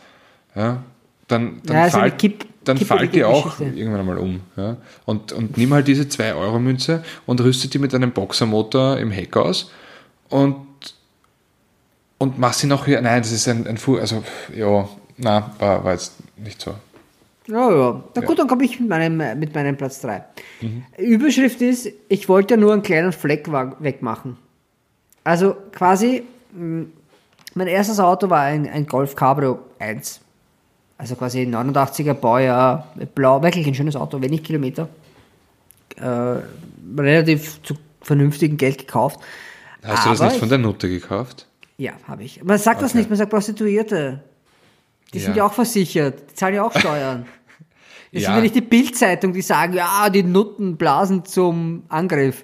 ja, 0.54 0.82
dann, 1.26 1.60
dann 1.64 1.76
Ja, 1.76 1.82
also 1.84 1.98
fällt, 1.98 2.18
Kipp- 2.18 2.46
dann 2.64 2.78
kippelige 2.78 3.00
fällt 3.00 3.14
die 3.14 3.24
auch 3.24 3.60
irgendwann 3.60 4.00
einmal 4.00 4.18
um, 4.18 4.40
ja, 4.56 4.76
und, 5.04 5.32
und 5.32 5.56
nimm 5.56 5.72
halt 5.74 5.88
diese 5.88 6.04
2-Euro-Münze 6.04 7.02
und 7.26 7.40
rüste 7.40 7.68
die 7.68 7.78
mit 7.78 7.94
einem 7.94 8.12
Boxermotor 8.12 8.98
im 8.98 9.10
Heck 9.10 9.36
aus 9.36 9.70
und 10.28 10.56
und 12.18 12.38
mach 12.38 12.52
sie 12.52 12.66
noch 12.66 12.86
höher. 12.86 13.00
Nein, 13.00 13.22
das 13.22 13.30
ist 13.32 13.46
ein, 13.48 13.66
ein 13.66 13.76
Fu 13.78 13.96
also 13.96 14.24
ja, 14.54 14.88
na, 15.18 15.52
war, 15.58 15.84
war 15.84 15.92
jetzt 15.92 16.14
nicht 16.42 16.60
so. 16.60 16.74
Ja, 17.46 17.70
ja. 17.70 18.04
Na 18.14 18.20
gut, 18.22 18.38
dann 18.38 18.46
komme 18.46 18.64
ich 18.64 18.78
mit 18.78 18.88
meinem, 18.90 19.16
mit 19.38 19.54
meinem 19.54 19.76
Platz 19.76 20.00
3. 20.02 20.22
Überschrift 20.98 21.62
ist, 21.62 21.88
ich 22.08 22.28
wollte 22.28 22.56
nur 22.58 22.72
einen 22.74 22.82
kleinen 22.82 23.12
Fleck 23.12 23.50
wegmachen. 23.80 24.36
Also 25.24 25.56
quasi, 25.72 26.24
mh, 26.52 26.86
mein 27.54 27.66
erstes 27.68 28.00
Auto 28.00 28.28
war 28.28 28.42
ein, 28.42 28.68
ein 28.68 28.86
Golf 28.86 29.16
Cabrio 29.16 29.60
1. 29.78 30.20
Also 30.98 31.14
quasi 31.14 31.40
89er 31.42 32.12
Baujahr, 32.14 32.88
blau, 33.14 33.42
wirklich 33.42 33.66
ein 33.66 33.74
schönes 33.74 33.96
Auto, 33.96 34.20
wenig 34.20 34.42
Kilometer. 34.42 34.88
Äh, 35.96 36.40
relativ 36.98 37.62
zu 37.62 37.74
vernünftigem 38.02 38.56
Geld 38.56 38.78
gekauft. 38.78 39.20
Hast 39.82 40.04
du 40.04 40.10
das 40.10 40.20
Aber 40.20 40.30
nicht 40.30 40.40
von 40.40 40.48
der 40.48 40.58
Nutte 40.58 40.88
gekauft? 40.88 41.46
Ja, 41.78 41.92
habe 42.06 42.24
ich. 42.24 42.42
Man 42.42 42.58
sagt 42.58 42.82
das 42.82 42.90
Okay. 42.90 42.98
nicht, 42.98 43.10
man 43.10 43.16
sagt 43.16 43.30
Prostituierte. 43.30 44.20
Die 45.14 45.18
sind 45.20 45.30
Ja. 45.36 45.38
ja 45.38 45.46
auch 45.46 45.52
versichert, 45.52 46.30
die 46.30 46.34
zahlen 46.34 46.54
ja 46.56 46.64
auch 46.64 46.72
Steuern. 46.78 47.26
Es 48.10 48.22
Ja. 48.22 48.28
sind 48.28 48.36
ja 48.36 48.42
nicht 48.42 48.54
die 48.54 48.60
Bildzeitung, 48.62 49.34
die 49.34 49.42
sagen, 49.42 49.74
ja, 49.74 50.08
die 50.08 50.22
Nutten 50.22 50.78
blasen 50.78 51.26
zum 51.26 51.82
Angriff. 51.90 52.42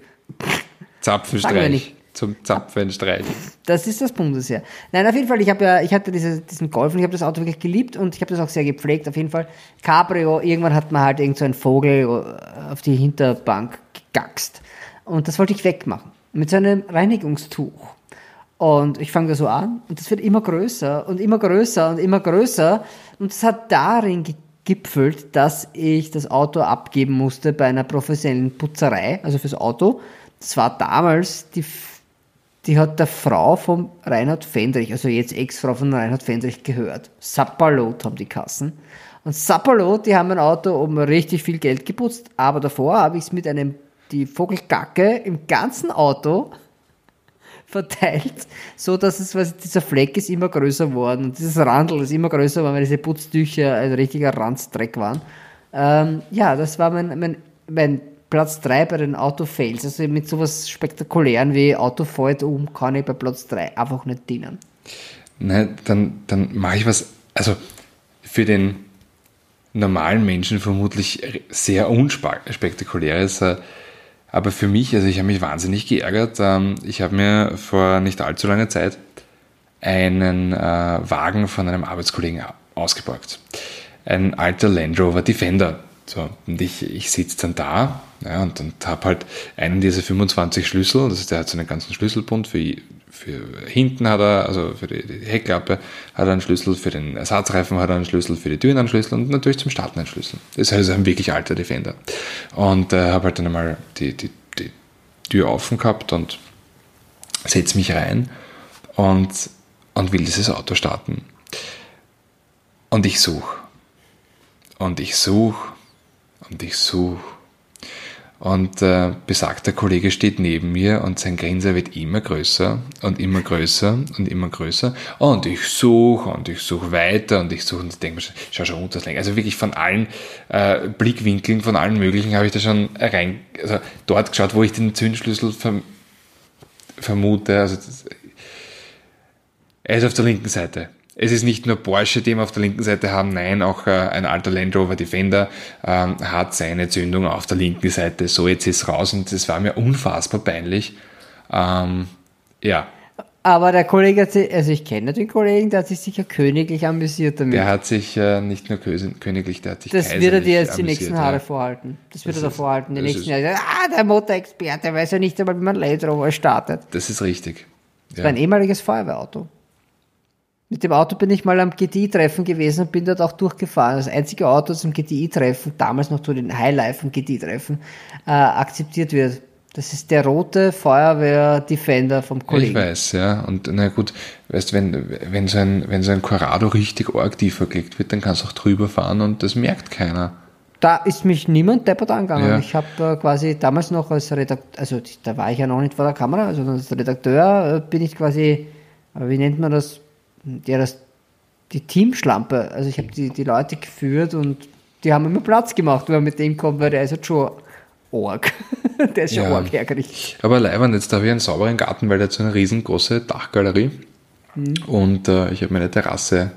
Zapfenstreich. 1.00 1.94
Zum 2.12 2.36
Zapfenstreich. 2.44 3.24
Das 3.66 3.86
ist 3.86 4.00
das 4.00 4.12
Bundesheer. 4.12 4.62
Nein, 4.92 5.06
auf 5.06 5.14
jeden 5.14 5.26
Fall, 5.26 5.40
ich 5.40 5.50
habe 5.50 5.64
ja, 5.64 5.80
ich 5.80 5.92
hatte 5.92 6.12
diese, 6.12 6.40
diesen 6.42 6.70
Golf 6.70 6.92
und 6.92 6.98
ich 6.98 7.02
habe 7.02 7.12
das 7.12 7.22
Auto 7.22 7.40
wirklich 7.40 7.58
geliebt 7.58 7.96
und 7.96 8.14
ich 8.14 8.20
habe 8.20 8.30
das 8.30 8.40
auch 8.40 8.48
sehr 8.48 8.64
gepflegt. 8.64 9.08
Auf 9.08 9.16
jeden 9.16 9.30
Fall. 9.30 9.48
Cabrio, 9.82 10.40
irgendwann 10.40 10.74
hat 10.74 10.92
man 10.92 11.02
halt 11.02 11.18
irgend 11.18 11.38
so 11.38 11.44
einen 11.44 11.54
Vogel 11.54 12.02
äh, 12.02 12.70
auf 12.72 12.82
die 12.82 12.94
Hinterbank 12.94 13.78
gegaxt. 14.12 14.60
Und 15.04 15.28
das 15.28 15.38
wollte 15.38 15.54
ich 15.54 15.64
wegmachen. 15.64 16.12
Mit 16.32 16.50
so 16.50 16.56
einem 16.56 16.84
Reinigungstuch. 16.88 17.72
Und 18.64 18.98
ich 18.98 19.12
fange 19.12 19.28
da 19.28 19.34
so 19.34 19.46
an 19.46 19.82
und 19.90 20.00
das 20.00 20.08
wird 20.08 20.20
immer 20.20 20.40
größer 20.40 21.06
und 21.06 21.20
immer 21.20 21.38
größer 21.38 21.90
und 21.90 21.98
immer 21.98 22.20
größer. 22.20 22.82
Und 23.18 23.30
es 23.30 23.42
hat 23.42 23.70
darin 23.70 24.24
gegipfelt, 24.24 25.36
dass 25.36 25.68
ich 25.74 26.10
das 26.10 26.30
Auto 26.30 26.60
abgeben 26.60 27.12
musste 27.12 27.52
bei 27.52 27.66
einer 27.66 27.84
professionellen 27.84 28.56
Putzerei, 28.56 29.20
also 29.22 29.36
fürs 29.36 29.52
Auto. 29.52 30.00
Das 30.40 30.56
war 30.56 30.78
damals 30.78 31.50
die, 31.50 31.62
die 32.64 32.78
hat 32.78 32.98
der 32.98 33.06
Frau 33.06 33.56
vom 33.56 33.90
Reinhard 34.02 34.46
Fendrich, 34.46 34.92
also 34.92 35.08
jetzt 35.08 35.36
Ex-Frau 35.36 35.74
von 35.74 35.92
Reinhard 35.92 36.22
Fendrich 36.22 36.62
gehört. 36.62 37.10
Sapperlot 37.20 38.06
haben 38.06 38.16
die 38.16 38.24
Kassen. 38.24 38.72
Und 39.24 39.34
Sapperlot, 39.34 40.06
die 40.06 40.16
haben 40.16 40.28
mein 40.28 40.38
Auto 40.38 40.74
um 40.82 40.96
richtig 40.96 41.42
viel 41.42 41.58
Geld 41.58 41.84
geputzt, 41.84 42.30
aber 42.38 42.60
davor 42.60 42.96
habe 42.96 43.18
ich 43.18 43.24
es 43.24 43.32
mit 43.32 43.46
einem, 43.46 43.74
die 44.10 44.24
Vogelgacke 44.24 45.16
im 45.16 45.46
ganzen 45.46 45.90
Auto 45.90 46.50
verteilt, 47.74 48.46
so 48.76 48.96
dass 48.96 49.18
es, 49.18 49.34
was 49.34 49.56
dieser 49.56 49.80
Fleck 49.80 50.16
ist 50.16 50.30
immer 50.30 50.48
größer 50.48 50.86
geworden 50.86 51.24
und 51.24 51.38
dieses 51.38 51.56
Randl 51.56 52.00
ist 52.00 52.12
immer 52.12 52.28
größer 52.28 52.60
geworden, 52.60 52.74
weil 52.74 52.84
diese 52.84 52.98
Putztücher 52.98 53.74
ein 53.74 53.92
richtiger 53.92 54.34
Ranzdreck 54.36 54.96
waren. 54.96 55.20
Ähm, 55.72 56.22
ja, 56.30 56.54
das 56.54 56.78
war 56.78 56.90
mein, 56.90 57.18
mein, 57.18 57.36
mein 57.68 58.00
Platz 58.30 58.60
3 58.60 58.84
bei 58.86 58.96
den 58.96 59.16
Autofails. 59.16 59.84
Also 59.84 60.06
mit 60.06 60.28
sowas 60.28 60.70
Spektakulären 60.70 61.52
wie 61.52 61.74
Auto 61.74 62.04
fällt 62.04 62.44
um, 62.44 62.72
kann 62.72 62.94
ich 62.94 63.04
bei 63.04 63.12
Platz 63.12 63.48
3 63.48 63.76
einfach 63.76 64.04
nicht 64.06 64.28
dienen. 64.30 64.58
Nein, 65.40 65.76
dann, 65.84 66.22
dann 66.28 66.50
mache 66.52 66.76
ich 66.76 66.86
was, 66.86 67.06
also 67.34 67.56
für 68.22 68.44
den 68.44 68.76
normalen 69.72 70.24
Menschen 70.24 70.60
vermutlich 70.60 71.22
sehr 71.50 71.90
unspektakuläres, 71.90 73.42
äh, 73.42 73.56
aber 74.34 74.50
für 74.50 74.66
mich, 74.66 74.92
also 74.96 75.06
ich 75.06 75.18
habe 75.18 75.28
mich 75.28 75.40
wahnsinnig 75.40 75.86
geärgert. 75.86 76.38
Ähm, 76.40 76.74
Ich 76.82 77.00
habe 77.02 77.14
mir 77.14 77.56
vor 77.56 78.00
nicht 78.00 78.20
allzu 78.20 78.48
langer 78.48 78.68
Zeit 78.68 78.98
einen 79.80 80.52
äh, 80.52 80.56
Wagen 80.56 81.46
von 81.46 81.68
einem 81.68 81.84
Arbeitskollegen 81.84 82.42
ausgeborgt. 82.74 83.38
Ein 84.04 84.34
alter 84.34 84.68
Land 84.68 84.98
Rover 84.98 85.22
Defender. 85.22 85.78
So, 86.06 86.28
und 86.48 86.60
ich, 86.60 86.82
ich 86.82 87.12
sitze 87.12 87.36
dann 87.42 87.54
da 87.54 88.02
ja, 88.24 88.42
und, 88.42 88.58
und 88.58 88.74
habe 88.84 89.04
halt 89.04 89.26
einen 89.56 89.80
dieser 89.80 90.02
25 90.02 90.66
Schlüssel, 90.66 91.08
das 91.10 91.20
heißt, 91.20 91.30
der 91.30 91.38
hat 91.38 91.48
so 91.48 91.56
einen 91.56 91.68
ganzen 91.68 91.94
Schlüsselbund 91.94 92.48
für, 92.48 92.74
für 93.14 93.66
hinten 93.66 94.08
hat 94.08 94.20
er, 94.20 94.46
also 94.48 94.74
für 94.74 94.86
die, 94.86 95.06
die 95.06 95.24
Heckklappe 95.24 95.78
hat 96.14 96.26
er 96.26 96.32
einen 96.32 96.40
Schlüssel, 96.40 96.74
für 96.74 96.90
den 96.90 97.16
Ersatzreifen 97.16 97.78
hat 97.78 97.88
er 97.88 97.96
einen 97.96 98.04
Schlüssel, 98.04 98.36
für 98.36 98.50
die 98.50 98.58
Türen 98.58 98.76
einen 98.76 98.88
Schlüssel 98.88 99.14
und 99.14 99.30
natürlich 99.30 99.58
zum 99.58 99.70
Starten 99.70 99.98
einen 100.00 100.08
Schlüssel. 100.08 100.38
Das 100.56 100.68
ist 100.68 100.72
also 100.72 100.92
ein 100.92 101.06
wirklich 101.06 101.32
alter 101.32 101.54
Defender. 101.54 101.94
Und 102.54 102.92
äh, 102.92 103.12
habe 103.12 103.24
halt 103.24 103.38
dann 103.38 103.46
einmal 103.46 103.78
die, 103.98 104.14
die, 104.14 104.30
die 104.58 104.70
Tür 105.30 105.48
offen 105.48 105.78
gehabt 105.78 106.12
und 106.12 106.38
setze 107.46 107.78
mich 107.78 107.92
rein 107.92 108.28
und 108.96 109.30
und 109.94 110.12
will 110.12 110.24
dieses 110.24 110.50
Auto 110.50 110.74
starten. 110.74 111.24
Und 112.90 113.06
ich 113.06 113.20
suche. 113.20 113.56
Und 114.78 115.00
ich 115.00 115.16
suche. 115.16 115.72
Und 116.50 116.62
ich 116.62 116.76
suche. 116.76 117.22
Und 118.44 118.82
äh, 118.82 119.12
besagter 119.26 119.72
Kollege 119.72 120.10
steht 120.10 120.38
neben 120.38 120.70
mir 120.70 121.02
und 121.02 121.18
sein 121.18 121.38
Grinser 121.38 121.74
wird 121.74 121.96
immer 121.96 122.20
größer 122.20 122.78
und 123.00 123.18
immer 123.18 123.40
größer 123.40 123.98
und 124.18 124.28
immer 124.28 124.50
größer. 124.50 124.94
Und 125.18 125.46
ich 125.46 125.66
suche 125.66 126.28
und 126.28 126.50
ich 126.50 126.58
suche 126.60 126.92
weiter 126.92 127.40
und 127.40 127.50
ich 127.54 127.64
suche 127.64 127.80
und 127.80 127.94
ich 127.94 127.98
denke 128.00 128.16
mir, 128.16 128.22
schau 128.50 128.66
schon 128.66 128.76
runter. 128.76 129.00
Also 129.16 129.34
wirklich 129.36 129.56
von 129.56 129.72
allen 129.72 130.08
äh, 130.50 130.88
Blickwinkeln, 130.88 131.62
von 131.62 131.74
allen 131.74 131.98
möglichen 131.98 132.34
habe 132.34 132.44
ich 132.44 132.52
da 132.52 132.58
schon 132.60 132.90
rein, 132.96 133.40
also 133.62 133.78
dort 134.04 134.28
geschaut, 134.32 134.54
wo 134.54 134.62
ich 134.62 134.72
den 134.72 134.94
Zündschlüssel 134.94 135.50
verm 135.50 135.82
vermute. 136.98 137.58
Also 137.58 137.76
das, 137.76 138.04
er 139.84 139.96
ist 139.96 140.04
auf 140.04 140.12
der 140.12 140.26
linken 140.26 140.50
Seite. 140.50 140.90
Es 141.16 141.30
ist 141.30 141.44
nicht 141.44 141.66
nur 141.66 141.76
Porsche, 141.76 142.22
den 142.22 142.38
wir 142.38 142.42
auf 142.42 142.52
der 142.52 142.62
linken 142.62 142.82
Seite 142.82 143.12
haben, 143.12 143.32
nein, 143.32 143.62
auch 143.62 143.86
äh, 143.86 143.90
ein 143.90 144.26
alter 144.26 144.50
Land 144.50 144.74
Rover 144.74 144.96
Defender 144.96 145.48
ähm, 145.84 146.16
hat 146.20 146.54
seine 146.54 146.88
Zündung 146.88 147.26
auf 147.26 147.46
der 147.46 147.56
linken 147.56 147.88
Seite. 147.88 148.26
So, 148.26 148.48
jetzt 148.48 148.66
ist 148.66 148.82
es 148.82 148.88
raus 148.88 149.12
und 149.12 149.30
das 149.30 149.48
war 149.48 149.60
mir 149.60 149.74
unfassbar 149.74 150.40
peinlich. 150.40 150.96
Ähm, 151.52 152.08
ja. 152.62 152.88
Aber 153.44 153.72
der 153.72 153.84
Kollege 153.84 154.22
hat 154.22 154.32
sich, 154.32 154.52
also 154.52 154.72
ich 154.72 154.84
kenne 154.84 155.12
den 155.12 155.28
Kollegen, 155.28 155.68
der 155.68 155.80
hat 155.80 155.88
sich 155.88 156.00
sicher 156.00 156.24
königlich 156.24 156.86
amüsiert 156.86 157.38
damit. 157.38 157.52
Der 157.52 157.66
hat 157.66 157.84
sich 157.84 158.16
äh, 158.16 158.40
nicht 158.40 158.70
nur 158.70 158.78
königlich, 158.78 159.60
der 159.60 159.72
hat 159.72 159.82
sich 159.82 159.92
Das 159.92 160.18
wird 160.18 160.32
er 160.32 160.40
dir 160.40 160.60
jetzt 160.60 160.78
die 160.78 160.82
nächsten 160.82 161.12
Jahre 161.12 161.34
ja. 161.34 161.40
vorhalten. 161.40 161.98
Das 162.10 162.24
wird 162.24 162.36
das 162.36 162.42
er 162.42 162.48
da 162.48 162.54
vorhalten, 162.54 162.94
die 162.94 163.02
nächsten 163.02 163.28
Jahre. 163.28 163.54
Ah, 163.54 163.88
der 163.94 164.02
Motorexperte 164.02 164.92
weiß 164.94 165.10
ja 165.10 165.18
nicht 165.18 165.38
einmal, 165.38 165.60
wie 165.60 165.62
man 165.62 165.76
Land 165.76 166.02
Rover 166.04 166.32
startet. 166.32 166.80
Das 166.90 167.10
ist 167.10 167.20
richtig. 167.20 167.66
Das 168.08 168.18
ja. 168.18 168.24
war 168.24 168.30
ein 168.30 168.38
ehemaliges 168.38 168.80
Feuerwehrauto. 168.80 169.46
Mit 170.70 170.82
dem 170.82 170.92
Auto 170.92 171.16
bin 171.16 171.30
ich 171.30 171.44
mal 171.44 171.60
am 171.60 171.70
GTI-Treffen 171.70 172.44
gewesen 172.44 172.82
und 172.82 172.92
bin 172.92 173.04
dort 173.04 173.20
auch 173.20 173.32
durchgefahren. 173.32 173.96
Das 173.98 174.08
einzige 174.08 174.48
Auto, 174.48 174.68
das 174.68 174.84
im 174.84 174.92
GTI-Treffen, 174.92 175.72
damals 175.76 176.10
noch 176.10 176.20
zu 176.20 176.32
den 176.32 176.56
Highlife 176.56 177.08
GTI-Treffen, 177.08 177.78
äh, 178.26 178.30
akzeptiert 178.30 179.12
wird. 179.12 179.42
Das 179.74 179.92
ist 179.92 180.12
der 180.12 180.24
rote 180.24 180.70
Feuerwehr 180.70 181.60
Defender 181.60 182.22
vom 182.22 182.46
Kollegen. 182.46 182.70
Ich 182.70 182.76
weiß, 182.76 183.12
ja. 183.12 183.40
Und 183.40 183.68
na 183.72 183.88
gut, 183.88 184.14
weißt 184.48 184.72
wenn, 184.72 185.18
wenn 185.30 185.48
so 185.48 185.58
ein, 185.58 185.84
wenn 185.88 186.04
so 186.04 186.12
ein 186.12 186.22
Corrado 186.22 186.68
richtig 186.68 187.12
arg 187.14 187.36
tiefer 187.36 187.66
gelegt 187.66 187.98
wird, 187.98 188.12
dann 188.12 188.20
kannst 188.20 188.42
du 188.42 188.46
auch 188.46 188.52
drüber 188.52 188.88
fahren 188.88 189.20
und 189.20 189.42
das 189.42 189.56
merkt 189.56 189.90
keiner. 189.90 190.32
Da 190.78 190.96
ist 190.96 191.24
mich 191.24 191.48
niemand 191.48 191.88
deppert 191.88 192.12
angegangen. 192.12 192.48
Ja. 192.48 192.58
Ich 192.58 192.74
habe 192.74 192.86
äh, 193.00 193.16
quasi 193.16 193.58
damals 193.58 193.90
noch 193.90 194.12
als 194.12 194.30
Redakteur, 194.30 194.80
also 194.80 195.00
da 195.24 195.36
war 195.36 195.50
ich 195.50 195.58
ja 195.58 195.66
noch 195.66 195.80
nicht 195.80 195.94
vor 195.94 196.04
der 196.04 196.14
Kamera, 196.14 196.46
also 196.46 196.62
als 196.62 196.92
Redakteur 196.92 197.76
äh, 197.76 197.90
bin 197.90 198.00
ich 198.02 198.14
quasi, 198.14 198.68
äh, 199.14 199.28
wie 199.28 199.38
nennt 199.38 199.58
man 199.58 199.72
das, 199.72 200.00
der 200.44 200.78
das, 200.78 200.98
die 201.72 201.80
Teamschlampe, 201.80 202.70
also 202.72 202.88
ich 202.88 202.98
habe 202.98 203.08
die, 203.08 203.30
die 203.30 203.44
Leute 203.44 203.76
geführt 203.76 204.34
und 204.34 204.68
die 205.02 205.12
haben 205.12 205.26
immer 205.26 205.40
Platz 205.40 205.74
gemacht, 205.74 206.08
wenn 206.08 206.16
man 206.16 206.24
mit 206.24 206.38
dem 206.38 206.56
kommt, 206.56 206.80
weil 206.80 206.90
der 206.90 207.02
ist 207.02 207.10
halt 207.10 207.26
schon 207.26 207.50
arg. 208.12 208.52
der 209.16 209.24
ist 209.24 209.34
schon 209.34 209.44
ja. 209.44 209.64
ärgerlich. 209.72 210.38
Aber 210.42 210.60
Leibern, 210.60 210.92
jetzt 210.94 211.12
habe 211.12 211.24
ich 211.24 211.30
einen 211.30 211.40
sauberen 211.40 211.76
Garten, 211.76 212.08
weil 212.08 212.18
der 212.18 212.26
hat 212.26 212.32
so 212.32 212.42
eine 212.42 212.54
riesengroße 212.54 213.22
Dachgalerie. 213.22 213.90
Mhm. 214.54 214.74
Und 214.86 215.28
äh, 215.28 215.50
ich 215.50 215.62
habe 215.62 215.72
meine 215.72 215.90
Terrasse 215.90 216.52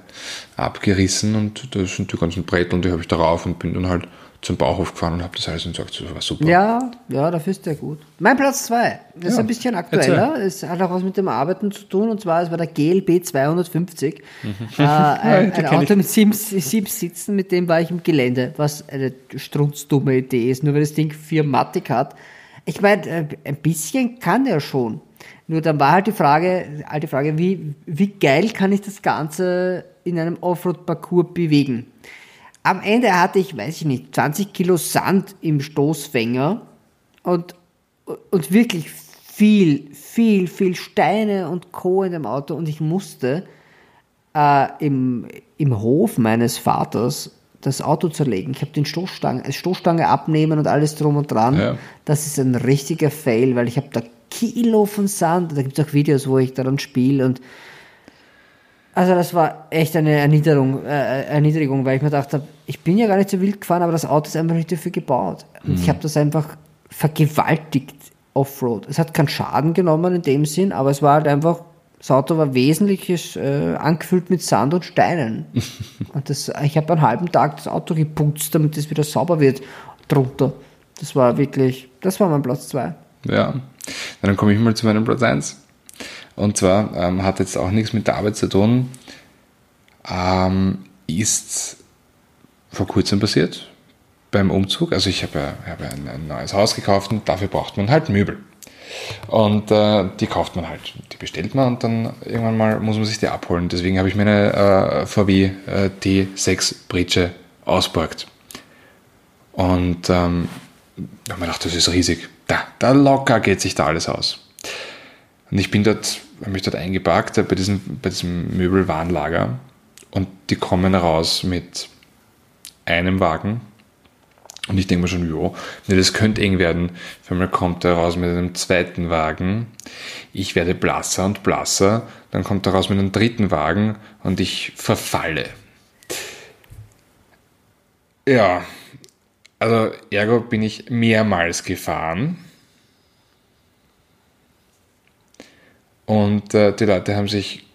abgerissen 0.56 1.36
und 1.36 1.76
da 1.76 1.86
sind 1.86 2.12
die 2.12 2.18
ganzen 2.18 2.44
Bretter 2.44 2.76
und 2.76 2.86
die 2.86 2.92
habe 2.92 3.02
ich 3.02 3.08
darauf 3.08 3.46
und 3.46 3.60
bin 3.60 3.74
dann 3.74 3.88
halt 3.88 4.08
zum 4.42 4.56
Bauhof 4.56 4.94
gefahren 4.94 5.14
und 5.14 5.24
habe 5.24 5.36
das 5.36 5.50
alles 5.50 5.66
und 5.66 5.76
gesagt, 5.76 6.00
das 6.00 6.14
war 6.14 6.22
super. 6.22 6.46
Ja, 6.46 6.92
ja, 7.10 7.32
dafür 7.32 7.52
ist 7.52 7.66
der 7.66 7.76
gut. 7.76 8.00
Mein 8.20 8.38
Platz 8.38 8.66
2, 8.66 9.00
das 9.16 9.24
ja, 9.24 9.30
ist 9.30 9.40
ein 9.40 9.48
bisschen 9.48 9.76
aktueller, 9.76 10.40
es 10.40 10.64
hat 10.64 10.82
auch 10.82 10.92
was 10.92 11.04
mit 11.04 11.18
dem 11.18 11.28
Arbeiten 11.28 11.72
zu 11.72 11.84
tun 11.86 12.10
und 12.10 12.22
zwar, 12.22 12.44
es 12.44 12.52
war 12.52 12.58
der 12.58 12.68
GLB 12.68 13.26
250, 13.26 14.22
mhm. 14.44 14.50
äh, 14.78 14.84
ein, 14.84 15.52
ein 15.52 15.66
Auto 15.68 15.96
mit 15.96 16.08
sieben, 16.08 16.34
sieben 16.34 16.88
Sitzen, 16.88 17.36
mit 17.36 17.52
dem 17.52 17.68
war 17.68 17.82
ich 17.82 17.90
im 17.90 18.04
Gelände, 18.04 18.54
was 18.58 18.88
eine 18.90 19.14
strunzdumme 19.36 20.18
Idee 20.18 20.52
ist, 20.52 20.64
nur 20.64 20.74
weil 20.74 20.82
das 20.82 20.94
Ding 20.94 21.12
vier 21.12 21.44
Matic 21.44 21.90
hat. 21.90 22.16
Ich 22.66 22.82
meine, 22.82 23.08
äh, 23.08 23.26
ein 23.44 23.56
bisschen 23.56 24.20
kann 24.20 24.46
er 24.46 24.60
schon. 24.60 25.02
Nur 25.48 25.62
dann 25.62 25.80
war 25.80 25.94
halt 25.94 26.08
die 26.08 26.12
Frage, 26.12 26.84
alte 26.88 27.08
Frage, 27.08 27.38
wie, 27.38 27.74
wie 27.86 28.08
geil 28.08 28.50
kann 28.50 28.72
ich 28.72 28.82
das 28.82 29.02
Ganze 29.02 29.86
in 30.04 30.20
einem 30.20 30.38
Offroad-Parcours 30.42 31.28
bewegen? 31.34 31.88
Am 32.68 32.82
Ende 32.82 33.18
hatte 33.18 33.40
ich, 33.40 33.56
weiß 33.56 33.78
ich 33.78 33.86
nicht, 33.86 34.14
20 34.14 34.52
Kilo 34.52 34.76
Sand 34.76 35.36
im 35.40 35.62
Stoßfänger 35.62 36.64
und, 37.24 37.56
und 38.30 38.52
wirklich 38.52 38.90
viel, 38.90 39.90
viel, 39.94 40.48
viel 40.50 40.76
Steine 40.76 41.48
und 41.48 41.72
Co. 41.72 42.04
in 42.04 42.12
dem 42.12 42.26
Auto 42.26 42.56
und 42.56 42.68
ich 42.68 42.82
musste 42.82 43.46
äh, 44.36 44.68
im, 44.80 45.30
im 45.56 45.80
Hof 45.80 46.18
meines 46.18 46.58
Vaters 46.58 47.32
das 47.62 47.82
Auto 47.82 48.10
zerlegen. 48.10 48.52
Ich 48.52 48.60
habe 48.60 48.74
den 48.74 48.86
Stoßstange, 48.86 49.50
Stoßstange 49.54 50.10
abnehmen 50.10 50.60
und 50.60 50.68
alles 50.68 50.96
drum 50.96 51.16
und 51.16 51.32
dran. 51.32 51.58
Ja. 51.58 51.78
Das 52.04 52.28
ist 52.28 52.38
ein 52.38 52.56
richtiger 52.56 53.12
Fail, 53.12 53.56
weil 53.56 53.70
ich 53.70 53.78
habe 53.78 53.88
da 53.94 54.02
Kilo 54.30 54.86
von 54.86 55.08
Sand. 55.08 55.56
Da 55.56 55.62
gibt 55.62 55.80
es 55.80 55.86
auch 55.86 55.94
Videos, 55.94 56.28
wo 56.28 56.38
ich 56.38 56.54
daran 56.54 56.80
spiele 56.80 57.26
und 57.26 57.40
also 58.98 59.14
das 59.14 59.32
war 59.36 59.68
echt 59.70 59.96
eine 59.96 60.10
Erniedrigung, 60.10 60.84
äh, 60.84 61.26
Erniedrigung, 61.26 61.86
weil 61.86 61.98
ich 61.98 62.02
mir 62.02 62.10
gedacht 62.10 62.34
habe, 62.34 62.48
ich 62.66 62.80
bin 62.80 62.98
ja 62.98 63.06
gar 63.06 63.18
nicht 63.18 63.30
so 63.30 63.40
wild 63.40 63.62
gefahren, 63.62 63.84
aber 63.84 63.92
das 63.92 64.06
Auto 64.06 64.28
ist 64.28 64.36
einfach 64.36 64.56
nicht 64.56 64.72
dafür 64.72 64.92
gebaut. 64.92 65.46
Und 65.64 65.76
mhm. 65.76 65.84
ich 65.84 65.88
habe 65.88 66.00
das 66.02 66.18
einfach 66.18 66.58
vergewaltigt 66.90 67.96
Offroad. 68.34 68.88
Es 68.90 68.98
hat 68.98 69.14
keinen 69.14 69.28
Schaden 69.28 69.76
genommen 69.76 70.16
in 70.16 70.24
dem 70.24 70.46
Sinn, 70.46 70.72
aber 70.72 70.90
es 70.90 71.04
war 71.04 71.14
halt 71.14 71.28
einfach, 71.28 71.62
das 72.00 72.10
Auto 72.10 72.40
war 72.40 72.56
wesentlich 72.56 73.36
äh, 73.36 73.76
angefüllt 73.76 74.32
mit 74.32 74.42
Sand 74.42 74.74
und 74.74 74.84
Steinen. 74.84 75.46
und 76.16 76.28
das, 76.28 76.52
ich 76.64 76.76
habe 76.76 76.94
einen 76.94 77.04
halben 77.04 77.32
Tag 77.32 77.58
das 77.58 77.68
Auto 77.68 77.94
geputzt, 77.94 78.56
damit 78.56 78.78
es 78.78 78.90
wieder 78.90 79.04
sauber 79.04 79.40
wird 79.40 79.62
drunter. 80.08 80.54
Das 81.00 81.16
war 81.16 81.38
wirklich, 81.38 81.88
das 82.02 82.20
war 82.20 82.30
mein 82.30 82.42
Platz 82.42 82.70
2. 82.70 82.96
Ja, 83.26 83.54
dann 84.24 84.36
komme 84.36 84.54
ich 84.54 84.60
mal 84.60 84.76
zu 84.76 84.88
meinem 84.88 85.04
Platz 85.04 85.22
1. 85.22 85.67
Und 86.38 86.56
zwar 86.56 86.96
ähm, 86.96 87.24
hat 87.24 87.40
jetzt 87.40 87.58
auch 87.58 87.72
nichts 87.72 87.94
mit 87.94 88.08
der 88.08 88.16
Arbeit 88.16 88.38
zu 88.38 88.48
tun, 88.48 88.92
ähm, 90.10 90.86
ist 91.08 91.78
vor 92.72 92.86
kurzem 92.86 93.20
passiert 93.20 93.70
beim 94.30 94.52
Umzug. 94.52 94.94
Also 94.94 95.10
ich 95.10 95.24
habe, 95.24 95.54
habe 95.68 95.86
ein, 95.86 96.08
ein, 96.08 96.28
neues 96.28 96.54
Haus 96.54 96.76
gekauft 96.76 97.12
und 97.12 97.28
dafür 97.28 97.48
braucht 97.48 97.76
man 97.76 97.90
halt 97.90 98.10
Möbel. 98.10 98.38
Und 99.28 99.72
äh, 99.72 100.06
die 100.20 100.28
kauft 100.28 100.56
man 100.56 100.70
halt, 100.70 100.94
die 101.12 101.18
bestellt 101.18 101.56
man 101.56 101.74
und 101.74 101.84
dann 101.84 102.14
irgendwann 102.24 102.56
mal 102.56 102.80
muss 102.80 102.98
man 102.98 103.06
sich 103.06 103.20
die 103.20 103.28
abholen. 103.28 103.68
Deswegen 103.68 103.98
habe 103.98 104.08
ich 104.08 104.16
meine 104.16 104.54
äh, 104.54 105.06
VW 105.08 105.52
äh, 105.66 105.90
T6 106.02 106.76
Britsche 106.88 107.32
ausborgt. 107.66 108.28
Und 109.54 110.08
ähm, 110.12 110.50
da 111.26 111.34
habe 111.34 111.40
ich 111.40 111.48
gedacht, 111.48 111.66
das 111.66 111.74
ist 111.74 111.92
riesig. 111.92 112.30
Da, 112.46 112.60
da 112.78 112.92
locker 112.92 113.40
geht 113.40 113.60
sich 113.60 113.74
da 113.74 113.88
alles 113.88 114.08
aus. 114.08 114.40
Und 115.50 115.58
ich 115.58 115.72
bin 115.72 115.84
dort 115.84 116.22
habe 116.42 116.52
mich 116.52 116.62
dort 116.62 116.76
eingeparkt 116.76 117.36
bei 117.48 117.56
diesem, 117.56 118.00
bei 118.02 118.10
diesem 118.10 118.56
Möbelwarenlager 118.58 119.60
und 120.12 120.28
die 120.50 120.56
kommen 120.56 120.96
raus 120.96 121.44
mit 121.44 121.90
einem 122.86 123.20
Wagen 123.20 123.62
und 124.68 124.78
ich 124.78 124.88
denke 124.88 125.04
mir 125.04 125.08
schon, 125.08 125.28
jo, 125.28 125.56
nee, 125.88 125.96
das 125.96 126.14
könnte 126.14 126.42
eng 126.42 126.60
werden. 126.60 126.92
Auf 127.24 127.32
einmal 127.32 127.48
kommt 127.50 127.86
er 127.86 127.94
raus 127.94 128.18
mit 128.18 128.30
einem 128.30 128.54
zweiten 128.54 129.10
Wagen. 129.10 129.68
Ich 130.34 130.56
werde 130.56 130.76
blasser 130.76 131.26
und 131.26 131.44
blasser. 131.44 132.08
Dann 132.32 132.44
kommt 132.44 132.66
er 132.66 132.74
raus 132.74 132.90
mit 132.90 133.00
einem 133.00 133.14
dritten 133.14 133.50
Wagen 133.50 133.96
und 134.24 134.40
ich 134.42 134.74
verfalle. 134.76 135.46
Ja, 138.28 138.66
also 139.60 139.92
ergo 140.12 140.42
bin 140.42 140.62
ich 140.62 140.90
mehrmals 140.90 141.64
gefahren 141.64 142.38
Und 146.08 146.54
äh, 146.56 146.74
die 146.74 146.86
Leute 146.86 147.16
haben 147.16 147.28
sich 147.28 147.66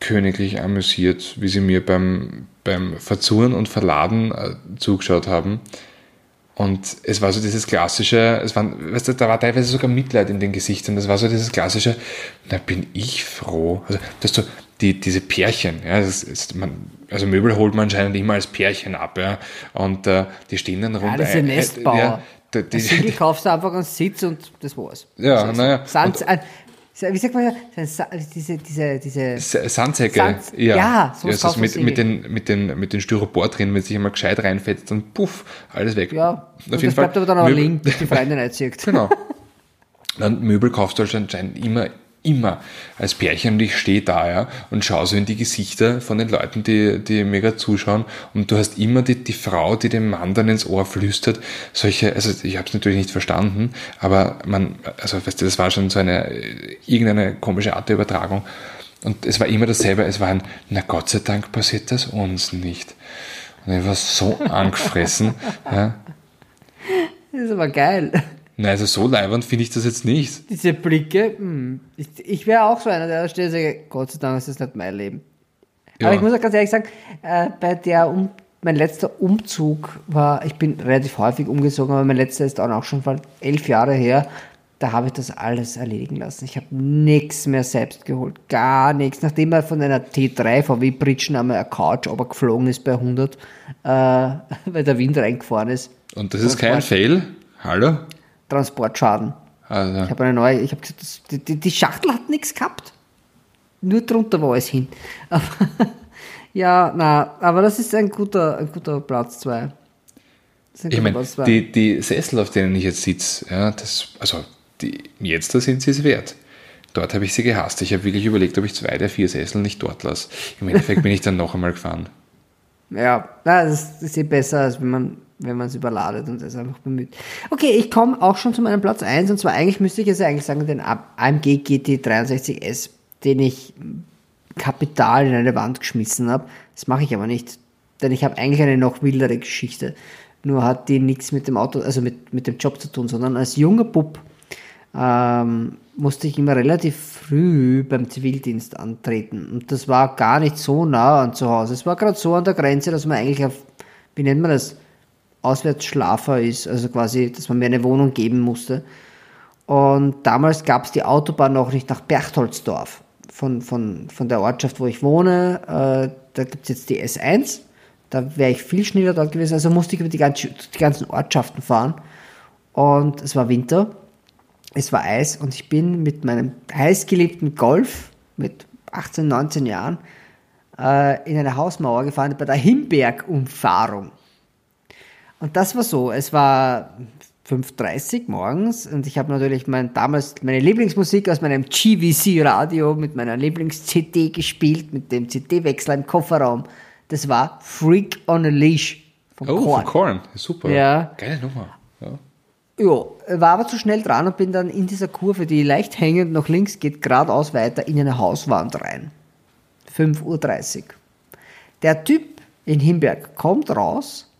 königlich 0.00 0.60
amüsiert, 0.60 1.34
wie 1.40 1.48
sie 1.48 1.60
mir 1.60 1.84
beim, 1.84 2.46
beim 2.64 2.98
Verzurren 2.98 3.52
und 3.52 3.68
Verladen 3.68 4.32
äh, 4.32 4.54
zugeschaut 4.78 5.28
haben. 5.28 5.60
Und 6.54 6.96
es 7.04 7.20
war 7.20 7.32
so 7.32 7.40
dieses 7.40 7.66
klassische, 7.66 8.40
es 8.42 8.56
war, 8.56 8.64
weißt 8.64 9.08
du, 9.08 9.12
da 9.12 9.28
war 9.28 9.38
teilweise 9.38 9.68
sogar 9.68 9.88
Mitleid 9.88 10.28
in 10.28 10.40
den 10.40 10.50
Gesichtern. 10.50 10.96
Das 10.96 11.06
war 11.06 11.18
so 11.18 11.28
dieses 11.28 11.52
klassische, 11.52 11.94
da 12.48 12.58
bin 12.58 12.86
ich 12.94 13.24
froh. 13.24 13.82
Also, 13.86 14.00
dass 14.20 14.32
du 14.32 14.42
die, 14.80 14.98
diese 14.98 15.20
Pärchen, 15.20 15.80
ja, 15.84 16.00
das 16.00 16.24
ist, 16.24 16.56
man, 16.56 16.90
also 17.10 17.26
Möbel 17.26 17.54
holt 17.56 17.74
man 17.74 17.84
anscheinend 17.84 18.16
immer 18.16 18.34
als 18.34 18.46
Pärchen 18.46 18.94
ab, 18.94 19.18
ja, 19.18 19.38
und 19.72 20.06
äh, 20.06 20.24
die 20.50 20.58
stehen 20.58 20.82
dann 20.82 20.96
rund. 20.96 21.18
Ja, 21.18 21.24
diese 21.26 21.42
Nestbauer. 21.42 21.96
Ja, 21.96 22.22
die, 22.54 22.62
die, 22.62 23.02
die 23.02 23.10
kaufst 23.16 23.44
du 23.44 23.52
einfach 23.52 23.72
einen 23.72 23.82
Sitz 23.82 24.22
und 24.22 24.38
das 24.60 24.76
war's. 24.76 25.06
Ja, 25.16 25.52
naja. 25.52 25.84
Und, 26.04 26.24
wie 27.00 27.18
sagt 27.18 27.34
man 27.34 27.52
diese, 28.34 28.58
diese, 28.58 28.98
diese 28.98 29.38
Sandsäcke. 29.38 30.18
Sand, 30.18 30.38
ja, 30.56 30.76
ja, 30.76 31.14
so 31.16 31.28
ja, 31.28 31.34
ist 31.34 31.56
mit, 31.56 31.76
mit, 31.76 31.98
den, 31.98 32.32
mit, 32.32 32.48
den, 32.48 32.78
mit 32.78 32.92
den 32.92 33.00
Styropor 33.00 33.48
drin, 33.48 33.72
wenn 33.74 33.82
sich 33.82 33.94
einmal 33.96 34.12
gescheit 34.12 34.42
reinfetzt, 34.42 34.90
dann 34.90 35.12
puff, 35.12 35.44
alles 35.72 35.96
weg. 35.96 36.12
Ja, 36.12 36.48
Auf 36.56 36.66
jeden 36.66 36.86
das 36.86 36.94
Fall, 36.94 37.04
bleibt 37.04 37.16
aber 37.16 37.26
dann 37.26 37.38
auch 37.38 37.48
liegen, 37.48 37.78
bis 37.78 37.98
die 37.98 38.06
Freundin 38.06 38.38
einzieht. 38.38 38.78
genau. 38.84 39.08
Dann 40.18 40.40
Möbel 40.40 40.70
kaufst 40.70 40.98
du 40.98 41.04
halt 41.04 41.14
anscheinend 41.14 41.64
immer, 41.64 41.88
immer 42.28 42.60
als 42.98 43.14
Pärchen 43.14 43.54
und 43.54 43.60
ich 43.60 43.76
stehe 43.76 44.02
da 44.02 44.28
ja, 44.28 44.48
und 44.70 44.84
schaue 44.84 45.06
so 45.06 45.16
in 45.16 45.24
die 45.24 45.36
Gesichter 45.36 46.00
von 46.00 46.18
den 46.18 46.28
Leuten, 46.28 46.62
die, 46.62 46.98
die 46.98 47.24
gerade 47.24 47.56
zuschauen 47.56 48.04
und 48.34 48.50
du 48.50 48.56
hast 48.56 48.78
immer 48.78 49.02
die, 49.02 49.24
die 49.24 49.32
Frau, 49.32 49.76
die 49.76 49.88
dem 49.88 50.10
Mann 50.10 50.34
dann 50.34 50.48
ins 50.48 50.66
Ohr 50.66 50.84
flüstert, 50.84 51.40
solche, 51.72 52.14
also 52.14 52.30
ich 52.42 52.56
habe 52.56 52.68
es 52.68 52.74
natürlich 52.74 52.98
nicht 52.98 53.10
verstanden, 53.10 53.72
aber 53.98 54.38
man, 54.46 54.76
also 55.00 55.24
weißt 55.24 55.40
du, 55.40 55.44
das 55.44 55.58
war 55.58 55.70
schon 55.70 55.90
so 55.90 55.98
eine, 55.98 56.30
irgendeine 56.86 57.34
komische 57.34 57.74
Art 57.76 57.88
der 57.88 57.94
Übertragung 57.94 58.44
und 59.04 59.26
es 59.26 59.38
war 59.38 59.46
immer 59.46 59.66
dasselbe, 59.66 60.04
es 60.04 60.20
war 60.20 60.28
ein, 60.28 60.42
na 60.70 60.82
Gott 60.86 61.08
sei 61.08 61.20
Dank 61.20 61.52
passiert 61.52 61.90
das 61.92 62.06
uns 62.06 62.52
nicht. 62.52 62.94
Und 63.66 63.78
ich 63.78 63.86
war 63.86 63.94
so 63.94 64.36
angefressen. 64.48 65.34
ja. 65.70 65.94
Das 67.30 67.42
ist 67.42 67.50
aber 67.52 67.68
geil. 67.68 68.10
Nein, 68.60 68.72
also 68.72 68.86
so 68.86 69.06
leibend 69.06 69.44
finde 69.44 69.62
ich 69.62 69.70
das 69.70 69.84
jetzt 69.84 70.04
nicht. 70.04 70.50
Diese 70.50 70.72
Blicke, 70.72 71.36
hm, 71.38 71.78
ich, 71.96 72.08
ich 72.18 72.46
wäre 72.48 72.64
auch 72.64 72.80
so 72.80 72.90
einer, 72.90 73.06
der 73.06 73.22
da 73.22 73.28
steht 73.28 73.46
und 73.46 73.52
sagt, 73.52 73.88
Gott 73.88 74.10
sei 74.10 74.18
Dank 74.18 74.36
ist 74.36 74.48
das 74.48 74.58
nicht 74.58 74.74
mein 74.74 74.96
Leben. 74.96 75.20
Ja. 76.00 76.08
Aber 76.08 76.16
ich 76.16 76.20
muss 76.20 76.32
auch 76.32 76.40
ganz 76.40 76.54
ehrlich 76.54 76.68
sagen, 76.68 76.84
äh, 77.22 77.50
bei 77.60 77.76
der 77.76 78.08
um, 78.08 78.30
mein 78.62 78.74
letzter 78.74 79.22
Umzug 79.22 80.00
war, 80.08 80.44
ich 80.44 80.56
bin 80.56 80.80
relativ 80.80 81.18
häufig 81.18 81.46
umgezogen, 81.46 81.94
aber 81.94 82.04
mein 82.04 82.16
letzter 82.16 82.46
ist 82.46 82.58
dann 82.58 82.72
auch 82.72 82.82
schon 82.82 83.00
vor 83.00 83.16
elf 83.40 83.68
Jahre 83.68 83.94
her. 83.94 84.26
Da 84.80 84.90
habe 84.90 85.06
ich 85.06 85.12
das 85.12 85.30
alles 85.30 85.76
erledigen 85.76 86.16
lassen. 86.16 86.44
Ich 86.44 86.56
habe 86.56 86.66
nichts 86.70 87.46
mehr 87.46 87.62
selbst 87.62 88.04
geholt. 88.06 88.40
Gar 88.48 88.92
nichts. 88.92 89.22
Nachdem 89.22 89.52
er 89.52 89.62
von 89.62 89.80
einer 89.80 90.00
T3 90.00 90.64
VW 90.64 90.90
Bridgen 90.90 91.36
einmal 91.36 91.58
eine 91.58 91.68
Couch 91.68 92.08
aber 92.08 92.28
geflogen 92.28 92.66
ist 92.66 92.82
bei 92.82 92.94
100, 92.94 93.36
äh, 93.36 93.38
weil 93.86 94.82
der 94.84 94.98
Wind 94.98 95.16
reingefahren 95.16 95.68
ist. 95.68 95.92
Und 96.16 96.34
das 96.34 96.42
ist 96.42 96.58
kein 96.58 96.82
Fail. 96.82 97.22
Hallo? 97.60 97.98
Transportschaden. 98.48 99.34
Also, 99.68 100.04
Ich 100.04 100.10
habe 100.10 100.24
eine 100.24 100.32
neue, 100.32 100.60
ich 100.60 100.70
habe 100.72 100.80
gesagt, 100.80 101.02
das, 101.02 101.22
die, 101.30 101.56
die, 101.56 101.70
Schachtel 101.70 102.12
hat 102.12 102.28
nichts 102.28 102.54
gehabt. 102.54 102.92
Nur 103.80 104.00
drunter 104.00 104.40
war 104.40 104.56
es 104.56 104.68
hin. 104.68 104.88
Aber, 105.30 105.44
ja, 106.54 106.92
na, 106.96 107.36
aber 107.40 107.62
das 107.62 107.78
ist 107.78 107.94
ein 107.94 108.08
guter, 108.08 108.58
ein 108.58 108.72
guter 108.72 109.00
Platz 109.00 109.40
2. 109.40 109.70
ich 110.88 111.00
meine, 111.00 111.22
die, 111.46 111.70
die 111.70 112.02
Sessel, 112.02 112.40
auf 112.40 112.50
denen 112.50 112.74
ich 112.74 112.84
jetzt 112.84 113.02
sitze, 113.02 113.46
ja, 113.50 113.70
das, 113.70 114.08
also 114.18 114.44
die, 114.80 115.04
jetzt 115.20 115.54
da 115.54 115.60
sind 115.60 115.82
sie 115.82 115.90
es 115.90 116.02
wert. 116.02 116.34
Dort 116.94 117.14
habe 117.14 117.24
ich 117.24 117.34
sie 117.34 117.42
gehasst. 117.42 117.82
Ich 117.82 117.92
habe 117.92 118.04
wirklich 118.04 118.24
überlegt, 118.24 118.56
ob 118.58 118.64
ich 118.64 118.74
zwei 118.74 118.96
der 118.98 119.10
vier 119.10 119.28
Sessel 119.28 119.60
nicht 119.60 119.82
dort 119.82 120.02
lasse. 120.02 120.28
Im 120.60 120.68
Endeffekt 120.68 121.02
bin 121.02 121.12
ich 121.12 121.20
dann 121.20 121.36
noch 121.36 121.54
einmal 121.54 121.72
gefahren. 121.72 122.08
Ja, 122.90 123.28
das 123.44 124.02
ist 124.02 124.16
eh 124.16 124.22
besser, 124.22 124.60
als 124.60 124.80
wenn 124.80 124.90
man 124.90 125.16
wenn 125.38 125.56
man 125.56 125.68
es 125.68 125.74
überladet 125.74 126.28
und 126.28 126.42
das 126.42 126.56
einfach 126.56 126.78
bemüht. 126.78 127.16
Okay, 127.50 127.70
ich 127.70 127.90
komme 127.90 128.20
auch 128.20 128.36
schon 128.36 128.54
zu 128.54 128.62
meinem 128.62 128.80
Platz 128.80 129.02
1 129.02 129.30
und 129.30 129.38
zwar 129.38 129.52
eigentlich 129.52 129.80
müsste 129.80 130.00
ich 130.00 130.08
jetzt 130.08 130.20
eigentlich 130.20 130.44
sagen, 130.44 130.66
den 130.66 130.80
AMG 130.80 131.58
GT 131.58 132.04
63S, 132.04 132.90
den 133.24 133.38
ich 133.38 133.72
kapital 134.56 135.26
in 135.26 135.34
eine 135.34 135.54
Wand 135.54 135.80
geschmissen 135.80 136.28
habe. 136.28 136.48
Das 136.74 136.88
mache 136.88 137.04
ich 137.04 137.14
aber 137.14 137.26
nicht, 137.26 137.58
denn 138.02 138.10
ich 138.10 138.24
habe 138.24 138.36
eigentlich 138.36 138.62
eine 138.62 138.76
noch 138.76 139.02
wildere 139.02 139.38
Geschichte. 139.38 139.94
Nur 140.42 140.64
hat 140.64 140.88
die 140.88 140.98
nichts 140.98 141.32
mit 141.32 141.46
dem 141.46 141.56
Auto, 141.56 141.80
also 141.80 142.00
mit, 142.00 142.32
mit 142.32 142.46
dem 142.46 142.58
Job 142.58 142.80
zu 142.80 142.90
tun, 142.90 143.08
sondern 143.08 143.36
als 143.36 143.56
junger 143.56 143.84
Bub 143.84 144.18
ähm, 144.94 145.76
musste 145.96 146.28
ich 146.28 146.38
immer 146.38 146.54
relativ 146.56 146.96
früh 146.96 147.82
beim 147.82 148.08
Zivildienst 148.08 148.78
antreten. 148.78 149.50
Und 149.52 149.72
das 149.72 149.88
war 149.88 150.16
gar 150.16 150.40
nicht 150.40 150.56
so 150.56 150.84
nah 150.84 151.22
an 151.22 151.34
zu 151.34 151.48
Hause. 151.48 151.74
Es 151.74 151.86
war 151.86 151.96
gerade 151.96 152.16
so 152.16 152.34
an 152.34 152.44
der 152.44 152.54
Grenze, 152.54 152.90
dass 152.90 153.06
man 153.06 153.18
eigentlich 153.18 153.44
auf, 153.44 153.54
wie 154.14 154.22
nennt 154.22 154.40
man 154.40 154.50
das, 154.50 154.76
Auswärtsschlafer 155.42 156.40
ist, 156.40 156.66
also 156.66 156.88
quasi, 156.88 157.30
dass 157.30 157.48
man 157.48 157.58
mir 157.58 157.66
eine 157.66 157.84
Wohnung 157.84 158.12
geben 158.12 158.40
musste. 158.40 158.84
Und 159.66 160.26
damals 160.26 160.64
gab 160.64 160.84
es 160.84 160.92
die 160.92 161.04
Autobahn 161.04 161.52
noch 161.52 161.72
nicht 161.72 161.88
nach 161.90 162.00
Berchtoldsdorf, 162.00 163.02
von, 163.30 163.62
von, 163.62 164.08
von 164.10 164.28
der 164.28 164.40
Ortschaft, 164.40 164.80
wo 164.80 164.86
ich 164.86 165.02
wohne. 165.02 165.60
Äh, 165.66 166.16
da 166.34 166.44
gibt 166.44 166.62
es 166.64 166.68
jetzt 166.68 166.90
die 166.90 167.02
S1. 167.02 167.60
Da 168.10 168.36
wäre 168.36 168.50
ich 168.50 168.62
viel 168.62 168.84
schneller 168.84 169.14
dort 169.14 169.32
gewesen. 169.32 169.54
Also 169.54 169.70
musste 169.70 169.94
ich 169.94 170.00
über 170.00 170.08
die, 170.08 170.18
ganze, 170.18 170.48
die 170.48 170.78
ganzen 170.78 171.08
Ortschaften 171.10 171.62
fahren. 171.62 171.94
Und 172.72 173.22
es 173.22 173.36
war 173.36 173.48
Winter. 173.48 173.90
Es 174.74 174.92
war 174.92 175.02
Eis. 175.02 175.36
Und 175.36 175.54
ich 175.54 175.68
bin 175.68 176.02
mit 176.02 176.24
meinem 176.24 176.52
heißgeliebten 176.72 177.54
Golf 177.54 178.10
mit 178.36 178.66
18, 178.92 179.26
19 179.26 179.66
Jahren 179.66 179.98
äh, 180.78 181.30
in 181.30 181.38
eine 181.38 181.56
Hausmauer 181.56 182.04
gefahren 182.04 182.34
bei 182.38 182.44
der 182.44 182.54
Himberg-Umfahrung. 182.54 184.10
Und 185.40 185.56
das 185.56 185.76
war 185.76 185.82
so, 185.84 186.10
es 186.10 186.32
war 186.32 186.96
5.30 187.48 188.24
morgens 188.26 188.86
und 188.86 189.06
ich 189.06 189.16
habe 189.18 189.32
natürlich 189.32 189.66
mein, 189.66 189.94
damals 189.94 190.34
meine 190.42 190.58
Lieblingsmusik 190.60 191.28
aus 191.28 191.40
meinem 191.40 191.64
GVC-Radio 191.64 192.94
mit 192.94 193.16
meiner 193.16 193.36
Lieblings-CD 193.36 194.30
gespielt, 194.30 194.92
mit 194.92 195.10
dem 195.12 195.28
CD-Wechsler 195.28 195.94
im 195.94 196.06
Kofferraum. 196.06 196.64
Das 197.08 197.28
war 197.28 197.58
Freak 197.62 198.20
on 198.26 198.44
a 198.44 198.48
Leash 198.48 199.02
von 199.34 199.48
Oh, 199.48 199.60
Korn. 199.62 199.82
von 199.82 199.84
Korn. 199.92 200.20
Super. 200.34 200.68
Ja. 200.70 201.12
Geile 201.16 201.38
Nummer. 201.40 201.77
Ja. 202.78 203.04
War 203.28 203.50
aber 203.50 203.66
zu 203.66 203.76
schnell 203.76 204.02
dran 204.02 204.26
und 204.26 204.36
bin 204.36 204.52
dann 204.52 204.70
in 204.70 204.86
dieser 204.86 205.08
Kurve, 205.08 205.46
die 205.46 205.62
leicht 205.62 205.98
hängend 205.98 206.32
nach 206.32 206.48
links 206.48 206.78
geht, 206.78 207.02
geradeaus 207.02 207.52
weiter 207.52 207.86
in 207.88 207.98
eine 207.98 208.18
Hauswand 208.18 208.80
rein. 208.80 209.10
5.30 209.96 210.78
Uhr. 210.78 210.84
Der 211.82 212.04
Typ 212.04 212.22
in 212.64 212.80
Himberg 212.80 213.34
kommt 213.36 213.70
raus, 213.70 214.30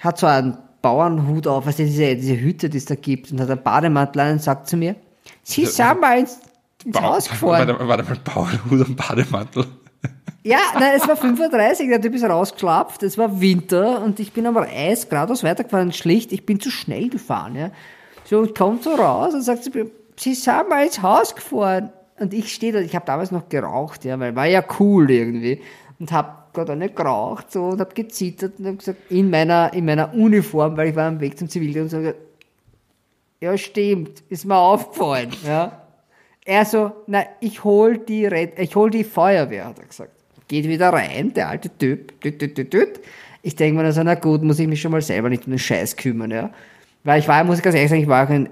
hat 0.00 0.18
so 0.18 0.26
einen 0.26 0.56
Bauernhut 0.82 1.46
auf, 1.46 1.66
also 1.66 1.82
diese, 1.82 2.16
diese 2.16 2.40
Hüte, 2.40 2.70
die 2.70 2.78
es 2.78 2.86
da 2.86 2.94
gibt, 2.94 3.32
und 3.32 3.40
hat 3.40 3.50
einen 3.50 3.62
Bademantel 3.62 4.20
an 4.20 4.32
und 4.32 4.42
sagt 4.42 4.68
zu 4.68 4.76
mir, 4.76 4.96
Sie 5.42 5.66
sind 5.66 6.00
mal 6.00 6.18
ins, 6.18 6.38
ins 6.84 7.00
Haus 7.00 7.28
gefahren. 7.28 7.68
Warte, 7.78 7.88
warte 7.88 8.04
mal, 8.04 8.18
Bauernhut 8.24 8.88
und 8.88 8.96
Bademantel. 8.96 9.66
Ja, 10.42 10.58
nein, 10.74 10.92
es 10.96 11.06
war 11.06 11.16
5.30 11.16 11.82
Uhr, 11.82 11.88
der 11.88 12.00
Typ 12.00 12.14
ist 12.14 12.24
rausgeschlapft, 12.24 13.02
es 13.02 13.18
war 13.18 13.40
Winter 13.40 14.02
und 14.02 14.18
ich 14.20 14.32
bin 14.32 14.46
aber 14.46 14.62
Eis 14.62 15.08
geradeaus 15.08 15.44
weitergefahren, 15.44 15.92
schlicht, 15.92 16.32
ich 16.32 16.46
bin 16.46 16.58
zu 16.60 16.70
schnell 16.70 17.10
gefahren, 17.10 17.56
ja. 17.56 17.70
So, 18.24 18.38
und 18.38 18.56
kommt 18.56 18.84
so 18.84 18.94
raus 18.94 19.34
und 19.34 19.42
sagt 19.42 19.64
Sie 20.16 20.34
sind 20.34 20.68
mal 20.68 20.84
ins 20.84 21.02
Haus 21.02 21.34
gefahren. 21.34 21.90
Und 22.18 22.34
ich 22.34 22.52
stehe 22.52 22.72
da, 22.72 22.80
ich 22.80 22.94
habe 22.94 23.06
damals 23.06 23.30
noch 23.30 23.48
geraucht, 23.48 24.04
ja, 24.04 24.20
weil 24.20 24.36
war 24.36 24.46
ja 24.46 24.62
cool 24.78 25.10
irgendwie. 25.10 25.62
Und 25.98 26.12
habe 26.12 26.36
gerade 26.52 26.76
nicht 26.76 26.94
geraucht 26.94 27.50
so, 27.50 27.64
und 27.64 27.80
habe 27.80 27.94
gezittert 27.94 28.58
und 28.58 28.66
habe 28.66 28.76
gesagt, 28.76 29.10
in 29.10 29.30
meiner, 29.30 29.72
in 29.72 29.84
meiner 29.86 30.12
Uniform, 30.14 30.76
weil 30.76 30.90
ich 30.90 30.96
war 30.96 31.08
am 31.08 31.20
Weg 31.20 31.38
zum 31.38 31.48
Zivildienst 31.48 31.94
und 31.94 32.00
gesagt, 32.00 32.18
ja, 33.40 33.56
stimmt, 33.56 34.22
ist 34.28 34.44
mir 34.44 34.56
aufgefallen, 34.56 35.32
ja. 35.46 35.80
Er 36.44 36.64
so, 36.64 36.92
na, 37.06 37.24
ich 37.40 37.64
hol 37.64 37.98
die, 37.98 38.26
Red 38.26 38.58
ich 38.58 38.76
hol 38.76 38.90
die 38.90 39.04
Feuerwehr, 39.04 39.66
hat 39.66 39.78
er 39.78 39.86
gesagt. 39.86 40.19
Geht 40.50 40.66
wieder 40.66 40.92
rein, 40.92 41.32
der 41.32 41.48
alte 41.48 41.70
Typ, 41.78 42.20
düt, 42.22 42.42
düt, 42.42 42.58
düt, 42.58 42.72
düt. 42.72 43.00
Ich 43.40 43.54
denke 43.54 43.76
mir 43.76 43.84
dann 43.84 43.92
so, 43.92 44.02
na 44.02 44.16
gut, 44.16 44.42
muss 44.42 44.58
ich 44.58 44.66
mich 44.66 44.80
schon 44.80 44.90
mal 44.90 45.00
selber 45.00 45.28
nicht 45.28 45.46
um 45.46 45.52
den 45.52 45.60
Scheiß 45.60 45.94
kümmern, 45.94 46.32
ja. 46.32 46.50
Weil 47.04 47.20
ich 47.20 47.28
war, 47.28 47.44
muss 47.44 47.58
ich 47.58 47.62
ganz 47.62 47.76
ehrlich 47.76 47.88
sagen, 47.88 48.02
ich 48.02 48.08
war 48.08 48.26
auch 48.26 48.30
ein, 48.30 48.48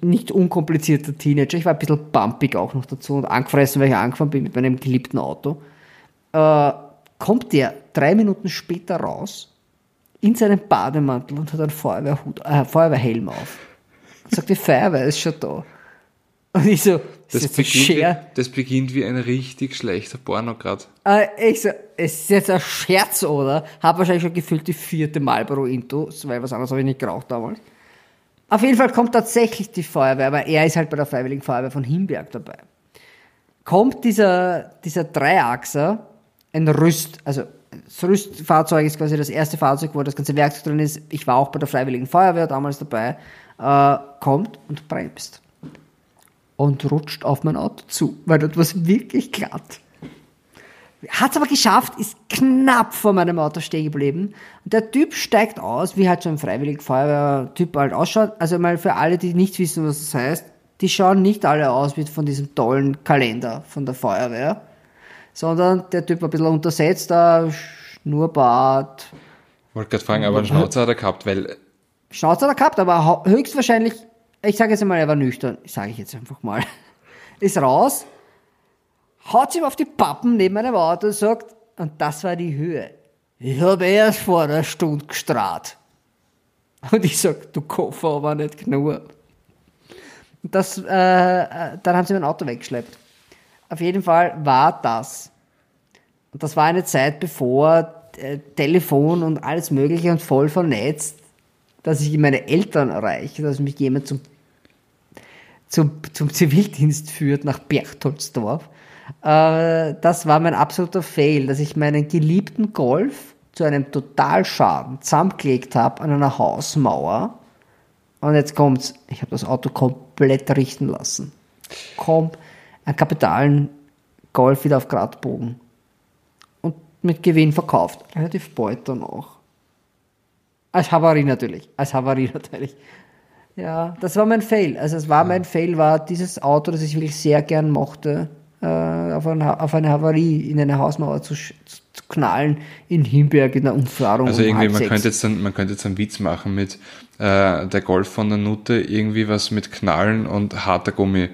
nicht 0.00 0.32
unkomplizierter 0.32 1.14
Teenager. 1.14 1.58
Ich 1.58 1.66
war 1.66 1.74
ein 1.74 1.78
bisschen 1.78 2.10
bumpig 2.10 2.56
auch 2.56 2.72
noch 2.72 2.86
dazu 2.86 3.16
und 3.16 3.26
angefressen, 3.26 3.82
weil 3.82 3.90
ich 3.90 3.94
angefahren 3.94 4.30
bin 4.30 4.44
mit 4.44 4.56
meinem 4.56 4.80
geliebten 4.80 5.18
Auto. 5.18 5.60
Äh, 6.32 6.72
kommt 7.18 7.52
der 7.52 7.74
drei 7.92 8.14
Minuten 8.14 8.48
später 8.48 8.96
raus 8.96 9.52
in 10.22 10.34
seinem 10.34 10.60
Bademantel 10.66 11.38
und 11.38 11.52
hat 11.52 11.60
einen 11.60 11.68
Feuerwehrhut, 11.68 12.40
äh, 12.46 12.64
Feuerwehrhelm 12.64 13.28
auf. 13.28 13.58
Sagt, 14.30 14.48
die 14.48 14.56
Feuerwehr 14.56 15.04
ist 15.04 15.20
schon 15.20 15.34
da. 15.38 15.62
Und 16.54 16.66
ich 16.66 16.82
so, 16.82 16.98
Das 17.32 17.44
ein 17.44 17.50
beginnt, 17.56 17.88
wie, 17.88 18.16
das 18.34 18.48
beginnt 18.50 18.94
wie 18.94 19.04
ein 19.04 19.16
richtig 19.16 19.74
schlechter 19.74 20.18
Porno 20.18 20.54
gerade. 20.54 20.84
Äh, 21.04 21.50
ich 21.50 21.62
so, 21.62 21.70
es 21.96 22.20
ist 22.20 22.30
jetzt 22.30 22.50
ein 22.50 22.60
Scherz, 22.60 23.22
oder? 23.22 23.64
Hab 23.82 23.98
wahrscheinlich 23.98 24.22
schon 24.22 24.34
gefühlt 24.34 24.68
die 24.68 24.74
vierte 24.74 25.18
Marlboro 25.18 25.64
Into, 25.64 26.10
weil 26.24 26.42
was 26.42 26.52
anderes 26.52 26.70
habe 26.70 26.80
ich 26.80 26.86
nicht 26.86 26.98
geraucht 26.98 27.30
damals. 27.30 27.58
Auf 28.50 28.62
jeden 28.62 28.76
Fall 28.76 28.92
kommt 28.92 29.12
tatsächlich 29.12 29.70
die 29.70 29.82
Feuerwehr, 29.82 30.26
aber 30.26 30.46
er 30.46 30.66
ist 30.66 30.76
halt 30.76 30.90
bei 30.90 30.96
der 30.96 31.06
Freiwilligen 31.06 31.40
Feuerwehr 31.40 31.70
von 31.70 31.84
Himberg 31.84 32.30
dabei. 32.32 32.58
Kommt 33.64 34.04
dieser, 34.04 34.70
dieser 34.84 35.04
Dreiachser, 35.04 36.06
ein 36.52 36.68
Rüst, 36.68 37.18
also 37.24 37.44
das 37.84 38.04
Rüstfahrzeug 38.04 38.86
ist 38.86 38.98
quasi 38.98 39.16
das 39.16 39.30
erste 39.30 39.56
Fahrzeug, 39.56 39.92
wo 39.94 40.02
das 40.02 40.16
ganze 40.16 40.36
Werkzeug 40.36 40.64
drin 40.64 40.78
ist. 40.78 41.00
Ich 41.08 41.26
war 41.26 41.36
auch 41.36 41.48
bei 41.48 41.58
der 41.58 41.68
Freiwilligen 41.68 42.06
Feuerwehr 42.06 42.46
damals 42.46 42.78
dabei. 42.78 43.16
Äh, 43.58 43.98
kommt 44.20 44.58
und 44.68 44.88
bremst. 44.88 45.41
Und 46.62 46.92
rutscht 46.92 47.24
auf 47.24 47.42
mein 47.42 47.56
Auto 47.56 47.84
zu, 47.88 48.16
weil 48.24 48.38
dort 48.38 48.56
war 48.56 48.62
es 48.62 48.86
wirklich 48.86 49.32
glatt. 49.32 49.80
Hat 51.08 51.32
es 51.32 51.36
aber 51.36 51.46
geschafft, 51.46 51.98
ist 51.98 52.16
knapp 52.28 52.94
vor 52.94 53.12
meinem 53.12 53.40
Auto 53.40 53.58
stehen 53.58 53.84
geblieben. 53.84 54.34
Und 54.64 54.72
der 54.72 54.92
Typ 54.92 55.14
steigt 55.14 55.58
aus, 55.58 55.96
wie 55.96 56.08
halt 56.08 56.22
so 56.22 56.28
ein 56.28 56.38
freiwillig 56.38 56.80
Feuerwehr-Typ 56.80 57.76
halt 57.76 57.92
ausschaut. 57.92 58.34
Also 58.38 58.60
mal 58.60 58.78
für 58.78 58.94
alle, 58.94 59.18
die 59.18 59.34
nicht 59.34 59.58
wissen, 59.58 59.84
was 59.84 59.98
das 59.98 60.14
heißt, 60.14 60.44
die 60.80 60.88
schauen 60.88 61.22
nicht 61.22 61.44
alle 61.44 61.72
aus 61.72 61.96
wie 61.96 62.04
von 62.04 62.24
diesem 62.24 62.54
tollen 62.54 63.02
Kalender 63.02 63.64
von 63.66 63.84
der 63.84 63.96
Feuerwehr, 63.96 64.62
sondern 65.32 65.84
der 65.90 66.06
Typ 66.06 66.22
war 66.22 66.28
ein 66.28 66.30
bisschen 66.30 66.46
untersetzt, 66.46 67.10
da 67.10 67.50
Schnurrbart, 67.50 69.06
Wollte 69.74 69.90
gerade 69.90 70.04
fragen, 70.04 70.24
aber 70.24 70.38
einen 70.38 70.46
Schnauzer 70.46 70.82
hat 70.82 70.88
er 70.88 70.94
gehabt, 70.94 71.26
weil 71.26 71.56
Schnauze 72.10 72.46
hat 72.46 72.52
er 72.52 72.54
gehabt, 72.54 72.78
aber 72.78 73.22
höchstwahrscheinlich, 73.26 73.94
ich 74.42 74.56
sage 74.56 74.72
jetzt 74.72 74.82
einmal, 74.82 74.98
er 74.98 75.08
war 75.08 75.16
nüchtern, 75.16 75.58
sage 75.66 75.90
ich 75.90 75.98
jetzt 75.98 76.14
einfach 76.14 76.42
mal. 76.42 76.62
ist 77.40 77.58
raus, 77.58 78.04
haut 79.32 79.52
sich 79.52 79.62
auf 79.62 79.76
die 79.76 79.84
Pappen 79.84 80.36
neben 80.36 80.54
meinem 80.54 80.74
Auto 80.74 81.06
und 81.08 81.12
sagt, 81.12 81.54
und 81.76 81.92
das 81.98 82.24
war 82.24 82.36
die 82.36 82.54
Höhe. 82.54 82.90
Ich 83.38 83.60
habe 83.60 83.86
erst 83.86 84.20
vor 84.20 84.42
einer 84.42 84.62
Stunde 84.62 85.06
gestrahlt. 85.06 85.76
Und 86.90 87.04
ich 87.04 87.18
sag, 87.18 87.52
du 87.52 87.60
Koffer 87.60 88.08
aber 88.08 88.34
nicht 88.34 88.58
genug. 88.58 89.00
Das, 90.42 90.78
äh, 90.78 90.82
äh, 90.82 91.78
dann 91.82 91.96
haben 91.96 92.06
sie 92.06 92.14
mein 92.14 92.24
Auto 92.24 92.46
weggeschleppt. 92.46 92.98
Auf 93.68 93.80
jeden 93.80 94.02
Fall 94.02 94.36
war 94.44 94.80
das. 94.82 95.30
Und 96.32 96.42
das 96.42 96.56
war 96.56 96.64
eine 96.64 96.84
Zeit, 96.84 97.20
bevor 97.20 98.10
äh, 98.16 98.38
Telefon 98.56 99.22
und 99.22 99.38
alles 99.38 99.70
Mögliche 99.70 100.10
und 100.10 100.20
voll 100.20 100.48
vernetzt, 100.48 101.18
dass 101.82 102.00
ich 102.00 102.16
meine 102.18 102.48
Eltern 102.48 102.90
erreiche, 102.90 103.42
dass 103.42 103.58
mich 103.58 103.78
jemand 103.78 104.06
zum, 104.06 104.20
zum, 105.72 105.90
zum 106.12 106.30
Zivildienst 106.30 107.10
führt 107.10 107.44
nach 107.44 107.58
Berchtoldsdorf. 107.58 108.68
Äh, 109.22 109.94
das 110.02 110.26
war 110.26 110.38
mein 110.38 110.52
absoluter 110.52 111.02
Fail, 111.02 111.46
dass 111.46 111.60
ich 111.60 111.76
meinen 111.76 112.08
geliebten 112.08 112.74
Golf 112.74 113.34
zu 113.52 113.64
einem 113.64 113.90
Totalschaden 113.90 115.00
zusammengelegt 115.00 115.74
habe 115.74 116.02
an 116.02 116.10
einer 116.10 116.38
Hausmauer. 116.38 117.38
Und 118.20 118.34
jetzt 118.34 118.54
kommt's, 118.54 118.92
ich 119.08 119.22
habe 119.22 119.30
das 119.30 119.44
Auto 119.44 119.70
komplett 119.70 120.54
richten 120.54 120.88
lassen. 120.88 121.32
Kommt 121.96 122.36
einen 122.84 122.96
kapitalen 122.96 123.70
Golf 124.34 124.64
wieder 124.64 124.76
auf 124.76 124.88
Gradbogen. 124.88 125.58
Und 126.60 126.74
mit 127.00 127.22
Gewinn 127.22 127.52
verkauft. 127.52 128.04
Relativ 128.14 128.54
bald 128.54 128.86
danach. 128.88 129.38
Als 130.70 130.92
Havarie 130.92 131.24
natürlich. 131.24 131.66
Als 131.78 131.94
Havarie 131.94 132.30
natürlich. 132.34 132.76
Ja, 133.56 133.94
das 134.00 134.16
war 134.16 134.26
mein 134.26 134.42
Fail. 134.42 134.78
Also 134.78 134.96
es 134.96 135.08
war 135.08 135.24
mein 135.24 135.44
Fail, 135.44 135.76
war 135.76 136.04
dieses 136.04 136.42
Auto, 136.42 136.70
das 136.70 136.82
ich 136.82 136.94
wirklich 136.94 137.16
sehr 137.16 137.42
gern 137.42 137.70
mochte, 137.70 138.28
äh, 138.62 138.66
auf, 138.66 139.26
ein, 139.26 139.42
auf 139.42 139.74
eine 139.74 139.90
Havarie 139.90 140.40
in 140.50 140.58
eine 140.58 140.78
Hausmauer 140.78 141.20
zu, 141.22 141.34
sch- 141.34 141.52
zu 141.66 142.02
knallen 142.08 142.58
in 142.88 143.04
Himberg 143.04 143.54
in 143.54 143.64
der 143.64 143.74
Umfahrung. 143.74 144.26
Also 144.26 144.42
um 144.42 144.48
irgendwie, 144.48 144.68
man 144.68 144.76
sechs. 144.76 144.88
könnte, 144.88 145.08
jetzt 145.08 145.22
dann, 145.24 145.42
man 145.42 145.52
könnte 145.52 145.74
jetzt 145.74 145.84
einen 145.84 145.98
Witz 145.98 146.18
machen 146.18 146.54
mit 146.54 146.78
äh, 147.18 147.66
der 147.66 147.80
Golf 147.84 148.08
von 148.08 148.28
der 148.30 148.38
Nutte, 148.38 148.80
irgendwie 148.80 149.28
was 149.28 149.50
mit 149.50 149.70
Knallen 149.70 150.26
und 150.26 150.64
harter 150.64 150.92
Gummi. 150.92 151.28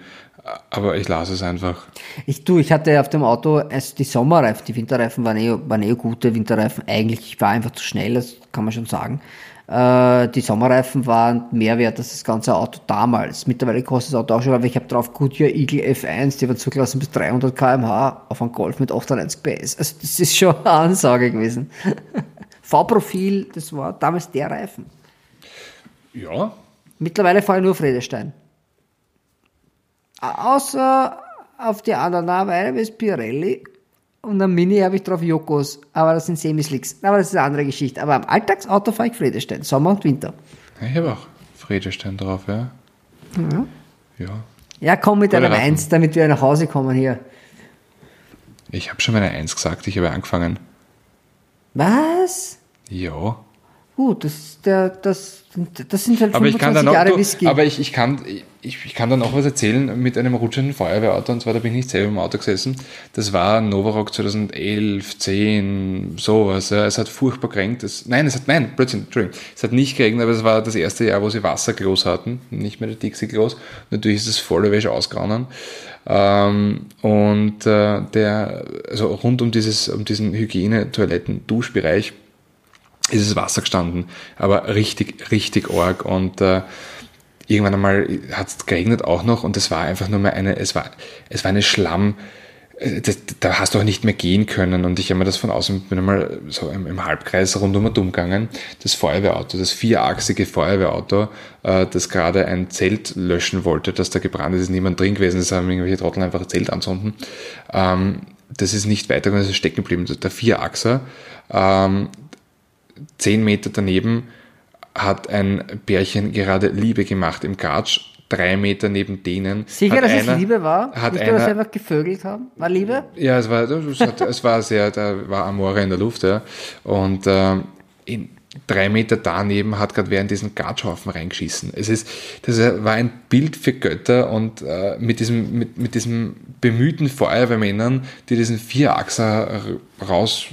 Aber 0.70 0.96
ich 0.96 1.06
lasse 1.08 1.34
es 1.34 1.42
einfach. 1.42 1.86
Ich 2.24 2.42
du, 2.42 2.58
ich 2.58 2.72
hatte 2.72 2.98
auf 3.00 3.10
dem 3.10 3.22
Auto 3.22 3.56
also 3.58 3.94
die 3.96 4.04
Sommerreifen, 4.04 4.64
die 4.66 4.74
Winterreifen 4.76 5.22
waren 5.24 5.36
eh, 5.36 5.54
waren 5.68 5.82
eh 5.82 5.94
gute 5.94 6.34
Winterreifen. 6.34 6.84
Eigentlich, 6.86 7.20
ich 7.20 7.40
war 7.40 7.50
einfach 7.50 7.72
zu 7.72 7.84
schnell, 7.84 8.14
das 8.14 8.36
kann 8.50 8.64
man 8.64 8.72
schon 8.72 8.86
sagen. 8.86 9.20
Äh, 9.68 10.28
die 10.28 10.40
Sommerreifen 10.40 11.06
waren 11.06 11.44
mehr 11.52 11.78
wert 11.78 11.98
als 11.98 12.10
das 12.10 12.24
ganze 12.24 12.54
Auto 12.54 12.80
damals. 12.86 13.46
Mittlerweile 13.46 13.82
kostet 13.82 14.14
das 14.14 14.20
Auto 14.20 14.34
auch 14.34 14.42
schon, 14.42 14.54
aber 14.54 14.64
ich 14.64 14.76
habe 14.76 14.86
drauf 14.86 15.12
Goodyear 15.12 15.50
Eagle 15.50 15.80
F1, 15.80 16.38
die 16.38 16.48
waren 16.48 16.56
zugelassen 16.56 16.98
bis 16.98 17.10
300 17.10 17.54
km/h 17.54 18.26
auf 18.28 18.40
einen 18.42 18.52
Golf 18.52 18.80
mit 18.80 18.90
98 18.90 19.42
PS. 19.42 19.78
Also 19.78 19.94
das 20.00 20.20
ist 20.20 20.36
schon 20.36 20.56
eine 20.56 20.70
Ansage 20.70 21.30
gewesen. 21.30 21.70
V-Profil, 22.62 23.48
das 23.54 23.72
war 23.72 23.92
damals 23.92 24.30
der 24.30 24.50
Reifen. 24.50 24.86
Ja, 26.12 26.52
Mittlerweile 26.98 27.42
fahre 27.42 27.58
ich 27.58 27.64
nur 27.64 27.74
Friedestein. 27.74 28.32
Außer 30.20 31.22
auf 31.58 31.82
die 31.82 31.94
anderen 31.94 32.26
Weine 32.26 32.80
ist 32.80 32.98
Pirelli 32.98 33.62
und 34.28 34.40
am 34.42 34.54
Mini 34.54 34.78
habe 34.80 34.96
ich 34.96 35.02
drauf 35.02 35.22
Jokos, 35.22 35.80
aber 35.92 36.14
das 36.14 36.26
sind 36.26 36.38
Semislicks. 36.38 36.96
Aber 37.02 37.18
das 37.18 37.28
ist 37.28 37.36
eine 37.36 37.46
andere 37.46 37.64
Geschichte. 37.64 38.02
Aber 38.02 38.14
am 38.14 38.24
Alltagsauto 38.24 38.92
fahre 38.92 39.08
ich 39.08 39.16
Friedestein, 39.16 39.62
Sommer 39.62 39.90
und 39.90 40.04
Winter. 40.04 40.34
ich 40.80 40.96
habe 40.96 41.12
auch 41.12 41.26
Friedestein 41.56 42.16
drauf, 42.16 42.42
ja. 42.46 42.70
Ja. 44.18 44.42
Ja, 44.80 44.96
komm 44.96 45.20
mit 45.20 45.30
Gute 45.30 45.38
einem 45.38 45.52
Reifen. 45.52 45.64
Eins, 45.64 45.88
damit 45.88 46.14
wir 46.14 46.28
nach 46.28 46.40
Hause 46.40 46.66
kommen 46.66 46.94
hier. 46.96 47.18
Ich 48.70 48.90
habe 48.90 49.00
schon 49.00 49.14
meine 49.14 49.30
Eins 49.30 49.54
gesagt, 49.54 49.86
ich 49.86 49.96
habe 49.96 50.10
angefangen. 50.10 50.58
Was? 51.74 52.58
Ja. 52.88 53.36
Gut, 53.96 54.24
das, 54.24 54.34
ist 54.34 54.66
der, 54.66 54.90
das, 54.90 55.44
das 55.88 56.04
sind 56.04 56.20
halt 56.20 56.34
Aber 56.34 56.46
ich 56.46 56.56
25 56.56 56.60
kann 56.60 56.74
dann 56.74 56.92
Jahre 56.92 57.16
Whisky. 57.16 57.46
aber 57.46 57.64
ich, 57.64 57.80
ich, 57.80 57.92
kann, 57.92 58.20
ich, 58.26 58.44
ich 58.60 58.94
kann 58.94 59.08
dann 59.08 59.22
auch 59.22 59.34
was 59.34 59.44
erzählen 59.44 60.00
mit 60.00 60.18
einem 60.18 60.34
rutschenden 60.34 60.74
Feuerwehrauto. 60.74 61.32
Und 61.32 61.42
zwar, 61.42 61.52
da 61.52 61.60
bin 61.60 61.72
ich 61.72 61.76
nicht 61.76 61.90
selber 61.90 62.08
im 62.08 62.18
Auto 62.18 62.38
gesessen. 62.38 62.76
Das 63.12 63.32
war 63.32 63.60
Novarock 63.60 64.12
2011, 64.12 65.18
10, 65.18 66.14
sowas. 66.16 66.70
Ja. 66.70 66.84
Es 66.86 66.98
hat 66.98 67.08
furchtbar 67.08 67.48
geregnet. 67.48 67.84
Nein, 68.06 68.26
es 68.26 68.34
hat, 68.34 68.48
nein, 68.48 68.72
Blödsinn, 68.74 69.04
Entschuldigung. 69.04 69.38
Es 69.54 69.62
hat 69.62 69.72
nicht 69.72 69.96
geregnet, 69.96 70.24
aber 70.24 70.32
es 70.32 70.42
war 70.42 70.62
das 70.62 70.74
erste 70.74 71.04
Jahr, 71.04 71.22
wo 71.22 71.30
sie 71.30 71.42
Wasserklos 71.42 72.04
hatten. 72.04 72.40
Nicht 72.50 72.80
mehr 72.80 72.88
der 72.88 72.98
Dixie-Klos. 72.98 73.56
Natürlich 73.90 74.18
ist 74.18 74.28
es 74.28 74.38
volle 74.38 74.72
Wäsche 74.72 74.90
ausgrauen. 74.90 75.46
Ähm, 76.06 76.86
und 77.02 77.64
äh, 77.64 78.00
der, 78.12 78.64
also 78.90 79.06
rund 79.08 79.40
um 79.40 79.52
dieses, 79.52 79.88
um 79.88 80.04
diesen 80.04 80.32
Hygiene, 80.32 80.90
Toiletten, 80.90 81.46
Duschbereich 81.46 82.12
ist 83.10 83.22
es 83.22 83.36
Wasser 83.36 83.62
gestanden, 83.62 84.06
aber 84.36 84.74
richtig, 84.74 85.30
richtig 85.30 85.70
arg 85.70 86.04
und 86.04 86.40
äh, 86.40 86.62
irgendwann 87.48 87.74
einmal 87.74 88.06
hat 88.32 88.48
es 88.48 88.66
geregnet 88.66 89.02
auch 89.04 89.24
noch 89.24 89.42
und 89.42 89.56
es 89.56 89.70
war 89.70 89.82
einfach 89.82 90.08
nur 90.08 90.20
mal 90.20 90.30
eine, 90.30 90.56
es 90.56 90.74
war, 90.74 90.90
es 91.28 91.44
war 91.44 91.48
eine 91.48 91.62
Schlamm, 91.62 92.14
äh, 92.78 93.00
das, 93.00 93.18
da 93.40 93.58
hast 93.58 93.74
du 93.74 93.78
auch 93.78 93.84
nicht 93.84 94.04
mehr 94.04 94.14
gehen 94.14 94.46
können. 94.46 94.84
Und 94.84 94.98
ich 94.98 95.10
habe 95.10 95.18
mir 95.18 95.24
das 95.24 95.38
von 95.38 95.50
außen, 95.50 95.80
bin 95.82 95.98
einmal 95.98 96.40
so 96.48 96.70
im, 96.70 96.86
im 96.86 97.04
Halbkreis 97.04 97.58
rundum 97.60 97.86
und 97.86 97.98
um 97.98 98.12
gegangen, 98.12 98.48
das 98.82 98.94
Feuerwehrauto, 98.94 99.58
das 99.58 99.72
vierachsige 99.72 100.46
Feuerwehrauto, 100.46 101.28
äh, 101.62 101.86
das 101.86 102.08
gerade 102.10 102.46
ein 102.46 102.70
Zelt 102.70 103.16
löschen 103.16 103.64
wollte, 103.64 103.92
das 103.92 104.10
da 104.10 104.18
gebrannt 104.18 104.54
ist, 104.54 104.62
ist 104.62 104.70
niemand 104.70 105.00
drin 105.00 105.14
gewesen, 105.14 105.38
das 105.38 105.50
haben 105.52 105.70
irgendwelche 105.70 105.96
Trottel 105.96 106.22
einfach 106.22 106.40
ein 106.40 106.48
Zelt 106.48 106.70
anzünden, 106.70 107.14
ähm, 107.72 108.20
das 108.56 108.74
ist 108.74 108.86
nicht 108.86 109.08
weitergegangen, 109.08 109.42
das 109.42 109.50
ist 109.50 109.56
stecken 109.56 109.76
geblieben, 109.76 110.06
der 110.06 110.30
Vierachser, 110.30 111.00
ähm, 111.50 112.08
zehn 113.18 113.44
Meter 113.44 113.70
daneben 113.72 114.24
hat 114.98 115.28
ein 115.28 115.80
Pärchen 115.86 116.32
gerade 116.32 116.68
Liebe 116.68 117.04
gemacht 117.04 117.44
im 117.44 117.56
Gatsch. 117.56 118.00
Drei 118.28 118.58
Meter 118.58 118.90
neben 118.90 119.22
denen. 119.22 119.64
Sicher, 119.66 120.02
dass 120.02 120.10
einer, 120.10 120.32
es 120.32 120.38
Liebe 120.38 120.62
war? 120.62 120.92
Hat 120.92 121.14
nicht, 121.14 121.22
einer, 121.22 121.42
einfach 121.42 121.70
gevögelt 121.70 122.24
haben? 122.24 122.48
War 122.56 122.68
Liebe? 122.68 123.04
ja, 123.16 123.38
es 123.38 123.48
war, 123.48 123.62
es, 123.62 124.00
hat, 124.00 124.20
es 124.20 124.44
war 124.44 124.60
sehr, 124.60 124.90
da 124.90 125.14
war 125.30 125.46
Amore 125.46 125.82
in 125.82 125.88
der 125.88 125.98
Luft, 125.98 126.24
ja. 126.24 126.42
Und 126.84 127.24
ähm, 127.26 127.64
in, 128.04 128.28
drei 128.66 128.88
Meter 128.88 129.16
daneben 129.16 129.78
hat 129.78 129.94
gerade 129.94 130.14
in 130.16 130.28
diesen 130.28 130.54
Gatschhaufen 130.54 131.12
reingeschissen. 131.12 131.72
Es 131.74 131.88
ist, 131.88 132.08
das 132.42 132.58
war 132.58 132.92
ein 132.92 133.10
Bild 133.28 133.56
für 133.56 133.72
Götter 133.72 134.30
und 134.30 134.62
äh, 134.62 134.96
mit 134.98 135.20
diesem, 135.20 135.58
mit, 135.58 135.78
mit 135.78 135.94
diesem 135.94 136.36
bemühten 136.60 137.08
Feuerwehrmännern, 137.08 138.04
die 138.28 138.36
diesen 138.36 138.58
Vierachser 138.58 139.60
raus 140.06 140.46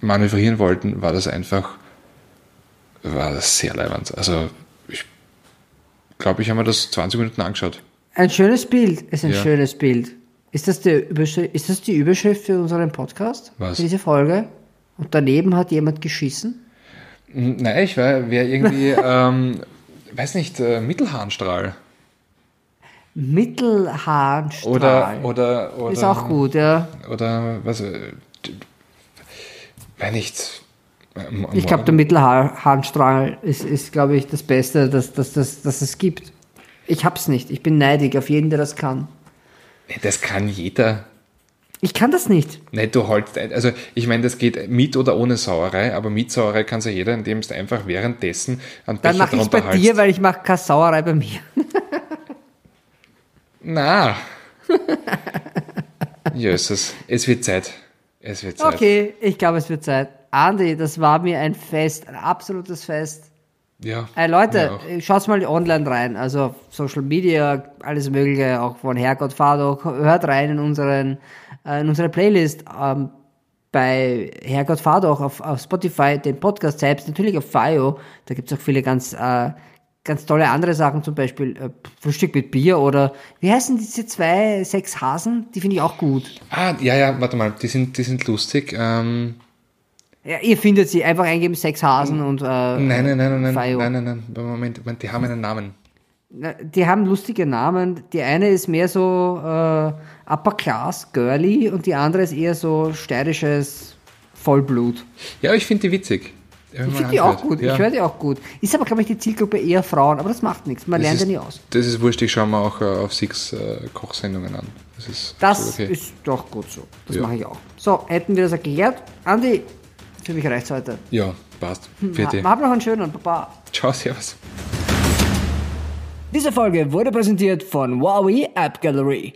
manövrieren 0.00 0.58
wollten, 0.58 1.02
war 1.02 1.12
das 1.12 1.28
einfach, 1.28 1.76
war 3.02 3.32
das 3.32 3.58
sehr 3.58 3.74
leibend. 3.74 4.16
Also, 4.16 4.48
ich 4.88 5.04
glaube, 6.18 6.42
ich 6.42 6.50
habe 6.50 6.58
mir 6.60 6.64
das 6.64 6.90
20 6.90 7.18
Minuten 7.18 7.40
angeschaut. 7.40 7.82
Ein 8.14 8.30
schönes 8.30 8.66
Bild, 8.66 9.02
ist 9.12 9.24
ein 9.24 9.32
Ja. 9.32 9.42
schönes 9.42 9.76
Bild. 9.76 10.12
Ist 10.52 10.66
das, 10.68 10.80
der 10.80 11.08
Überschrift, 11.08 11.54
ist 11.54 11.68
das 11.68 11.80
die 11.80 11.94
Überschrift 11.94 12.44
für 12.46 12.60
unseren 12.60 12.90
Podcast? 12.90 13.52
Was? 13.58 13.76
Für 13.76 13.82
diese 13.82 13.98
Folge? 13.98 14.46
Und 14.98 15.14
daneben 15.14 15.54
hat 15.56 15.70
jemand 15.70 16.00
geschissen? 16.00 16.66
Nein, 17.32 17.84
ich 17.84 17.96
wäre 17.96 18.28
wär 18.30 18.44
irgendwie, 18.46 18.88
ähm, 19.02 19.60
weiß 20.12 20.34
nicht, 20.34 20.58
äh, 20.58 20.80
Mittelharnstrahl. 20.80 21.74
Mittelharnstrahl. 23.14 24.72
Oder, 24.72 25.18
oder, 25.22 25.78
oder. 25.78 25.92
ist 25.92 26.04
auch 26.04 26.28
gut, 26.28 26.54
ja. 26.54 26.88
Oder, 27.08 27.58
was, 27.64 27.80
äh, 27.80 28.12
weiß 29.98 30.12
nicht. 30.12 30.62
Ähm, 31.16 31.46
Ich 31.52 31.66
glaube, 31.66 31.84
der 31.84 31.94
Mittelharnstrahl 31.94 33.38
ist, 33.42 33.64
ist 33.64 33.92
glaube 33.92 34.16
ich, 34.16 34.26
das 34.26 34.42
Beste, 34.42 34.88
das, 34.88 35.12
das, 35.12 35.32
das, 35.32 35.62
das 35.62 35.82
es 35.82 35.98
gibt. 35.98 36.32
Ich 36.86 37.04
hab's 37.04 37.28
nicht. 37.28 37.50
Ich 37.50 37.62
bin 37.62 37.78
neidig 37.78 38.16
auf 38.16 38.30
jeden, 38.30 38.50
der 38.50 38.58
das 38.58 38.76
kann. 38.76 39.08
Das 40.02 40.20
kann 40.20 40.48
jeder. 40.48 41.04
Ich 41.82 41.94
kann 41.94 42.10
das 42.10 42.28
nicht. 42.28 42.60
Nee, 42.72 42.88
du 42.88 43.08
holst, 43.08 43.38
also 43.38 43.70
ich 43.94 44.06
meine, 44.06 44.22
das 44.22 44.36
geht 44.36 44.68
mit 44.68 44.96
oder 44.96 45.16
ohne 45.16 45.36
Sauerei, 45.38 45.94
aber 45.94 46.10
mit 46.10 46.30
Sauerei 46.30 46.62
kann 46.64 46.80
es 46.80 46.84
ja 46.84 46.90
jeder, 46.90 47.14
indem 47.14 47.40
du 47.40 47.54
einfach 47.54 47.86
währenddessen 47.86 48.60
Dann 48.84 48.98
Becher 48.98 49.16
mache 49.16 49.36
ich 49.36 49.48
bei 49.48 49.60
dir, 49.60 49.68
haltst. 49.68 49.96
weil 49.96 50.10
ich 50.10 50.20
mache 50.20 50.40
keine 50.44 50.58
Sauerei 50.58 51.00
bei 51.00 51.14
mir. 51.14 51.40
Na. 53.62 54.16
Jösses, 56.34 56.94
es 57.08 57.26
wird 57.26 57.44
Zeit. 57.44 57.72
Es 58.20 58.44
wird 58.44 58.58
Zeit. 58.58 58.74
Okay, 58.74 59.14
ich 59.20 59.38
glaube, 59.38 59.58
es 59.58 59.70
wird 59.70 59.82
Zeit. 59.82 60.08
Andi, 60.30 60.76
das 60.76 61.00
war 61.00 61.18
mir 61.20 61.38
ein 61.40 61.54
Fest, 61.54 62.08
ein 62.08 62.14
absolutes 62.14 62.84
Fest. 62.84 63.30
Ja. 63.82 64.08
Äh, 64.14 64.26
Leute, 64.26 64.78
schaut 65.00 65.26
mal 65.26 65.44
online 65.46 65.88
rein, 65.88 66.16
also 66.16 66.54
Social 66.68 67.02
Media, 67.02 67.64
alles 67.82 68.10
Mögliche, 68.10 68.60
auch 68.60 68.76
von 68.76 68.96
Herrgott 68.96 69.32
Fado, 69.32 69.78
hört 69.82 70.28
rein 70.28 70.50
in 70.50 70.58
unseren, 70.58 71.18
äh, 71.64 71.80
in 71.80 71.88
unsere 71.88 72.10
Playlist 72.10 72.64
ähm, 72.78 73.08
bei 73.72 74.30
Herrgott 74.44 74.80
Fado 74.80 75.10
auch 75.10 75.20
auf, 75.20 75.40
auf 75.40 75.60
Spotify, 75.60 76.18
den 76.18 76.38
Podcast 76.38 76.80
selbst, 76.80 77.08
natürlich 77.08 77.38
auf 77.38 77.50
FIO, 77.50 77.98
da 78.26 78.34
gibt's 78.34 78.52
auch 78.52 78.58
viele 78.58 78.82
ganz 78.82 79.14
äh, 79.14 79.50
ganz 80.04 80.24
tolle 80.26 80.48
andere 80.48 80.74
Sachen, 80.74 81.02
zum 81.02 81.14
Beispiel 81.14 81.56
äh, 81.56 81.70
Frühstück 82.00 82.34
mit 82.34 82.50
Bier 82.50 82.78
oder 82.78 83.12
wie 83.40 83.52
heißen 83.52 83.76
diese 83.76 84.06
zwei, 84.06 84.64
sechs 84.64 85.00
Hasen? 85.00 85.48
Die 85.54 85.60
finde 85.60 85.76
ich 85.76 85.82
auch 85.82 85.98
gut. 85.98 86.40
Ah, 86.50 86.74
ja, 86.80 86.96
ja, 86.96 87.20
warte 87.20 87.36
mal, 87.36 87.52
die 87.60 87.68
sind, 87.68 87.96
die 87.98 88.02
sind 88.02 88.26
lustig. 88.26 88.74
Ähm, 88.76 89.36
Ja, 90.24 90.38
ihr 90.42 90.56
findet 90.58 90.88
sie, 90.90 91.02
einfach 91.02 91.24
eingeben, 91.24 91.54
sechs 91.54 91.82
Hasen 91.82 92.20
und 92.20 92.42
äh, 92.42 92.44
nein, 92.44 92.86
nein, 92.86 93.16
nein, 93.16 93.16
nein, 93.16 93.54
nein, 93.54 93.54
nein, 93.54 93.92
nein, 93.92 94.04
nein, 94.04 94.46
Moment, 94.46 94.78
Moment, 94.78 95.02
die 95.02 95.10
haben 95.10 95.24
einen 95.24 95.40
Namen. 95.40 95.74
Na, 96.28 96.52
Die 96.52 96.86
haben 96.86 97.06
lustige 97.06 97.46
Namen. 97.46 98.02
Die 98.12 98.20
eine 98.22 98.48
ist 98.50 98.68
mehr 98.68 98.86
so 98.88 99.40
äh, 99.42 99.92
Upper 100.32 100.52
Class, 100.58 101.10
girly 101.12 101.70
und 101.70 101.86
die 101.86 101.94
andere 101.94 102.22
ist 102.22 102.32
eher 102.32 102.54
so 102.54 102.92
steirisches 102.92 103.96
Vollblut. 104.34 105.04
Ja, 105.42 105.54
ich 105.54 105.64
finde 105.66 105.82
die 105.82 105.92
witzig. 105.92 106.34
Ich 106.72 106.78
finde 106.80 107.08
die 107.10 107.20
auch 107.20 107.40
gut, 107.42 107.60
Ja. 107.60 107.72
ich 107.72 107.78
höre 107.80 107.90
die 107.90 108.00
auch 108.00 108.16
gut. 108.16 108.38
Ist 108.60 108.74
aber, 108.76 108.84
glaube 108.84 109.02
ich, 109.02 109.08
die 109.08 109.18
Zielgruppe 109.18 109.58
eher 109.58 109.82
Frauen, 109.82 110.20
aber 110.20 110.28
das 110.28 110.40
macht 110.40 110.68
nichts, 110.68 110.86
man 110.86 111.00
Das 111.00 111.08
lernt 111.08 111.20
ja 111.22 111.26
nie 111.26 111.38
aus. 111.38 111.60
Das 111.70 111.84
ist 111.84 112.00
wurscht, 112.00 112.22
ich 112.22 112.30
schaue 112.30 112.46
mir 112.46 112.58
auch 112.58 112.80
äh, 112.80 112.84
auf 112.84 113.12
Six 113.12 113.52
äh, 113.54 113.78
Kochsendungen 113.92 114.54
an. 114.54 114.66
Das 114.96 115.08
ist 115.08 115.34
Das 115.40 115.72
okay. 115.72 115.86
ist 115.90 116.12
doch 116.22 116.48
gut 116.48 116.70
so. 116.70 116.82
Das 117.08 117.16
Ja. 117.16 117.22
mache 117.22 117.34
ich 117.36 117.44
auch. 117.46 117.56
So, 117.76 118.04
hätten 118.06 118.36
wir 118.36 118.44
das 118.44 118.52
erklärt. 118.52 119.02
Andi, 119.24 119.62
für 120.24 120.32
mich 120.34 120.46
reicht's 120.46 120.70
heute. 120.70 120.98
Ja, 121.10 121.34
passt. 121.58 121.88
Ha, 122.02 122.06
Vierte. 122.12 122.42
hab 122.42 122.60
noch 122.60 122.70
einen 122.70 122.80
schönen, 122.80 123.10
Baba. 123.12 123.52
Ciao, 123.72 123.92
servus. 123.92 124.36
Diese 126.32 126.52
Folge 126.52 126.92
wurde 126.92 127.10
präsentiert 127.10 127.62
von 127.62 128.00
Huawei 128.00 128.48
App 128.54 128.80
Gallery. 128.80 129.34